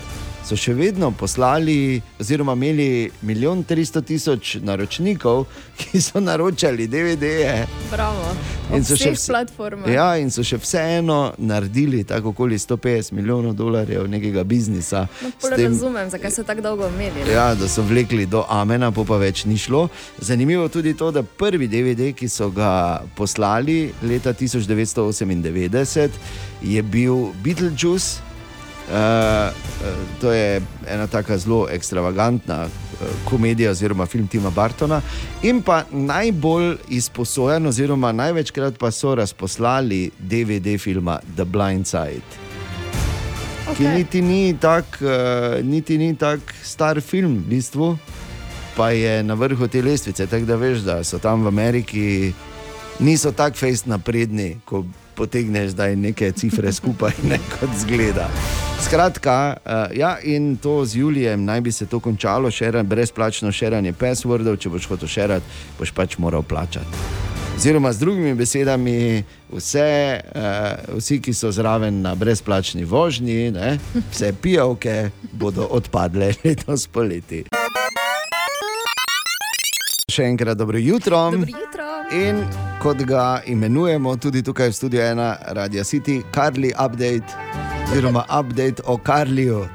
so 0.46 0.54
še 0.56 0.74
vedno 0.74 1.10
poslali, 1.10 1.74
oziroma 2.20 2.52
imeli 2.54 2.86
milijon 3.22 3.64
300 3.64 4.02
tisoč 4.04 4.56
naročnikov, 4.56 5.44
ki 5.78 6.00
so 6.00 6.20
naročali 6.20 6.86
DVD-je. 6.86 7.66
Bravo. 7.90 8.28
In 8.70 8.76
In 8.76 8.84
so 8.84 8.88
so 8.88 8.96
še 8.96 9.04
vseh 9.04 9.16
vse- 9.16 9.32
platformah. 9.32 9.88
Ja, 9.88 10.16
in 10.16 10.30
so 10.30 10.42
še 10.42 10.58
vseeno 10.58 11.16
naredili 11.38 12.04
tako 12.04 12.28
okoli 12.28 12.54
150 12.56 13.12
milijonov 13.12 13.54
dolarjev 13.54 14.06
nekega 14.06 14.44
biznisa. 14.44 15.06
No, 15.22 15.30
tem- 15.50 15.66
razumem, 15.66 16.10
zakaj 16.10 16.30
so 16.30 16.42
tako 16.42 16.60
dolgo 16.62 16.88
imeli. 16.88 17.26
Ja, 17.28 17.54
da 17.54 17.68
so 17.68 17.82
vlekli 17.82 18.26
do 18.26 18.44
Amena, 18.48 18.92
pa, 18.92 19.04
pa 19.04 19.16
več 19.16 19.44
ni 19.44 19.56
šlo. 19.56 19.88
Zanimivo 20.20 20.62
je 20.62 20.68
tudi 20.70 20.94
to, 20.94 21.10
da 21.10 21.22
prvi 21.24 21.66
DVD, 21.68 22.12
ki 22.12 22.28
so 22.28 22.50
ga 22.50 22.72
poslali 23.16 23.78
leta 24.02 24.32
1998, 24.32 26.10
je 26.62 26.82
bil 26.84 27.14
Beetlejuice. 27.36 28.25
Uh, 28.86 28.94
uh, 28.94 29.50
to 30.20 30.32
je 30.32 30.60
ena 30.88 31.06
tako 31.06 31.38
zelo 31.38 31.66
ekstravagantna 31.70 32.64
uh, 32.64 33.06
komedija, 33.24 33.70
oziroma 33.70 34.06
film 34.06 34.28
Tima 34.28 34.50
Bartona. 34.50 35.00
In 35.42 35.62
pa 35.62 35.82
najbolj 35.90 36.76
izposojen, 36.88 37.66
oziroma 37.66 38.12
največkrat 38.12 38.78
pa 38.78 38.90
so 38.90 39.14
razposlali 39.14 40.10
DVD 40.18 40.78
filma 40.78 41.18
The 41.36 41.44
Blind 41.44 41.86
Side 41.86 42.46
ki 43.74 43.82
Okej. 43.82 43.94
niti 43.98 44.22
ni 44.22 44.56
tako 44.60 45.04
uh, 45.04 45.64
ni 45.98 46.14
tak 46.14 46.40
star 46.62 47.00
film, 47.00 47.42
v 47.46 47.48
bistvu, 47.48 47.98
pa 48.76 48.90
je 48.90 49.22
na 49.22 49.34
vrhu 49.34 49.68
te 49.68 49.82
lestvice. 49.82 50.26
Tako 50.26 50.46
da 50.46 50.56
veš, 50.56 50.78
da 50.78 51.04
so 51.04 51.18
tam 51.18 51.42
v 51.44 51.48
Ameriki 51.48 52.32
niso 52.98 53.32
tako 53.32 53.56
fejst 53.56 53.86
napredni, 53.86 54.56
ko 54.64 54.84
potegneš 55.14 55.70
zdaj 55.74 55.96
neke 55.96 56.32
cifre 56.32 56.72
skupaj, 56.72 57.12
ne 57.30 57.38
kot 57.58 57.70
zgleda. 57.78 58.30
Skratka, 58.80 59.56
uh, 59.64 59.96
ja, 59.96 60.18
in 60.22 60.56
to 60.56 60.84
z 60.84 60.96
Julijem 60.96 61.44
naj 61.44 61.60
bi 61.60 61.72
se 61.72 61.86
to 61.86 62.00
končalo, 62.00 62.50
šeran, 62.50 62.86
brezplačno 62.86 63.52
širanje 63.52 63.92
passwordov, 63.92 64.56
če 64.56 64.68
boš 64.68 64.86
hotel 64.88 65.08
širati, 65.08 65.56
boš 65.78 65.92
pač 65.96 66.18
moral 66.18 66.42
plačati. 66.42 67.02
Oziroma, 67.56 67.92
z 67.92 67.98
drugimi 67.98 68.34
besedami, 68.34 69.24
vse, 69.52 70.20
uh, 70.34 70.96
vsi, 70.98 71.20
ki 71.20 71.34
so 71.34 71.50
zraven 71.52 72.02
na 72.04 72.14
brezplačni 72.14 72.84
vožnji, 72.84 73.50
ne, 73.50 73.78
vse 74.12 74.32
pijavke 74.42 75.10
bodo 75.32 75.66
odpadle 75.70 76.34
letos 76.44 76.86
poleti. 76.86 77.46
Še 80.12 80.28
enkrat 80.30 80.58
dobro 80.58 80.78
jutro. 80.78 81.30
Dobro 81.30 81.48
jutro. 81.48 81.88
In 82.12 82.44
kot 82.82 83.02
ga 83.02 83.42
imenujemo 83.46 84.14
tudi 84.16 84.42
tukaj 84.42 84.70
v 84.70 84.76
studiu 84.76 85.00
ena, 85.02 85.34
Radio 85.58 85.84
City, 85.84 86.20
Karli 86.30 86.70
Update, 86.70 87.74
oziroma 87.90 88.24
update 88.40 88.82
o 88.86 88.98
Karliju. 88.98 89.66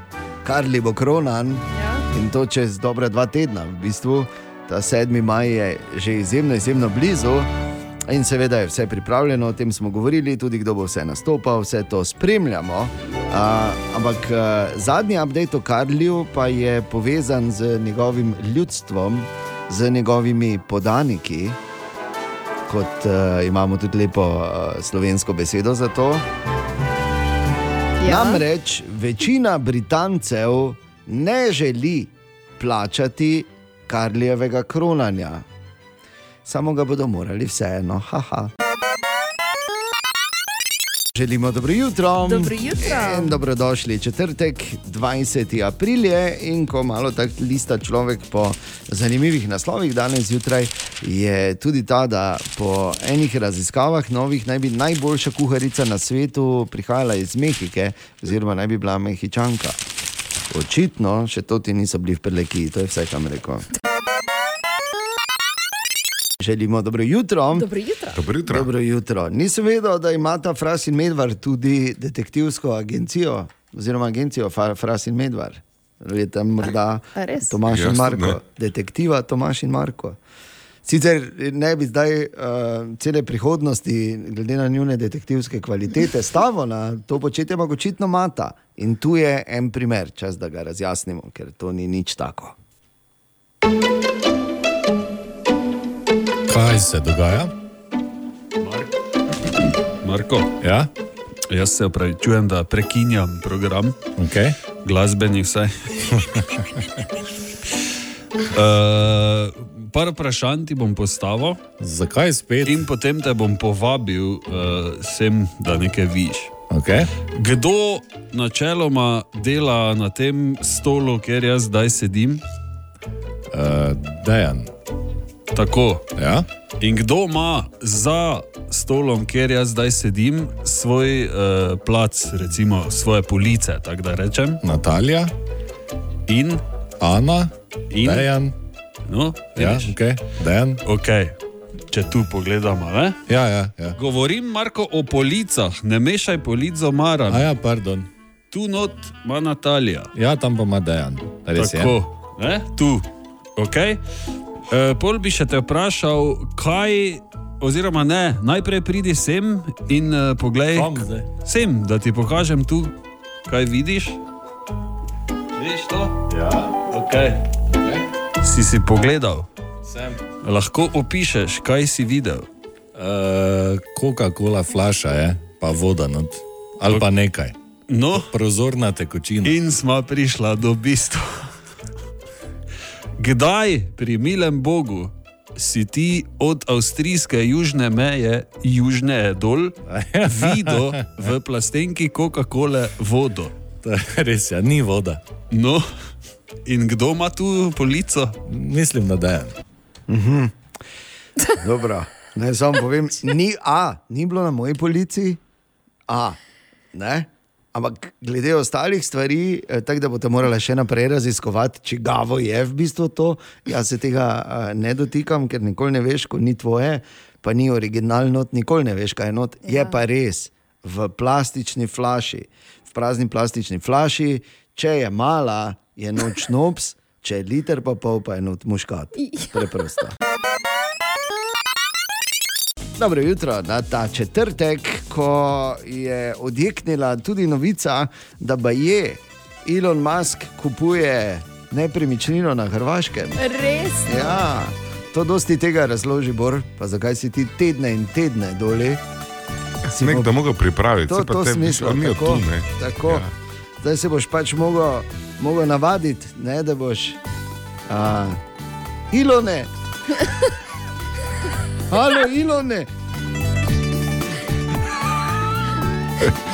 Karli 0.44 0.80
bo 0.80 0.92
kronan 0.92 1.48
ja. 1.48 2.18
in 2.18 2.30
to 2.30 2.46
čez 2.46 2.78
dobra 2.78 3.08
dva 3.08 3.26
tedna, 3.26 3.64
v 3.64 3.82
bistvu. 3.82 4.24
Ta 4.68 4.76
7. 4.76 5.22
maj 5.22 5.48
je 5.48 5.78
že 5.96 6.14
izjemno, 6.14 6.54
izjemno 6.54 6.88
blizu. 6.88 7.40
In 8.10 8.24
seveda 8.24 8.58
je 8.58 8.66
vse 8.66 8.86
pripravljeno, 8.86 9.46
o 9.46 9.52
tem 9.52 9.72
smo 9.72 9.90
govorili, 9.90 10.36
tudi 10.36 10.58
kdo 10.58 10.74
bo 10.74 10.84
vse 10.84 11.04
nastopal, 11.04 11.60
vse 11.60 11.84
to 11.90 12.04
spremljamo. 12.04 12.78
Uh, 12.78 13.36
ampak 13.96 14.16
uh, 14.30 14.36
zadnji 14.76 15.20
update 15.22 15.56
o 15.56 15.60
Karliju 15.60 16.26
pa 16.34 16.46
je 16.46 16.82
povezan 16.82 17.50
z 17.50 17.78
njegovim 17.78 18.34
ljudstvom, 18.54 19.20
z 19.70 19.90
njegovimi 19.90 20.58
podaniki, 20.68 21.50
kot 22.70 23.06
uh, 23.06 23.46
imamo 23.46 23.76
tudi 23.76 23.98
lepo 23.98 24.22
uh, 24.22 24.82
slovensko 24.82 25.32
besedo 25.32 25.74
za 25.74 25.88
to. 25.88 26.18
Ja. 28.08 28.24
Namreč 28.24 28.82
večina 29.00 29.58
Britancev 29.58 30.50
ne 31.06 31.52
želi 31.52 32.06
plačati 32.60 33.44
Karlijevega 33.86 34.62
kronanja, 34.62 35.30
samo 36.44 36.72
ga 36.72 36.84
bodo 36.84 37.06
morali 37.06 37.46
vseeno. 37.46 37.98
Haha. 37.98 38.61
Želimo 41.18 41.52
dobro 41.52 41.72
jutro. 41.72 42.28
Dobro 42.28 42.54
jutro. 42.54 43.18
In 43.18 43.28
dobrodošli 43.28 43.98
četrtek, 43.98 44.64
20. 44.86 45.66
april 45.66 46.04
je 46.04 46.38
in 46.40 46.66
ko 46.66 46.82
malo 46.82 47.10
tako 47.10 47.32
lista 47.40 47.78
človek 47.78 48.20
po 48.30 48.52
zanimivih 48.88 49.48
naslovih 49.48 49.94
danes 49.94 50.20
zjutraj, 50.20 50.66
je 51.02 51.54
tudi 51.54 51.86
ta, 51.86 52.06
da 52.06 52.38
po 52.58 52.92
enih 53.08 53.36
raziskavah 53.36 54.10
novih 54.10 54.46
naj 54.46 54.58
bi 54.58 54.70
najboljša 54.70 55.30
kuharica 55.30 55.84
na 55.84 55.98
svetu 55.98 56.66
prihajala 56.70 57.14
iz 57.14 57.36
Mehike, 57.36 57.92
oziroma 58.22 58.54
naj 58.54 58.66
bi 58.66 58.78
bila 58.78 58.98
Mehičanka. 58.98 59.68
Očitno 60.58 61.26
še 61.26 61.42
to 61.42 61.58
ti 61.58 61.72
niso 61.72 61.98
bili 61.98 62.16
v 62.16 62.20
preleki, 62.20 62.70
to 62.70 62.80
je 62.80 62.86
vse, 62.86 63.06
kam 63.06 63.26
rekel. 63.26 63.60
Želimo 66.42 66.82
dobro 66.82 67.02
jutro. 67.02 67.54
Dobro 67.54 67.78
jutro. 67.78 68.08
Dobro 68.16 68.38
jutro. 68.38 68.58
Dobro 68.58 68.78
jutro. 68.78 69.28
Nisem 69.28 69.64
vedel, 69.64 69.98
da 69.98 70.12
imata 70.12 70.54
Fras 70.54 70.86
in 70.86 70.94
Medvar 70.94 71.34
tudi 71.34 71.94
detektivsko 71.98 72.72
agencijo, 72.72 73.46
oziroma 73.72 74.06
agencijo 74.06 74.50
Fras 74.76 75.06
in 75.06 75.14
Medvar. 75.14 75.60
Je 76.10 76.30
tam 76.30 76.48
morda? 76.48 77.00
Tomaš 77.50 77.78
in 77.78 77.84
Jaz 77.84 77.88
tudi 77.88 77.98
Marko, 77.98 78.26
ne. 78.26 78.34
detektiva 78.58 79.22
Tomaš 79.22 79.62
in 79.62 79.70
Marko. 79.70 80.14
Sicer 80.82 81.32
ne 81.52 81.76
bi 81.76 81.86
zdaj 81.86 82.22
uh, 82.22 82.26
cele 82.98 83.22
prihodnosti, 83.22 84.16
glede 84.28 84.56
na 84.56 84.68
njune 84.68 84.96
detektivske 84.96 85.60
kvalitete, 85.60 86.22
stavo 86.22 86.66
na 86.66 86.98
to 87.06 87.20
početje, 87.20 87.54
ampak 87.54 87.70
očitno 87.70 88.06
mata. 88.06 88.50
In 88.76 88.96
tu 88.96 89.16
je 89.16 89.42
en 89.46 89.70
primer, 89.70 90.10
čas 90.10 90.38
da 90.38 90.48
ga 90.48 90.62
razjasnimo, 90.62 91.30
ker 91.32 91.52
to 91.52 91.72
ni 91.72 91.86
nič 91.88 92.14
tako. 92.14 92.56
Kaj 96.54 96.78
se 96.80 97.00
dogaja? 97.00 97.46
Marko, 100.06 100.40
Ja? 100.64 100.86
jaz 101.50 101.70
se 101.70 101.84
opravičujem, 101.84 102.48
da 102.48 102.64
prekinjam 102.64 103.40
program, 103.42 103.92
Okay. 104.18 104.52
glasbeni 104.86 105.42
vsaj. 105.42 105.64
uh, 105.64 105.70
par 109.92 110.08
vprašanj 110.08 110.66
ti 110.66 110.74
bom 110.74 110.94
postavil. 110.94 111.54
Zakaj 111.80 112.32
spet? 112.32 112.68
In 112.68 112.86
potem 112.86 113.20
te 113.20 113.34
bom 113.34 113.56
povabil 113.56 114.22
uh, 114.24 114.40
sem, 115.02 115.46
da 115.60 115.76
nekaj 115.76 116.06
viš. 116.06 116.36
Okay. 116.70 117.04
Kdo 117.38 118.00
načeloma 118.32 119.22
dela 119.34 119.94
na 119.94 120.08
tem 120.10 120.56
stolu, 120.62 121.18
kjer 121.18 121.44
jaz 121.44 121.62
zdaj 121.62 121.90
sedim? 121.90 122.40
Uh, 123.52 123.92
Dejan. 124.26 124.64
Tako. 125.56 126.00
Ja? 126.20 126.42
In 126.80 126.96
kdo 126.96 127.24
ima 127.28 127.64
za 127.80 128.40
stolom, 128.70 129.26
kjer 129.26 129.50
jaz 129.50 129.68
zdaj 129.68 129.90
sedim, 129.90 130.48
svoj 130.64 131.24
uh, 131.24 131.30
plac, 131.86 132.24
recimo 132.32 132.90
svoje 132.90 133.22
police, 133.22 133.72
tako 133.84 134.02
da 134.02 134.14
rečem? 134.14 134.56
Natalija, 134.62 135.26
In 136.28 136.52
Ana, 137.00 137.48
In? 137.90 138.10
Dejan. 138.10 138.52
No, 139.10 139.32
Ja, 139.58 139.70
vidiš? 139.72 139.88
okay. 139.94 140.16
Dejan. 140.44 140.76
okay. 140.86 141.26
Če 141.90 142.02
tu 142.10 142.24
pogledamo, 142.30 142.90
ne? 142.90 143.12
Ja, 143.28 143.48
ja, 143.48 143.70
ja. 143.78 143.92
Govorim, 144.00 144.44
Marko, 144.44 144.86
o 144.92 145.02
policah, 145.02 145.72
ne 145.84 145.98
mešaj 145.98 146.38
polic 146.42 146.74
z 146.76 146.86
omaram. 146.88 147.34
A 147.34 147.38
ja, 147.38 147.54
pardon. 147.54 148.04
Tu 148.50 148.68
not 148.68 148.90
ima 149.24 149.40
Natalija. 149.40 150.02
Ja, 150.16 150.36
tam 150.36 150.56
pa 150.56 150.62
ima 150.62 150.80
Dejan. 150.80 151.18
Res 151.46 151.74
je. 151.74 151.78
Tako, 151.78 152.16
ne? 152.40 152.60
tu. 152.78 153.00
Okay. 153.58 153.96
E, 154.68 154.94
pol 154.94 155.18
bi 155.18 155.28
še 155.28 155.44
te 155.44 155.58
vprašal, 155.58 156.46
kaj, 156.54 157.18
oziroma 157.58 158.04
ne, 158.04 158.36
najprej 158.40 158.80
pridi 158.80 159.14
sem 159.14 159.58
in 159.88 160.10
uh, 160.10 160.32
poglej, 160.34 160.78
Kam 160.78 160.96
zdaj? 160.96 161.22
sem, 161.42 161.82
da 161.82 161.98
ti 161.98 162.10
pokažem 162.10 162.62
tu, 162.62 162.86
kaj 163.46 163.64
vidiš. 163.64 164.08
Vidiš 165.58 165.82
to? 165.88 166.00
Ja. 166.34 166.50
Okay. 166.94 167.34
Si 168.42 168.62
si 168.62 168.78
pogledal, 168.80 169.46
Sem. 169.82 170.10
lahko 170.44 170.90
opišeš, 170.92 171.60
kaj 171.60 171.86
si 171.86 172.02
videl. 172.02 172.42
Uh, 172.92 173.78
Coca-Cola 173.94 174.62
flaša 174.62 175.10
je, 175.12 175.28
pa 175.58 175.70
voda 175.70 176.06
not. 176.06 176.30
Ali 176.78 176.98
pa 176.98 177.10
nekaj. 177.10 177.54
No, 177.88 178.18
Prozorna 178.32 178.90
tekočina. 178.90 179.44
in 179.44 179.70
smo 179.70 180.02
prišla 180.02 180.56
do 180.56 180.74
bistva. 180.74 181.20
Kdaj 183.22 183.94
pri 183.94 184.18
milem 184.18 184.62
Bogu 184.62 185.06
si 185.54 185.84
ti 185.86 186.24
od 186.38 186.64
avstrijske 186.66 187.38
južne 187.46 187.90
meje, 187.90 188.50
južne 188.66 189.34
dol, 189.34 189.70
videl 190.42 190.90
v 191.22 191.38
plastenki 191.38 192.10
Coca-Cola 192.10 192.90
vodo? 192.98 193.46
To 193.86 193.94
je 193.94 194.26
Res 194.26 194.50
je, 194.50 194.58
ni 194.62 194.82
voda. 194.82 195.22
No, 195.54 195.78
in 196.66 196.88
kdo 196.90 197.14
ima 197.14 197.30
tu 197.30 197.70
polico? 197.76 198.26
Mislim, 198.50 199.06
da 199.06 199.16
Dejan. 199.16 199.46
Dobro, 201.66 202.04
naj 202.34 202.54
samo 202.54 202.80
povem, 202.80 203.06
ni 203.22 203.54
A, 203.62 204.02
ni 204.08 204.26
bilo 204.26 204.42
na 204.42 204.50
moji 204.50 204.74
policiji, 204.74 205.36
A. 206.10 206.34
Ne? 206.92 207.31
Ampak 207.72 208.12
glede 208.20 208.54
ostalih 208.54 209.06
stvari, 209.06 209.62
eh, 209.68 209.80
tako 209.80 210.00
da 210.00 210.08
boste 210.12 210.28
morali 210.28 210.60
še 210.60 210.74
naprej 210.76 211.08
raziskovati, 211.14 211.80
če 211.80 211.96
gavo 212.04 212.36
je 212.38 212.64
v 212.68 212.74
bistvu 212.76 213.08
to. 213.08 213.28
Jaz 213.66 213.88
se 213.88 213.98
tega 213.98 214.26
eh, 214.40 214.74
ne 214.74 214.92
dotikam, 214.94 215.48
ker 215.48 215.62
nikoli 215.64 215.96
ne 215.96 216.02
veš, 216.04 216.26
ko 216.28 216.38
ni 216.38 216.52
tvoje, 216.54 217.00
pa 217.40 217.54
ni 217.56 217.70
originalno, 217.72 218.44
nikoli 218.52 218.84
ne 218.84 218.96
veš, 218.98 219.16
kaj 219.16 219.32
je 219.32 219.36
not. 219.38 219.56
Je 219.64 219.86
pa 219.88 220.04
res 220.04 220.50
v 220.84 221.08
plastični 221.16 221.88
flaši, 221.88 222.42
v 222.90 222.92
prazni 222.92 223.28
plastični 223.32 223.80
flaši, 223.80 224.42
če 224.76 224.98
je 225.00 225.10
mala, 225.10 225.78
je 225.96 226.12
noč 226.12 226.50
nops, 226.52 226.92
če 227.24 227.40
je 227.40 227.48
liter 227.48 227.80
pa 227.80 227.96
pol, 227.96 228.20
pa 228.20 228.36
je 228.36 228.44
not 228.44 228.68
muškat. 228.68 229.16
Preprosto. 229.54 230.12
Dobro 232.98 233.20
jutro 233.22 233.62
na 233.62 233.82
ta 233.82 234.08
četrtek, 234.08 234.80
ko 235.08 235.32
je 235.84 236.34
odjeknila 236.34 237.16
tudi 237.16 237.46
novica, 237.46 238.06
da 238.40 238.56
ba 238.56 238.70
je 238.70 239.16
Elon 239.68 239.98
Musk 239.98 240.38
kupuje 240.56 241.40
nepremičnino 241.70 242.54
na 242.54 242.66
Hrvaškem. 242.66 243.26
Res? 243.32 243.92
Ja, 244.16 244.62
to 245.14 245.24
dosti 245.24 245.56
tega 245.56 245.86
razloži, 245.86 246.32
Bor, 246.32 246.60
pa 246.78 246.86
zakaj 246.86 247.14
si 247.14 247.30
ti 247.30 247.46
tedne 247.58 247.90
in 247.90 248.06
tedne 248.06 248.52
doli. 248.52 248.96
Si 249.90 250.04
Nekdo 250.04 250.22
mo- 250.22 250.34
mogel 250.34 250.54
pripraviti, 250.54 251.08
To, 251.08 251.16
pa 251.18 251.24
to 251.26 251.44
te- 251.44 251.52
smisla, 251.52 251.88
on 251.88 251.98
ni 251.98 252.06
od 252.06 252.12
tako, 252.12 252.26
tu, 252.26 252.36
ne. 252.40 252.60
tako. 252.80 253.10
Ja. 253.10 253.20
Zdaj 253.80 253.96
se 253.96 254.08
boš 254.08 254.26
pač 254.26 254.52
mogel, 254.52 255.00
mogel 255.40 255.66
navaditi, 255.66 256.26
ne, 256.38 256.62
da 256.62 256.74
boš. 256.74 257.10
A, 257.90 258.26
ilone. 259.12 259.64
Halo, 261.92 262.24
ilone. 262.24 262.86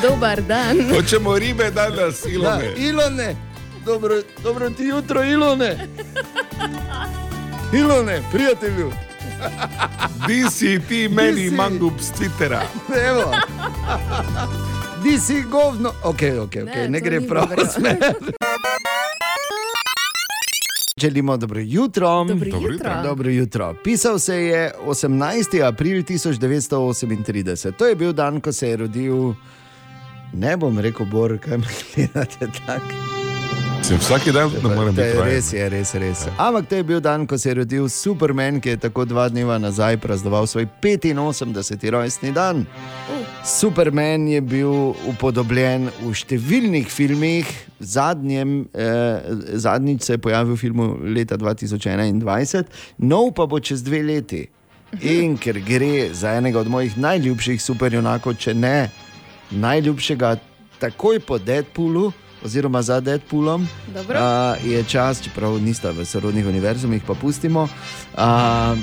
Dobar 0.03 0.43
dan. 0.43 0.91
Hočemo 0.91 1.39
ribe 1.39 1.71
danes, 1.71 2.25
Ilone. 2.27 2.75
ilone. 2.77 3.37
Dobro, 3.85 4.19
dobro 4.43 4.71
ti 4.71 4.85
jutro, 4.85 5.23
ilone. 5.23 5.89
Ilone, 7.73 8.23
prijatelju. 8.33 8.91
Di 10.27 10.51
si 10.51 10.81
ti 10.89 11.09
meni 11.09 11.49
si. 11.49 11.55
mangub 11.55 11.99
z 12.01 12.11
Twittera. 12.13 12.63
Evo. 13.07 13.31
Di 15.03 15.19
si 15.19 15.43
govno. 15.43 15.95
Ok, 16.03 16.23
ok, 16.35 16.43
ok, 16.43 16.55
ne, 16.75 16.89
Ne, 16.89 17.01
gre 17.01 17.21
prav. 17.21 17.47
Želimo 21.01 21.37
dobro 21.37 21.61
jutro. 21.61 22.09
Dobro 22.09 22.35
Dobro 22.35 22.47
jutro. 22.49 22.73
jutro. 22.73 23.03
Dobro 23.03 23.31
jutro. 23.31 23.75
Pisal 23.85 24.19
se 24.19 24.37
je 24.37 24.73
18. 24.87 25.63
april 25.65 26.03
1938. 26.03 27.73
To 27.73 27.87
je 27.87 27.95
bil 27.95 28.13
dan, 28.13 28.41
ko 28.41 28.53
se 28.53 28.69
je 28.69 28.77
rodil, 28.77 29.33
ne 30.33 30.57
bom 30.57 30.79
rekel, 30.79 31.07
Bor, 31.07 31.39
kaj 31.39 31.59
me 31.59 31.65
gledate 31.95 32.47
tako. 32.67 32.87
Se 33.83 33.97
vsak 33.97 34.29
dan 34.29 34.51
ne 34.63 34.75
morem 34.75 34.95
To 34.95 35.01
je 35.01 35.07
biti 35.07 35.19
vajen. 35.19 35.35
res, 35.35 35.53
je 35.53 35.69
res, 35.69 35.95
res. 35.95 36.27
Ampak 36.39 36.69
to 36.69 36.75
je 36.75 36.83
bil 36.83 37.01
dan, 37.01 37.27
ko 37.27 37.39
se 37.39 37.49
je 37.49 37.55
rodil 37.55 37.89
Superman, 37.89 38.61
ki 38.61 38.69
je 38.69 38.77
tako 38.77 39.05
dva 39.05 39.29
dneva 39.29 39.59
nazaj 39.59 39.97
praznoval 39.97 40.47
svoj 40.47 40.67
85. 40.83 41.91
rojstni 41.91 42.33
dan. 42.33 42.67
Superman 43.45 44.29
je 44.29 44.41
bil 44.41 44.73
upodobljen 45.09 45.89
v 46.03 46.13
številnih 46.15 46.89
filmih, 46.91 47.49
zadnjem, 47.81 48.69
eh, 48.75 49.33
zadnjič 49.55 50.03
se 50.03 50.13
je 50.13 50.19
pojavil 50.19 50.55
v 50.55 50.59
filmu 50.59 50.87
leta 51.15 51.37
2021, 51.37 52.67
nov 52.99 53.35
pa 53.35 53.47
bo 53.47 53.61
čez 53.61 53.83
dve 53.83 54.03
leti. 54.03 54.49
In 55.03 55.37
ker 55.37 55.61
gre 55.61 56.15
za 56.15 56.33
enega 56.39 56.61
od 56.61 56.69
mojih 56.69 56.97
najljubših 56.97 57.61
superjunakov, 57.61 58.39
če 58.41 58.55
ne 58.55 58.91
najljubšega, 59.51 60.37
takoj 60.81 61.21
po 61.21 61.39
Deadpoolu, 61.39 62.13
oziroma 62.45 62.83
za 62.83 63.01
Deadpoolom, 63.01 63.69
Dobro. 63.95 64.19
a, 64.19 64.57
je 64.65 64.85
čas, 64.85 65.23
čeprav 65.23 65.59
nista 65.63 65.91
v 65.91 66.05
sorodnih 66.05 66.47
univerzumih, 66.47 67.03
pa 67.07 67.15
pustimo. 67.15 67.69
A, 68.17 68.77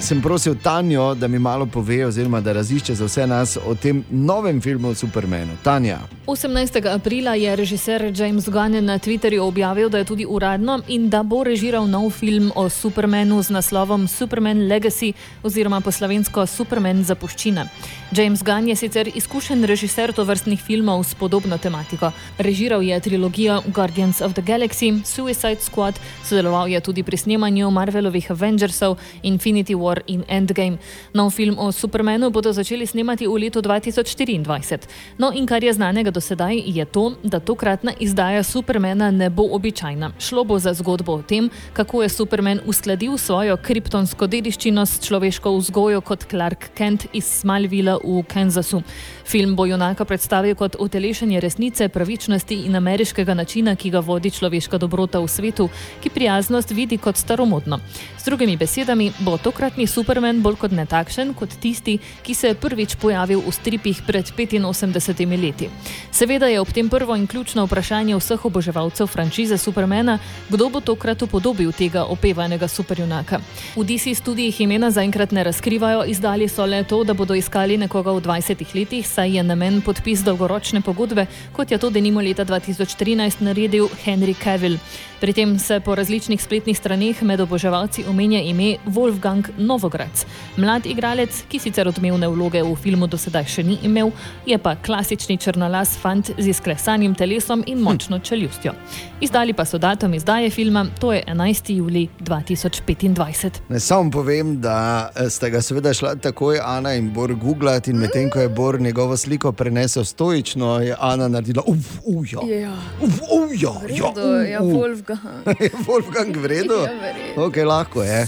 sem 0.00 0.22
prosil 0.22 0.54
Tanjo, 0.62 1.14
da 1.14 1.28
mi 1.28 1.38
malo 1.38 1.66
pove, 1.66 2.06
oziroma 2.06 2.40
da 2.40 2.52
razišče 2.52 2.94
za 2.94 3.04
vse 3.04 3.26
nas 3.26 3.58
o 3.66 3.74
tem 3.74 4.04
novem 4.10 4.60
filmu 4.60 4.88
o 4.88 4.94
Supermanu. 4.94 5.56
Tanja. 5.62 5.98
18. 6.26 6.94
aprila 6.94 7.34
je 7.34 7.56
režiser 7.56 8.12
James 8.16 8.48
Gunn 8.48 8.84
na 8.84 8.98
Twitterju 8.98 9.42
objavil, 9.42 9.88
da 9.88 9.98
je 9.98 10.04
tudi 10.04 10.26
uradno 10.28 10.80
in 10.88 11.08
da 11.10 11.22
bo 11.22 11.44
režiral 11.44 11.86
nov 11.88 12.10
film 12.10 12.52
o 12.54 12.68
Supermanu 12.68 13.42
z 13.42 13.50
naslovom 13.50 14.08
Superman 14.08 14.68
Legacy 14.68 15.12
oziroma 15.42 15.80
po 15.80 15.92
slovensko 15.92 16.46
Superman 16.46 17.04
Zapuščina. 17.04 17.66
James 18.12 18.42
Gunn 18.42 18.68
je 18.68 18.76
sicer 18.76 19.10
izkušen 19.14 19.64
režiser 19.64 20.12
tovrstnih 20.12 20.60
filmov 20.60 21.04
s 21.04 21.14
podobno 21.14 21.58
tematiko. 21.58 22.10
Režiral 22.38 22.82
je 22.82 23.00
trilogijo 23.00 23.62
Guardians 23.66 24.20
of 24.20 24.32
the 24.32 24.42
Galaxy, 24.42 25.04
Suicide 25.04 25.60
Squad, 25.60 25.94
sodeloval 26.24 26.68
je 26.68 26.80
tudi 26.80 27.02
pri 27.02 27.16
snemanju 27.16 27.70
Marvelovih 27.70 28.30
Avengersov, 28.30 28.96
Infinity 29.22 29.74
War 29.74 29.85
in 30.06 30.24
Endgame. 30.28 30.78
Nov 31.14 31.30
film 31.30 31.58
o 31.58 31.72
Supermanu 31.72 32.30
bodo 32.30 32.52
začeli 32.52 32.86
snemati 32.86 33.26
v 33.26 33.38
letu 33.38 33.62
2024. 33.62 34.86
No 35.18 35.32
in 35.34 35.46
kar 35.46 35.64
je 35.64 35.72
znanega 35.72 36.10
do 36.10 36.20
sedaj, 36.20 36.62
je 36.66 36.84
to, 36.84 37.14
da 37.22 37.40
tokratna 37.40 37.92
izdaja 38.00 38.42
Supermana 38.42 39.10
ne 39.10 39.30
bo 39.30 39.46
običajna. 39.52 40.12
Šlo 40.18 40.44
bo 40.44 40.58
za 40.58 40.74
zgodbo 40.74 41.12
o 41.12 41.22
tem, 41.22 41.50
kako 41.72 42.02
je 42.02 42.08
Superman 42.08 42.60
uskladil 42.66 43.18
svojo 43.18 43.56
kriptonsko 43.56 44.26
dediščino 44.26 44.86
s 44.86 45.00
človeško 45.06 45.56
vzgojo 45.56 46.00
kot 46.00 46.26
Clark 46.30 46.70
Kent 46.74 47.06
iz 47.12 47.24
Smallvilla 47.24 47.98
v 48.04 48.22
Kansasu. 48.28 48.82
Film 49.26 49.56
bo 49.56 49.66
junaka 49.66 50.04
predstavil 50.04 50.54
kot 50.54 50.76
utelešenje 50.78 51.40
resnice, 51.40 51.88
pravičnosti 51.88 52.54
in 52.66 52.76
ameriškega 52.76 53.34
načina, 53.34 53.76
ki 53.76 53.90
ga 53.90 54.00
vodi 54.00 54.30
človeška 54.30 54.78
dobrota 54.78 55.20
v 55.20 55.28
svetu, 55.28 55.68
ki 56.02 56.10
prijaznost 56.10 56.70
vidi 56.70 56.98
kot 56.98 57.16
staromodno. 57.16 57.80
Z 58.18 58.24
drugimi 58.24 58.56
besedami, 58.56 59.12
bo 59.18 59.36
tokratni 59.76 59.86
Superman 59.86 60.38
bolj 60.40 60.56
kot 60.56 60.72
ne 60.72 60.86
takšen 60.88 61.34
kot 61.36 61.52
tisti, 61.60 61.98
ki 62.24 62.34
se 62.34 62.48
je 62.48 62.54
prvič 62.56 62.96
pojavil 62.96 63.42
v 63.44 63.52
stripih 63.52 64.00
pred 64.06 64.24
85 64.24 65.36
leti. 65.36 65.68
Seveda 66.10 66.46
je 66.48 66.60
ob 66.60 66.72
tem 66.72 66.88
prvo 66.88 67.12
in 67.16 67.26
ključno 67.26 67.66
vprašanje 67.66 68.16
vseh 68.16 68.44
oboževalcev 68.44 69.06
franšize 69.06 69.58
Supermana, 69.58 70.18
kdo 70.48 70.70
bo 70.70 70.80
tokrat 70.80 71.22
upodobil 71.22 71.72
tega 71.72 72.04
opevanega 72.08 72.68
superjunaka. 72.68 73.40
V 73.76 73.84
DC 73.84 74.16
studijih 74.16 74.60
imena 74.60 74.90
zaenkrat 74.90 75.32
ne 75.32 75.44
razkrivajo, 75.44 76.06
izdali 76.08 76.48
so 76.48 76.64
le 76.64 76.84
to, 76.84 77.04
da 77.04 77.12
bodo 77.12 77.34
iskali 77.34 77.76
nekoga 77.76 78.12
v 78.16 78.24
20 78.24 78.74
letih, 78.74 79.04
saj 79.06 79.36
je 79.36 79.42
namen 79.42 79.82
podpis 79.82 80.24
dolgoročne 80.24 80.80
pogodbe, 80.80 81.26
kot 81.52 81.70
je 81.70 81.78
to 81.78 81.90
denimo 81.90 82.20
leta 82.20 82.44
2013 82.44 83.44
naredil 83.44 83.88
Henry 84.04 84.32
Cavill. 84.32 84.78
Pri 85.20 85.32
tem 85.32 85.58
se 85.58 85.80
po 85.80 85.94
različnih 85.94 86.42
spletnih 86.42 86.76
straneh 86.78 87.22
med 87.22 87.40
oboževalci 87.40 88.04
omenja 88.08 88.40
ime 88.40 88.76
Wolfgang 88.86 89.48
Novograc. 89.58 90.26
Mlad 90.56 90.86
igralec, 90.86 91.38
ki 91.48 91.58
sicer 91.58 91.88
odmevne 91.88 92.28
vloge 92.28 92.60
v 92.62 92.74
filmu 92.76 93.06
do 93.08 93.16
sedaj 93.16 93.46
še 93.48 93.64
ni 93.64 93.78
imel, 93.88 94.10
je 94.46 94.58
pa 94.60 94.74
klasični 94.76 95.38
črnolas 95.40 95.94
fant 96.02 96.28
z 96.36 96.50
izklesanim 96.52 97.14
telesom 97.16 97.62
in 97.66 97.80
močno 97.80 98.18
čeljustjo. 98.18 98.74
Izdali 99.20 99.54
pa 99.56 99.64
so 99.64 99.78
datum 99.80 100.14
izdaje 100.14 100.50
filma, 100.50 100.84
to 101.00 101.12
je 101.12 101.22
11. 101.26 101.72
julij 101.78 102.08
2025. 102.20 103.62
Ne 103.68 103.80
samo 103.80 104.10
povem, 104.10 104.60
da 104.60 105.08
eh, 105.14 105.30
sta 105.30 105.48
ga 105.48 105.62
seveda 105.62 105.94
šla 105.94 106.14
takoj 106.20 106.60
Ana 106.62 106.92
in 106.92 107.08
Bor 107.12 107.32
googlati, 107.34 107.90
in 107.90 108.04
medtem 108.04 108.28
ko 108.30 108.40
je 108.40 108.48
Bor 108.48 108.80
njegovo 108.80 109.16
sliko 109.16 109.52
prenesel 109.52 110.04
stoično, 110.04 110.76
je 110.80 110.96
Ana 111.00 111.28
naredila 111.28 111.62
uf, 111.66 111.98
uja. 112.04 112.44
Ja. 112.60 112.76
Uf, 113.00 113.20
uja, 113.32 113.72
ja, 113.88 114.12
Vredo, 114.12 114.28
ja, 114.42 114.62
uf, 114.62 114.74
uf. 114.92 115.05
Wolfgang. 115.08 115.60
Je 115.60 115.70
Wolfgang 115.86 116.36
vredno? 116.36 116.74
Ja, 116.76 116.92
verjetno. 117.00 117.44
Ok, 117.44 117.56
lahko 117.58 118.02
je. 118.02 118.26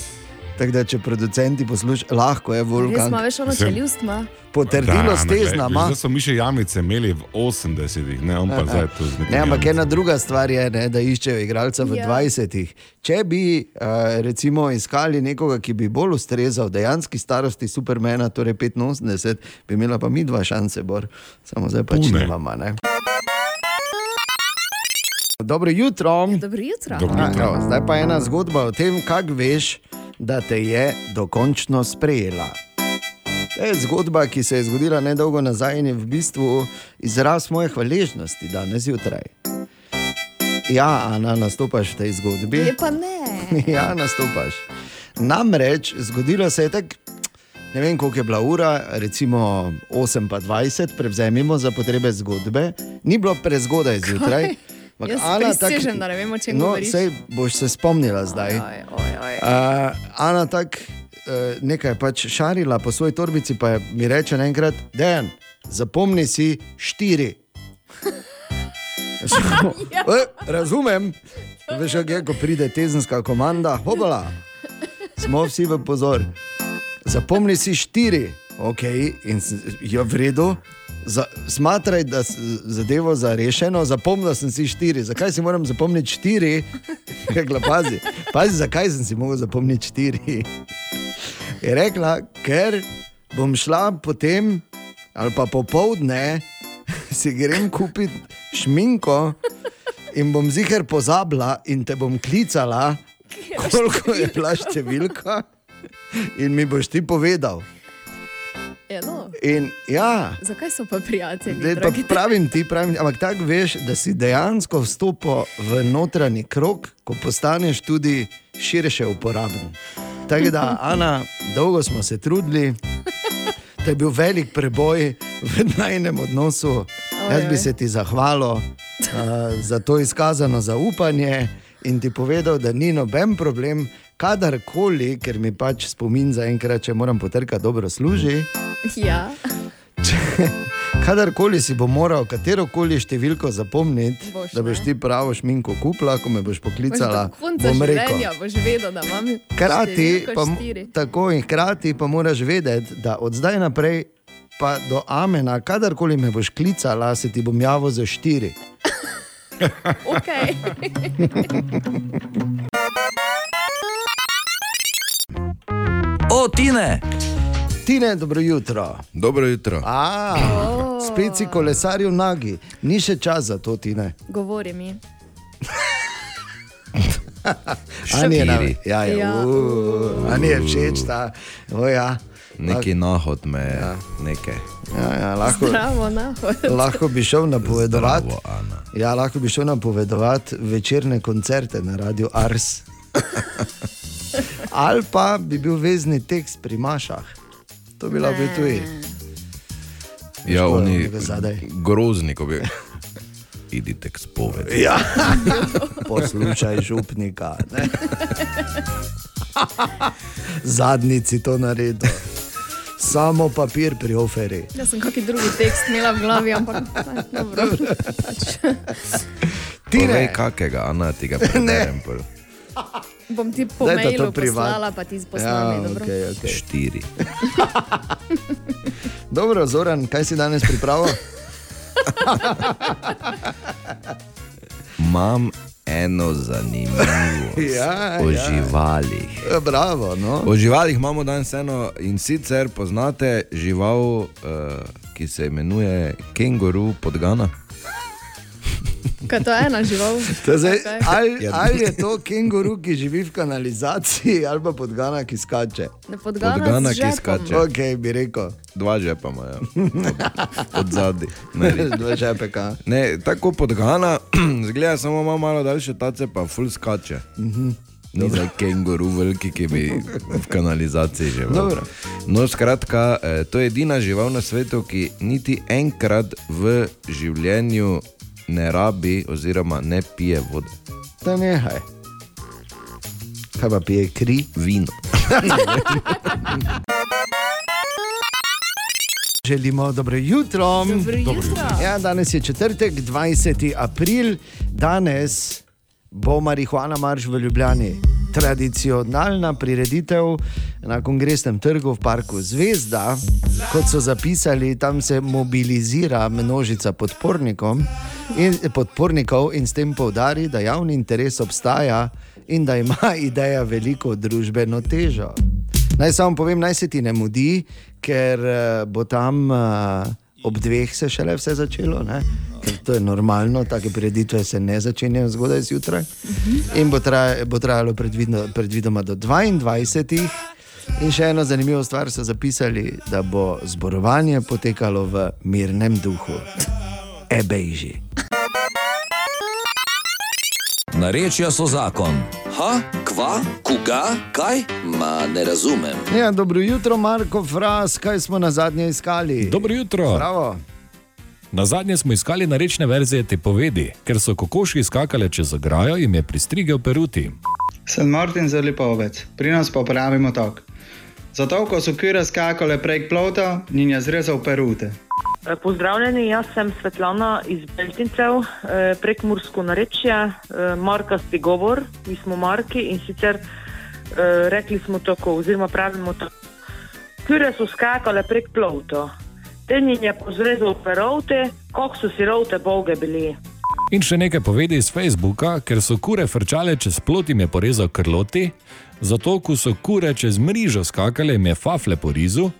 Tako 0.59 0.73
da, 0.73 0.85
če 0.85 0.99
producenti 0.99 1.67
poslušajo, 1.67 2.17
lahko 2.17 2.55
je 2.55 2.61
Res 2.61 2.69
Wolfgang. 2.69 3.09
ima 3.09 3.21
več 3.21 3.41
ono 3.41 3.53
Sem- 3.53 3.69
čeljust, 3.69 4.03
ima. 4.03 4.17
Potrdilo 4.51 5.15
s 5.15 5.23
ne, 5.23 5.29
glej, 5.29 5.45
teznama. 5.45 5.85
Zdaj 5.85 5.95
so 5.95 6.09
mi 6.09 6.21
še 6.21 6.35
jamice 6.35 6.81
imeli 6.81 7.13
v 7.13 7.23
80-ih, 7.33 8.23
ne, 8.23 8.39
on 8.39 8.49
pa 8.49 8.65
zdaj 8.65 8.89
tu 8.99 9.05
z 9.05 9.13
nekim. 9.13 9.31
Ne, 9.31 9.39
ampak 9.39 9.67
ena 9.67 9.85
druga 9.85 10.19
stvar 10.19 10.51
je, 10.51 10.65
ne, 10.71 10.89
da 10.89 10.99
iščejo 10.99 11.39
igralca 11.39 11.85
v 11.85 11.95
Ja. 11.95 12.09
20-ih. 12.09 12.73
Če 13.01 13.23
bi 13.25 13.43
uh, 13.61 13.87
recimo 14.21 14.67
iskali 14.71 15.23
nekoga, 15.23 15.61
ki 15.61 15.73
bi 15.75 15.89
bolj 15.89 16.17
ustrezal 16.17 16.67
dejanski 16.69 17.19
starosti 17.19 17.69
Supermana, 17.69 18.27
torej 18.29 18.57
85, 18.57 19.37
bi 19.63 19.75
imela 19.75 19.99
pa 19.99 20.09
mi 20.09 20.25
dva 20.25 20.43
šanse, 20.43 20.83
bor. 20.83 21.07
samo 21.45 21.69
zdaj 21.69 21.85
pač 21.85 22.11
nimamo. 22.11 22.57
Ne? 22.57 22.75
Dobro 25.45 25.71
jutro. 25.71 26.27
Dobro 26.41 26.63
jutro. 26.63 26.97
A, 27.19 27.33
evo, 27.43 27.59
zdaj 27.67 27.87
pa 27.87 27.97
ena 27.97 28.21
zgodba 28.21 28.65
o 28.65 28.73
tem, 28.73 29.03
kako 29.07 29.35
veš, 29.35 29.79
da 30.19 30.41
te 30.41 30.65
je 30.65 30.95
dokončno 31.15 31.85
sprejela. 31.85 32.49
To 33.57 33.65
je 33.65 33.75
zgodba, 33.75 34.27
ki 34.27 34.43
se 34.43 34.57
je 34.57 34.65
zgodila 34.65 35.01
nedolgo 35.01 35.41
nazaj 35.41 35.79
in 35.79 35.87
je 35.87 35.93
v 35.93 36.07
bistvu 36.07 36.67
izraz 36.99 37.51
moje 37.51 37.69
hvaležnosti 37.69 38.49
danes 38.49 38.83
zjutraj. 38.83 39.23
Ja, 40.71 41.07
Ana, 41.07 41.37
nastopaš 41.37 41.95
v 41.95 41.97
tej 41.97 42.13
zgodbi. 42.13 42.59
Je 42.59 42.77
pa 42.77 42.91
ne. 42.91 43.23
Ja, 43.75 43.95
nastopaš. 43.95 44.55
Namreč 45.19 45.95
zgodilo 45.99 46.51
se 46.51 46.63
je 46.63 46.69
tako, 46.69 46.97
ne 47.75 47.81
vem 47.81 47.99
koliko 47.99 48.19
je 48.19 48.25
bila 48.25 48.41
ura, 48.41 48.85
recimo 48.91 49.73
8 49.91 50.29
pa 50.29 50.41
20, 50.41 50.97
prevzemimo 50.97 51.59
za 51.59 51.71
potrebe 51.71 52.13
zgodbe, 52.13 52.73
ni 53.03 53.19
bilo 53.19 53.37
prezgodaj 53.43 54.01
zjutraj. 54.01 54.55
Ampak 54.99 55.09
Jaz 55.09 55.21
Ana 55.23 55.39
tak- 55.49 55.71
prisežem, 55.71 55.99
da 55.99 56.09
ne 56.09 56.17
vem, 56.17 56.33
o 56.33 56.39
čem 56.39 56.59
no, 56.59 56.65
govoriš. 56.67 56.91
sej 56.91 57.07
boš 57.29 57.55
se 57.55 57.69
spomnila 57.69 58.27
zdaj. 58.27 58.51
Oj, 58.53 58.79
oj, 58.93 59.13
oj. 59.23 59.35
Uh, 59.37 59.49
Ana 60.17 60.47
tako 60.47 60.79
uh, 60.79 61.33
nekaj 61.63 61.95
pač 61.95 62.27
šarila 62.27 62.79
po 62.79 62.91
svoji 62.91 63.13
torbici, 63.13 63.55
pa 63.55 63.69
je 63.71 63.81
mi 63.93 64.09
reče 64.09 64.37
naenkrat, 64.37 64.75
da 64.93 65.23
zapomni 65.65 66.27
si 66.27 66.59
štiri. 66.77 67.35
Rekel, 69.21 69.71
"E, 70.09 70.19
razumem, 70.47 71.13
veš, 71.71 71.93
kako 71.93 72.13
je, 72.13 72.25
ko 72.25 72.35
pride 72.35 72.69
tezenska 72.69 73.23
komanda, 73.23 73.77
hopala. 73.77 74.27
Smo 75.17 75.43
vsi 75.45 75.65
v 75.65 75.79
pozor. 75.79 76.23
Zapomni 77.05 77.57
si 77.57 77.75
štiri, 77.75 78.29
ok, 78.59 78.83
in 79.25 79.41
je 79.81 79.99
v 80.01 80.15
redu. 80.17 80.57
Za, 81.09 81.25
smatraj, 81.49 82.05
da 82.05 82.21
s- 82.21 82.37
zadevo 82.67 83.15
za 83.15 83.33
rešeno, 83.33 83.81
zapomnil 83.83 84.35
sem 84.35 84.51
si 84.51 84.67
štiri. 84.67 85.01
Zakaj 85.03 85.33
si 85.33 85.41
moram 85.41 85.65
zapomniti 85.65 86.11
štiri? 86.11 86.65
Rekla, 87.37 87.61
pazi, 87.61 87.97
pazi, 88.29 88.57
zakaj 88.57 88.91
sem 88.91 89.05
si 89.05 89.15
mogel 89.15 89.37
zapomniti 89.39 89.87
štiri. 89.87 90.45
Je 91.65 91.75
rekla, 91.75 92.13
ker 92.45 92.77
bom 93.33 93.57
šla 93.57 93.93
potem, 93.95 94.61
ali 95.13 95.33
pa 95.33 95.47
popovdne, 95.47 96.41
si 97.11 97.33
grem 97.33 97.71
kupiti 97.71 98.15
šminko 98.55 99.33
in 100.15 100.33
bom 100.33 100.51
ziger 100.51 100.85
pozabila 100.85 101.57
in 101.67 101.85
te 101.85 101.97
bom 101.97 102.19
klicala, 102.19 102.97
koliko 103.65 104.15
je 104.15 104.29
bila 104.29 104.53
številka, 104.55 105.41
in 106.39 106.55
mi 106.55 106.65
boš 106.65 106.89
ti 106.89 107.03
povedal. 107.03 107.65
Ja, 108.89 109.01
no. 109.07 109.31
In 109.43 109.71
ja, 109.89 110.37
Zakaj 110.43 110.71
so 110.71 110.85
pa 110.91 111.01
prijatelji? 111.07 111.57
Zdaj, 111.61 111.75
pa 111.75 111.91
pravim 112.09 112.49
ti, 112.49 112.65
pravim, 112.69 112.97
ampak 112.99 113.19
tako 113.19 113.45
veš, 113.45 113.75
da 113.87 113.95
si 113.95 114.15
dejansko 114.15 114.81
vstopil 114.81 115.45
v 115.59 115.85
notranji 115.85 116.45
krog, 116.45 116.89
ko 117.05 117.15
postaneš 117.23 117.81
tudi 117.81 118.27
širše 118.61 119.07
uporaben. 119.07 119.75
Tako 120.29 120.51
da, 120.51 120.79
Ana, 120.81 121.21
dolgo 121.55 121.83
smo 121.83 122.03
se 122.03 122.19
trudili, 122.19 122.75
to 123.85 123.91
je 123.91 123.95
bil 123.95 124.09
velik 124.11 124.55
preboj 124.55 125.15
v 125.43 125.65
najnem 125.77 126.21
odnosu. 126.21 126.85
Jaz 127.31 127.45
bi 127.51 127.57
se 127.57 127.73
ti 127.73 127.89
zahvalil 127.89 128.53
uh, 128.53 128.61
za 129.61 129.81
to 129.81 129.99
izkazano 130.01 130.61
zaupanje 130.61 131.49
in 131.85 132.01
ti 132.01 132.11
povedal, 132.11 132.59
da 132.59 132.73
ni 132.73 132.93
noben 132.93 133.37
problem, 133.37 133.89
kadarkoli, 134.17 135.19
ker 135.21 135.39
mi 135.39 135.53
pač 135.53 135.87
spomin 135.87 136.33
za 136.33 136.49
enkrat, 136.49 136.83
če 136.83 136.95
moram 136.95 137.19
potrkati, 137.19 137.63
dobro 137.63 137.91
služi. 137.91 138.43
Ja, 138.97 139.31
Kadarkoli 141.07 141.61
si 141.61 141.75
bo 141.75 141.87
moral 141.87 142.27
katero 142.29 142.67
koli 142.71 142.99
številko 143.01 143.51
zapomniti, 143.53 144.31
Boš, 144.33 144.53
da 144.55 144.63
boš 144.63 144.83
ti 144.85 144.95
pravo 144.95 145.33
šminko 145.35 145.75
kupila, 145.83 146.19
ko 146.23 146.31
me 146.33 146.43
boš 146.45 146.61
poklicala, 146.65 147.29
konca 147.41 147.73
bom 147.73 147.83
rekel. 147.83 148.23
boš 148.39 148.59
vedel, 148.63 148.93
da 148.95 149.03
imam 149.07 149.31
Hkrati 149.55 149.95
številko 149.97 150.37
pa, 150.37 150.47
tako 151.01 151.31
in 151.35 151.43
hkrati 151.43 151.95
pa 151.99 152.07
moraš 152.07 152.45
vedeti, 152.47 153.01
da 153.03 153.17
od 153.21 153.35
zdaj 153.35 153.59
naprej, 153.63 154.05
pa 154.61 154.77
do 154.91 155.03
Amena, 155.07 155.59
kadarkoli 155.61 156.17
me 156.17 156.31
boš 156.35 156.51
klicala, 156.51 157.15
se 157.17 157.33
ti 157.33 157.43
bom 157.43 157.61
javil 157.61 157.91
za 157.91 158.07
štiri. 158.07 158.55
Okay. 160.07 160.55
O, 166.31 166.47
Tine! 166.47 167.01
Tine, 167.89 168.17
dobro 168.17 168.41
jutro. 168.41 168.99
Dobro 169.13 169.47
jutro. 169.47 169.83
A, 169.85 170.37
spet 171.07 171.37
si 171.37 171.47
kolesaril 171.47 172.13
nagi, 172.15 172.59
ni 172.83 173.01
še 173.01 173.17
čas 173.17 173.45
za 173.45 173.57
to, 173.59 173.77
Tine. 173.77 174.13
Govori 174.29 174.73
mi. 174.73 174.93
Ani 178.21 178.37
je, 178.37 178.45
na, 178.45 178.57
Štiri. 178.57 178.77
ja, 178.85 179.05
ja, 179.05 179.17
Ja. 179.19 179.47
uh, 179.47 180.33
ani 180.33 180.47
je 180.49 180.61
všeč 180.61 181.07
ta. 181.07 181.33
O, 181.73 181.89
ja. 181.89 182.19
Neki 182.59 182.95
nahod 182.95 183.47
me 183.47 183.59
je, 183.59 183.79
ja. 183.81 183.97
nekaj. 184.21 184.59
Ja, 184.93 185.09
ja, 185.21 185.35
lahko, 185.35 185.67
Zdravo, 185.67 186.11
nahod. 186.11 186.57
lahko 186.69 187.09
bi 187.09 187.25
šel 187.25 187.49
napovedovati. 187.49 188.37
Ja, 188.95 189.15
lahko 189.15 189.39
bi 189.39 189.49
šel 189.49 189.65
napovedovati 189.65 190.57
večerne 190.61 191.21
koncerte 191.21 191.81
na 191.83 191.97
radiju 191.97 192.29
Ars. 192.33 192.83
Ali 194.85 195.03
pa 195.11 195.39
bi 195.41 195.59
bil 195.59 195.77
vezni 195.77 196.21
tekst 196.21 196.59
pri 196.63 196.77
Mašah. 196.77 197.38
To 197.99 198.09
bi 198.09 198.19
lahko 198.19 198.39
bil 198.39 198.49
tudi. 198.57 198.83
Ja, 200.47 200.63
Škoda, 200.63 200.77
oni 200.77 201.11
grozni, 201.85 202.35
ko 202.35 202.47
bi. 202.47 202.61
Idite 203.71 204.11
k 204.11 204.19
spovedi. 204.19 204.81
Ja. 204.81 204.99
Poslušaj 206.09 206.81
župnika. 206.81 207.57
ne. 207.73 207.89
Zadnjici 210.79 211.43
to 211.43 211.59
naredil. 211.59 212.09
Samo 212.99 213.49
papir 213.49 213.95
pri 214.01 214.15
oferi. 214.15 214.65
Jaz 214.75 214.91
sem 214.91 215.01
kakšen 215.01 215.27
drugi 215.27 215.51
tekst 215.59 215.89
imela 215.89 216.13
v 216.13 216.21
glavi, 216.21 216.53
ampak 216.53 216.83
ne, 217.33 217.45
dobro. 217.55 217.67
Pač, 218.27 218.59
Povej 219.91 220.29
kakega, 220.33 220.91
Ana, 220.91 221.13
ti 221.13 221.29
ga 221.29 221.39
preberem. 221.39 222.01
pol. 222.05 222.19
Bom 223.29 223.53
ti 223.53 223.67
po 223.67 223.87
Daj 223.87 223.97
ta 223.97 224.03
to 224.03 224.09
mailu 224.09 224.33
privat. 224.33 224.67
poslala, 224.67 224.89
pa 224.93 225.05
ti 225.05 225.21
poslala. 225.31 225.73
Ja, 225.75 225.81
okay, 225.91 226.21
okay. 226.33 226.49
Štiri. 226.49 227.03
Dobro, 229.31 229.67
Zoran, 229.67 230.07
kaj 230.07 230.25
si 230.25 230.37
danes 230.37 230.63
pripravil? 230.63 231.09
Imam 234.99 235.51
eno 235.87 236.33
zanimivost 236.33 237.09
Ja, 237.77 238.19
o 238.23 238.31
ja. 238.31 238.41
živalih. 238.49 239.43
Ja, 239.53 239.61
Bravo, 239.61 240.17
no. 240.17 240.43
O 240.47 240.57
živalih 240.57 240.97
imamo 240.97 241.25
danes 241.25 241.53
eno 241.53 241.91
in 242.01 242.19
sicer 242.19 242.69
poznate 242.69 243.43
žival, 243.53 244.01
uh, 244.01 244.27
ki 245.15 245.29
se 245.29 245.47
imenuje 245.47 246.15
kenguru 246.33 246.95
podgana. 247.01 247.49
Kaj 249.27 249.41
to 249.41 249.51
je 249.51 249.67
ena 249.67 249.81
žival? 249.83 250.15
Zdaj, 250.49 250.77
Okej. 250.77 251.01
ali, 251.07 251.31
Ja. 251.41 251.51
ali 251.55 251.81
je 251.81 251.93
to 251.93 252.19
kenguru, 252.19 252.77
ki 252.77 252.95
živi 252.95 253.23
v 253.23 253.31
kanalizaciji, 253.31 254.47
ali 254.47 254.61
pa 254.61 254.73
podgana, 254.73 255.25
ki 255.25 255.37
skače? 255.37 255.89
Ne 256.09 256.17
podgana, 256.17 256.55
Podgana, 256.55 256.91
ki 256.91 257.13
skače. 257.17 257.57
Ok, 257.57 257.79
bi 257.97 258.13
rekel. 258.13 258.51
Dva 258.75 259.01
žepa 259.01 259.29
imajo, 259.29 259.59
od, 260.81 260.89
zadaj. 260.89 261.29
Dva 261.99 262.17
žepeka. 262.17 262.77
Ne, 262.87 263.19
tako 263.19 263.53
podgana, 263.53 264.19
zgleda 264.69 264.97
samo 264.97 265.23
malo, 265.23 265.39
malo 265.39 265.63
daljše 265.63 265.95
tace, 265.95 266.27
pa 266.27 266.47
ful 266.47 266.71
skače. 266.71 267.21
Mhm. 267.39 267.71
Ni 268.13 268.31
za 268.31 268.49
kenguru 268.49 269.09
veliki, 269.09 269.51
ki 269.53 269.67
bi 269.67 269.83
v 270.35 270.47
kanalizaciji 270.49 271.31
živel. 271.31 271.53
Dobro. 271.53 271.83
No, 272.27 272.49
skratka, 272.49 273.17
eh, 273.23 273.45
to 273.45 273.59
je 273.59 273.67
edina 273.67 274.01
žival 274.01 274.31
na 274.31 274.41
svetu, 274.41 274.83
ki 274.83 275.11
niti 275.21 275.63
enkrat 275.69 276.27
v 276.49 276.89
življenju 277.05 278.01
ne 278.49 278.73
rabi 278.73 279.25
oziroma 279.29 279.81
ne 279.81 280.03
pije 280.17 280.43
vode. 280.53 280.69
Da 281.25 281.37
nehaj. 281.37 281.79
Kaj 283.61 283.71
pa 283.71 283.81
pije 283.81 284.09
kri? 284.09 284.45
Vino. 284.57 284.87
Želimo 289.49 289.93
dobro 289.93 290.17
jutro. 290.17 290.85
Dobro 290.85 291.17
jutro. 291.17 291.57
Ja, 291.83 291.99
danes 291.99 292.35
je 292.35 292.41
četrtek, 292.41 292.93
20. 292.93 293.73
april, 293.77 294.37
danes 294.61 295.63
bo 296.11 296.41
marihuana 296.41 296.97
marš 296.97 297.27
v 297.27 297.39
Ljubljani. 297.39 298.08
Tradicionalna 298.35 299.55
prireditev 299.55 300.37
na 300.83 301.01
kongresnem 301.03 301.59
trgu 301.59 301.93
v 301.93 302.01
parku 302.01 302.43
Zvezda, 302.43 303.17
kot 303.73 303.89
so 303.91 304.01
zapisali, 304.01 304.77
tam 304.79 305.03
se 305.03 305.21
mobilizira 305.21 306.29
množica 306.29 306.93
podpornikov 306.93 307.81
in, 308.37 308.55
podpornikov 308.75 309.55
in 309.55 309.67
s 309.67 309.73
tem 309.73 309.95
povdari, 309.95 310.49
da 310.49 310.61
javni 310.61 310.95
interes 310.95 311.41
obstaja 311.41 312.09
in 312.49 312.65
da 312.65 312.77
ima 312.77 313.15
ideja 313.29 313.63
veliko 313.63 314.15
družbeno 314.15 314.81
težo. 314.81 315.33
Naj 315.99 316.13
samo 316.13 316.37
povem, 316.37 316.61
naj 316.61 316.75
se 316.75 316.89
ti 316.89 317.03
ne 317.03 317.13
mudi, 317.13 317.65
ker 318.01 318.39
eh, 318.39 318.85
bo 318.87 319.05
tam 319.05 319.51
uh, 319.51 320.07
ob 320.47 320.59
dveh 320.59 320.95
se 320.95 321.09
šele 321.09 321.35
vse 321.37 321.55
začelo. 321.55 322.03
Ne? 322.07 322.23
To 322.85 322.93
je 322.93 323.01
normalno, 323.01 323.65
take 323.65 323.91
prireditve 323.91 324.45
se 324.45 324.61
ne 324.61 324.81
začenjajo 324.81 325.29
zgodaj 325.29 325.61
zjutraj. 325.61 326.05
In 326.75 326.91
bo, 326.91 327.01
traj, 327.01 327.45
bo 327.45 327.59
trajalo 327.59 327.95
predvidno, 327.95 328.49
predvidoma 328.55 329.03
do 329.03 329.15
22. 329.15 330.29
In 331.03 331.13
še 331.13 331.31
eno 331.31 331.45
zanimivo 331.45 331.85
stvar 331.85 332.11
so 332.11 332.25
zapisali, 332.25 332.99
da 333.11 333.23
bo 333.23 333.59
zborovanje 333.63 334.41
potekalo 334.41 335.05
v 335.05 335.31
mirnem 335.45 335.99
duhu. 336.01 336.41
Ebejži. 337.31 337.95
Narečja 340.99 341.51
so 341.51 341.67
zakon. 341.67 342.17
Ha, 342.57 342.81
kva, 343.05 343.39
koga, 343.63 344.03
kaj? 344.33 344.65
Ma 344.99 345.27
ne 345.35 345.45
razumem. 345.45 345.95
Ja, 346.17 346.31
dobro 346.31 346.61
jutro, 346.61 346.97
Marko 346.97 347.45
Fras, 347.45 347.99
kaj 347.99 348.21
smo 348.21 348.39
na 348.39 348.51
zadnje 348.51 348.89
iskali? 348.89 349.51
Dobro 349.51 349.75
jutro. 349.75 350.15
Bravo. 350.17 350.57
Na 351.53 351.65
zadnje 351.65 351.97
smo 351.97 352.13
iskali 352.13 352.47
narečne 352.47 352.87
verzije 352.87 353.23
te 353.23 353.37
povedi, 353.39 353.93
ker 354.05 354.21
so 354.21 354.35
kokoši 354.35 354.83
skakale 354.85 355.29
čez 355.29 355.55
ograjo 355.55 355.97
in 355.97 356.15
je 356.15 356.23
pristrigel 356.23 356.79
peruti. 356.79 357.31
Sem 357.87 358.09
Martin 358.11 358.49
zelo 358.49 358.73
ovec, 358.79 359.27
pri 359.37 359.51
nas 359.51 359.73
pa 359.73 359.83
pravimo 359.85 360.31
tako. 360.31 360.61
Zato, 361.35 361.65
ko 361.67 361.81
so 361.81 361.95
kire 361.95 362.25
skakale 362.25 362.79
prek 362.83 363.09
plota, 363.09 363.63
in 363.73 363.91
je 363.91 364.01
zrezal 364.01 364.43
perute. 364.45 364.91
Eh, 365.47 365.57
Pozdravljeni, 365.63 366.27
jaz 366.29 366.47
sem 366.55 366.73
Svetlana 366.81 367.41
iz 367.47 367.65
Beltincev, 367.77 368.43
eh, 368.43 368.95
prek 369.01 369.23
Mursko 369.23 369.63
narečje, 369.63 370.13
eh, 370.13 370.77
Markasti 370.77 371.39
govor, 371.39 371.83
mi 372.07 372.17
smo 372.17 372.37
Marki 372.37 372.81
in 372.81 373.01
sicer 373.07 373.39
rekli 374.49 374.79
smo 374.85 374.99
tako, 374.99 375.35
oziroma 375.37 375.69
pravimo 375.69 376.13
tako. 376.13 376.33
Kure 377.27 377.53
so 377.57 377.67
skakale 377.67 378.23
prek 378.23 378.49
plovto, 379.69 379.75
tenin 379.75 380.03
je 380.03 380.13
pozrezal 380.13 380.75
perovte, 380.85 381.51
kako 381.73 381.97
so 381.97 382.09
si 382.17 382.25
rovte 382.25 382.59
boge 382.59 382.95
bili. 382.97 383.37
In 383.93 384.03
še 384.03 384.17
nekaj 384.17 384.41
povedi 384.41 384.77
iz 384.77 384.91
Facebooka, 384.93 385.61
ker 385.61 385.81
so 385.81 385.97
kure 385.99 386.27
frčale 386.27 386.77
čez 386.77 387.01
plot 387.01 387.31
in 387.31 387.41
je 387.41 387.47
porezal 387.47 387.89
krloti, 387.89 388.51
zato 389.01 389.41
ko 389.41 389.57
so 389.57 389.75
kure 389.83 390.15
čez 390.15 390.39
mrižo 390.39 390.85
skakale, 390.85 391.33
jim 391.33 391.47
je 391.47 391.55
fafle 391.55 391.97
po 391.97 392.13
rizu, 392.13 392.51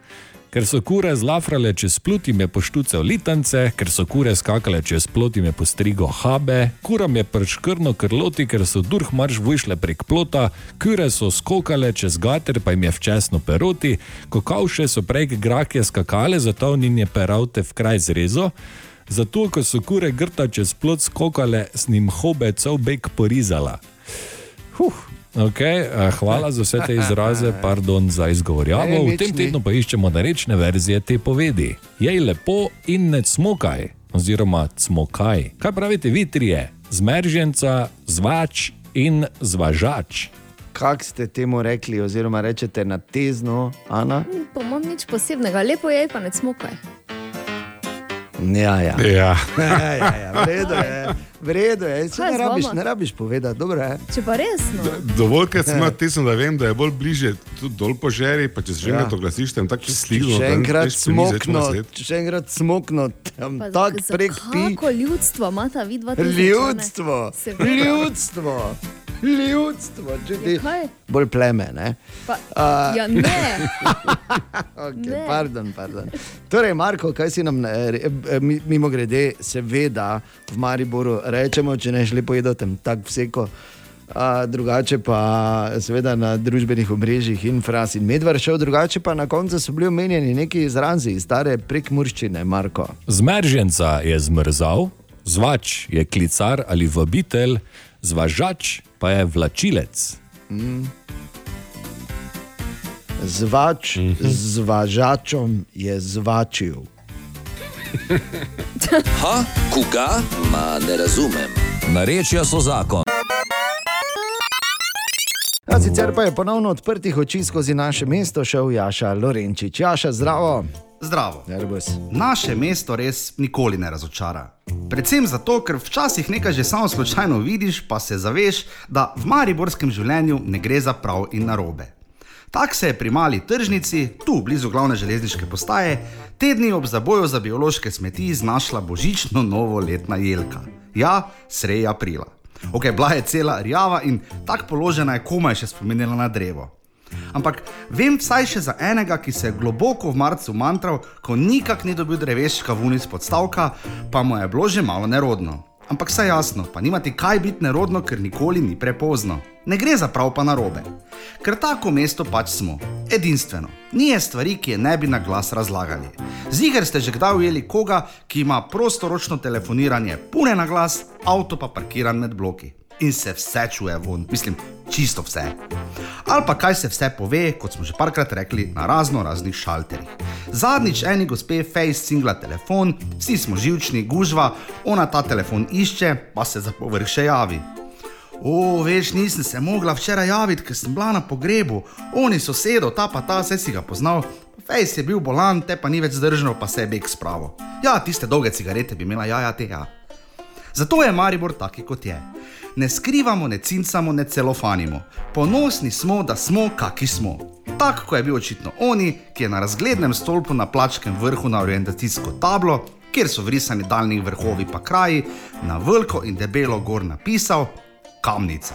ker 0.59 0.67
so 0.67 0.81
kure 0.83 1.13
zlafrale 1.15 1.71
čez 1.71 2.01
plot 2.03 2.29
in 2.29 2.41
je 2.43 2.49
poštucal 2.51 3.05
litance, 3.07 3.61
ker 3.79 3.91
so 3.95 4.03
kure 4.11 4.33
skakale 4.35 4.81
čez 4.83 5.05
plot 5.07 5.37
in 5.39 5.45
je 5.47 5.53
postrigo 5.55 6.09
habe, 6.11 6.71
kuram 6.83 7.17
je 7.17 7.23
prškrno 7.25 7.93
krloti, 7.95 8.47
ker 8.51 8.65
so 8.67 8.83
durh 8.83 9.13
marš 9.15 9.39
vyšle 9.39 9.77
prek 9.79 10.03
plota, 10.03 10.49
kure 10.83 11.07
so 11.15 11.29
skokale 11.31 11.93
čez 11.95 12.17
gater, 12.19 12.59
pa 12.59 12.75
jim 12.75 12.89
je 12.89 12.91
včasno 12.97 13.39
peroti, 13.39 13.93
kokavše 14.35 14.89
so 14.91 15.03
prek 15.07 15.37
grake 15.39 15.85
skakale, 15.85 16.41
zato 16.43 16.73
njim 16.77 16.99
je 16.99 17.07
peravte 17.07 17.63
v 17.63 17.73
kraj 17.73 18.03
zrezo. 18.09 18.51
Zato, 19.09 19.47
ko 19.55 19.63
so 19.63 19.79
kure 19.79 20.11
grta 20.11 20.49
čez 20.49 20.75
plot 20.75 21.07
skokale, 21.07 21.69
s 21.75 21.87
njim 21.89 22.11
hobe 22.11 22.51
cel 22.53 22.83
bek 22.83 23.15
porizala. 23.15 23.79
Huh. 24.75 25.18
Okay, 25.39 25.87
eh, 25.87 26.11
hvala 26.19 26.51
za 26.51 26.63
vse 26.63 26.79
te 26.87 26.95
izraze, 26.95 27.53
pardon 27.63 28.11
za 28.11 28.29
izgovorjavo. 28.29 29.05
V 29.07 29.17
tem 29.17 29.33
tednu 29.37 29.61
pa 29.63 29.71
iščemo 29.73 30.11
narečne 30.11 30.57
verzije 30.57 31.01
te 31.01 31.19
povedi. 31.19 31.77
Jej 31.99 32.19
lepo 32.21 32.67
in 32.87 33.11
ne 33.11 33.23
smokaj, 33.23 33.89
oziroma 34.13 34.69
smokaj. 34.77 35.51
Kaj 35.59 35.73
pravite 35.73 36.11
vi 36.11 36.27
trije? 36.27 36.73
Zmerženca, 36.91 37.89
zvač 38.07 38.71
in 38.95 39.27
zvažač. 39.41 40.27
Kak 40.73 41.05
ste 41.05 41.27
temu 41.27 41.63
rekli, 41.63 42.01
oziroma 42.01 42.41
rečete 42.41 42.85
na 42.85 42.99
tezno, 42.99 43.71
Ana? 43.89 44.25
Pa 44.55 44.61
imam 44.61 44.83
nič 44.83 45.07
posebnega, 45.07 45.63
lepo 45.63 45.91
je, 45.91 46.09
pa 46.09 46.21
ne 46.21 46.33
smokaj. 46.33 46.75
Ja, 48.43 48.81
ja. 48.83 48.95
Ja. 49.03 49.37
ja, 49.59 49.95
ja, 49.95 50.15
ja. 50.23 50.33
V 50.35 50.47
redu 50.47 50.75
je, 50.75 51.15
v 51.41 51.49
redu 51.51 51.85
je. 51.85 52.09
Saj 52.09 52.17
Kaj 52.19 52.31
Ne 52.31 52.39
rabiš, 52.39 52.67
ne 52.73 52.85
rabiš 52.85 53.13
povedati, 53.13 53.59
dobro 53.59 53.81
je. 53.81 53.99
Če 54.15 54.23
pa 54.23 54.37
resno. 54.37 54.83
Dovolj, 55.17 55.47
ker 55.49 55.63
sem 55.63 55.81
tesno, 55.93 56.23
da 56.23 56.35
vem, 56.35 56.57
da 56.57 56.67
je 56.67 56.75
bolj 56.75 56.91
bliže 56.93 57.31
tudi 57.61 57.75
dol 57.75 57.95
po 57.95 58.11
žeri, 58.11 58.49
pa 58.49 58.61
če 58.61 58.75
se 58.75 58.81
že 58.81 58.91
Ja. 58.91 58.95
enkrat 58.97 59.13
oglasiš, 59.13 59.53
tam 59.53 59.69
tako 59.69 59.91
sligo. 59.91 60.37
Še 60.37 60.51
enkrat 60.53 60.91
smokno, 60.91 61.63
še 61.95 62.15
enkrat 62.17 62.47
smokno, 62.49 63.09
tam 63.31 63.59
Pa 63.59 63.71
tak 63.71 64.01
za- 64.01 64.13
prek 64.13 64.33
pi. 64.53 64.75
Kako 64.75 64.91
ljudstvo 64.93 65.49
ima 65.49 65.69
ta 65.69 65.83
vidva? 65.85 66.15
Ljudstvo, 66.15 67.33
ljudstvo, 67.59 68.75
ljudstvo, 69.23 70.19
če 70.27 70.37
ti. 70.37 70.53
Ja, 70.53 70.61
kaj? 70.61 70.85
Bolj 71.09 71.27
pleme, 71.27 71.71
ne? 71.75 71.95
Pa, 72.27 72.37
A- 72.57 72.93
ja, 72.97 73.07
ne. 73.07 73.23
Okay, 74.79 75.07
Ne. 75.07 75.25
pardon, 75.27 75.73
pardon. 75.73 76.07
Torej, 76.49 76.75
Marko, 76.75 77.13
kaj 77.13 77.31
si 77.31 77.43
nam, 77.43 77.65
eh, 77.65 77.71
eh, 77.97 78.11
mi- 78.41 78.61
mimo 78.65 78.89
grede, 78.89 79.33
seveda 79.41 80.21
v 80.49 80.57
Mariboru 80.57 81.21
rečemo, 81.25 81.77
če 81.77 81.93
ne 81.93 82.07
šli 82.07 82.23
pojedoti 82.23 82.77
tako 82.79 83.03
vseko. 83.05 83.49
A, 84.09 84.47
drugače 84.47 84.99
pa 84.99 85.19
seveda 85.79 86.15
na 86.15 86.37
družbenih 86.37 86.91
omrežjih 86.91 87.45
in 87.45 87.61
fras 87.61 87.95
in 87.95 88.07
medvar 88.07 88.39
šel, 88.39 88.57
drugače 88.57 89.01
pa 89.01 89.13
na 89.15 89.27
koncu 89.27 89.61
so 89.61 89.73
bili 89.73 89.87
omenjeni 89.87 90.35
neki 90.35 90.63
izrazi 90.63 91.11
iz 91.11 91.23
stare 91.23 91.59
prekmurščine, 91.59 92.45
Marko. 92.45 92.87
Zmerženca 93.07 94.01
je 94.01 94.19
zmrzal, 94.19 94.89
zvač 95.25 95.89
je 95.91 96.05
klicar 96.07 96.63
ali 96.67 96.87
vabitelj, 96.87 97.59
zvažač 98.01 98.81
pa 98.99 99.11
je 99.11 99.25
vlačilec. 99.25 100.17
Mm. 100.51 100.85
Zvač 103.25 103.99
z 104.21 104.59
važačom 104.59 105.65
je 105.75 106.01
zvačil. 106.01 106.83
Ha, 109.21 109.45
koga, 109.71 110.23
ma 110.53 110.79
ne 110.87 110.97
razumem. 110.97 111.51
Narečja 111.93 112.45
so 112.45 112.61
zakon. 112.61 113.08
A 115.79 115.81
sicer 115.81 116.15
pa 116.15 116.23
je 116.23 116.35
ponovno 116.35 116.69
odprtih 116.69 117.19
oči 117.19 117.45
skozi 117.45 117.75
naše 117.75 118.07
mesto 118.07 118.45
šel 118.45 118.73
Jaša 118.73 119.13
Lorenčič. 119.15 119.81
Jaša, 119.81 120.13
zdravo. 120.13 120.65
Zdravo. 121.01 121.45
Nervus. 121.47 121.87
Naše 122.11 122.55
mesto 122.55 122.97
res 122.97 123.39
nikoli 123.39 123.79
ne 123.79 123.91
razočara. 123.91 124.43
Predvsem 124.91 125.27
zato, 125.27 125.61
ker 125.63 125.77
včasih 125.79 126.31
nekaj 126.31 126.53
že 126.53 126.65
samo 126.65 126.89
slučajno 126.89 127.39
vidiš, 127.39 127.87
pa 127.89 128.01
se 128.01 128.19
zaveš, 128.19 128.65
da 128.89 129.13
v 129.17 129.27
mariborskem 129.27 129.91
življenju 129.91 130.41
ne 130.45 130.59
gre 130.59 130.81
za 130.81 130.93
prav 130.93 131.29
in 131.33 131.47
narobe. 131.47 131.87
Tak 132.51 132.75
se 132.75 132.91
je 132.91 132.99
pri 132.99 133.11
mali 133.11 133.41
tržnici, 133.47 134.09
tu 134.27 134.43
blizu 134.43 134.71
glavne 134.71 134.97
železniške 134.97 135.47
postaje, 135.47 136.01
tedni 136.39 136.73
ob 136.73 136.87
zaboju 136.87 137.27
za 137.27 137.41
biološke 137.41 137.91
smeti 137.91 138.35
znašla 138.35 138.81
božično 138.81 139.43
novoletna 139.43 140.17
jelka. 140.17 140.61
Ja, 140.95 141.31
srej 141.49 141.87
aprila. 141.87 142.38
Ok, 142.73 142.91
bila 142.97 143.13
je 143.15 143.23
cela 143.23 143.61
rjava 143.63 144.03
in 144.03 144.21
tako 144.47 144.65
položena 144.69 145.15
je 145.15 145.25
komaj 145.25 145.63
še 145.63 145.71
spominjala 145.75 146.17
na 146.17 146.29
drevo. 146.29 146.69
Ampak 147.33 147.63
vem 147.91 148.19
vsaj 148.21 148.47
še 148.47 148.61
za 148.69 148.75
enega, 148.81 149.17
ki 149.17 149.33
se 149.33 149.49
je 149.49 149.57
globoko 149.57 150.11
v 150.13 150.21
marcu 150.21 150.53
mantral, 150.53 151.01
ko 151.25 151.37
nikak 151.37 151.85
ni 151.85 151.95
dobil 151.95 152.21
dreveščka 152.21 152.77
vun 152.77 152.97
iz 152.97 153.07
podstavka, 153.09 153.73
pa 154.13 154.23
mu 154.23 154.37
je 154.37 154.49
bilo 154.49 154.69
že 154.69 154.83
malo 154.83 155.07
nerodno. 155.07 155.68
Ampak 155.89 156.11
vse 156.11 156.27
jasno, 156.27 156.65
pa 156.73 156.81
nimati 156.81 157.17
kaj 157.17 157.39
biti 157.41 157.65
nerodno, 157.65 158.03
ker 158.03 158.21
nikoli 158.21 158.61
ni 158.61 158.77
prepozno. 158.79 159.41
Ne 159.67 159.77
gre 159.77 159.97
za 159.97 160.09
prav 160.09 160.35
pa 160.35 160.45
narobe. 160.45 160.83
Ker 161.45 161.57
tako 161.57 161.91
mesto 161.91 162.25
pač 162.25 162.49
smo, 162.49 162.79
edinstveno. 163.13 163.69
Ni 163.93 164.09
je 164.09 164.21
stvari, 164.21 164.57
ki 164.57 164.71
je 164.71 164.79
ne 164.79 164.97
bi 164.99 165.07
na 165.07 165.19
glas 165.19 165.53
razlagali. 165.53 166.09
Ziger 166.51 166.87
ste 166.87 167.01
že 167.01 167.13
kdaj 167.13 167.37
ujeli 167.37 167.69
koga, 167.69 168.07
ki 168.27 168.41
ima 168.41 168.63
prostoročno 168.73 169.37
telefoniranje, 169.37 170.17
pune 170.33 170.55
na 170.55 170.67
glas, 170.67 171.05
avto 171.25 171.57
pa 171.57 171.69
parkiran 171.69 172.19
med 172.19 172.35
bloki. 172.35 172.78
In 173.01 173.13
se 173.13 173.33
vse 173.33 173.69
čuje 173.71 173.99
von, 173.99 174.27
mislim, 174.31 174.57
čisto 174.91 175.23
vse. 175.23 175.43
Ali 176.27 176.43
pa 176.47 176.55
kaj 176.59 176.75
se 176.75 176.89
vse 176.89 177.11
pove, 177.19 177.53
kot 177.53 177.73
smo 177.73 177.85
že 177.85 177.93
parkrat 177.99 178.33
rekli, 178.33 178.67
na 178.75 178.87
razno 178.87 179.23
raznih 179.23 179.55
šalterjih. 179.55 180.09
Zadnjič 180.53 181.03
eni 181.03 181.27
gospe 181.27 181.63
Face 181.63 181.95
singla 181.95 182.35
telefon, 182.35 182.95
vsi 183.19 183.39
smo 183.39 183.57
živčni, 183.57 184.03
gužva, 184.03 184.55
ona 184.85 185.07
ta 185.07 185.23
telefon 185.23 185.67
išče, 185.71 186.15
pa 186.35 186.45
se 186.45 186.61
za 186.61 186.73
povrh 186.79 187.07
še 187.07 187.25
javi. 187.25 187.61
O, 188.43 188.83
veš, 188.83 189.13
nisem 189.13 189.45
se 189.45 189.61
mogla 189.61 189.95
včeraj 189.95 190.29
javiti, 190.29 190.63
ker 190.63 190.77
sem 190.77 190.95
bila 190.95 191.13
na 191.13 191.21
pogrebu, 191.21 191.83
oni 192.15 192.39
sosedo, 192.41 192.91
ta 192.91 193.09
pa 193.09 193.23
ta, 193.23 193.41
vse 193.43 193.59
si 193.59 193.73
ga 193.73 193.83
poznal. 193.83 194.23
Face 194.67 195.01
je 195.01 195.07
bil 195.07 195.21
bolan, 195.21 195.63
te 195.63 195.77
pa 195.77 195.89
ni 195.89 196.01
več 196.01 196.19
zdržal, 196.19 196.59
pa 196.59 196.67
se 196.67 196.83
je 196.83 196.91
beg 196.91 197.09
spravo. 197.09 197.55
Ja, 197.85 197.99
tiste 198.05 198.27
dolge 198.27 198.51
cigarete 198.51 198.95
bi 198.95 199.07
imela, 199.07 199.27
ja, 199.27 199.41
ja, 199.47 199.53
te 199.53 199.71
ja. 199.71 199.87
Zato 200.75 201.03
je 201.03 201.13
Maribor 201.13 201.53
taki, 201.59 201.83
kot 201.83 202.07
je. 202.07 202.19
Ne 202.79 202.89
skrivamo, 202.89 203.49
ne 203.49 203.59
cincamo, 203.59 204.13
ne 204.13 204.25
celofanimo. 204.25 205.03
Ponosni 205.35 205.91
smo, 205.91 206.23
da 206.23 206.37
smo, 206.37 206.71
kaki 206.77 207.07
smo. 207.07 207.39
Tako 207.79 208.03
kot 208.07 208.17
je 208.17 208.23
bil 208.23 208.35
očitno 208.35 208.71
oni, 208.81 209.19
ki 209.35 209.43
je 209.43 209.49
na 209.49 209.61
razglednem 209.61 210.15
stolpu 210.15 210.55
na 210.55 210.67
plačkem 210.67 211.17
vrhu 211.21 211.49
na 211.49 211.61
orientacijsko 211.61 212.31
tablo, 212.41 212.85
kjer 213.13 213.29
so 213.29 213.43
vrisani 213.43 213.85
daljni 213.91 214.21
vrhovi 214.21 214.67
pa 214.73 214.85
kraji, 214.85 215.25
na 215.63 215.79
veliko 215.79 216.23
in 216.25 216.37
debelo 216.37 216.81
gor 216.81 217.05
napisal: 217.05 217.67
Kamnica. 218.21 218.75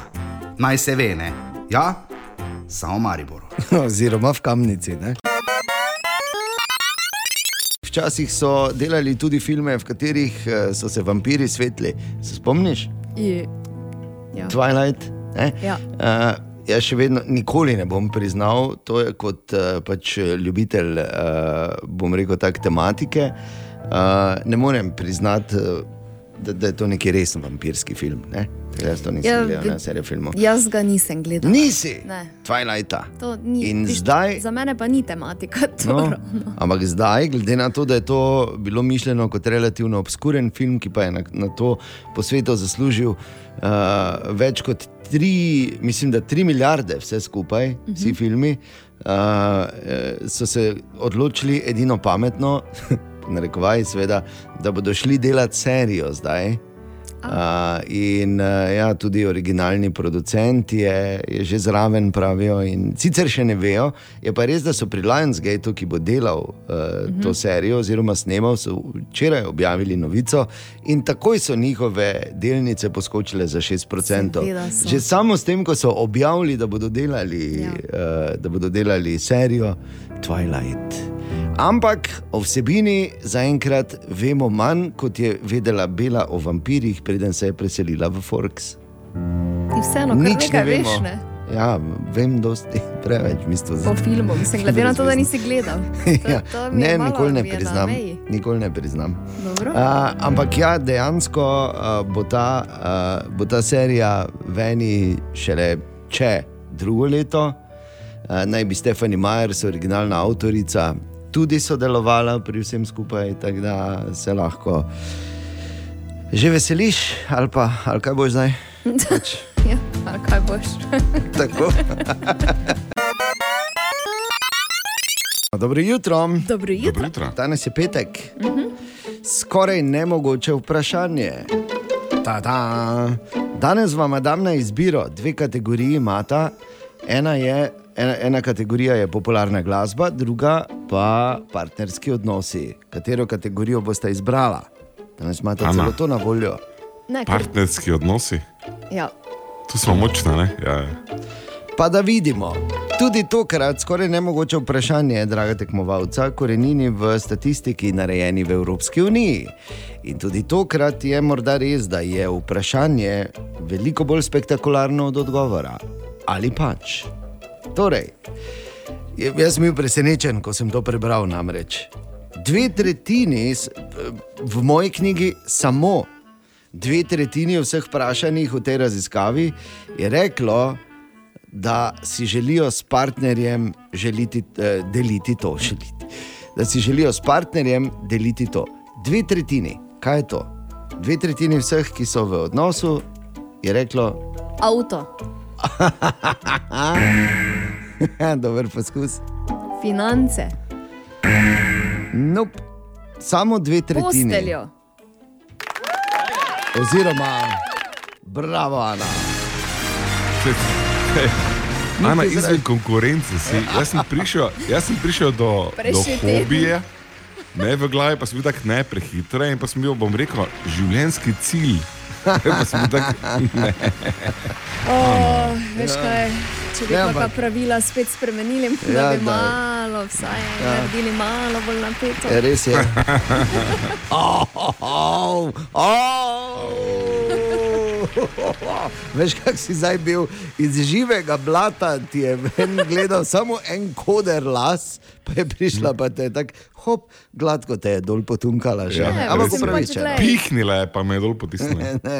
Naj 0.58 0.78
se 0.78 0.96
ve, 0.96 1.16
ne? 1.16 1.32
Ja, 1.70 2.06
samo 2.68 3.00
Mariboru. 3.00 3.48
Oziroma 3.86 4.32
v 4.32 4.42
kamnici. 4.42 4.96
Ne? 5.02 5.16
Včasih 7.86 8.34
so 8.34 8.72
delali 8.74 9.16
tudi 9.16 9.40
filme, 9.40 9.78
v 9.78 9.84
katerih 9.84 10.48
eh, 10.48 10.74
so 10.74 10.90
se 10.90 11.02
vampiri 11.02 11.48
svetli. 11.48 11.96
Se 12.22 12.36
spomniš? 12.36 12.90
Je. 13.16 13.63
Ja. 14.36 14.48
Twilight. 14.52 15.10
Ne? 15.36 15.52
Ja. 15.64 15.78
Uh, 15.98 16.32
jaz 16.70 16.86
še 16.88 16.98
vedno 17.00 17.24
nikoli 17.28 17.76
ne 17.78 17.86
bom 17.90 18.10
priznal, 18.14 18.76
to 18.88 19.02
je 19.04 19.14
kot 19.20 19.54
uh, 19.58 19.80
pač 19.86 20.18
ljubitelj, 20.18 21.02
uh, 21.04 21.76
bom 21.88 22.16
rekel, 22.18 22.40
tak 22.42 22.62
tematike. 22.64 23.32
Uh, 23.84 24.40
ne 24.48 24.58
morem 24.58 24.94
priznati, 24.96 25.60
da, 26.44 26.54
da 26.54 26.68
je 26.68 26.74
to 26.74 26.88
neki 26.88 27.12
resen 27.12 27.42
vampirski 27.42 27.96
film. 27.96 28.22
Ne? 28.32 28.48
Jaz 28.80 29.02
to 29.02 29.12
nisem 29.12 29.32
Ja, 29.32 29.46
gledal, 29.46 29.66
ne 29.68 29.80
serijo 29.80 30.04
filmov. 30.04 30.34
Jaz 30.38 30.68
ga 30.68 30.84
nisem 30.84 31.24
gledal. 31.24 31.52
Nisi? 31.52 31.96
Ne. 32.06 32.30
Twilighta. 32.44 33.04
To 33.20 33.36
Ni, 33.38 33.64
In 33.64 33.86
viš, 33.86 34.00
zdaj- 34.00 34.40
Za 34.40 34.52
mene 34.52 34.76
pa 34.76 34.88
ni 34.88 35.04
tematika. 35.04 35.60
To, 35.78 35.90
No, 35.90 36.08
no. 36.10 36.18
ampak 36.58 36.84
zdaj, 36.86 37.28
glede 37.30 37.56
na 37.56 37.70
to, 37.70 37.86
da 37.86 37.94
je 37.94 38.02
to 38.04 38.20
bilo 38.60 38.82
mišljeno 38.84 39.30
kot 39.30 39.48
relativno 39.48 40.00
obskuren 40.00 40.52
film, 40.52 40.80
ki 40.80 40.90
pa 40.90 41.04
je 41.04 41.12
na, 41.12 41.22
na 41.34 41.48
to 41.50 41.78
po 42.16 42.24
svetu 42.24 42.56
zaslužil 42.56 43.10
uh, 43.10 43.18
več 44.32 44.62
kot 44.62 44.84
tri, 45.06 45.34
mislim, 45.82 46.12
da 46.12 46.22
tri 46.22 46.44
milijarde, 46.44 46.98
vse 46.98 47.20
skupaj, 47.22 47.70
uh 47.70 47.76
-huh. 47.78 47.96
vsi 47.96 48.08
Mhm. 48.08 48.16
filmi, 48.16 48.58
uh, 49.00 49.12
eh, 49.84 50.18
so 50.28 50.46
se 50.46 50.64
odločili 51.00 51.62
edino 51.66 51.98
pametno, 51.98 52.62
narekovaj, 53.30 53.84
seveda, 53.86 54.24
da 54.64 54.72
bodo 54.72 54.94
šli 54.94 55.18
delati 55.18 55.58
serijo 55.58 56.14
zdaj. 56.14 56.73
Uh, 57.24 57.80
in 57.88 58.40
uh, 58.40 58.76
ja, 58.76 58.94
tudi 58.94 59.26
originalni 59.26 59.94
producent 59.94 60.74
je, 60.74 61.22
je 61.28 61.44
že 61.44 61.60
zraven, 61.60 62.12
pravijo. 62.12 62.62
In 62.68 62.92
sicer 63.00 63.30
še 63.32 63.46
ne 63.48 63.56
vejo, 63.56 63.92
je 64.22 64.34
pa 64.36 64.46
res, 64.50 64.66
da 64.66 64.74
so 64.76 64.90
pri 64.92 65.06
Lionsgateu, 65.08 65.74
ki 65.74 65.88
bo 65.88 66.00
delal 66.00 66.44
uh, 66.44 66.54
uh 66.54 66.76
-huh. 66.76 67.24
to 67.24 67.34
serijo, 67.34 67.80
oziroma 67.80 68.16
snemal, 68.16 68.58
so 68.58 68.82
včeraj 68.94 69.46
objavili 69.46 69.98
novico 69.98 70.48
in 70.86 71.04
takoj 71.04 71.40
so 71.40 71.56
njihove 71.56 72.32
delnice 72.34 72.90
poskočile 72.90 73.48
za 73.48 73.62
6%. 73.62 74.34
Seveda 74.34 74.72
so. 74.72 74.90
Že 74.90 75.00
samo 75.00 75.38
s 75.38 75.44
tem, 75.44 75.64
ko 75.64 75.76
so 75.76 75.94
objavili, 75.96 76.58
da 76.58 76.68
bodo 76.68 76.90
delali, 76.90 77.62
ja. 77.62 77.72
uh, 77.72 78.42
da 78.42 78.50
bodo 78.50 78.70
delali 78.70 79.20
serijo 79.20 79.76
Twilight. 80.22 81.14
Ampak 81.58 82.10
o 82.32 82.40
vsebini 82.42 83.12
zaenkrat 83.22 83.94
vemo 84.10 84.48
manj, 84.50 84.88
kot 84.98 85.20
je 85.20 85.36
vedela 85.46 85.86
Bela 85.88 86.26
o 86.30 86.40
vampirjih, 86.42 87.02
preden 87.14 87.34
se 87.34 87.46
je 87.46 87.54
preselila 87.54 88.08
v 88.08 88.22
Forks. 88.22 88.72
Ti 89.70 89.82
vseeno, 89.82 90.16
kar 90.18 90.24
nekaj 90.24 90.64
veš, 90.66 90.94
ne? 91.04 91.20
Ja, 91.54 91.78
vem, 92.16 92.40
dosti 92.42 92.82
preveč, 93.04 93.44
mislim. 93.48 93.84
Po 93.86 93.94
filmu, 93.96 94.34
mislim, 94.36 94.64
glede 94.64 94.84
na 94.84 94.94
to, 94.94 95.06
da 95.06 95.16
nisi 95.16 95.38
gledal. 95.38 95.78
To, 96.24 96.32
ja, 96.32 96.40
to 96.52 96.70
ne, 96.72 96.98
nikoli 96.98 97.34
ne 97.34 97.44
priznam. 97.44 97.90
Nikoli 98.30 98.60
ne 98.60 98.74
priznam. 98.74 99.14
Dobro. 99.46 99.72
Uh, 99.72 99.78
ampak 100.20 100.58
ja, 100.58 100.78
dejansko 100.78 101.46
uh, 101.70 102.14
bo, 102.14 102.24
ta, 102.24 102.66
uh, 102.66 103.36
bo 103.38 103.46
ta 103.46 103.62
serija 103.62 104.26
veni 104.48 105.18
šele 105.34 105.76
če 106.10 106.32
drugo 106.72 107.12
leto. 107.14 107.52
Uh, 108.30 108.42
naj 108.46 108.66
bi 108.66 108.76
Stefani 108.76 109.18
Majers, 109.18 109.64
originalna 109.64 110.24
avtorica, 110.26 110.96
tudi 111.32 111.60
sodelovala 111.60 112.40
pri 112.40 112.66
vsem 112.66 112.86
skupaj, 112.86 113.36
tako 113.42 113.62
da 113.62 113.78
se 114.14 114.34
lahko 114.34 114.82
že 116.34 116.50
veseliš, 116.50 116.98
ali 117.30 117.48
pa 117.48 117.70
ali 117.86 118.02
kaj 118.02 118.14
boš 118.14 118.32
zdaj. 118.32 118.52
Pač, 119.10 119.38
ja, 119.70 119.78
ali 120.10 120.20
kaj 120.26 120.40
boš? 120.50 120.66
tako. 121.40 121.70
Dobro 125.64 125.82
jutro. 125.82 126.28
Dobro 126.48 126.74
jutro. 126.74 126.92
Dobro 126.92 127.06
jutro. 127.06 127.32
Danes 127.38 127.66
je 127.66 127.72
petek. 127.72 128.20
Mhm. 128.42 128.62
Skoraj 129.24 129.82
nemogoče 129.82 130.54
vprašanje. 130.54 131.32
Ta-da. 132.26 133.10
Danes 133.62 133.94
vam 133.94 134.24
dam 134.24 134.44
na 134.44 134.54
izbiro 134.54 135.08
dve 135.10 135.34
kategoriji 135.34 135.96
imata. 135.96 136.50
Ena, 137.08 137.34
je, 137.36 137.74
ena, 137.96 138.16
ena 138.22 138.42
kategorija 138.42 138.96
je 138.96 139.08
popularna 139.08 139.62
glasba, 139.62 140.10
druga 140.10 140.66
pa 140.90 141.40
partnerski 141.54 142.12
odnosi. 142.12 142.74
Katero 142.90 143.26
kategorijo 143.26 143.82
boste 143.82 144.12
izbrala? 144.12 144.73
Danes 145.20 145.40
imate 145.40 145.66
Ana. 145.66 145.74
celo 145.76 145.92
to 145.92 146.08
na 146.08 146.16
voljo. 146.18 146.58
Ne, 147.08 147.20
ker, 147.20 147.26
Partnerski 147.28 147.92
odnosi, 147.92 148.40
ja. 148.92 149.10
tu 149.72 149.78
smo 149.78 149.96
močni, 149.96 150.32
ne? 150.34 150.56
Ja, 150.60 150.72
ja. 150.74 151.18
Pa 151.78 151.90
da 151.90 152.02
vidimo. 152.02 152.54
Tudi 153.00 153.24
tokrat 153.24 153.82
skoraj 153.82 154.08
nemogoče 154.10 154.58
vprašanje, 154.58 155.26
draga 155.26 155.56
tekmovalca, 155.56 156.30
korenini 156.32 156.90
v 156.90 157.20
statistiki 157.20 157.92
narejeni 157.92 158.44
v 158.44 158.52
Evropski 158.52 159.02
uniji. 159.02 159.48
In 160.04 160.20
tudi 160.20 160.44
tokrat 160.44 161.04
je 161.04 161.22
morda 161.22 161.58
res, 161.58 161.88
da 161.88 162.00
je 162.00 162.28
vprašanje 162.30 163.26
veliko 163.62 164.04
bolj 164.04 164.22
spektakularno 164.22 165.08
od 165.08 165.18
odgovora. 165.18 165.78
Ali 166.26 166.52
pač? 166.52 167.04
Torej, 167.76 168.08
je- 169.18 169.34
jaz 169.38 169.54
sem 169.54 169.64
bil 169.64 169.74
presenečen, 169.74 170.42
ko 170.42 170.54
sem 170.54 170.70
to 170.70 170.82
prebral. 170.82 171.26
Namreč 171.26 171.88
dve 172.46 172.70
tretjini, 172.70 173.56
v 174.42 174.64
moji 174.64 174.90
knjigi 174.90 175.34
samo 175.48 176.04
dve 176.74 177.04
tretjini 177.04 177.60
vseh 177.62 177.86
vprašanih 177.86 178.54
v 178.54 178.62
tej 178.62 178.78
raziskavi 178.78 179.52
je 180.00 180.10
reklo, 180.10 180.78
da 181.54 181.94
si 182.04 182.26
želijo 182.26 182.72
s 182.72 182.84
partnerjem 182.84 183.74
želiti, 183.94 184.44
eh, 184.58 184.82
deliti 184.94 185.36
to. 185.36 185.58
Želiti. 185.60 186.06
Da 186.58 186.66
si 186.66 186.80
želijo 186.80 187.14
s 187.14 187.22
partnerjem 187.22 187.90
deliti 188.10 188.46
to. 188.46 188.66
Dve 189.06 189.22
tretjini, 189.28 189.78
kaj 190.00 190.18
je 190.18 190.28
to? 190.28 190.48
Dve 191.00 191.18
tretjini 191.18 191.58
vseh, 191.58 191.90
ki 191.94 192.06
so 192.06 192.26
v 192.26 192.44
odnosu, 192.44 193.02
je 193.64 193.74
reklo, 193.74 194.34
Avto, 194.60 195.18
dober 198.42 198.70
poskus. 198.70 199.20
finance, 199.82 200.50
Nope. 202.14 202.60
Samo 203.20 203.60
dve 203.60 203.82
tretjini. 203.82 204.32
posteljo. 204.32 204.70
Oziroma, 206.82 207.42
bravo, 208.22 208.78
Ana. 208.82 209.06
Ana, 212.12 212.24
izven 212.26 212.62
konkurence 212.62 213.40
si. 213.40 213.56
Jaz 213.78 213.88
sem 213.90 214.02
prišel, 214.10 214.50
jaz 214.70 214.84
sem 214.84 214.96
prišel 215.04 215.32
do, 215.32 215.38
do 215.38 215.72
Prejšnji 215.78 216.18
teden. 216.18 216.44
hobije, 216.44 216.82
ne 217.56 217.76
v 217.76 217.88
glavi, 217.88 218.18
pa 218.20 218.26
sem 218.26 218.42
bil 218.42 218.52
tako 218.52 218.68
ne 218.68 218.84
prehitro 218.84 219.46
in 219.46 219.60
pa 219.62 219.68
sem 219.70 219.82
bil, 219.82 219.94
bom 219.96 220.16
rekel, 220.16 220.46
življenjski 220.66 221.34
cilj. 221.42 221.78
Pa 222.44 222.66
sem 222.66 222.90
tak, 222.90 223.16
ne. 223.54 223.74
Oh, 224.86 225.56
veš 225.76 225.92
Ja. 225.92 226.02
kaj, 226.02 226.32
če 226.74 226.86
bi 226.86 226.94
Ja, 226.94 227.14
pa 227.14 227.28
pravila 227.30 227.82
spet 227.82 228.10
spremenili, 228.10 228.78
da 228.82 228.92
Ja, 228.92 229.12
bi 229.12 229.18
da. 229.18 229.24
malo, 229.26 230.06
vsaj 230.06 230.40
Ja. 230.40 230.66
naredili 230.66 231.12
malo 231.12 231.62
bolj 231.66 231.80
napeto. 231.82 232.28
Je 232.28 232.42
res 232.42 232.68
je. 232.68 232.86
Oh, 234.10 234.44
oh, 234.54 235.52
oh. 235.74 237.73
Veš, 239.18 239.34
kak 239.36 239.58
si 239.58 239.74
zdaj 239.74 239.98
bil 239.98 240.26
iz 240.58 240.78
živega 240.82 241.38
blata, 241.38 242.00
ti 242.02 242.20
je 242.20 242.36
ven 242.36 242.80
gledal 242.88 243.26
samo 243.26 243.58
en 243.66 243.94
koder 243.94 244.44
las, 244.44 245.00
pa 245.24 245.34
je 245.34 245.46
prišla 245.46 245.94
pa 245.94 246.10
te 246.10 246.30
tako, 246.30 246.54
hop, 246.76 247.02
gladko 247.34 247.78
te 247.78 247.90
je 247.90 248.02
dol 248.02 248.22
potunkala. 248.22 248.90
Že. 248.90 249.02
Ja, 249.02 249.30
Ampak 249.30 249.48
res 249.48 249.54
je. 249.54 249.60
upravičeno. 249.60 250.10
Pihnila 250.18 250.76
je, 250.76 250.86
pa 250.88 251.04
me 251.04 251.16
je 251.16 251.22
dol 251.22 251.34
potisnila. 251.34 251.98
Ne, 252.04 252.18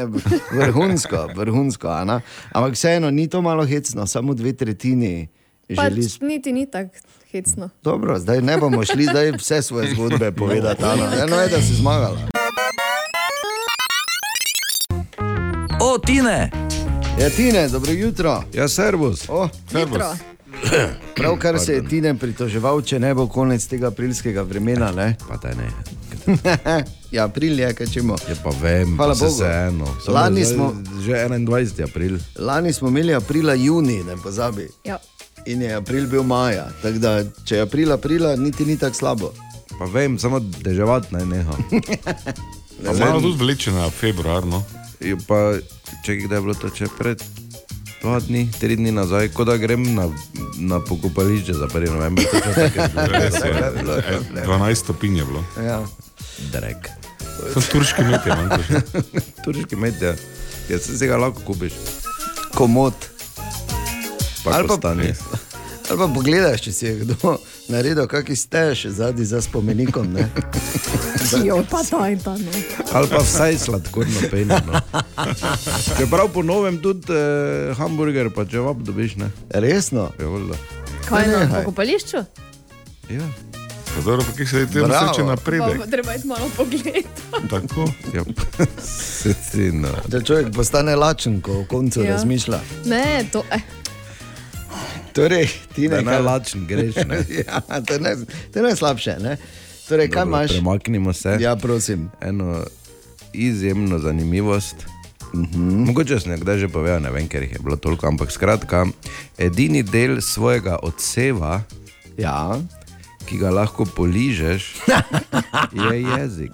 vrhunsko, 0.52 1.28
vrhunsko, 1.36 1.88
Ana. 1.88 2.22
Ampak 2.52 2.74
vseeno 2.74 3.10
ni 3.10 3.28
to 3.28 3.42
malo 3.42 3.66
hecno, 3.66 4.08
samo 4.08 4.34
dve 4.34 4.54
tretjini 4.54 5.28
Pač 5.70 5.94
želi. 5.94 6.08
niti 6.22 6.52
ni 6.52 6.66
tako 6.66 6.96
hecno. 7.32 7.70
Dobro, 7.84 8.20
zdaj 8.20 8.42
ne 8.42 8.58
bomo 8.58 8.86
šli 8.86 9.04
zdaj 9.04 9.32
vse 9.32 9.62
svoje 9.62 9.92
zgodbe 9.92 10.32
povedati. 10.32 10.84
Eno 11.24 11.36
je, 11.36 11.48
da 11.50 11.62
si 11.62 11.74
zmagala. 11.76 12.18
Tine! 16.06 16.52
Ja, 17.20 17.30
Tine, 17.30 17.68
dobro 17.70 17.92
jutro. 17.92 18.44
Ja, 18.54 18.68
servus. 18.68 19.30
O, 19.30 19.50
Jutro. 19.72 20.16
Pravkar 21.16 21.60
se 21.60 21.74
je 21.74 21.88
Tine 21.88 22.16
pritoževal, 22.16 22.82
če 22.82 23.00
ne 23.00 23.14
bo 23.14 23.28
konec 23.28 23.66
tega 23.66 23.88
aprilskega 23.88 24.42
vremena. 24.42 24.92
Ne? 24.92 25.16
Pa 25.30 25.38
da 25.38 25.50
ne. 25.52 25.70
ja, 27.12 27.26
april 27.26 27.60
je, 27.60 27.74
kaj 27.74 27.88
čemo. 27.88 28.16
Je 28.30 28.36
pa 28.36 28.52
vem, 28.62 28.96
Hvala 28.96 29.12
pa 29.12 29.16
se 29.16 29.26
Bogu. 29.26 29.36
vseeno. 29.36 29.88
Lani 30.08 30.46
smo- 30.46 30.74
Že 31.02 31.14
21. 31.30 31.84
april. 31.84 32.18
Lani 32.38 32.74
smo 32.74 32.88
imeli 32.88 33.14
aprila, 33.14 33.54
juni, 33.54 34.04
ne 34.04 34.16
pozabi. 34.18 34.68
Ja. 34.84 35.00
In 35.46 35.62
je 35.62 35.74
april 35.74 36.08
bil 36.08 36.24
maja. 36.24 36.70
Tako 36.82 36.98
da, 36.98 37.14
če 37.44 37.56
je 37.56 37.62
april, 37.62 37.92
aprila, 37.92 38.36
niti 38.36 38.66
ni 38.66 38.78
tako 38.78 38.96
slabo. 38.96 39.34
Pa 39.80 39.86
vem, 39.86 40.20
samo 40.20 40.40
deževati 40.40 41.08
naj 41.12 41.26
neha. 41.28 41.54
Pa 42.86 42.94
malo 42.96 43.22
tudi 43.22 43.38
vlečena 43.40 43.90
februar, 43.92 44.46
no. 44.46 44.64
Je 45.00 45.18
Pa, 45.28 45.54
če 46.04 46.18
kdaj 46.20 46.38
je 46.38 46.42
bilo 46.42 46.54
to, 46.60 46.70
če 46.70 46.90
pred 46.98 47.22
dva 48.02 48.18
dni, 48.20 48.44
tri 48.60 48.76
dni 48.76 48.92
nazaj, 48.92 49.30
kot 49.36 49.48
da 49.48 49.56
grem 49.58 49.86
na, 49.96 50.10
na 50.60 50.82
pokopališče 50.84 51.56
za 51.56 51.70
1. 51.72 51.94
november. 51.96 52.26
Res 53.14 53.38
je. 53.40 53.54
E, 54.36 54.44
12 54.44 54.84
stopinj 54.84 55.22
je 55.22 55.28
bilo. 55.30 55.44
Ja. 55.64 55.80
Drek. 56.52 56.90
To 57.38 57.48
je 57.48 57.66
turški 57.72 58.04
med, 58.04 58.28
je 58.28 58.36
manjko. 58.36 58.82
Turški 59.46 59.80
med, 59.80 60.04
ja. 60.04 60.16
Jaz 60.70 60.92
se 60.92 61.08
ga 61.08 61.18
lahko 61.18 61.46
kupiš. 61.48 61.80
Komod. 62.56 62.94
Pa 64.44 64.60
Ali 64.60 64.68
pa-. 64.68 64.92
Ali 65.90 65.98
pa 65.98 66.08
pogledaš, 66.12 66.68
če 66.68 66.76
si 66.76 66.86
je 66.86 66.98
kdo 67.06 67.38
naredil, 67.68 68.06
kakšni 68.06 68.36
ste 68.36 68.76
še 68.76 68.90
zadnji 68.92 69.26
za 69.26 69.42
spomenikom. 69.42 70.08
ne. 70.10 70.30
Jo, 71.40 71.64
pa 71.64 71.82
to 71.82 72.06
in 72.06 72.20
to. 72.20 72.34
No. 72.34 72.52
Ali 72.92 73.08
pa 73.08 73.18
vsaj 73.18 73.58
sladkorno 73.60 74.20
pejno. 74.28 74.60
No. 74.62 74.82
Čeprav 75.98 76.30
po 76.30 76.42
novem 76.42 76.78
tudi 76.78 77.10
eh, 77.10 77.74
hamburger, 77.74 78.30
pa 78.30 78.46
če 78.46 78.60
vab 78.60 78.78
dobiš, 78.80 79.16
ne. 79.16 79.32
Resno? 79.50 80.12
Je 80.16 80.26
voljno. 80.26 80.56
Kaj 81.04 81.28
na 81.28 81.40
Nehaj. 81.40 81.62
pokopališču? 81.62 82.18
Ja. 83.10 83.26
Pa 83.88 84.02
dobro, 84.02 84.24
pa 84.24 84.32
kaj 84.34 84.46
se 84.46 84.58
je 84.58 84.68
tem 84.68 84.84
vse 84.84 85.06
Pa 85.14 85.24
napredek. 85.24 85.78
bo 85.78 85.86
treba 85.86 86.16
iti 86.16 86.28
malo 86.28 86.50
pogled. 86.56 87.06
Tako. 87.50 87.86
Ja. 88.12 88.24
Se 88.84 89.34
strinja. 89.36 89.90
Da 90.08 90.20
človek 90.20 90.50
postane 90.52 90.96
lačen, 90.96 91.42
ko 91.42 91.54
v 91.54 91.68
koncu 91.68 92.02
Ja. 92.02 92.06
ja. 92.06 92.14
razmišlja. 92.14 92.60
Ne, 92.86 93.26
to 93.32 93.44
eh. 93.52 93.62
Torej, 95.14 95.48
ti 95.76 95.88
ne 95.88 95.96
je 95.96 96.02
najlačen, 96.04 96.66
greš. 96.68 96.96
Ne? 96.96 97.22
ja, 97.48 97.62
to 97.82 98.00
naj- 98.02 98.26
to 98.54 98.60
je 98.60 98.64
najslabše. 98.64 99.18
Ne? 99.22 99.38
Torej, 99.88 100.10
kaj 100.10 100.26
Dobro, 100.26 100.38
imaš? 100.38 100.52
Premaknimo 100.52 101.14
se. 101.14 101.38
Ja, 101.40 101.56
prosim. 101.56 102.10
Eno 102.22 102.64
izjemno 103.34 104.00
zanimivost. 104.00 104.76
Mm 105.34 105.44
-hmm. 105.46 105.86
Mogoče 105.86 106.20
sem 106.20 106.32
nekdaj 106.32 106.58
že 106.58 106.68
povedal, 106.68 107.02
ne 107.02 107.12
vem, 107.12 107.28
ker 107.28 107.44
jih 107.44 107.52
je 107.52 107.60
bilo 107.64 107.76
toliko, 107.76 108.08
ampak 108.08 108.32
skratka, 108.32 108.86
edini 109.38 109.84
del 109.84 110.22
svojega 110.22 110.78
odseva, 110.82 111.62
ja. 112.18 112.62
ki 113.26 113.38
ga 113.38 113.50
lahko 113.50 113.86
poližeš, 113.86 114.76
je 115.92 116.02
jezik. 116.02 116.52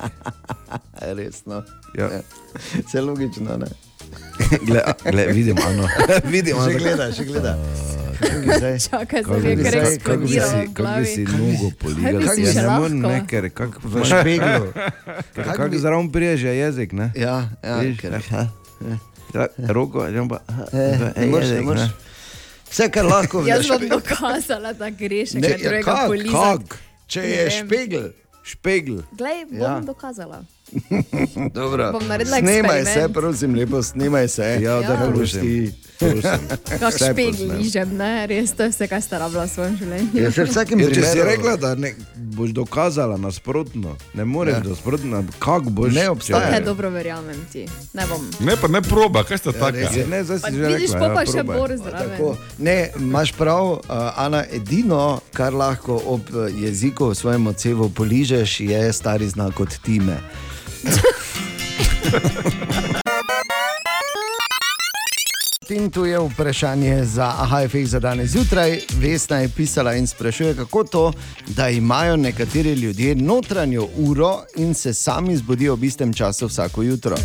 Resno. 1.02 1.64
Ja. 1.98 2.10
Vse 2.88 3.02
logično, 3.02 3.58
ne? 3.58 3.68
Gle, 4.66 4.82
gle, 5.12 5.28
vidim, 5.28 5.58
ano. 5.68 5.88
vidim, 6.24 6.56
Še 6.56 6.62
ano. 6.62 6.80
gleda, 6.80 7.12
še 7.14 7.26
gleda. 7.26 7.58
Čakaj, 8.86 9.24
Kako 9.24 9.40
zdaj 9.40 9.52
je 9.52 9.58
kar 9.58 9.74
kako 9.74 9.88
eksplodiral 9.88 10.50
v 10.50 10.74
Kako 10.74 11.00
bi 11.00 11.06
si 11.06 11.24
glavi. 11.24 11.42
nogo 11.44 11.68
poligal? 11.74 12.22
bi 12.36 12.46
si 12.46 12.58
Ja, 12.58 12.68
lahko? 12.68 12.90
ne, 12.90 13.24
ker 13.26 13.50
kak, 13.50 13.80
V 13.84 14.04
špeglu. 14.04 14.66
Ker 15.34 15.44
Kako 15.46 15.58
Kako 15.60 15.78
zraven 15.78 16.08
priježe 16.10 16.48
jezik, 16.50 16.92
ne? 16.94 17.12
Ja, 17.16 17.50
ja, 17.62 17.76
Vidiš, 17.78 17.98
ker- 18.00 18.22
ja. 18.30 18.48
Ja, 19.32 19.46
Roko, 19.68 20.06
ja, 20.06 20.26
pa, 20.26 20.40
Eh, 20.74 21.14
ne 21.16 21.26
moreš, 21.28 21.50
ne 21.50 21.62
moreš. 21.62 21.82
Vse, 22.68 22.90
kar 22.90 23.06
lahko 23.06 23.42
Jaz 23.46 23.60
veš. 23.60 23.68
bom 23.70 23.90
dokazala, 23.90 24.74
da 24.74 24.90
greš, 24.90 25.34
Ne, 25.34 25.42
ker 25.44 25.52
ja, 25.54 25.70
drugega 25.70 26.04
polizati. 26.08 26.66
kak? 26.66 26.78
Če 27.08 27.22
je 27.22 27.38
vem. 27.40 27.52
špegel. 27.52 28.06
Špegl. 28.44 28.96
Glej, 29.12 29.46
bom 29.48 29.60
Ja. 29.60 29.80
dokazala. 29.82 30.44
Dobro. 31.52 31.92
Bom 31.92 32.08
naredila 32.08 32.38
Snemaj 32.38 32.54
se, 32.76 32.82
eksperiment. 32.82 33.14
prosim, 33.14 33.56
lepo 33.56 33.84
snimaj 33.84 34.28
se. 34.28 34.58
Ja, 34.60 34.80
da 34.80 34.94
Ne 34.96 35.08
boš 35.08 35.16
prosim. 35.32 35.74
Ti. 36.00 36.06
Kak 36.72 36.90
Vse 36.90 37.06
špegl 37.06 37.38
posnem. 37.38 37.58
ližem, 37.58 37.94
ne? 37.94 38.26
Res, 38.26 38.52
to 38.52 38.64
je 38.64 38.70
vse, 38.70 38.88
kar 38.88 39.00
sta 39.00 39.18
rabila 39.18 39.44
v 39.44 39.50
svojem 39.50 39.76
življenju. 39.76 40.16
Ja, 40.16 40.32
se 40.32 40.40
v 40.40 40.48
vsakem 40.48 40.78
Ja, 40.78 40.88
če 40.88 40.96
si 40.96 41.02
primeru- 41.02 41.28
rekla, 41.28 41.58
da 41.58 41.76
ne, 41.76 41.96
boš 42.16 42.52
dokazala 42.52 43.18
nasprotno, 43.18 43.98
ne 44.14 44.26
moreš 44.26 44.54
Ja. 44.54 44.58
ja. 44.58 44.66
nasprotno, 44.66 45.26
kako 45.38 45.72
boš. 45.72 45.94
Ne 45.94 46.10
obstaja. 46.10 46.50
Ne, 46.50 46.62
dobro 46.62 46.90
verjamem 46.90 47.48
ti. 47.48 47.68
Ne 47.94 48.06
bom. 48.06 48.30
Ne, 48.40 48.56
pa 48.56 48.70
ne 48.70 48.82
proba, 48.82 49.24
kaj 49.24 49.38
sta 49.38 49.52
taka. 49.52 49.78
res 49.78 49.94
je. 49.94 50.08
Ne, 50.08 50.24
zdaj 50.24 50.40
si 50.40 50.50
že 50.50 50.64
vidiš, 50.64 50.90
rekla, 50.90 50.98
pa 50.98 51.04
ja, 51.04 51.12
pa 51.12 51.26
še 51.26 51.34
probaj. 51.34 51.58
bor 51.58 51.78
zraven. 51.78 52.12
Tako, 52.12 52.38
ne, 52.60 52.92
imaš 52.98 53.34
prav, 53.34 53.78
uh, 53.78 54.14
Ana, 54.18 54.46
edino, 54.50 55.22
kar 55.30 55.54
lahko 55.54 56.02
ob 56.08 56.30
eh, 56.30 56.62
jeziku 56.62 57.08
v 57.08 57.16
svojem 57.16 57.46
odsevu 57.46 57.90
poližeš, 57.90 58.62
je 58.62 58.92
stari 58.92 59.28
znak 59.28 59.58
od 59.58 59.80
time. 59.80 60.20
In 65.70 65.90
tu 65.90 66.06
je 66.06 66.20
vprašanje 66.20 67.06
za 67.06 67.34
AHF 67.38 67.76
za 67.86 68.00
danes 68.00 68.30
zjutraj. 68.30 68.80
Vesna 68.92 69.38
je 69.38 69.50
pisala 69.50 69.94
in 69.94 70.08
sprašuje, 70.08 70.56
kako 70.56 70.84
to, 70.84 71.14
da 71.48 71.70
imajo 71.70 72.18
nekateri 72.18 72.74
ljudje 72.74 73.16
notranjo 73.16 73.88
uro 73.98 74.44
in 74.56 74.74
se 74.74 74.94
sami 74.94 75.38
zbudijo 75.38 75.74
ob 75.74 75.84
istem 75.84 76.14
času 76.14 76.48
vsako 76.48 76.82
jutro. 76.84 77.16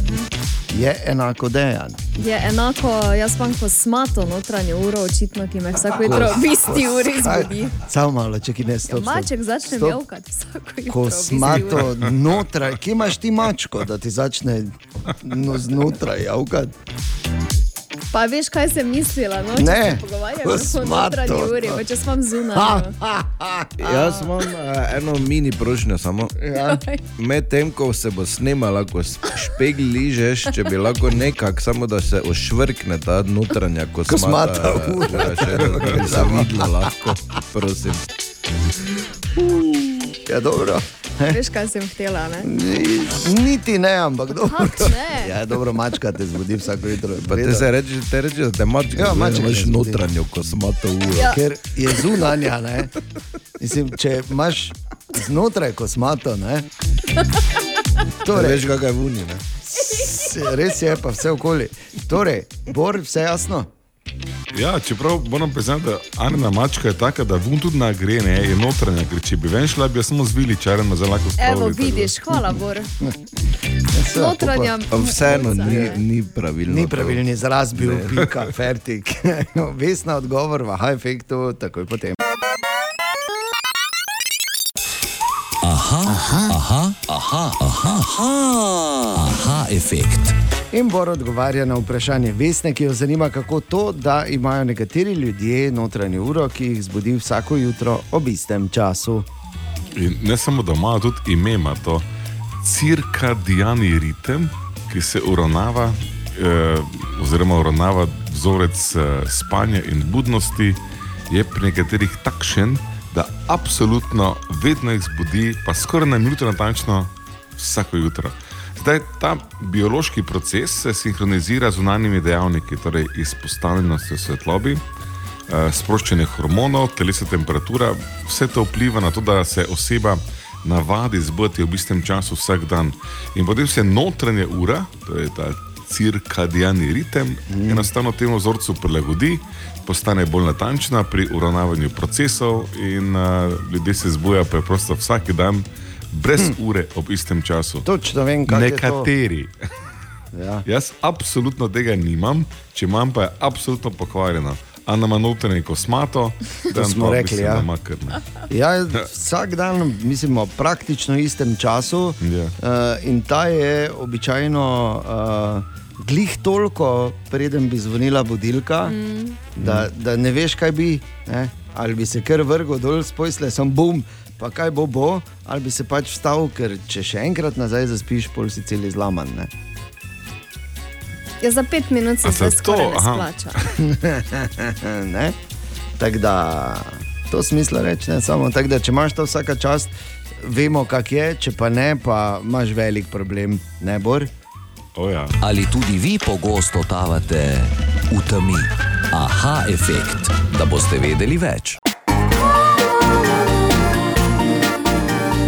Je 0.78 1.02
enako 1.06 1.48
dejan. 1.48 1.90
Je 2.18 2.42
enako, 2.44 2.88
jaz 3.12 3.32
pa 3.38 3.48
ko 3.60 3.68
smato 3.68 4.26
notranjo 4.26 4.78
uro, 4.78 5.00
očitno, 5.00 5.48
ki 5.48 5.60
me 5.60 5.72
vsako 5.72 6.02
jutro 6.02 6.28
v 6.36 6.52
isti 6.52 6.88
uri 6.90 7.12
zbudi. 7.22 7.68
Samo 7.88 8.10
malo, 8.10 8.38
če 8.38 8.52
ki 8.52 8.64
ne 8.64 8.72
Ja, 8.72 8.78
stop. 8.78 9.00
stop. 9.02 9.14
maček 9.14 9.42
začne 9.42 9.76
Stop. 9.76 9.88
mjavkati 9.88 10.30
vsako 10.30 10.58
jutro. 10.76 10.92
Ko 10.92 11.10
smato 11.10 11.94
notraj, 12.10 12.76
kje 12.76 12.92
imaš 12.92 13.16
ti 13.16 13.30
mačko, 13.30 13.84
da 13.84 13.98
ti 13.98 14.10
začne 14.10 14.64
no, 15.22 15.58
znotraj 15.58 16.22
javkati? 16.22 16.78
Pa 18.14 18.26
veš, 18.30 18.46
kaj 18.48 18.68
sem 18.70 18.86
mislila? 18.86 19.40
No, 19.42 19.56
če 19.58 19.62
Ne, 19.66 19.90
se 19.90 19.96
pogovarjamo 20.00 20.52
o 20.54 20.84
notranji 20.86 21.38
uri, 21.50 21.70
pa 21.74 21.82
če 21.82 21.96
sem 21.98 22.22
zunaj. 22.22 22.84
Jaz 23.94 24.20
imam 24.22 24.38
uh, 24.38 24.44
eno 24.96 25.16
mini 25.18 25.50
prošnjo 25.50 25.98
samo. 25.98 26.28
Ja. 26.38 26.76
Medtem 27.18 27.72
ko 27.74 27.92
se 27.92 28.10
bo 28.14 28.26
snemala, 28.26 28.84
ko 28.86 29.02
špegl 29.02 29.82
ližeš, 29.82 30.46
če 30.54 30.64
bi 30.68 30.78
lahko 30.78 31.10
nekako, 31.10 31.60
samo 31.60 31.90
da 31.90 31.98
se 32.00 32.22
ošvrkne 32.22 33.00
ta 33.02 33.22
notranja 33.26 33.88
kosmata. 33.92 34.14
Kosmata 34.14 34.74
ura. 34.94 35.24
Ja, 36.14 36.22
videlo 36.22 36.70
lahko, 36.78 37.14
prosim. 37.52 37.98
Ja, 40.30 40.40
dobro. 40.40 40.78
Veš, 41.20 41.48
kaj 41.48 41.68
sem 41.68 41.82
htela? 41.84 42.28
Ne? 42.28 42.40
Ni- 42.44 43.06
Niti 43.36 43.78
ne, 43.78 43.92
ampak 43.94 44.28
dobro. 44.30 44.56
Kako 44.58 44.88
ne? 44.88 45.28
Ja, 45.28 45.44
dobro, 45.44 45.72
mačka 45.72 46.12
te 46.12 46.26
zbudi 46.26 46.56
vsako 46.56 46.88
jutro. 46.88 47.10
Pa 47.28 47.36
te 47.36 47.54
se 47.54 47.70
reče, 47.70 48.00
te 48.10 48.20
reče, 48.20 48.36
da 48.36 48.50
te 48.50 48.64
mačka, 48.64 48.98
Ja, 48.98 49.14
mačka 49.14 49.38
imaš 49.38 49.54
te 49.54 49.60
zbudi. 49.60 49.90
notranjo 49.90 50.24
kosmato 50.24 50.88
uro. 50.88 51.18
Ja. 51.20 51.32
Ker 51.34 51.54
je 51.76 51.88
zunanja, 52.02 52.60
ne? 52.60 52.88
Mislim, 53.60 53.90
če 53.90 54.22
imaš 54.30 54.70
znotraj 55.26 55.72
kosmato, 55.72 56.36
ne? 56.36 56.62
Torej, 58.26 58.50
veš, 58.50 58.66
kaj 58.66 58.88
je 58.88 58.92
vuni. 58.92 59.20
Ne? 59.20 59.36
res 60.52 60.82
je, 60.82 60.96
pa 60.96 61.10
vse 61.10 61.30
okoli. 61.30 61.68
Torej, 62.08 62.42
Bor, 62.66 63.00
vse 63.00 63.20
jasno? 63.20 63.64
Ja, 64.58 64.80
čeprav 64.80 65.20
moram 65.28 65.52
priznati, 65.52 65.84
da 65.84 65.98
Anna 66.16 66.50
mačka 66.50 66.88
je 66.88 66.98
taka, 66.98 67.24
da 67.24 67.34
vun 67.36 67.58
tudi 67.58 67.78
nagre, 67.78 68.20
ne, 68.22 68.32
je 68.48 68.56
notranja, 68.56 69.02
ker 69.10 69.20
če 69.20 69.36
bi 69.36 69.48
ven 69.48 69.66
šla, 69.68 69.88
bi 69.88 69.98
jo 69.98 70.02
samo 70.02 70.24
z 70.24 70.36
viličarjem 70.36 70.96
zelo 70.96 71.10
lahko 71.10 71.30
spravila. 71.30 71.66
Evo, 71.66 71.68
vidiš, 71.68 72.18
hvala, 72.24 72.52
Bor. 72.52 72.78
Notranja. 74.16 74.78
Vseeno 75.06 75.54
ni, 75.54 75.88
ni 75.96 76.22
pravilno. 76.34 76.74
Ni 76.74 76.88
pravilni 76.88 77.30
izraz 77.30 77.72
bil, 77.72 77.96
pika, 78.10 78.46
fertik. 78.52 79.10
Vesna 79.74 80.16
odgovor 80.16 80.62
v 80.62 80.76
high-efektu, 80.76 81.52
takoj 81.58 81.86
potem. 81.86 82.14
Aha, 85.62 86.02
aha, 86.06 86.48
aha, 86.54 86.92
aha, 87.08 87.50
aha, 87.60 87.98
aha, 87.98 89.14
aha 89.18 89.66
efekt. 89.70 90.43
In 90.74 90.88
Bor 90.88 91.08
odgovarja 91.08 91.64
na 91.64 91.74
vprašanje 91.74 92.32
Vesne, 92.32 92.72
ki 92.74 92.84
jo 92.84 92.92
zanima, 92.92 93.28
kako 93.30 93.60
to, 93.60 93.92
da 93.92 94.24
imajo 94.26 94.64
nekateri 94.64 95.12
ljudje 95.12 95.72
notranjo 95.72 96.24
uro, 96.24 96.48
ki 96.48 96.66
jih 96.66 96.82
zbudi 96.82 97.12
vsako 97.14 97.56
jutro 97.56 98.00
ob 98.12 98.28
istem 98.28 98.68
času. 98.68 99.22
In 99.96 100.16
ne 100.22 100.36
samo 100.36 100.62
da 100.62 100.72
ima, 100.72 100.98
tudi 100.98 101.32
ime 101.32 101.52
ima 101.52 101.74
to 101.84 102.00
cirkadiani 102.66 103.98
ritem, 103.98 104.48
ki 104.92 105.00
se 105.00 105.20
uravnava, 105.26 105.92
eh, 106.40 106.76
oziroma 107.22 107.58
uravnava 107.58 108.06
vzorec 108.32 108.96
eh, 108.96 109.22
spanja 109.30 109.82
in 109.92 110.02
budnosti, 110.10 110.74
je 111.30 111.44
pri 111.44 111.62
nekaterih 111.70 112.10
takšen, 112.24 112.76
da 113.14 113.28
absolutno 113.48 114.34
vedno 114.62 114.90
jih 114.90 115.02
zbudi, 115.02 115.54
pa 115.66 115.74
skoraj 115.74 116.08
na 116.08 116.18
minuto 116.18 116.46
natančno 116.46 117.06
vsako 117.56 117.96
jutro. 117.96 118.30
Zdaj, 118.84 119.00
ta 119.20 119.36
biološki 119.60 120.22
proces 120.22 120.70
se 120.82 120.94
sinhronizira 120.94 121.70
z 121.70 121.74
zunanjimi 121.74 122.20
dejavniki, 122.20 122.76
torej 122.76 123.06
izpostavljenostjo 123.16 124.18
svetlobi, 124.18 124.72
eh, 124.72 125.72
sproščanje 125.72 126.24
hormonov, 126.24 126.90
telesna 126.98 127.26
temperatura, 127.30 127.94
vse 128.28 128.46
to 128.46 128.66
vpliva 128.68 129.00
na 129.00 129.10
to, 129.10 129.20
da 129.20 129.44
se 129.44 129.64
oseba 129.72 130.16
navadi 130.64 131.20
zbuditi 131.20 131.62
ob 131.62 131.74
istem 131.74 132.02
času 132.02 132.34
vsak 132.34 132.64
dan. 132.64 132.92
In 133.34 133.46
potem 133.46 133.66
se 133.66 133.84
notranja 133.84 134.46
ura, 134.46 134.84
to 135.06 135.16
je 135.18 135.30
ta 135.36 135.48
cirkadiani 135.88 136.92
ritem, 136.92 137.36
mm. 137.50 137.70
enostavno 137.70 138.12
temu 138.12 138.36
vzorcu 138.36 138.74
prilagodi, 138.74 139.38
postane 139.86 140.26
bolj 140.26 140.44
natančna 140.44 141.04
pri 141.04 141.28
uravnavanju 141.32 141.88
procesov, 141.88 142.64
in 142.76 143.16
uh, 143.16 143.52
ljudje 143.72 143.94
se 143.94 144.10
zbujajo 144.10 144.44
preprosto 144.44 144.94
vsak 144.94 145.32
dan, 145.32 145.64
brez 146.22 146.40
hm. 146.40 146.54
ure 146.58 146.86
ob 146.96 147.10
istem 147.10 147.42
času. 147.42 147.80
Točno 147.80 148.24
vem, 148.24 148.46
kaj 148.46 148.64
je 148.64 148.70
to. 148.70 148.74
Nekateri. 148.74 149.46
Ja. 150.38 150.62
Jaz 150.74 150.92
absolutno 151.00 151.68
tega 151.68 151.96
nimam, 151.96 152.44
če 152.74 152.86
imam 152.86 153.12
pa 153.12 153.22
je 153.22 153.34
absolutno 153.40 153.90
pokvarjeno. 153.90 154.56
Ana 154.86 155.06
ima 155.06 155.18
notranje 155.18 155.62
kosmato, 155.62 156.32
da 156.74 156.84
smo 156.84 157.10
rekli, 157.12 157.42
ja. 157.42 157.60
Ima 157.60 157.76
krne. 157.76 158.20
Ja, 158.60 158.84
vsak 159.04 159.54
dan, 159.54 159.94
mislim, 160.02 160.36
ob 160.38 160.48
praktično 160.56 161.18
istem 161.18 161.56
času, 161.56 162.12
Ja. 162.20 162.44
uh, 162.44 163.08
in 163.08 163.22
ta 163.22 163.46
je 163.46 163.90
običajno 163.92 164.66
uh, 165.04 166.06
glih 166.06 166.38
toliko, 166.42 167.12
preden 167.30 167.70
bi 167.70 167.78
zvonila 167.78 168.22
budilka, 168.22 168.88
mm. 168.90 169.36
da, 169.56 169.88
da 169.96 170.16
ne 170.16 170.30
veš, 170.30 170.54
kaj 170.54 170.72
bi. 170.72 170.98
Ne? 171.26 171.48
ali 171.74 171.94
bi 171.94 172.06
se 172.06 172.22
kar 172.22 172.42
vrgel 172.42 172.78
dol 172.78 173.02
s 173.02 173.12
posle, 173.12 173.50
sem 173.50 173.70
bum, 173.70 174.02
pa 174.38 174.50
kaj 174.50 174.70
bo 174.70 174.86
bo, 174.86 175.20
ali 175.46 175.60
bi 175.60 175.70
se 175.70 175.84
pač 175.84 176.10
vstal, 176.14 176.48
ker 176.56 176.76
če 176.88 177.02
še 177.02 177.22
enkrat 177.28 177.56
nazaj 177.60 177.86
zaspiš, 177.92 178.28
pol 178.34 178.50
si 178.50 178.64
cel 178.66 178.84
izlaman. 178.84 179.30
Ne? 179.38 179.48
Ja, 181.42 181.50
za 181.50 181.64
pet 181.70 181.90
minut 181.90 182.18
se 182.20 182.28
vse 182.32 182.50
skoraj 182.50 182.92
splača. 183.00 183.50
Tako 186.00 186.18
da 186.18 186.34
to 187.30 187.42
smisla 187.42 187.82
reči, 187.82 188.10
ne 188.10 188.20
samo 188.20 188.50
tako, 188.50 188.68
da 188.68 188.78
če 188.78 188.92
imaš 188.92 189.12
to 189.14 189.24
vsaka 189.24 189.54
čast, 189.54 189.88
vemo, 190.44 190.84
kak 190.84 191.12
je, 191.12 191.26
če 191.40 191.52
pa 191.58 191.68
ne, 191.68 191.94
pa 191.96 192.40
imaš 192.44 192.74
velik 192.76 193.06
problem, 193.10 193.58
ne 193.80 193.98
bor. 193.98 194.26
Oh, 194.96 195.10
ja. 195.10 195.26
Ali 195.42 195.66
tudi 195.72 195.98
vi 195.98 196.18
pogosto 196.22 196.82
totavate 196.82 197.42
v 198.12 198.20
temi? 198.30 198.60
Aha, 199.12 199.64
efekt, 199.70 200.30
da 200.58 200.66
boste 200.70 200.98
vedeli 201.02 201.38
več. 201.38 201.78